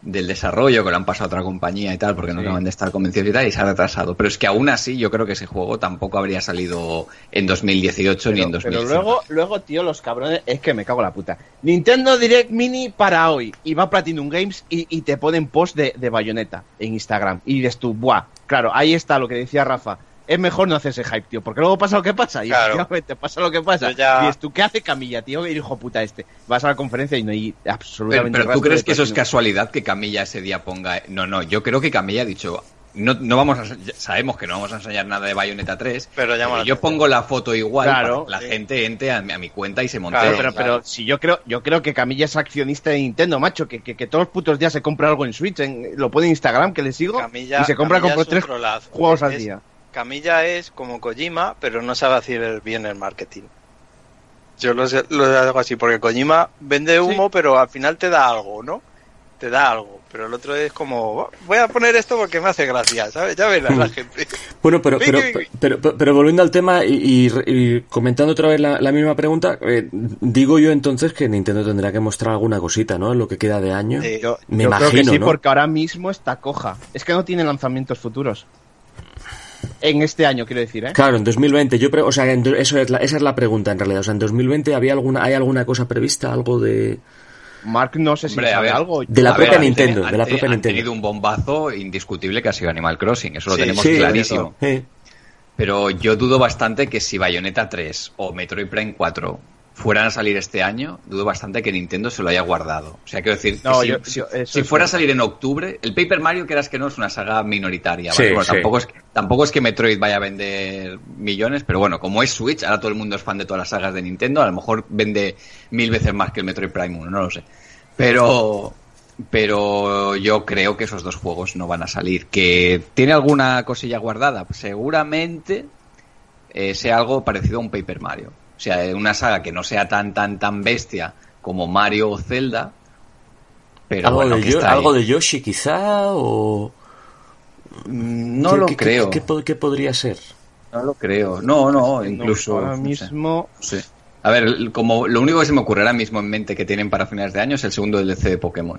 del 0.03 0.27
desarrollo, 0.27 0.85
que 0.85 0.91
lo 0.91 0.97
han 0.97 1.05
pasado 1.05 1.25
a 1.25 1.29
otra 1.29 1.43
compañía 1.43 1.95
y 1.95 1.99
tal, 1.99 2.17
porque 2.17 2.33
no 2.35 2.41
acaban 2.41 2.65
de 2.65 2.71
estar 2.71 2.91
convencidos 2.91 3.29
y 3.29 3.33
tal, 3.33 3.47
y 3.47 3.53
se 3.53 3.61
ha 3.61 3.65
retrasado. 3.65 4.17
Pero 4.17 4.29
es 4.29 4.37
que 4.39 4.47
aún 4.49 4.69
así 4.69 4.99
yo 4.99 5.11
creo 5.11 5.27
que 5.27 5.33
ese 5.33 5.47
juego 5.47 5.79
tampoco 5.79 6.19
habría 6.19 6.41
salido 6.41 7.07
en 7.31 7.47
2018 7.47 8.33
ni 8.33 8.41
en 8.41 8.51
Pero, 8.51 8.59
2019. 8.61 8.87
pero 8.89 9.03
luego, 9.03 9.21
luego, 9.29 9.61
tío, 9.63 9.83
los 9.83 10.01
cabrones, 10.03 10.43
es 10.47 10.61
que 10.61 10.75
me 10.75 10.85
cago 10.85 11.01
en 11.01 11.05
la 11.07 11.13
puta. 11.13 11.39
Nintendo 11.63 12.19
Direct 12.19 12.51
Mini 12.51 12.89
para 12.91 13.31
hoy. 13.31 13.53
Y 13.63 13.75
va 13.75 13.91
Platinum 13.91 14.29
Games 14.29 14.65
y, 14.69 14.87
y 14.91 15.03
te 15.03 15.17
ponen 15.19 15.49
post 15.49 15.77
de, 15.77 15.95
de 15.97 16.11
Bayonetta 16.11 16.65
en 16.79 16.95
Instagram. 16.95 17.41
Y 17.45 17.57
dices 17.61 17.79
tú, 17.79 17.95
buah, 17.95 18.27
claro, 18.47 18.71
ahí 18.75 18.95
está 18.95 19.19
lo 19.19 19.29
que 19.29 19.37
decía 19.37 19.65
Rafa. 19.65 19.99
Es 20.33 20.39
mejor 20.39 20.67
no 20.69 20.77
hacerse 20.77 21.05
hype, 21.05 21.23
tío, 21.29 21.41
porque 21.43 21.61
luego 21.61 21.77
pasa 21.77 21.97
lo 21.97 22.03
que 22.03 22.15
pasa. 22.15 22.45
Y 22.45 22.49
Claro. 22.49 22.65
efectivamente 22.75 23.17
pasa 23.17 23.41
lo 23.41 23.51
que 23.51 23.61
pasa. 23.63 23.93
Ya- 23.93 24.19
Y 24.23 24.27
dices 24.27 24.39
tú, 24.39 24.53
¿qué 24.53 24.63
hace 24.63 24.81
Camilla, 24.81 25.23
tío? 25.23 25.45
El 25.45 25.57
hijo 25.57 25.77
puta 25.77 26.03
este. 26.03 26.25
Vas 26.47 26.65
a 26.65 26.69
la 26.69 26.75
conferencia 26.75 27.19
y 27.19 27.23
no 27.23 27.33
hay 27.33 27.55
Pero, 27.63 27.75
absolutamente 27.75 28.31
pero 28.33 28.45
tú 28.45 28.49
rastro 28.51 28.63
crees 28.69 28.85
que 28.85 28.93
eso 28.93 29.03
es 29.03 29.13
casualidad 29.13 29.71
que 29.71 29.83
Camilla 29.83 30.23
ese 30.23 30.41
día 30.41 30.65
ponga. 30.65 31.03
No, 31.09 31.27
no, 31.27 31.43
yo 31.43 31.63
creo 31.63 31.81
que 31.81 31.91
Camilla 31.91 32.23
ha 32.23 32.25
dicho. 32.27 32.63
No, 32.95 33.15
no 33.15 33.39
vamos 33.39 33.59
a, 33.59 33.65
sabemos 33.97 34.37
que 34.37 34.47
no 34.47 34.53
vamos 34.57 34.71
a 34.73 34.77
enseñar 34.77 35.07
nada 35.07 35.27
de 35.27 35.33
Bayonetta 35.33 35.79
3, 35.79 36.11
Pero 36.15 36.37
la 36.37 36.45
yo 36.47 36.53
atención. 36.55 36.79
pongo 36.79 37.09
la 37.09 37.23
foto 37.23 37.55
igual 37.55 37.89
Claro, 37.89 38.27
para 38.27 38.39
que 38.39 38.45
la 38.45 38.51
sí. 38.51 38.53
gente 38.55 38.85
entre 38.85 39.11
a, 39.13 39.23
mi- 39.23 39.33
a 39.33 39.39
mi 39.39 39.49
cuenta 39.49 39.83
y 39.83 39.89
se 39.89 39.99
monte. 39.99 40.19
Claro, 40.21 40.37
pero, 40.37 40.53
claro. 40.53 40.73
pero 40.77 40.85
si 40.87 41.07
yo 41.07 41.19
creo, 41.19 41.41
yo 41.47 41.63
creo 41.63 41.81
que 41.81 41.95
Camilla 41.95 42.27
es 42.27 42.37
accionista 42.37 42.91
de 42.91 42.99
Nintendo, 42.99 43.41
macho, 43.41 43.67
que, 43.67 43.81
que, 43.81 43.97
que 43.97 44.07
todos 44.07 44.25
los 44.27 44.29
putos 44.33 44.59
días 44.59 44.75
se 44.75 44.83
compra 44.83 45.09
algo 45.09 45.25
en 45.25 45.33
Switch, 45.33 45.59
en- 45.61 45.93
lo 45.97 46.11
pone 46.11 46.27
en 46.27 46.33
Instagram, 46.33 46.75
que 46.75 46.83
le 46.83 46.93
sigo, 46.93 47.19
Camilla- 47.19 47.63
y 47.63 47.65
se 47.65 47.75
compra 47.75 47.99
como 48.01 48.21
es 48.21 48.29
tres 48.29 48.45
trolazo. 48.45 48.91
juegos 48.91 49.23
al 49.23 49.33
Es- 49.33 49.39
día. 49.43 49.61
Camilla 49.93 50.45
es 50.47 50.71
como 50.71 51.01
Kojima, 51.01 51.55
pero 51.61 51.83
no 51.83 51.95
sabe 51.95 52.17
hacer 52.17 52.61
bien 52.63 52.87
el 52.87 52.97
marketing. 52.97 53.43
Yo 54.59 54.75
lo, 54.75 54.87
sé- 54.87 55.05
lo 55.09 55.25
hago 55.25 55.59
así, 55.59 55.77
porque 55.77 56.01
Kojima 56.01 56.51
vende 56.61 57.01
humo, 57.01 57.31
pero 57.31 57.59
al 57.59 57.69
final 57.69 57.97
te 57.97 58.11
da 58.11 58.29
algo, 58.29 58.63
¿no? 58.63 58.81
Te 59.39 59.51
da 59.51 59.73
algo. 59.73 60.01
Pero 60.13 60.27
el 60.27 60.35
otro 60.35 60.55
es 60.55 60.73
como, 60.73 61.31
voy 61.47 61.59
a 61.59 61.67
poner 61.69 61.97
esto 61.97 62.17
porque 62.17 62.41
me 62.41 62.49
hace 62.51 62.65
gracia, 62.67 63.11
¿sabes? 63.11 63.35
Ya 63.35 63.49
verás 63.49 63.77
la 63.77 63.89
gente. 63.89 64.27
Bueno, 64.63 64.81
pero, 64.81 65.01
pero, 65.01 65.19
pero, 65.59 65.81
pero, 65.81 65.97
pero 65.99 66.15
volviendo 66.15 66.41
al 66.41 66.53
tema 66.53 66.85
y, 66.85 67.27
y- 67.27 67.33
y 67.47 67.81
comentando 67.83 68.31
otra 68.33 68.47
vez 68.47 68.61
la, 68.61 68.81
la 68.81 68.93
misma 68.93 69.17
pregunta, 69.17 69.59
eh, 69.61 69.89
digo 69.91 70.61
yo 70.61 70.71
entonces 70.71 71.13
que 71.13 71.29
Nintendo 71.29 71.65
tendrá 71.65 71.91
que 71.91 71.99
mostrar 71.99 72.31
alguna 72.35 72.61
cosita, 72.61 72.97
¿no? 72.97 73.11
En 73.13 73.19
lo 73.19 73.27
que 73.27 73.39
queda 73.39 73.61
de 73.61 73.73
año. 73.73 74.01
Sí. 74.01 74.21
Yo, 74.23 74.39
Me 74.47 74.63
yo 74.63 74.71
creo 74.71 74.79
que 74.79 74.85
imagino, 75.01 75.13
sí, 75.15 75.19
¿no? 75.19 75.27
porque 75.27 75.49
ahora 75.49 75.67
mismo 75.67 76.13
está 76.13 76.37
coja. 76.37 76.77
Es 76.95 77.05
que 77.05 77.13
no 77.13 77.25
tiene 77.25 77.43
lanzamientos 77.43 77.99
futuros. 77.99 78.47
En 79.83 80.01
este 80.03 80.25
año, 80.27 80.47
quiero 80.47 80.61
decir, 80.61 80.85
¿eh? 80.85 80.93
Claro, 80.93 81.17
en 81.17 81.25
2020. 81.25 81.79
Yo, 81.79 81.89
o 82.05 82.13
sea, 82.13 82.33
eso 82.33 82.79
es 82.79 82.89
la- 82.91 82.99
esa 82.99 83.17
es 83.17 83.23
la 83.23 83.35
pregunta 83.35 83.73
en 83.73 83.79
realidad. 83.79 84.01
O 84.01 84.05
sea, 84.05 84.13
en 84.13 84.19
2020 84.21 84.75
había 84.75 84.93
alguna, 84.93 85.23
hay 85.25 85.35
alguna 85.35 85.65
cosa 85.65 85.87
prevista, 85.89 86.33
algo 86.33 86.59
de, 86.61 86.99
Mark 87.65 87.93
no 87.97 88.17
sé 88.17 88.29
si 88.29 88.35
Hombre, 88.35 88.51
sabe 88.51 88.67
ver. 88.69 88.75
algo. 88.77 89.03
de 89.07 89.23
la 89.23 89.31
A 89.31 89.35
propia 89.35 89.53
ver, 89.53 89.61
Nintendo, 89.61 90.05
de 90.05 90.19
la 90.19 90.25
propia 90.27 90.45
han 90.47 90.51
Nintendo. 90.53 90.63
tenido 90.77 90.93
un 90.93 91.01
bombazo 91.01 91.73
indiscutible 91.73 92.43
que 92.43 92.49
ha 92.49 92.53
sido 92.53 92.71
Animal 92.71 92.99
Crossing, 92.99 93.37
eso 93.37 93.51
lo 93.51 93.57
tenemos 93.57 93.83
Sí, 93.83 93.97
clarísimo. 93.97 94.55
sí. 94.61 94.83
Pero 95.57 95.91
yo 95.91 96.17
dudo 96.17 96.39
bastante 96.39 96.87
que 96.89 96.99
si 97.01 97.19
Bayonetta 97.19 97.69
3 97.69 98.13
o 98.17 98.33
Metroid 98.33 98.67
Prime 98.69 98.95
4 98.95 99.39
fueran 99.75 100.07
a 100.07 100.11
salir 100.11 100.37
este 100.37 100.63
año, 100.63 101.01
dudo 101.07 101.25
bastante 101.25 101.63
que 101.63 101.73
Nintendo 101.73 102.11
se 102.11 102.23
lo 102.23 102.29
haya 102.29 102.43
guardado. 102.43 102.99
O 103.05 103.09
sea, 103.09 103.23
quiero 103.23 103.37
decir, 103.37 103.61
que 103.63 103.69
No, 103.69 103.81
si, 103.81 103.89
yo- 103.89 104.05
si- 104.05 104.21
yo- 104.21 104.27
eso 104.33 104.53
si 104.53 104.61
es 104.61 104.69
fuera 104.69 104.85
a 104.85 104.89
salir 104.89 105.09
en 105.11 105.21
octubre, 105.21 105.79
el 105.83 105.95
Paper 105.95 106.21
Mario, 106.21 106.47
quieras 106.47 106.69
que 106.69 106.79
no, 106.79 106.89
es 106.89 106.99
una 106.99 107.09
saga 107.09 107.43
minoritaria. 107.43 108.13
Sí, 108.13 108.23
¿vale? 108.23 108.35
Bueno, 108.35 108.45
sí. 108.45 108.53
tampoco, 108.53 108.79
es, 108.79 108.89
tampoco 109.13 109.45
es 109.45 109.51
que 109.51 109.61
Metroid 109.63 109.99
vaya 109.99 110.17
a 110.17 110.21
vender 110.21 110.99
millones, 111.17 111.65
pero 111.65 111.79
bueno, 111.79 111.99
como 111.99 112.23
es 112.23 112.31
Switch, 112.31 112.63
ahora 112.65 112.79
todo 112.81 112.91
el 112.91 112.97
mundo 112.97 113.17
es 113.17 113.23
fan 113.23 113.39
de 113.39 113.45
todas 113.47 113.59
las 113.61 113.69
sagas 113.71 113.95
de 113.95 114.03
Nintendo, 114.03 114.43
a 114.43 114.47
lo 114.47 114.53
mejor 114.53 114.85
vende 114.91 115.37
mil 115.71 115.91
veces 115.91 116.13
más 116.13 116.33
que 116.33 116.41
el 116.41 116.47
Metroid 116.47 116.71
Prime 116.71 116.99
1, 116.99 117.11
no 117.11 117.23
lo 117.23 117.31
sé. 117.31 117.43
Pero, 117.97 118.75
pero 119.31 120.17
yo 120.17 120.45
creo 120.45 120.77
que 120.77 120.85
esos 120.85 121.03
dos 121.03 121.17
juegos 121.17 121.57
no 121.57 121.67
van 121.67 121.83
a 121.83 121.87
salir. 121.87 122.27
¿Que 122.27 122.83
tiene 122.95 123.13
alguna 123.13 123.65
cosilla 123.65 123.99
guardada? 123.99 124.47
Seguramente 124.51 125.65
eh, 126.51 126.75
sea 126.75 126.99
algo 126.99 127.25
parecido 127.25 127.57
a 127.57 127.61
un 127.61 127.71
Paper 127.71 128.01
Mario. 128.01 128.33
O 128.63 128.65
sea, 128.65 128.95
una 128.95 129.13
saga 129.13 129.43
que 129.43 129.51
no 129.51 129.65
sea 129.65 129.89
tan, 129.89 130.15
tan, 130.15 130.39
tan 130.39 130.63
bestia 130.63 131.15
como 131.41 131.67
Mario 131.67 132.11
o 132.11 132.19
Zelda. 132.19 132.71
Pero 133.89 134.07
algo, 134.07 134.21
bueno, 134.21 134.37
de 134.37 134.43
que 134.43 134.51
Yo- 134.53 134.59
está 134.59 134.71
ahí. 134.71 134.77
algo 134.77 134.93
de 134.93 135.05
Yoshi 135.05 135.41
quizá 135.43 136.13
o... 136.13 136.71
No 137.87 138.51
¿Qué- 138.53 138.57
lo 138.59 138.67
qué- 138.67 138.77
creo. 138.77 139.11
¿qué, 139.11 139.21
po- 139.21 139.43
qué 139.43 139.57
podría 139.57 139.93
ser? 139.93 140.17
No 140.73 140.85
lo 140.85 140.95
creo. 140.95 141.43
No, 141.43 141.73
no, 141.73 142.05
incluso. 142.05 142.55
ahora 142.59 142.69
no 142.71 142.77
sé. 142.77 142.83
mismo. 142.83 143.49
Sí. 143.59 143.81
A 144.23 144.31
ver, 144.31 144.71
como 144.71 145.09
lo 145.09 145.21
único 145.21 145.41
que 145.41 145.47
se 145.47 145.53
me 145.53 145.61
ocurre 145.61 145.81
ahora 145.81 145.93
mismo 145.93 146.21
en 146.21 146.31
mente 146.31 146.55
que 146.55 146.65
tienen 146.65 146.89
para 146.89 147.07
finales 147.07 147.33
de 147.33 147.41
año 147.41 147.57
es 147.57 147.65
el 147.65 147.73
segundo 147.73 147.99
DLC 147.99 148.29
de 148.31 148.39
Pokémon. 148.39 148.79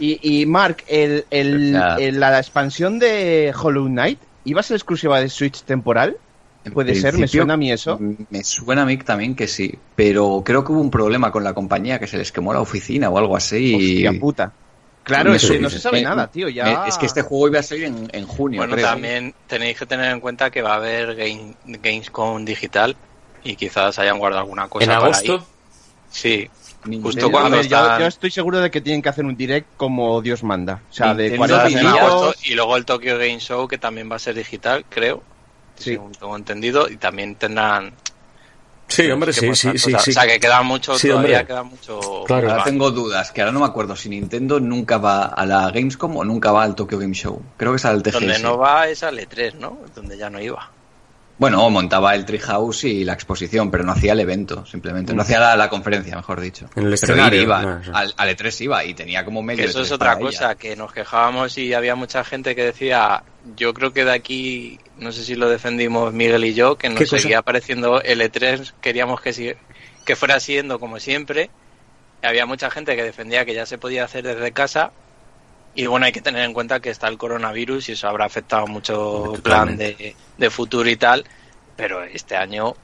Y, 0.00 0.18
y 0.40 0.44
Mark, 0.46 0.78
el, 0.88 1.24
el- 1.30 1.76
O 1.76 1.78
sea- 1.78 1.96
el- 1.98 2.18
la 2.18 2.36
expansión 2.38 2.98
de 2.98 3.54
Hollow 3.56 3.86
Knight 3.86 4.18
iba 4.44 4.58
a 4.58 4.64
ser 4.64 4.74
exclusiva 4.76 5.20
de 5.20 5.28
Switch 5.28 5.62
temporal. 5.62 6.16
En 6.64 6.72
Puede 6.72 6.94
ser, 6.94 7.16
me 7.16 7.26
suena 7.26 7.54
a 7.54 7.56
mí 7.56 7.72
eso. 7.72 7.98
Me 8.28 8.44
suena 8.44 8.82
a 8.82 8.84
mí 8.84 8.96
también 8.98 9.34
que 9.34 9.48
sí, 9.48 9.72
pero 9.96 10.42
creo 10.44 10.62
que 10.62 10.72
hubo 10.72 10.80
un 10.80 10.90
problema 10.90 11.32
con 11.32 11.42
la 11.42 11.54
compañía 11.54 11.98
que 11.98 12.06
se 12.06 12.18
les 12.18 12.30
quemó 12.32 12.52
la 12.52 12.60
oficina 12.60 13.08
o 13.08 13.16
algo 13.16 13.34
así. 13.36 13.74
y- 13.76 14.06
Hostia 14.06 14.20
puta. 14.20 14.52
Claro, 15.02 15.30
Me 15.30 15.36
es 15.36 15.42
que 15.42 15.46
suena- 15.48 15.62
no 15.62 15.70
se 15.70 15.78
sabe 15.80 16.02
nada, 16.02 16.26
tío. 16.30 16.50
Ya... 16.50 16.84
es 16.86 16.98
que 16.98 17.06
este 17.06 17.22
juego 17.22 17.48
iba 17.48 17.60
a 17.60 17.62
salir 17.62 17.84
en, 17.84 18.08
en 18.12 18.26
junio. 18.26 18.58
Bueno, 18.60 18.74
creo. 18.74 18.86
también 18.86 19.34
tenéis 19.46 19.78
que 19.78 19.86
tener 19.86 20.12
en 20.12 20.20
cuenta 20.20 20.50
que 20.50 20.60
va 20.60 20.72
a 20.74 20.76
haber 20.76 21.14
game, 21.16 21.54
Gamescom 21.64 22.44
digital 22.44 22.94
y 23.42 23.56
quizás 23.56 23.98
hayan 23.98 24.18
guardado 24.18 24.42
alguna 24.42 24.68
cosa 24.68 24.84
¿En 24.84 24.90
para 24.90 25.02
agosto? 25.04 25.32
ahí. 25.36 25.40
Sí, 26.10 26.50
Nintendo- 26.84 27.02
justo 27.08 27.30
cuando 27.30 27.56
ver, 27.56 27.68
yo, 27.68 27.76
están- 27.78 28.00
yo 28.00 28.06
estoy 28.06 28.30
seguro 28.30 28.60
de 28.60 28.70
que 28.70 28.80
tienen 28.82 29.00
que 29.00 29.08
hacer 29.08 29.24
un 29.24 29.36
direct 29.36 29.68
como 29.78 30.20
Dios 30.20 30.42
manda. 30.42 30.82
O 30.90 30.92
sea, 30.92 31.14
de 31.14 31.30
Nintendo 31.30 31.38
40 31.38 31.66
quizás 31.68 31.72
en 31.72 31.86
diría- 31.88 32.02
minutos. 32.04 32.22
agosto, 32.22 32.42
y 32.44 32.54
luego 32.54 32.76
el 32.76 32.84
Tokyo 32.84 33.14
Game 33.18 33.40
Show 33.40 33.66
que 33.68 33.78
también 33.78 34.10
va 34.12 34.16
a 34.16 34.18
ser 34.18 34.34
digital, 34.34 34.84
creo. 34.90 35.22
Sí. 35.80 35.92
según 35.92 36.12
tengo 36.12 36.36
entendido, 36.36 36.88
y 36.88 36.96
también 36.96 37.34
tendrán 37.34 37.94
Sí, 38.90 39.08
hombre, 39.08 39.32
sí, 39.32 39.54
sí, 39.54 39.78
sí. 39.78 39.94
O 39.94 39.98
sea, 40.00 40.26
que 40.26 40.40
queda 40.40 40.62
mucho, 40.62 40.98
Sí, 40.98 41.08
todavía 41.08 41.46
queda 41.46 41.62
mucho. 41.62 42.24
Claro. 42.26 42.50
Ahora 42.50 42.64
tengo 42.64 42.90
dudas, 42.90 43.30
que 43.30 43.40
ahora 43.40 43.52
no 43.52 43.60
me 43.60 43.66
acuerdo 43.66 43.94
si 43.94 44.08
Nintendo 44.08 44.58
nunca 44.58 44.98
va 44.98 45.26
a 45.26 45.46
la 45.46 45.70
Gamescom 45.70 46.16
o 46.16 46.24
nunca 46.24 46.50
va 46.50 46.64
al 46.64 46.74
Tokyo 46.74 46.98
Game 46.98 47.14
Show. 47.14 47.40
Creo 47.56 47.70
que 47.70 47.76
es 47.76 47.84
al 47.84 48.02
TGS. 48.02 48.14
Donde 48.14 48.38
no 48.40 48.58
va 48.58 48.88
es 48.88 49.04
al 49.04 49.18
E3, 49.18 49.54
¿no? 49.54 49.78
Donde 49.94 50.18
ya 50.18 50.28
no 50.28 50.40
iba. 50.40 50.68
Bueno, 51.40 51.68
montaba 51.70 52.14
el 52.14 52.24
Treehouse 52.26 52.84
y 52.84 53.02
la 53.04 53.14
exposición, 53.14 53.70
pero 53.70 53.82
no 53.82 53.92
hacía 53.92 54.12
el 54.12 54.20
evento, 54.20 54.64
simplemente. 54.66 55.14
No 55.14 55.22
hacía 55.22 55.40
la, 55.40 55.56
la 55.56 55.68
conferencia, 55.70 56.14
mejor 56.14 56.38
dicho. 56.40 56.66
En 56.76 56.84
el 56.84 56.90
Pero 56.90 56.94
escenario, 56.94 57.42
iba, 57.42 57.62
no, 57.62 57.80
al, 57.94 58.14
al 58.16 58.28
E3 58.36 58.60
iba 58.60 58.84
y 58.84 58.92
tenía 58.94 59.24
como 59.24 59.42
medio 59.42 59.64
Que 59.64 59.70
eso 59.70 59.80
E3 59.80 59.84
es 59.84 59.92
otra 59.92 60.18
cosa, 60.18 60.44
ella. 60.44 60.54
que 60.56 60.76
nos 60.76 60.92
quejábamos 60.92 61.56
y 61.56 61.72
había 61.72 61.94
mucha 61.94 62.22
gente 62.24 62.54
que 62.54 62.62
decía, 62.64 63.22
yo 63.56 63.72
creo 63.72 63.92
que 63.92 64.04
de 64.04 64.12
aquí, 64.12 64.78
no 64.98 65.12
sé 65.12 65.24
si 65.24 65.34
lo 65.34 65.48
defendimos 65.48 66.12
Miguel 66.12 66.44
y 66.44 66.52
yo, 66.52 66.76
que 66.76 66.88
¿Qué 66.88 66.94
nos 66.94 67.08
cosa? 67.10 67.18
seguía 67.18 67.38
apareciendo 67.38 68.02
el 68.02 68.20
E3, 68.20 68.74
queríamos 68.82 69.20
que, 69.22 69.32
sigue- 69.32 69.56
que 70.04 70.16
fuera 70.16 70.38
siendo 70.40 70.78
como 70.78 71.00
siempre. 71.00 71.50
Había 72.22 72.44
mucha 72.44 72.70
gente 72.70 72.94
que 72.96 73.02
defendía 73.02 73.46
que 73.46 73.54
ya 73.54 73.64
se 73.64 73.78
podía 73.78 74.04
hacer 74.04 74.24
desde 74.24 74.52
casa. 74.52 74.92
Y 75.74 75.86
bueno, 75.86 76.06
hay 76.06 76.12
que 76.12 76.20
tener 76.20 76.44
en 76.44 76.52
cuenta 76.52 76.80
que 76.80 76.90
está 76.90 77.08
el 77.08 77.16
coronavirus 77.18 77.88
y 77.88 77.92
eso 77.92 78.08
habrá 78.08 78.24
afectado 78.24 78.66
mucho 78.66 79.34
plan 79.42 79.68
Totalmente. 79.76 80.04
de, 80.04 80.16
de 80.36 80.50
futuro 80.50 80.88
y 80.88 80.96
tal. 80.96 81.24
Pero 81.76 82.02
este 82.02 82.36
año... 82.36 82.74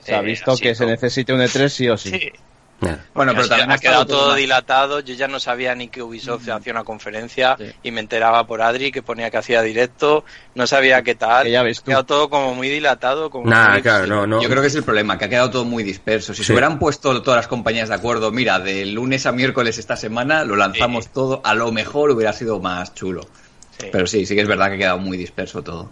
Se 0.00 0.14
ha 0.14 0.20
eh, 0.20 0.24
visto 0.24 0.56
que 0.56 0.74
se 0.74 0.84
necesita 0.84 1.32
un 1.32 1.40
E3 1.40 1.68
sí 1.68 1.88
o 1.88 1.96
sí. 1.96 2.10
Sí, 2.10 2.32
Bueno, 3.14 3.32
ha 3.32 3.34
pero 3.34 3.48
también 3.48 3.70
ha 3.70 3.78
quedado 3.78 4.06
todo 4.06 4.28
más- 4.28 4.36
dilatado. 4.36 5.00
Yo 5.00 5.14
ya 5.14 5.28
no 5.28 5.38
sabía 5.40 5.74
ni 5.74 5.88
que 5.88 6.02
Ubisoft 6.02 6.48
hacía 6.48 6.72
una 6.72 6.84
conferencia 6.84 7.56
Sí. 7.58 7.72
y 7.82 7.90
me 7.90 8.00
enteraba 8.00 8.46
por 8.46 8.62
Adri 8.62 8.90
que 8.92 9.02
ponía 9.02 9.30
que 9.30 9.36
hacía 9.36 9.62
directo. 9.62 10.24
No 10.54 10.66
sabía 10.66 11.02
qué 11.02 11.14
tal. 11.14 11.44
Que 11.44 11.50
ya 11.50 11.62
ves 11.62 11.80
Ha 11.80 11.84
quedado 11.84 12.04
todo 12.04 12.28
como 12.30 12.54
muy 12.54 12.68
dilatado. 12.68 13.30
Como 13.30 13.48
Nada, 13.50 13.72
muy- 13.72 13.82
claro, 13.82 14.06
no, 14.06 14.26
no. 14.26 14.42
Yo 14.42 14.48
creo 14.48 14.60
que 14.60 14.68
es 14.68 14.74
el 14.74 14.84
problema, 14.84 15.18
que 15.18 15.24
ha 15.24 15.28
quedado 15.28 15.50
todo 15.50 15.64
muy 15.64 15.82
disperso. 15.82 16.32
Si 16.34 16.38
Sí. 16.42 16.46
se 16.46 16.52
hubieran 16.52 16.78
puesto 16.78 17.22
todas 17.22 17.38
las 17.38 17.48
compañías 17.48 17.88
de 17.88 17.94
acuerdo, 17.94 18.30
mira, 18.30 18.58
de 18.60 18.86
lunes 18.86 19.26
a 19.26 19.32
miércoles 19.32 19.78
esta 19.78 19.96
semana 19.96 20.44
lo 20.44 20.56
lanzamos 20.56 21.04
Sí. 21.04 21.10
todo, 21.14 21.40
a 21.44 21.54
lo 21.54 21.72
mejor 21.72 22.10
hubiera 22.10 22.32
sido 22.32 22.60
más 22.60 22.94
chulo. 22.94 23.22
Sí. 23.78 23.88
Pero 23.90 24.06
sí, 24.06 24.24
sí 24.24 24.34
que 24.36 24.42
es 24.42 24.48
verdad 24.48 24.68
que 24.68 24.74
ha 24.74 24.78
quedado 24.78 24.98
muy 24.98 25.16
disperso 25.16 25.62
todo. 25.62 25.90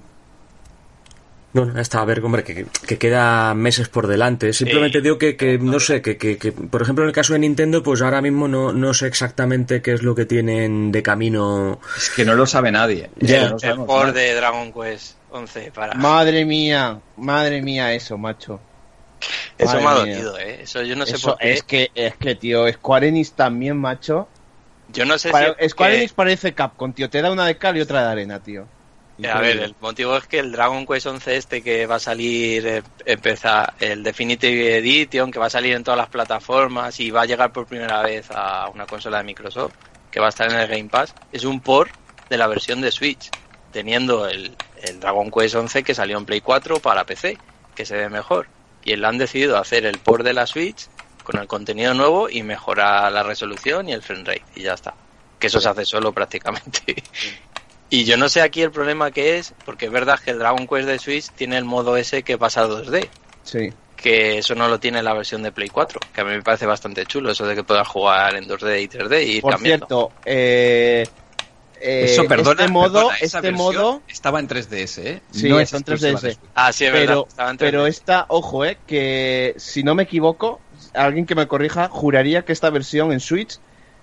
Bueno, 1.55 1.75
hasta 1.79 2.01
a 2.01 2.05
ver, 2.07 2.21
hombre, 2.25 2.45
que, 2.45 2.65
que 2.87 2.97
queda 2.97 3.53
meses 3.55 3.89
por 3.89 4.07
delante. 4.07 4.55
Simplemente 4.55 4.99
Sí. 4.99 5.03
digo 5.03 5.19
que, 5.19 5.37
que 5.37 5.59
no 5.59 5.79
sé, 5.81 6.01
que, 6.01 6.17
que, 6.17 6.39
que, 6.39 6.51
por 6.53 6.81
ejemplo, 6.81 7.05
en 7.05 7.09
el 7.09 7.15
caso 7.15 7.35
de 7.35 7.41
Nintendo, 7.41 7.83
pues 7.83 8.01
ahora 8.01 8.23
mismo 8.23 8.49
no, 8.49 8.73
no 8.73 8.95
sé 8.95 9.07
exactamente 9.07 9.83
qué 9.83 9.93
es 9.93 10.03
lo 10.03 10.15
que 10.15 10.25
tienen 10.25 10.91
de 10.93 11.03
camino. 11.03 11.79
Es 11.97 12.09
que 12.11 12.25
no 12.25 12.35
lo 12.35 12.47
sabe 12.47 12.73
nadie. 12.73 13.11
Que 13.21 13.39
no 13.41 13.57
el 13.61 13.87
nadie. 13.87 14.13
de 14.13 14.35
Dragon 14.35 14.73
Quest 14.73 15.17
11 15.31 15.73
para... 15.75 15.93
Madre 15.95 16.47
mía, 16.47 16.99
madre 17.19 17.61
mía 17.61 17.93
eso, 17.93 18.17
macho. 18.17 18.59
Eso 19.59 19.79
madre 19.81 19.83
me 19.83 19.89
ha 19.89 20.05
mía. 20.05 20.25
dolido, 20.25 20.39
¿eh? 20.39 20.63
Eso 20.63 20.83
yo 20.83 20.97
no 20.97 21.05
sé 21.05 21.17
Eso 21.17 21.29
por 21.29 21.39
qué. 21.39 21.53
es 21.53 21.63
que, 21.63 21.91
es 21.95 22.17
que, 22.17 22.35
tío, 22.35 22.67
Square 22.73 23.09
Enix 23.09 23.33
también, 23.33 23.77
macho. 23.77 24.27
Yo 24.91 25.05
no 25.05 25.19
sé 25.19 25.31
Para- 25.31 25.55
si... 25.61 25.69
Square 25.69 25.93
que- 25.93 25.99
Enix 25.99 26.13
parece 26.15 26.55
Capcom, 26.55 26.93
tío. 26.95 27.11
Te 27.11 27.21
da 27.21 27.31
una 27.31 27.45
de 27.47 27.59
cal 27.59 27.77
y 27.77 27.81
otra 27.83 28.03
de 28.07 28.09
arena, 28.11 28.43
tío. 28.43 28.67
A 29.29 29.41
ver, 29.41 29.59
el 29.59 29.75
motivo 29.81 30.17
es 30.17 30.27
que 30.27 30.39
el 30.39 30.53
Dragon 30.53 30.87
Quest 30.87 31.07
11 31.07 31.37
este 31.37 31.63
que 31.63 31.87
va 31.87 31.97
a 31.97 32.01
salir, 32.01 32.67
eh, 32.67 32.83
empieza 33.05 33.75
el 33.79 34.03
Definitive 34.03 34.79
Edition, 34.79 35.31
que 35.31 35.39
va 35.39 35.47
a 35.47 35.51
salir 35.51 35.75
en 35.75 35.85
todas 35.85 35.99
las 35.99 36.09
plataformas 36.09 36.99
y 36.99 37.11
va 37.11 37.23
a 37.23 37.27
llegar 37.27 37.53
por 37.53 37.67
primera 37.67 38.03
vez 38.03 38.31
a 38.31 38.69
una 38.69 38.87
consola 38.87 39.19
de 39.19 39.25
Microsoft, 39.25 39.75
que 40.11 40.19
va 40.19 40.27
a 40.27 40.29
estar 40.31 40.51
en 40.51 40.59
el 40.59 40.67
Game 40.67 40.89
Pass, 40.89 41.15
es 41.31 41.45
un 41.45 41.61
port 41.61 41.91
de 42.31 42.39
la 42.39 42.47
versión 42.47 42.81
de 42.81 42.91
Switch, 42.91 43.31
teniendo 43.71 44.27
el, 44.27 44.57
el 44.83 44.99
Dragon 44.99 45.31
Quest 45.31 45.55
11 45.55 45.83
que 45.83 45.95
salió 45.95 46.19
en 46.19 46.25
Play 46.25 46.41
4 46.41 46.81
para 46.81 47.05
PC, 47.05 47.39
que 47.75 47.85
se 47.85 47.97
ve 47.97 48.09
mejor. 48.09 48.49
Y 48.85 48.93
él 48.93 49.05
han 49.05 49.19
decidido 49.19 49.59
hacer 49.59 49.87
el 49.87 49.99
port 49.99 50.25
de 50.25 50.33
la 50.33 50.47
Switch 50.47 50.89
con 51.23 51.39
el 51.39 51.47
contenido 51.47 51.95
nuevo 51.95 52.29
y 52.29 52.43
mejora 52.43 53.09
la 53.11 53.23
resolución 53.23 53.89
y 53.89 53.93
el 53.93 54.03
frame 54.03 54.25
rate, 54.25 54.45
y 54.57 54.63
ya 54.63 54.75
está. 54.75 54.95
Que 55.39 55.47
eso 55.47 55.61
se 55.61 55.69
hace 55.69 55.85
solo 55.85 56.13
prácticamente. 56.13 57.03
Y 57.95 58.05
yo 58.05 58.17
no 58.17 58.31
sé 58.31 58.41
aquí 58.41 58.63
el 58.63 58.71
problema 58.71 59.11
que 59.11 59.37
es, 59.37 59.53
porque 59.67 59.85
es 59.85 59.93
verdad 59.93 60.19
que 60.19 60.31
el 60.31 60.39
Dragon 60.39 60.67
Quest 60.67 60.89
de 60.89 60.99
Switch 60.99 61.29
tiene 61.33 61.59
el 61.59 61.67
modo 61.67 61.99
ese 61.99 62.23
que 62.23 62.39
pasa 62.39 62.63
a 62.63 62.67
2D, 62.67 63.07
Sí. 63.45 63.71
que 63.97 64.39
eso 64.39 64.55
no 64.55 64.67
lo 64.69 64.81
tiene 64.81 65.03
la 65.03 65.13
versión 65.13 65.43
de 65.43 65.53
Play 65.53 65.69
4, 65.69 66.01
que 66.15 66.21
a 66.23 66.25
mí 66.25 66.31
me 66.31 66.41
parece 66.43 66.65
bastante 66.65 67.05
chulo, 67.05 67.31
eso 67.33 67.47
de 67.47 67.55
que 67.55 67.65
puedas 67.65 67.87
jugar 67.87 68.35
en 68.37 68.49
2D 68.49 68.81
y 68.83 68.89
3D 68.89 69.23
y 69.27 69.31
ir 69.33 69.43
Por 69.43 69.53
cambiando. 69.53 69.87
cierto, 69.87 70.13
eh, 70.25 71.07
eh, 71.83 72.05
Eso, 72.07 72.25
perdona, 72.27 72.63
este 72.63 72.73
modo, 72.73 72.93
perdona, 72.95 73.17
esa 73.21 73.39
este 73.41 73.53
modo, 73.53 74.01
estaba 74.09 74.41
en 74.41 74.49
3DS, 74.49 74.99
¿eh? 75.05 75.23
Sí, 75.31 75.51
no 75.51 75.61
está 75.61 75.77
en 75.77 75.81
exclusiva 75.83 76.19
3DS. 76.19 76.23
de 76.23 76.35
Switch. 76.37 76.51
Ah, 76.55 76.73
sí, 76.73 76.85
es 76.87 76.93
verdad. 76.95 77.07
pero, 77.09 77.27
estaba 77.29 77.51
en 77.51 77.57
3D. 77.59 77.61
pero 77.61 77.87
esta, 77.87 78.25
ojo, 78.29 78.65
eh, 78.65 78.79
que 78.87 79.53
si 79.59 79.83
no 79.83 79.95
me 79.95 80.05
equivoco, 80.05 80.61
alguien 80.95 81.27
que 81.27 81.35
me 81.35 81.47
corrija, 81.47 81.89
juraría 81.91 82.43
que 82.47 82.53
esta 82.55 82.71
versión 82.71 83.13
en 83.13 83.21
Switch, 83.21 83.59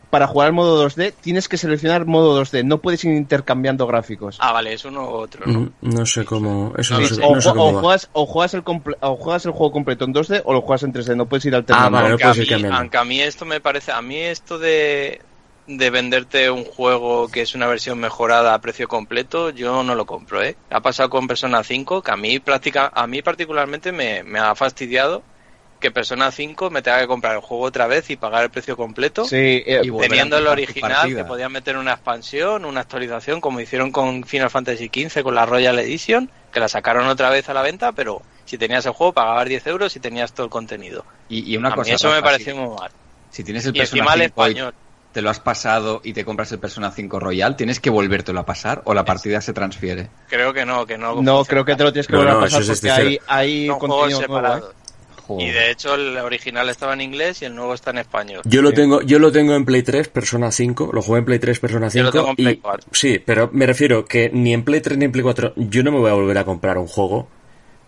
para 0.10 0.27
jugar 0.27 0.48
al 0.48 0.53
modo 0.53 0.84
2D, 0.88 1.14
tienes 1.22 1.48
que 1.48 1.57
seleccionar 1.57 2.06
modo 2.06 2.41
2D, 2.41 2.64
no 2.65 2.80
puedes 2.80 3.03
ir 3.06 3.11
intercambiando 3.15 3.86
gráficos. 3.88 4.38
Ah, 4.40 4.52
vale, 4.52 4.73
es 4.73 4.84
uno 4.86 5.03
u 5.10 5.14
otro, 5.14 5.45
¿no? 5.48 5.60
Mm, 5.60 5.73
No 5.81 6.06
sé 6.06 6.26
cómo. 6.26 6.73
Eso 6.77 6.95
No 6.95 7.02
no, 7.02 7.07
sé, 7.07 7.23
o, 7.23 7.36
no 7.36 7.41
sé 7.41 7.49
ju- 7.49 7.53
cómo 7.53 7.69
o 7.69 7.73
va. 7.76 7.81
juegas, 7.81 8.10
o, 8.14 8.26
juegas 8.26 8.53
el 8.56 8.64
comple- 8.64 8.98
o 9.02 9.15
juegas 9.18 9.45
el 9.45 9.52
juego 9.52 9.72
completo 9.72 10.06
en 10.06 10.14
2D 10.14 10.41
o 10.45 10.53
lo 10.53 10.61
juegas 10.61 10.84
en 10.84 10.94
3D, 10.94 11.15
no 11.15 11.27
puedes 11.27 11.45
ir 11.45 11.56
alternando. 11.56 11.98
Ah, 11.98 12.02
vale, 12.02 12.10
no 12.10 12.11
aunque, 12.14 12.23
a 12.23 12.27
puedes 12.34 12.38
ir 12.40 12.44
mí, 12.45 12.49
cambiando. 12.49 12.77
aunque 12.80 12.98
a 12.98 13.06
mí 13.06 13.22
esto 13.22 13.45
me 13.45 13.61
parece, 13.61 13.91
a 13.91 14.02
mí 14.02 14.18
esto 14.18 14.57
de, 14.57 15.22
de 15.68 15.90
venderte 15.91 16.49
un 16.49 16.65
juego 16.65 17.30
que 17.30 17.41
es 17.41 17.53
una 17.53 17.68
versión 17.68 17.99
mejorada 17.99 18.53
a 18.56 18.60
precio 18.61 18.88
completo, 18.88 19.52
yo 19.52 19.84
no 19.84 19.94
lo 19.94 20.06
compro, 20.07 20.41
¿eh? 20.41 20.56
Ha 20.72 20.81
pasado 20.81 21.10
con 21.10 21.27
Persona 21.27 21.64
5, 21.64 22.02
que 22.02 22.11
a 22.11 22.18
mí 22.18 22.40
práctica, 22.40 22.91
a 22.94 23.06
mí 23.06 23.22
particularmente 23.22 23.91
me, 23.91 24.23
me 24.23 24.40
ha 24.40 24.56
fastidiado 24.56 25.22
que 25.80 25.91
Persona 25.91 26.31
5 26.31 26.69
me 26.69 26.81
tenga 26.81 26.99
que 26.99 27.07
comprar 27.07 27.35
el 27.35 27.41
juego 27.41 27.64
otra 27.64 27.88
vez 27.88 28.10
y 28.10 28.15
pagar 28.18 28.43
el 28.43 28.49
precio 28.49 28.76
completo. 28.76 29.23
Sí, 29.26 29.35
eh, 29.65 29.81
Y 29.84 29.91
Teniendo 29.91 30.38
el 30.38 30.47
original, 30.47 31.15
que 31.15 31.23
podían 31.23 31.51
meter 31.51 31.77
una 31.77 31.93
expansión, 31.93 32.65
una 32.65 32.81
actualización, 32.81 33.39
como 33.41 33.60
hicieron 33.61 33.91
con 33.91 34.23
Final 34.23 34.49
Fantasy 34.49 34.89
XV, 34.93 35.23
con 35.23 35.35
la 35.35 35.45
Royal 35.45 35.80
Edition, 35.80 36.30
que 36.51 36.60
la 36.60 36.68
sacaron 36.68 37.07
otra 37.07 37.30
vez 37.30 37.47
a 37.49 37.53
la 37.53 37.61
venta, 37.61 37.91
pero 37.93 38.22
si 38.45 38.57
tenías 38.57 38.85
el 38.85 38.91
juego 38.91 39.14
pagabas 39.14 39.47
10 39.47 39.65
euros 39.68 39.95
y 39.95 39.99
tenías 39.99 40.34
todo 40.34 40.45
el 40.45 40.49
contenido. 40.51 41.06
Y, 41.30 41.53
y 41.53 41.57
una 41.57 41.69
a 41.69 41.76
cosa, 41.76 41.89
mí 41.89 41.95
eso 41.95 42.11
me 42.11 42.22
pareció 42.22 42.53
si, 42.53 42.60
muy 42.60 42.76
mal. 42.77 42.91
si 43.30 43.43
tienes 43.43 43.65
el 43.65 43.76
Y 43.76 43.80
Persona 43.80 44.03
encima 44.03 44.14
el 44.15 44.22
5 44.22 44.47
y 44.47 44.51
español. 44.51 44.73
te 45.11 45.22
lo 45.22 45.30
has 45.30 45.39
pasado 45.39 46.01
y 46.03 46.14
te 46.14 46.26
compras 46.26 46.51
el 46.51 46.60
Persona 46.60 46.91
5 46.91 47.19
Royal, 47.19 47.56
¿tienes 47.56 47.80
que 47.80 47.89
volvértelo 47.89 48.39
a 48.39 48.45
pasar 48.45 48.81
o 48.85 48.93
la 48.93 49.06
partida 49.06 49.39
se 49.41 49.53
transfiere? 49.53 50.10
Creo 50.27 50.53
que 50.53 50.65
no, 50.65 50.85
que 50.85 50.97
no. 50.97 51.22
No, 51.22 51.45
creo 51.45 51.64
que 51.65 51.76
te 51.76 51.84
lo 51.84 51.93
tienes 51.93 52.07
que 52.07 52.14
No, 52.14 52.19
volver 52.19 52.34
no, 52.34 52.39
a 52.39 52.43
pasar 52.43 52.61
es 52.64 52.68
porque 52.68 52.91
hay, 52.91 53.03
decir- 53.06 53.22
hay 53.27 53.68
juegos 53.68 53.80
contenido 53.80 54.27
nuevo, 54.27 54.57
¿eh? 54.57 54.61
Y 55.38 55.49
de 55.49 55.72
hecho 55.72 55.95
el 55.95 56.18
original 56.18 56.69
estaba 56.69 56.93
en 56.93 57.01
inglés 57.01 57.41
y 57.41 57.45
el 57.45 57.53
nuevo 57.56 57.73
está 57.73 57.91
en 57.91 57.99
español. 57.99 58.41
Yo 58.45 58.61
lo 58.61 58.72
tengo, 58.73 59.01
yo 59.01 59.19
lo 59.19 59.31
tengo 59.31 59.53
en 59.56 59.65
Play 59.65 59.84
3, 59.84 60.07
Persona 60.07 60.51
5, 60.51 60.89
lo 60.93 61.01
jugué 61.01 61.19
en 61.19 61.26
Play 61.26 61.39
3, 61.39 61.60
Persona 61.60 61.88
Yo 61.88 61.91
5 61.91 62.06
lo 62.06 62.11
tengo 62.11 62.30
en 62.30 62.35
Play 62.35 62.53
y 62.53 62.57
4. 62.57 62.89
sí, 62.93 63.19
pero 63.23 63.49
me 63.53 63.65
refiero 63.65 64.06
que 64.06 64.30
ni 64.34 64.53
en 64.53 64.64
Play 64.64 64.81
3 64.81 64.97
ni 64.97 65.06
en 65.06 65.11
Play 65.11 65.23
4 65.23 65.53
yo 65.57 65.84
no 65.84 65.91
me 65.91 65.99
voy 65.99 66.10
a 66.10 66.14
volver 66.14 66.38
a 66.38 66.45
comprar 66.45 66.77
un 66.77 66.88
juego. 66.88 67.27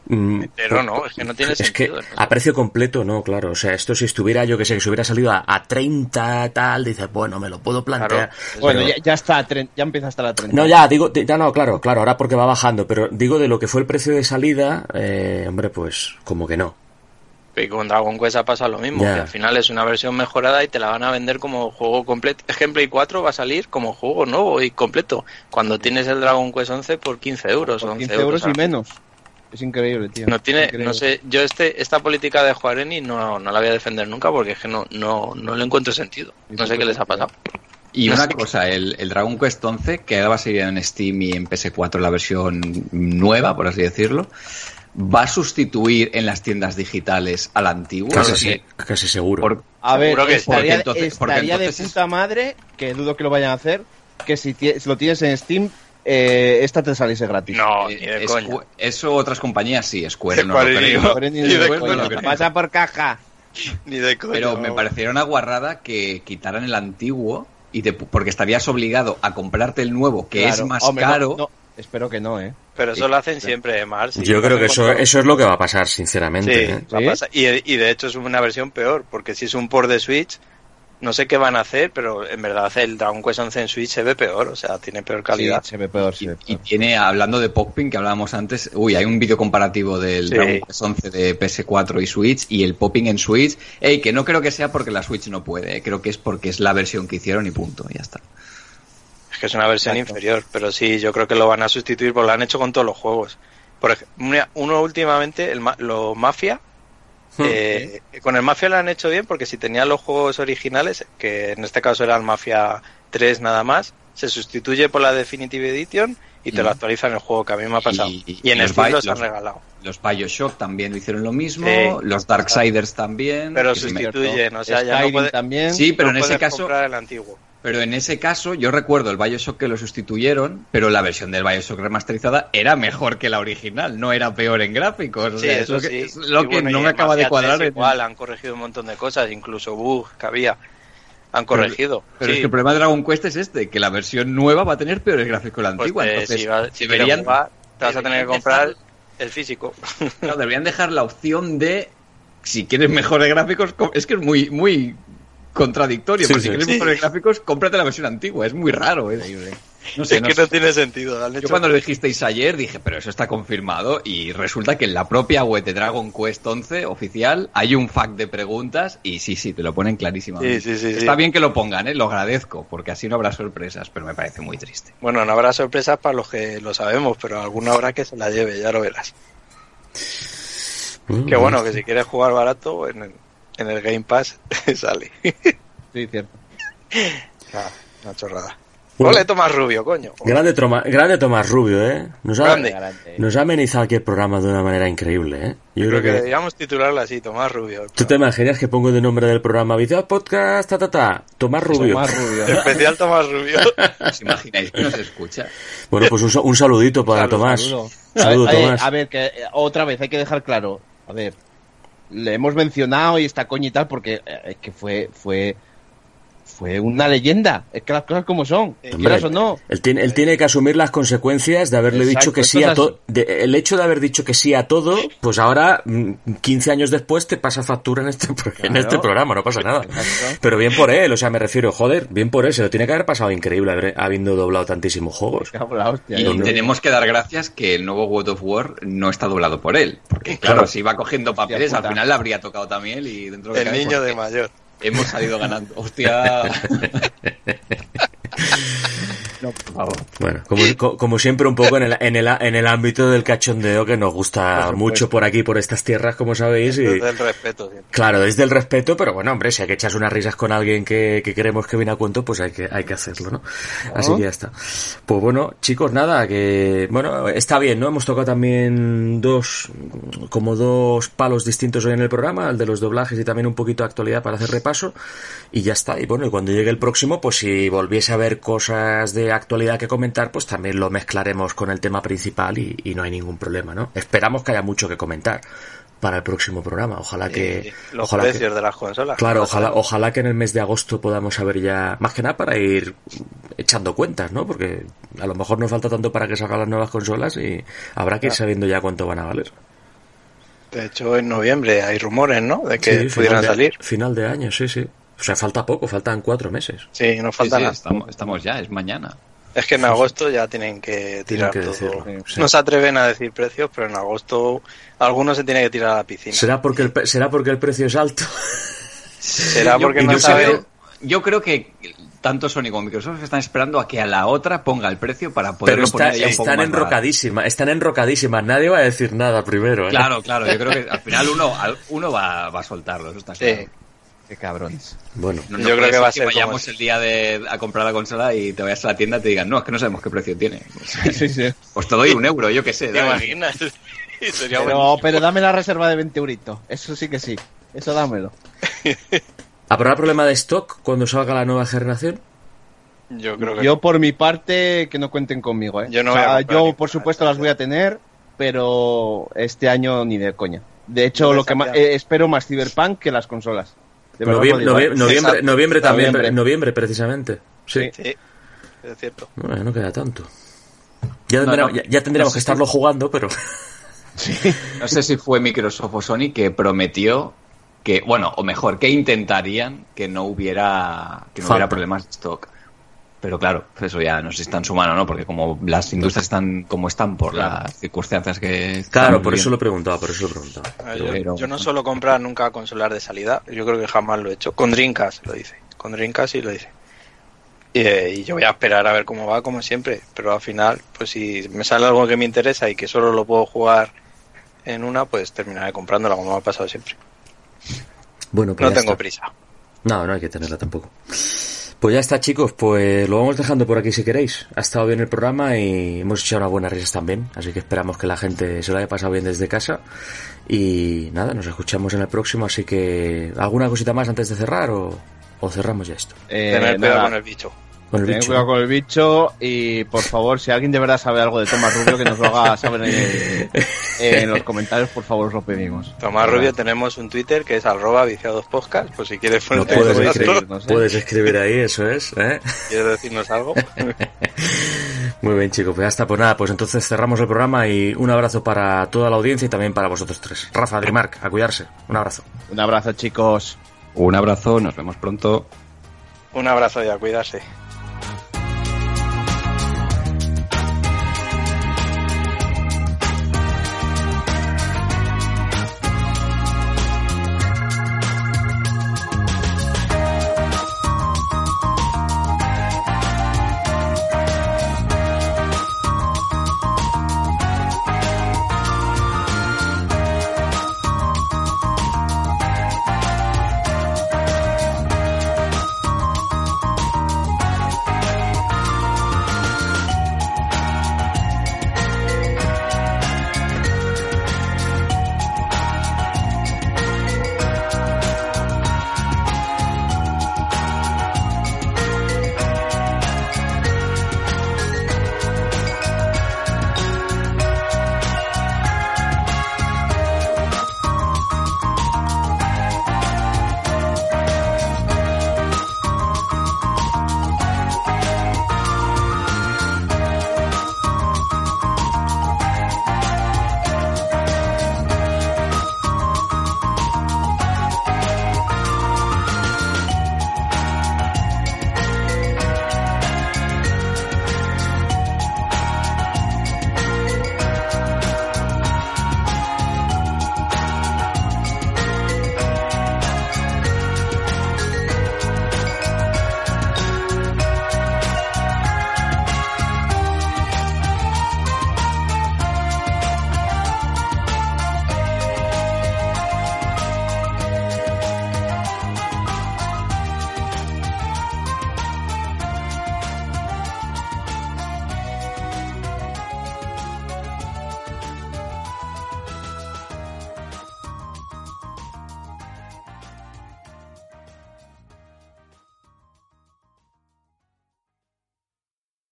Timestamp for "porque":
12.18-12.36, 34.32-34.52, 50.60-50.74, 51.18-51.34, 67.94-68.30, 79.10-79.36, 94.72-94.92, 96.20-96.50, 102.14-102.28, 109.26-109.48, 156.34-156.42, 172.70-172.92, 213.88-214.22, 240.08-240.38, 294.48-294.84, 316.62-316.84, 317.30-317.50, 319.88-320.04, 385.06-385.26